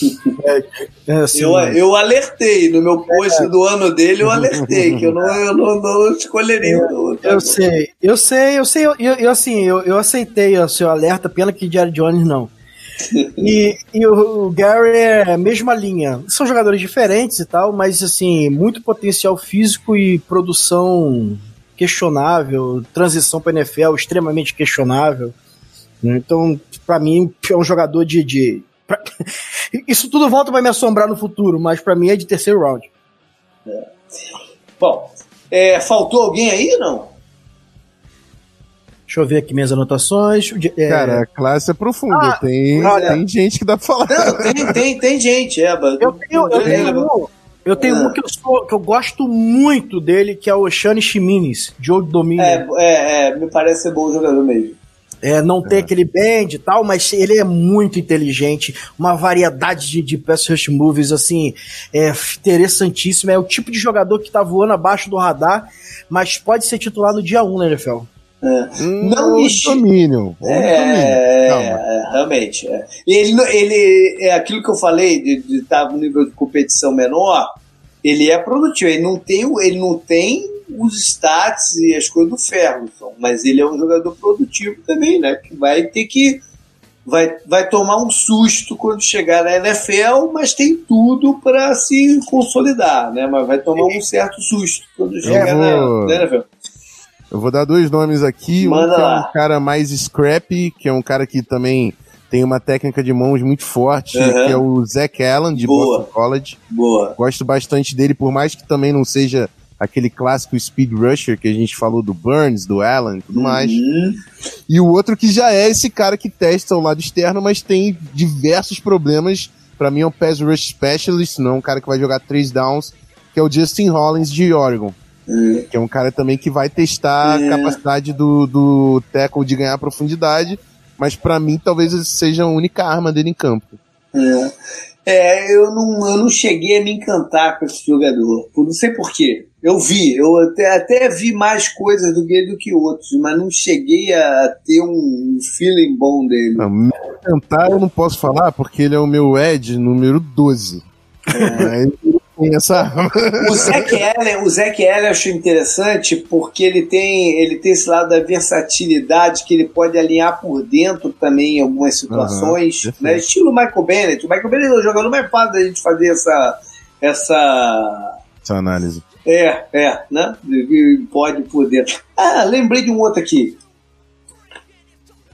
É, 0.46 0.64
é 1.06 1.12
assim, 1.18 1.42
eu, 1.42 1.52
eu 1.52 1.94
alertei 1.94 2.68
no 2.68 2.82
meu 2.82 3.00
post 3.00 3.42
é. 3.42 3.48
do 3.48 3.64
ano 3.64 3.94
dele, 3.94 4.22
eu 4.22 4.30
alertei 4.30 4.96
que 4.96 5.04
eu 5.04 5.12
não, 5.12 5.26
eu 5.26 5.56
não, 5.56 5.80
não 5.80 6.12
escolheria 6.12 6.78
o 6.78 7.16
Eu 7.22 7.40
sei, 7.40 7.90
eu 8.02 8.16
sei, 8.16 8.58
eu 8.58 8.64
sei, 8.64 8.86
eu, 8.86 8.94
eu 8.98 9.30
assim, 9.30 9.62
eu, 9.64 9.80
eu 9.82 9.96
aceitei 9.96 10.58
o 10.58 10.68
seu 10.68 10.90
alerta, 10.90 11.28
pena 11.28 11.52
que 11.52 11.70
Jerry 11.70 11.92
Jones 11.92 12.26
não. 12.26 12.50
e, 13.36 13.76
e 13.92 14.06
o, 14.06 14.46
o, 14.46 14.50
Gary 14.50 14.96
é 14.96 15.32
a 15.32 15.38
mesma 15.38 15.74
linha. 15.74 16.22
São 16.28 16.46
jogadores 16.46 16.80
diferentes 16.80 17.38
e 17.38 17.44
tal, 17.44 17.72
mas 17.72 18.02
assim, 18.02 18.48
muito 18.48 18.82
potencial 18.82 19.36
físico 19.36 19.96
e 19.96 20.18
produção 20.18 21.38
questionável, 21.76 22.82
transição 22.92 23.40
para 23.40 23.52
NFL 23.52 23.94
extremamente 23.94 24.54
questionável. 24.54 25.32
Então, 26.02 26.60
para 26.86 26.98
mim, 26.98 27.32
é 27.50 27.56
um 27.56 27.64
jogador 27.64 28.04
de, 28.04 28.22
de 28.22 28.62
Pra... 28.86 29.02
Isso 29.88 30.10
tudo 30.10 30.28
volta 30.28 30.52
vai 30.52 30.62
me 30.62 30.68
assombrar 30.68 31.08
no 31.08 31.16
futuro, 31.16 31.58
mas 31.58 31.80
para 31.80 31.96
mim 31.96 32.10
é 32.10 32.16
de 32.16 32.26
terceiro 32.26 32.60
round. 32.60 32.90
É. 33.66 33.88
Bom, 34.78 35.10
é, 35.50 35.80
faltou 35.80 36.24
alguém 36.24 36.50
aí, 36.50 36.76
não? 36.78 37.14
Deixa 39.06 39.20
eu 39.20 39.26
ver 39.26 39.38
aqui 39.38 39.54
minhas 39.54 39.72
anotações. 39.72 40.52
É... 40.76 40.88
Cara, 40.88 41.22
a 41.22 41.26
classe 41.26 41.70
é 41.70 41.74
profunda. 41.74 42.16
Ah, 42.16 42.38
tem, 42.40 42.84
olha, 42.84 43.12
tem 43.12 43.28
gente 43.28 43.58
que 43.58 43.64
dá 43.64 43.76
pra 43.76 43.86
falar. 43.86 44.08
Não, 44.08 44.38
tem, 44.38 44.72
tem, 44.72 44.98
tem 44.98 45.20
gente, 45.20 45.62
é. 45.62 45.72
Eu 45.72 46.12
tenho, 46.12 46.48
eu 46.50 46.64
tenho 46.64 47.00
um, 47.00 47.26
eu 47.64 47.76
tenho 47.76 47.96
um 47.96 48.12
que 48.12 48.20
eu, 48.20 48.28
sou, 48.28 48.66
que 48.66 48.74
eu 48.74 48.78
gosto 48.78 49.26
muito 49.26 50.00
dele, 50.00 50.34
que 50.34 50.50
é 50.50 50.54
o 50.54 50.68
Shane 50.70 51.00
Chimines, 51.00 51.72
de 51.78 51.90
Old 51.90 52.10
Dominion. 52.10 52.42
É, 52.44 52.66
é, 52.78 53.28
é, 53.28 53.36
me 53.36 53.50
parece 53.50 53.82
ser 53.82 53.92
bom 53.92 54.12
jogador 54.12 54.42
mesmo 54.42 54.76
é, 55.24 55.40
não 55.40 55.62
ter 55.62 55.76
é. 55.76 55.78
aquele 55.78 56.04
band 56.04 56.48
e 56.52 56.58
tal, 56.58 56.84
mas 56.84 57.10
ele 57.14 57.38
é 57.38 57.44
muito 57.44 57.98
inteligente, 57.98 58.74
uma 58.98 59.14
variedade 59.14 59.90
de, 59.90 60.02
de 60.02 60.18
pass 60.18 60.46
rush 60.46 60.68
movies, 60.68 61.12
assim, 61.12 61.54
é 61.94 62.12
interessantíssimo, 62.38 63.30
é 63.30 63.38
o 63.38 63.42
tipo 63.42 63.70
de 63.70 63.78
jogador 63.78 64.18
que 64.18 64.30
tá 64.30 64.42
voando 64.42 64.74
abaixo 64.74 65.08
do 65.08 65.16
radar, 65.16 65.66
mas 66.10 66.36
pode 66.36 66.66
ser 66.66 66.78
titular 66.78 67.14
no 67.14 67.22
dia 67.22 67.42
1 67.42 67.58
na 67.58 67.66
NFL. 67.68 68.00
É. 68.44 68.82
Não 68.82 69.38
existe. 69.38 69.68
Domínio. 69.70 70.36
É, 70.42 70.52
é, 70.52 71.48
é, 71.48 72.04
realmente. 72.12 72.68
É. 72.68 72.86
Ele, 73.06 73.40
ele 73.50 74.16
é 74.20 74.34
aquilo 74.34 74.62
que 74.62 74.70
eu 74.70 74.76
falei 74.76 75.22
de 75.22 75.60
estar 75.60 75.90
no 75.90 75.98
nível 75.98 76.26
de 76.26 76.32
competição 76.32 76.92
menor. 76.92 77.54
Ele 78.02 78.30
é 78.30 78.36
produtivo. 78.36 78.90
Ele 78.90 79.02
não 79.02 79.16
tem, 79.16 79.42
ele 79.62 79.78
não 79.78 79.98
tem 79.98 80.46
os 80.78 81.00
stats 81.00 81.76
e 81.76 81.94
as 81.94 82.08
coisas 82.08 82.30
do 82.30 82.38
Ferguson, 82.38 83.12
mas 83.18 83.44
ele 83.44 83.60
é 83.60 83.66
um 83.66 83.78
jogador 83.78 84.14
produtivo 84.16 84.76
também, 84.86 85.18
né? 85.18 85.36
Que 85.36 85.54
vai 85.56 85.84
ter 85.84 86.04
que 86.04 86.40
vai, 87.06 87.36
vai 87.46 87.68
tomar 87.68 88.02
um 88.02 88.10
susto 88.10 88.76
quando 88.76 89.02
chegar 89.02 89.44
na 89.44 89.56
NFL, 89.56 90.32
mas 90.32 90.54
tem 90.54 90.76
tudo 90.76 91.40
para 91.42 91.74
se 91.74 92.20
consolidar, 92.26 93.12
né? 93.12 93.26
Mas 93.26 93.46
vai 93.46 93.58
tomar 93.58 93.86
um 93.86 94.00
certo 94.00 94.40
susto 94.40 94.86
quando 94.96 95.20
chegar 95.20 95.54
vou... 95.54 96.06
na, 96.06 96.14
NFL. 96.14 96.40
Eu 97.34 97.40
vou 97.40 97.50
dar 97.50 97.64
dois 97.64 97.90
nomes 97.90 98.22
aqui. 98.22 98.68
Manda 98.68 98.92
um 98.92 98.94
que 98.94 99.02
é 99.02 99.18
um 99.18 99.32
cara 99.32 99.58
mais 99.58 99.90
scrappy, 99.90 100.72
que 100.78 100.88
é 100.88 100.92
um 100.92 101.02
cara 101.02 101.26
que 101.26 101.42
também 101.42 101.92
tem 102.30 102.44
uma 102.44 102.60
técnica 102.60 103.02
de 103.02 103.12
mãos 103.12 103.42
muito 103.42 103.64
forte, 103.64 104.16
uhum. 104.16 104.32
que 104.32 104.52
é 104.52 104.56
o 104.56 104.86
Zach 104.86 105.20
Allen, 105.20 105.52
de 105.52 105.66
Boa. 105.66 105.98
Boston 105.98 106.12
College. 106.12 106.58
Boa. 106.70 107.12
Gosto 107.18 107.44
bastante 107.44 107.96
dele, 107.96 108.14
por 108.14 108.30
mais 108.30 108.54
que 108.54 108.64
também 108.64 108.92
não 108.92 109.04
seja 109.04 109.50
aquele 109.80 110.08
clássico 110.08 110.58
speed 110.58 110.92
rusher 110.92 111.36
que 111.36 111.48
a 111.48 111.52
gente 111.52 111.74
falou 111.74 112.04
do 112.04 112.14
Burns, 112.14 112.66
do 112.66 112.80
Allen 112.80 113.18
e 113.18 113.22
tudo 113.22 113.38
uhum. 113.38 113.42
mais. 113.42 113.68
E 114.68 114.78
o 114.78 114.86
outro 114.86 115.16
que 115.16 115.32
já 115.32 115.52
é 115.52 115.68
esse 115.68 115.90
cara 115.90 116.16
que 116.16 116.30
testa 116.30 116.76
o 116.76 116.80
lado 116.80 117.00
externo, 117.00 117.42
mas 117.42 117.60
tem 117.60 117.98
diversos 118.12 118.78
problemas. 118.78 119.50
Para 119.76 119.90
mim 119.90 120.02
é 120.02 120.06
um 120.06 120.12
pass 120.12 120.40
rush 120.40 120.68
specialist, 120.68 121.40
não 121.40 121.50
é 121.50 121.54
um 121.54 121.60
cara 121.60 121.80
que 121.80 121.88
vai 121.88 121.98
jogar 121.98 122.20
três 122.20 122.52
downs, 122.52 122.94
que 123.32 123.40
é 123.40 123.42
o 123.42 123.50
Justin 123.50 123.88
Hollins 123.88 124.30
de 124.30 124.54
Oregon. 124.54 124.94
Que 125.26 125.76
é 125.76 125.80
um 125.80 125.88
cara 125.88 126.12
também 126.12 126.36
que 126.36 126.50
vai 126.50 126.68
testar 126.68 127.38
uhum. 127.38 127.46
a 127.46 127.56
capacidade 127.56 128.12
do, 128.12 128.46
do 128.46 129.02
tackle 129.12 129.44
de 129.44 129.56
ganhar 129.56 129.78
profundidade, 129.78 130.58
mas 130.98 131.16
para 131.16 131.40
mim 131.40 131.60
talvez 131.62 131.92
seja 132.08 132.44
a 132.44 132.48
única 132.48 132.84
arma 132.84 133.12
dele 133.12 133.30
em 133.30 133.34
campo. 133.34 133.78
É. 134.14 134.52
É, 135.06 135.54
eu 135.54 135.70
não, 135.70 136.08
eu 136.08 136.16
não 136.16 136.30
cheguei 136.30 136.78
a 136.78 136.82
me 136.82 136.92
encantar 136.92 137.58
com 137.58 137.66
esse 137.66 137.86
jogador. 137.86 138.48
Não 138.56 138.72
sei 138.72 138.90
porquê. 138.90 139.46
Eu 139.62 139.78
vi, 139.78 140.16
eu 140.16 140.34
até, 140.38 140.76
até 140.76 141.08
vi 141.10 141.32
mais 141.32 141.68
coisas 141.68 142.14
do 142.14 142.26
que 142.26 142.46
do 142.46 142.56
que 142.56 142.72
outros, 142.72 143.10
mas 143.20 143.36
não 143.36 143.50
cheguei 143.50 144.14
a 144.14 144.54
ter 144.64 144.80
um 144.82 145.38
feeling 145.56 145.96
bom 145.96 146.26
dele. 146.26 146.54
Não, 146.54 146.70
me 146.70 146.90
encantar 147.20 147.70
eu 147.70 147.78
não 147.78 147.88
posso 147.88 148.18
falar 148.18 148.52
porque 148.52 148.82
ele 148.82 148.94
é 148.94 148.98
o 148.98 149.06
meu 149.06 149.36
Ed 149.36 149.78
número 149.78 150.20
12. 150.20 150.82
É. 151.26 151.86
tem 151.86 152.13
O 153.48 153.54
Zac 153.54 154.02
Allen, 154.02 154.42
o 154.42 154.50
Zac 154.50 154.88
Allen 154.88 155.04
eu 155.04 155.10
acho 155.10 155.28
interessante 155.28 156.16
porque 156.16 156.64
ele 156.64 156.82
tem, 156.82 157.40
ele 157.40 157.56
tem 157.56 157.72
esse 157.72 157.88
lado 157.88 158.08
da 158.08 158.20
versatilidade 158.20 159.44
que 159.44 159.54
ele 159.54 159.66
pode 159.66 159.96
alinhar 159.96 160.40
por 160.40 160.62
dentro 160.62 161.12
também 161.12 161.58
em 161.58 161.60
algumas 161.62 161.96
situações, 161.96 162.86
uhum, 162.86 162.92
né? 163.00 163.16
Estilo 163.16 163.54
Michael 163.54 163.82
Bennett. 163.84 164.26
O 164.26 164.28
Michael 164.28 164.50
Bennett 164.50 164.72
é 164.72 164.78
o 164.78 164.82
jogador 164.82 165.08
mais 165.10 165.30
fácil 165.30 165.52
da 165.52 165.62
gente 165.62 165.80
fazer 165.80 166.08
essa 166.08 166.60
essa 167.00 168.20
essa 168.42 168.54
análise. 168.56 169.02
É, 169.24 169.64
é, 169.72 170.02
né? 170.10 170.36
Pode 171.12 171.42
por 171.44 171.68
dentro. 171.68 172.00
Ah, 172.16 172.44
lembrei 172.44 172.82
de 172.82 172.90
um 172.90 172.98
outro 172.98 173.22
aqui. 173.22 173.56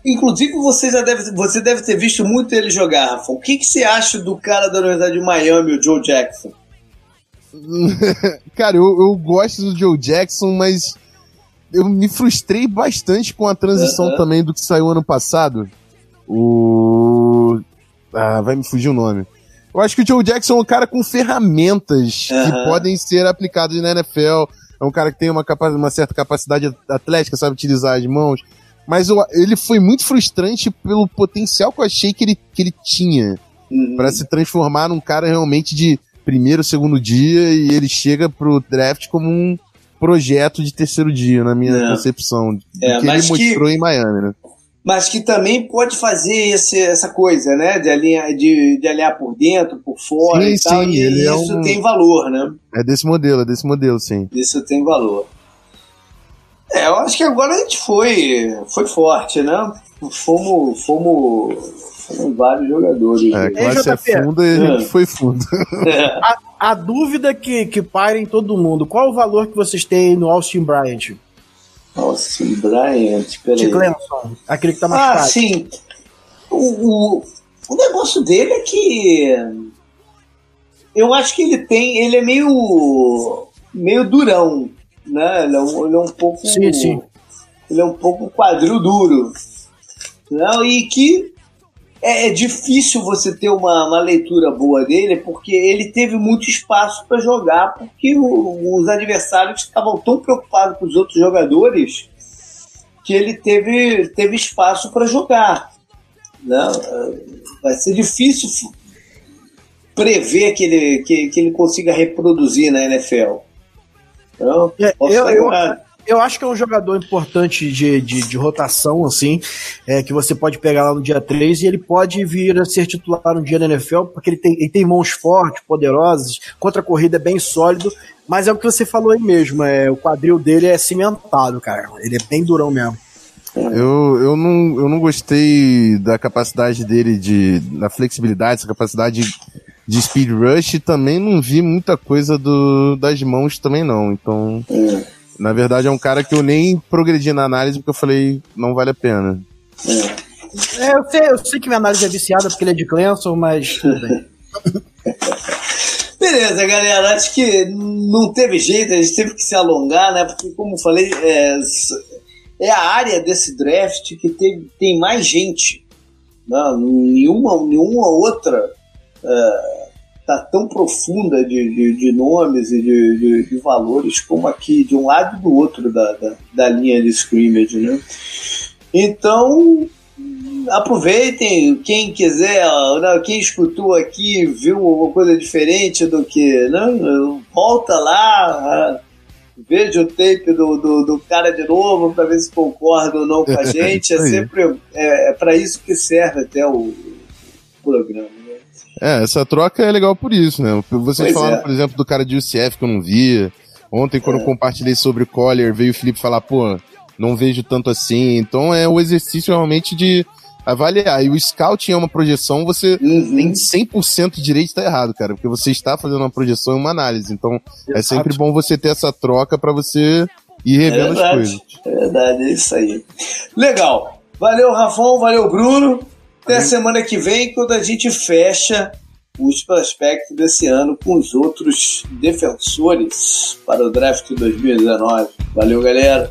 Inclusive, 0.05 0.53
você 0.53 0.91
já 0.91 1.03
deve, 1.03 1.31
você 1.33 1.61
deve 1.61 1.83
ter 1.83 1.97
visto 1.97 2.25
muito 2.25 2.55
ele 2.55 2.71
jogar, 2.71 3.07
Rafa. 3.07 3.33
O 3.33 3.41
que, 3.41 3.59
que 3.59 3.65
você 3.65 3.85
acha 3.85 4.19
do 4.19 4.37
cara 4.37 4.69
da 4.69 4.79
Universidade 4.79 5.19
de 5.19 5.25
Miami, 5.25 5.77
o 5.77 5.83
Joe 5.83 6.01
Jackson? 6.01 6.53
Cara, 8.55 8.77
eu, 8.77 8.85
eu 8.85 9.15
gosto 9.17 9.63
do 9.63 9.79
Joe 9.79 9.99
Jackson, 9.99 10.53
mas 10.53 10.95
eu 11.73 11.89
me 11.89 12.09
frustrei 12.09 12.67
bastante 12.67 13.35
com 13.35 13.47
a 13.47 13.55
transição 13.55 14.07
uh 14.07 14.13
-huh. 14.13 14.17
também 14.17 14.43
do 14.43 14.55
que 14.55 14.61
saiu 14.61 14.89
ano 14.89 15.03
passado. 15.03 15.69
O. 16.27 17.61
Ah, 18.13 18.41
vai 18.41 18.57
me 18.57 18.65
fugir 18.65 18.89
o 18.89 18.95
nome. 18.95 19.27
Eu 19.73 19.81
acho 19.81 19.95
que 19.95 20.03
o 20.03 20.07
Joe 20.07 20.25
Jackson 20.25 20.59
é 20.59 20.61
um 20.61 20.65
cara 20.65 20.87
com 20.87 21.03
ferramentas 21.03 22.29
uh 22.31 22.35
-huh. 22.35 22.45
que 22.45 22.65
podem 22.65 22.97
ser 22.97 23.27
aplicadas 23.27 23.81
na 23.81 23.93
NFL. 23.93 24.45
É 24.81 24.85
um 24.85 24.91
cara 24.91 25.13
que 25.13 25.19
tem 25.19 25.31
uma, 25.31 25.45
uma 25.77 25.91
certa 25.91 26.15
capacidade 26.15 26.75
atlética, 26.89 27.37
sabe 27.37 27.53
utilizar 27.53 27.99
as 27.99 28.07
mãos. 28.07 28.41
Mas 28.87 29.09
eu, 29.09 29.17
ele 29.31 29.55
foi 29.55 29.79
muito 29.79 30.05
frustrante 30.05 30.71
pelo 30.71 31.07
potencial 31.07 31.71
que 31.71 31.81
eu 31.81 31.85
achei 31.85 32.13
que 32.13 32.25
ele, 32.25 32.39
que 32.53 32.63
ele 32.63 32.75
tinha. 32.83 33.39
Uhum. 33.71 33.95
para 33.97 34.11
se 34.11 34.25
transformar 34.25 34.89
num 34.89 35.01
cara 35.01 35.29
realmente 35.29 35.77
de 35.77 35.97
primeiro, 36.25 36.63
segundo 36.63 37.01
dia 37.01 37.53
e 37.53 37.71
ele 37.71 37.89
chega 37.89 38.29
pro 38.29 38.63
draft 38.69 39.09
como 39.09 39.29
um 39.29 39.59
projeto 39.99 40.65
de 40.65 40.73
terceiro 40.73 41.13
dia, 41.13 41.45
na 41.45 41.55
minha 41.55 41.77
é. 41.77 41.89
concepção. 41.91 42.59
É, 42.83 42.99
que 42.99 43.07
ele 43.07 43.17
mostrou 43.17 43.69
que, 43.69 43.75
em 43.75 43.79
Miami, 43.79 44.23
né? 44.23 44.35
Mas 44.83 45.11
que 45.11 45.21
também 45.21 45.69
pode 45.69 45.95
fazer 45.97 46.49
esse, 46.49 46.81
essa 46.81 47.11
coisa, 47.11 47.55
né? 47.55 47.79
De 47.79 47.91
alinhar, 47.91 48.35
de, 48.35 48.79
de 48.81 48.89
alinhar 48.89 49.19
por 49.19 49.37
dentro, 49.37 49.79
por 49.79 49.99
fora 49.99 50.43
sim, 50.43 50.55
e 50.55 50.61
tal. 50.61 50.85
Sim, 50.85 50.91
e 50.91 51.21
isso 51.21 51.53
é 51.53 51.57
um... 51.57 51.61
tem 51.61 51.83
valor, 51.83 52.31
né? 52.31 52.51
É 52.75 52.83
desse 52.83 53.07
modelo, 53.07 53.43
é 53.43 53.45
desse 53.45 53.67
modelo, 53.67 54.01
sim. 54.01 54.29
Isso 54.33 54.65
tem 54.65 54.83
valor. 54.83 55.27
É, 56.73 56.87
eu 56.87 56.97
acho 56.97 57.17
que 57.17 57.25
agora 57.25 57.53
a 57.53 57.59
gente 57.59 57.79
foi, 57.79 58.57
foi 58.69 58.87
forte, 58.87 59.43
né? 59.43 59.73
Fomos, 60.11 60.83
fomos 60.83 62.00
foram 62.17 62.35
vários 62.35 62.69
jogadores. 62.69 63.35
É, 63.35 63.51
classe 63.51 63.91
é 63.91 63.97
funda 63.97 64.47
e 64.47 64.51
a 64.51 64.57
gente 64.57 64.85
é. 64.85 64.87
foi 64.87 65.07
fundo. 65.07 65.45
É. 65.87 66.05
A, 66.07 66.39
a, 66.59 66.75
dúvida 66.75 67.33
que, 67.33 67.67
que 67.67 67.83
paira 67.83 68.19
em 68.19 68.27
todo 68.27 68.57
mundo: 68.57 68.87
qual 68.87 69.11
o 69.11 69.15
valor 69.15 69.47
que 69.47 69.57
vocês 69.57 69.85
têm 69.85 70.17
no 70.17 70.29
Austin 70.29 70.63
Bryant? 70.63 71.17
Austin 71.95 72.55
Bryant, 72.57 73.27
peraí. 73.43 73.59
De 73.59 73.71
Clemson, 73.71 74.37
aquele 74.47 74.75
que 74.75 74.81
tá 74.81 74.89
mais 74.89 75.03
Ah, 75.03 75.15
caro. 75.17 75.29
sim. 75.29 75.69
O, 76.51 76.57
o, 76.57 77.25
o 77.69 77.77
negócio 77.77 78.23
dele 78.23 78.53
é 78.53 78.61
que. 78.61 79.35
Eu 80.95 81.15
acho 81.15 81.35
que 81.35 81.43
ele 81.43 81.59
tem. 81.59 81.99
Ele 82.05 82.17
é 82.17 82.23
meio. 82.23 83.47
meio 83.73 84.09
durão. 84.09 84.69
Né? 85.07 85.45
Ele 85.45 85.57
é 85.57 85.61
um, 85.61 85.87
ele 85.87 85.97
é 85.97 85.99
um 85.99 86.09
pouco. 86.09 86.47
Sim, 86.47 86.73
sim. 86.73 87.03
Ele 87.71 87.81
é 87.81 87.85
um 87.85 87.95
pouco 87.95 88.31
quadril 88.31 88.81
duro. 88.81 89.33
Não, 90.31 90.65
e 90.65 90.87
que 90.87 91.30
é, 92.03 92.29
é, 92.29 92.31
difícil 92.31 93.03
você 93.03 93.37
ter 93.37 93.51
uma, 93.51 93.87
uma, 93.87 94.01
leitura 94.01 94.51
boa 94.51 94.85
dele, 94.85 95.17
porque 95.17 95.55
ele 95.55 95.93
teve 95.93 96.17
muito 96.17 96.49
espaço 96.49 97.05
para 97.07 97.21
jogar, 97.21 97.75
porque 97.75 98.17
o, 98.17 98.77
os 98.81 98.89
adversários 98.89 99.63
estavam 99.63 99.99
tão 99.99 100.19
preocupados 100.19 100.79
com 100.79 100.87
os 100.87 100.97
outros 100.97 101.19
jogadores 101.19 102.09
que 103.05 103.13
ele 103.13 103.35
teve, 103.35 104.09
teve 104.09 104.37
espaço 104.37 104.91
para 104.93 105.07
jogar. 105.07 105.73
Né? 106.43 106.73
Vai 107.63 107.75
ser 107.75 107.95
difícil 107.95 108.73
prever 109.95 110.53
que 110.53 110.65
ele, 110.65 111.03
que, 111.03 111.29
que 111.29 111.41
ele 111.41 111.51
consiga 111.51 111.93
reproduzir 111.93 112.73
na 112.73 112.85
NFL. 112.85 113.39
Então, 114.35 114.73
é, 114.81 114.95
eu, 114.99 115.29
eu, 115.29 115.51
eu 116.07 116.21
acho 116.21 116.39
que 116.39 116.45
é 116.45 116.49
um 116.49 116.57
jogador 116.57 116.97
importante 116.97 117.71
de, 117.71 118.01
de, 118.01 118.23
de 118.23 118.37
rotação, 118.37 119.05
assim, 119.05 119.41
é, 119.87 120.03
que 120.03 120.13
você 120.13 120.35
pode 120.35 120.59
pegar 120.59 120.85
lá 120.85 120.95
no 120.95 121.03
dia 121.03 121.21
3 121.21 121.63
e 121.63 121.67
ele 121.67 121.79
pode 121.79 122.25
vir 122.25 122.59
a 122.61 122.65
ser 122.65 122.87
titular 122.87 123.37
um 123.37 123.43
dia 123.43 123.59
na 123.59 123.67
NFL, 123.67 124.05
porque 124.05 124.31
ele 124.31 124.37
tem, 124.37 124.55
ele 124.55 124.69
tem 124.69 124.85
mãos 124.85 125.11
fortes, 125.11 125.63
poderosas, 125.67 126.41
contra 126.59 126.81
a 126.81 126.85
corrida 126.85 127.17
é 127.17 127.21
bem 127.21 127.39
sólido, 127.39 127.93
mas 128.27 128.47
é 128.47 128.53
o 128.53 128.57
que 128.57 128.65
você 128.65 128.87
falou 128.87 129.11
aí 129.11 129.21
mesmo, 129.21 129.63
é, 129.63 129.91
o 129.91 129.97
quadril 129.97 130.39
dele 130.39 130.67
é 130.67 130.79
cimentado, 130.79 131.61
cara. 131.61 131.89
Ele 132.01 132.17
é 132.17 132.25
bem 132.29 132.45
durão 132.45 132.71
mesmo. 132.71 132.97
Eu, 133.55 134.19
eu, 134.23 134.37
não, 134.37 134.81
eu 134.81 134.89
não 134.89 135.01
gostei 135.01 135.99
da 135.99 136.17
capacidade 136.17 136.85
dele 136.85 137.19
de. 137.19 137.59
da 137.59 137.91
flexibilidade, 137.91 138.61
essa 138.61 138.69
capacidade 138.69 139.23
de 139.87 140.03
speed 140.03 140.31
rush 140.31 140.75
e 140.75 140.79
também 140.79 141.19
não 141.19 141.43
vi 141.43 141.61
muita 141.61 141.97
coisa 141.97 142.39
do, 142.39 142.95
das 142.95 143.21
mãos 143.25 143.59
também 143.59 143.83
não. 143.83 144.13
Então, 144.13 144.65
é. 144.71 145.20
Na 145.41 145.55
verdade 145.55 145.89
é 145.89 145.91
um 145.91 145.99
cara 145.99 146.23
que 146.23 146.35
eu 146.35 146.43
nem 146.43 146.79
progredi 146.91 147.33
na 147.33 147.45
análise 147.45 147.79
porque 147.79 147.91
eu 147.91 147.95
falei, 147.95 148.43
não 148.55 148.75
vale 148.75 148.91
a 148.91 148.95
pena. 148.95 149.41
É, 150.79 150.93
eu, 150.95 151.05
sei, 151.11 151.31
eu 151.31 151.39
sei 151.39 151.59
que 151.59 151.67
minha 151.67 151.79
análise 151.79 152.05
é 152.05 152.09
viciada 152.09 152.51
porque 152.51 152.63
ele 152.63 152.73
é 152.73 152.75
de 152.75 152.87
Clemson, 152.87 153.35
mas 153.35 153.79
tudo 153.79 153.99
bem. 154.01 154.27
Beleza, 156.21 156.67
galera. 156.67 157.15
Acho 157.15 157.35
que 157.35 157.65
não 157.65 158.35
teve 158.35 158.59
jeito, 158.59 158.93
a 158.93 158.97
gente 158.97 159.17
teve 159.17 159.35
que 159.35 159.43
se 159.43 159.55
alongar, 159.55 160.13
né? 160.13 160.27
Porque, 160.27 160.51
como 160.51 160.75
eu 160.75 160.79
falei, 160.79 161.11
é, 161.15 161.59
é 162.61 162.71
a 162.71 162.79
área 162.79 163.21
desse 163.21 163.57
draft 163.57 164.15
que 164.19 164.29
tem, 164.29 164.71
tem 164.79 164.99
mais 164.99 165.27
gente. 165.27 165.83
Não, 166.47 166.79
né? 166.79 166.87
nenhuma, 166.87 167.57
nenhuma 167.65 168.07
outra 168.09 168.71
é, 169.25 169.80
tá 170.31 170.39
tão 170.39 170.69
profunda 170.69 171.45
de, 171.45 171.75
de, 171.75 171.97
de 171.97 172.13
nomes 172.13 172.71
e 172.71 172.81
de, 172.81 173.19
de, 173.19 173.43
de, 173.49 173.59
valores 173.59 174.21
como 174.21 174.47
aqui, 174.47 174.85
de 174.85 174.95
um 174.95 175.07
lado 175.07 175.37
e 175.37 175.43
do 175.43 175.53
outro 175.53 175.93
da, 175.93 176.13
da, 176.13 176.35
da 176.53 176.69
linha 176.69 177.03
de 177.03 177.09
scrimmage, 177.09 177.79
né? 177.79 178.01
Então, 178.95 179.89
aproveitem, 180.69 181.77
quem 181.77 182.13
quiser, 182.13 182.65
né, 183.01 183.21
quem 183.25 183.41
escutou 183.41 183.95
aqui 183.95 184.47
viu 184.47 184.79
alguma 184.79 185.13
coisa 185.13 185.37
diferente 185.37 186.07
do 186.07 186.25
que, 186.25 186.69
né, 186.69 186.87
volta 187.53 187.95
lá, 187.95 189.01
veja 189.69 190.01
o 190.01 190.07
tape 190.07 190.53
do, 190.53 190.77
do, 190.77 191.05
do 191.05 191.19
cara 191.29 191.51
de 191.51 191.67
novo 191.67 192.15
para 192.15 192.25
ver 192.25 192.39
se 192.39 192.51
concorda 192.51 193.19
ou 193.19 193.27
não 193.27 193.45
com 193.45 193.59
a 193.59 193.65
gente. 193.71 194.15
É 194.15 194.19
sempre 194.19 194.77
é, 194.95 195.31
é 195.31 195.33
para 195.33 195.57
isso 195.57 195.81
que 195.85 195.95
serve 195.95 196.41
até 196.41 196.67
o 196.67 196.93
programa. 197.83 198.40
É, 199.01 199.23
essa 199.23 199.47
troca 199.47 199.83
é 199.83 199.91
legal 199.91 200.15
por 200.15 200.33
isso, 200.33 200.63
né? 200.63 200.83
Vocês 200.91 201.33
pois 201.33 201.35
falaram, 201.35 201.57
é. 201.57 201.61
por 201.63 201.71
exemplo, 201.71 201.97
do 201.97 202.05
cara 202.05 202.25
de 202.25 202.37
UCF 202.37 202.77
que 202.79 202.85
eu 202.85 202.89
não 202.89 203.01
via. 203.01 203.53
Ontem, 203.91 204.21
quando 204.21 204.39
é. 204.39 204.43
eu 204.43 204.45
compartilhei 204.45 204.95
sobre 204.95 205.23
o 205.23 205.27
Collier, 205.27 205.75
veio 205.75 205.91
o 205.91 205.95
Felipe 205.95 206.21
falar, 206.21 206.41
pô, 206.41 206.79
não 207.19 207.35
vejo 207.35 207.63
tanto 207.63 207.91
assim. 207.91 208.37
Então 208.37 208.75
é 208.75 208.87
o 208.87 209.01
exercício 209.01 209.53
realmente 209.53 209.97
de 209.97 210.25
avaliar. 210.65 211.25
E 211.25 211.31
o 211.31 211.39
scouting 211.39 211.93
é 211.93 211.97
uma 211.97 212.09
projeção, 212.09 212.65
você 212.65 212.99
uhum. 213.01 213.37
tem 213.37 213.53
100% 213.53 214.37
de 214.37 214.43
direito 214.43 214.69
estar 214.69 214.85
errado, 214.85 215.15
cara, 215.15 215.35
porque 215.35 215.49
você 215.49 215.71
está 215.71 215.97
fazendo 215.97 216.21
uma 216.21 216.31
projeção 216.31 216.75
e 216.75 216.81
uma 216.81 216.91
análise. 216.91 217.33
Então 217.33 217.61
Exato. 217.89 217.99
é 217.99 218.03
sempre 218.03 218.37
bom 218.37 218.53
você 218.53 218.79
ter 218.79 218.89
essa 218.89 219.13
troca 219.13 219.59
para 219.59 219.73
você 219.73 220.27
ir 220.65 220.79
revendo 220.79 221.19
é 221.19 221.25
as 221.25 221.31
coisas. 221.31 221.61
É 221.85 221.91
verdade, 221.91 222.43
é 222.43 222.53
isso 222.53 222.75
aí. 222.75 223.05
Legal. 223.57 224.23
Valeu, 224.39 224.73
Rafão, 224.73 225.19
valeu, 225.19 225.51
Bruno. 225.51 226.01
Até 226.43 226.57
a 226.57 226.61
semana 226.63 227.03
que 227.03 227.19
vem, 227.19 227.53
quando 227.55 227.73
a 227.73 227.83
gente 227.83 228.11
fecha 228.11 228.93
os 229.39 229.63
prospectos 229.63 230.37
desse 230.37 230.67
ano 230.67 230.99
com 231.03 231.15
os 231.15 231.35
outros 231.35 232.05
defensores 232.11 233.59
para 233.67 233.85
o 233.85 233.91
draft 233.91 234.29
2019. 234.31 235.29
Valeu, 235.55 235.83
galera! 235.83 236.31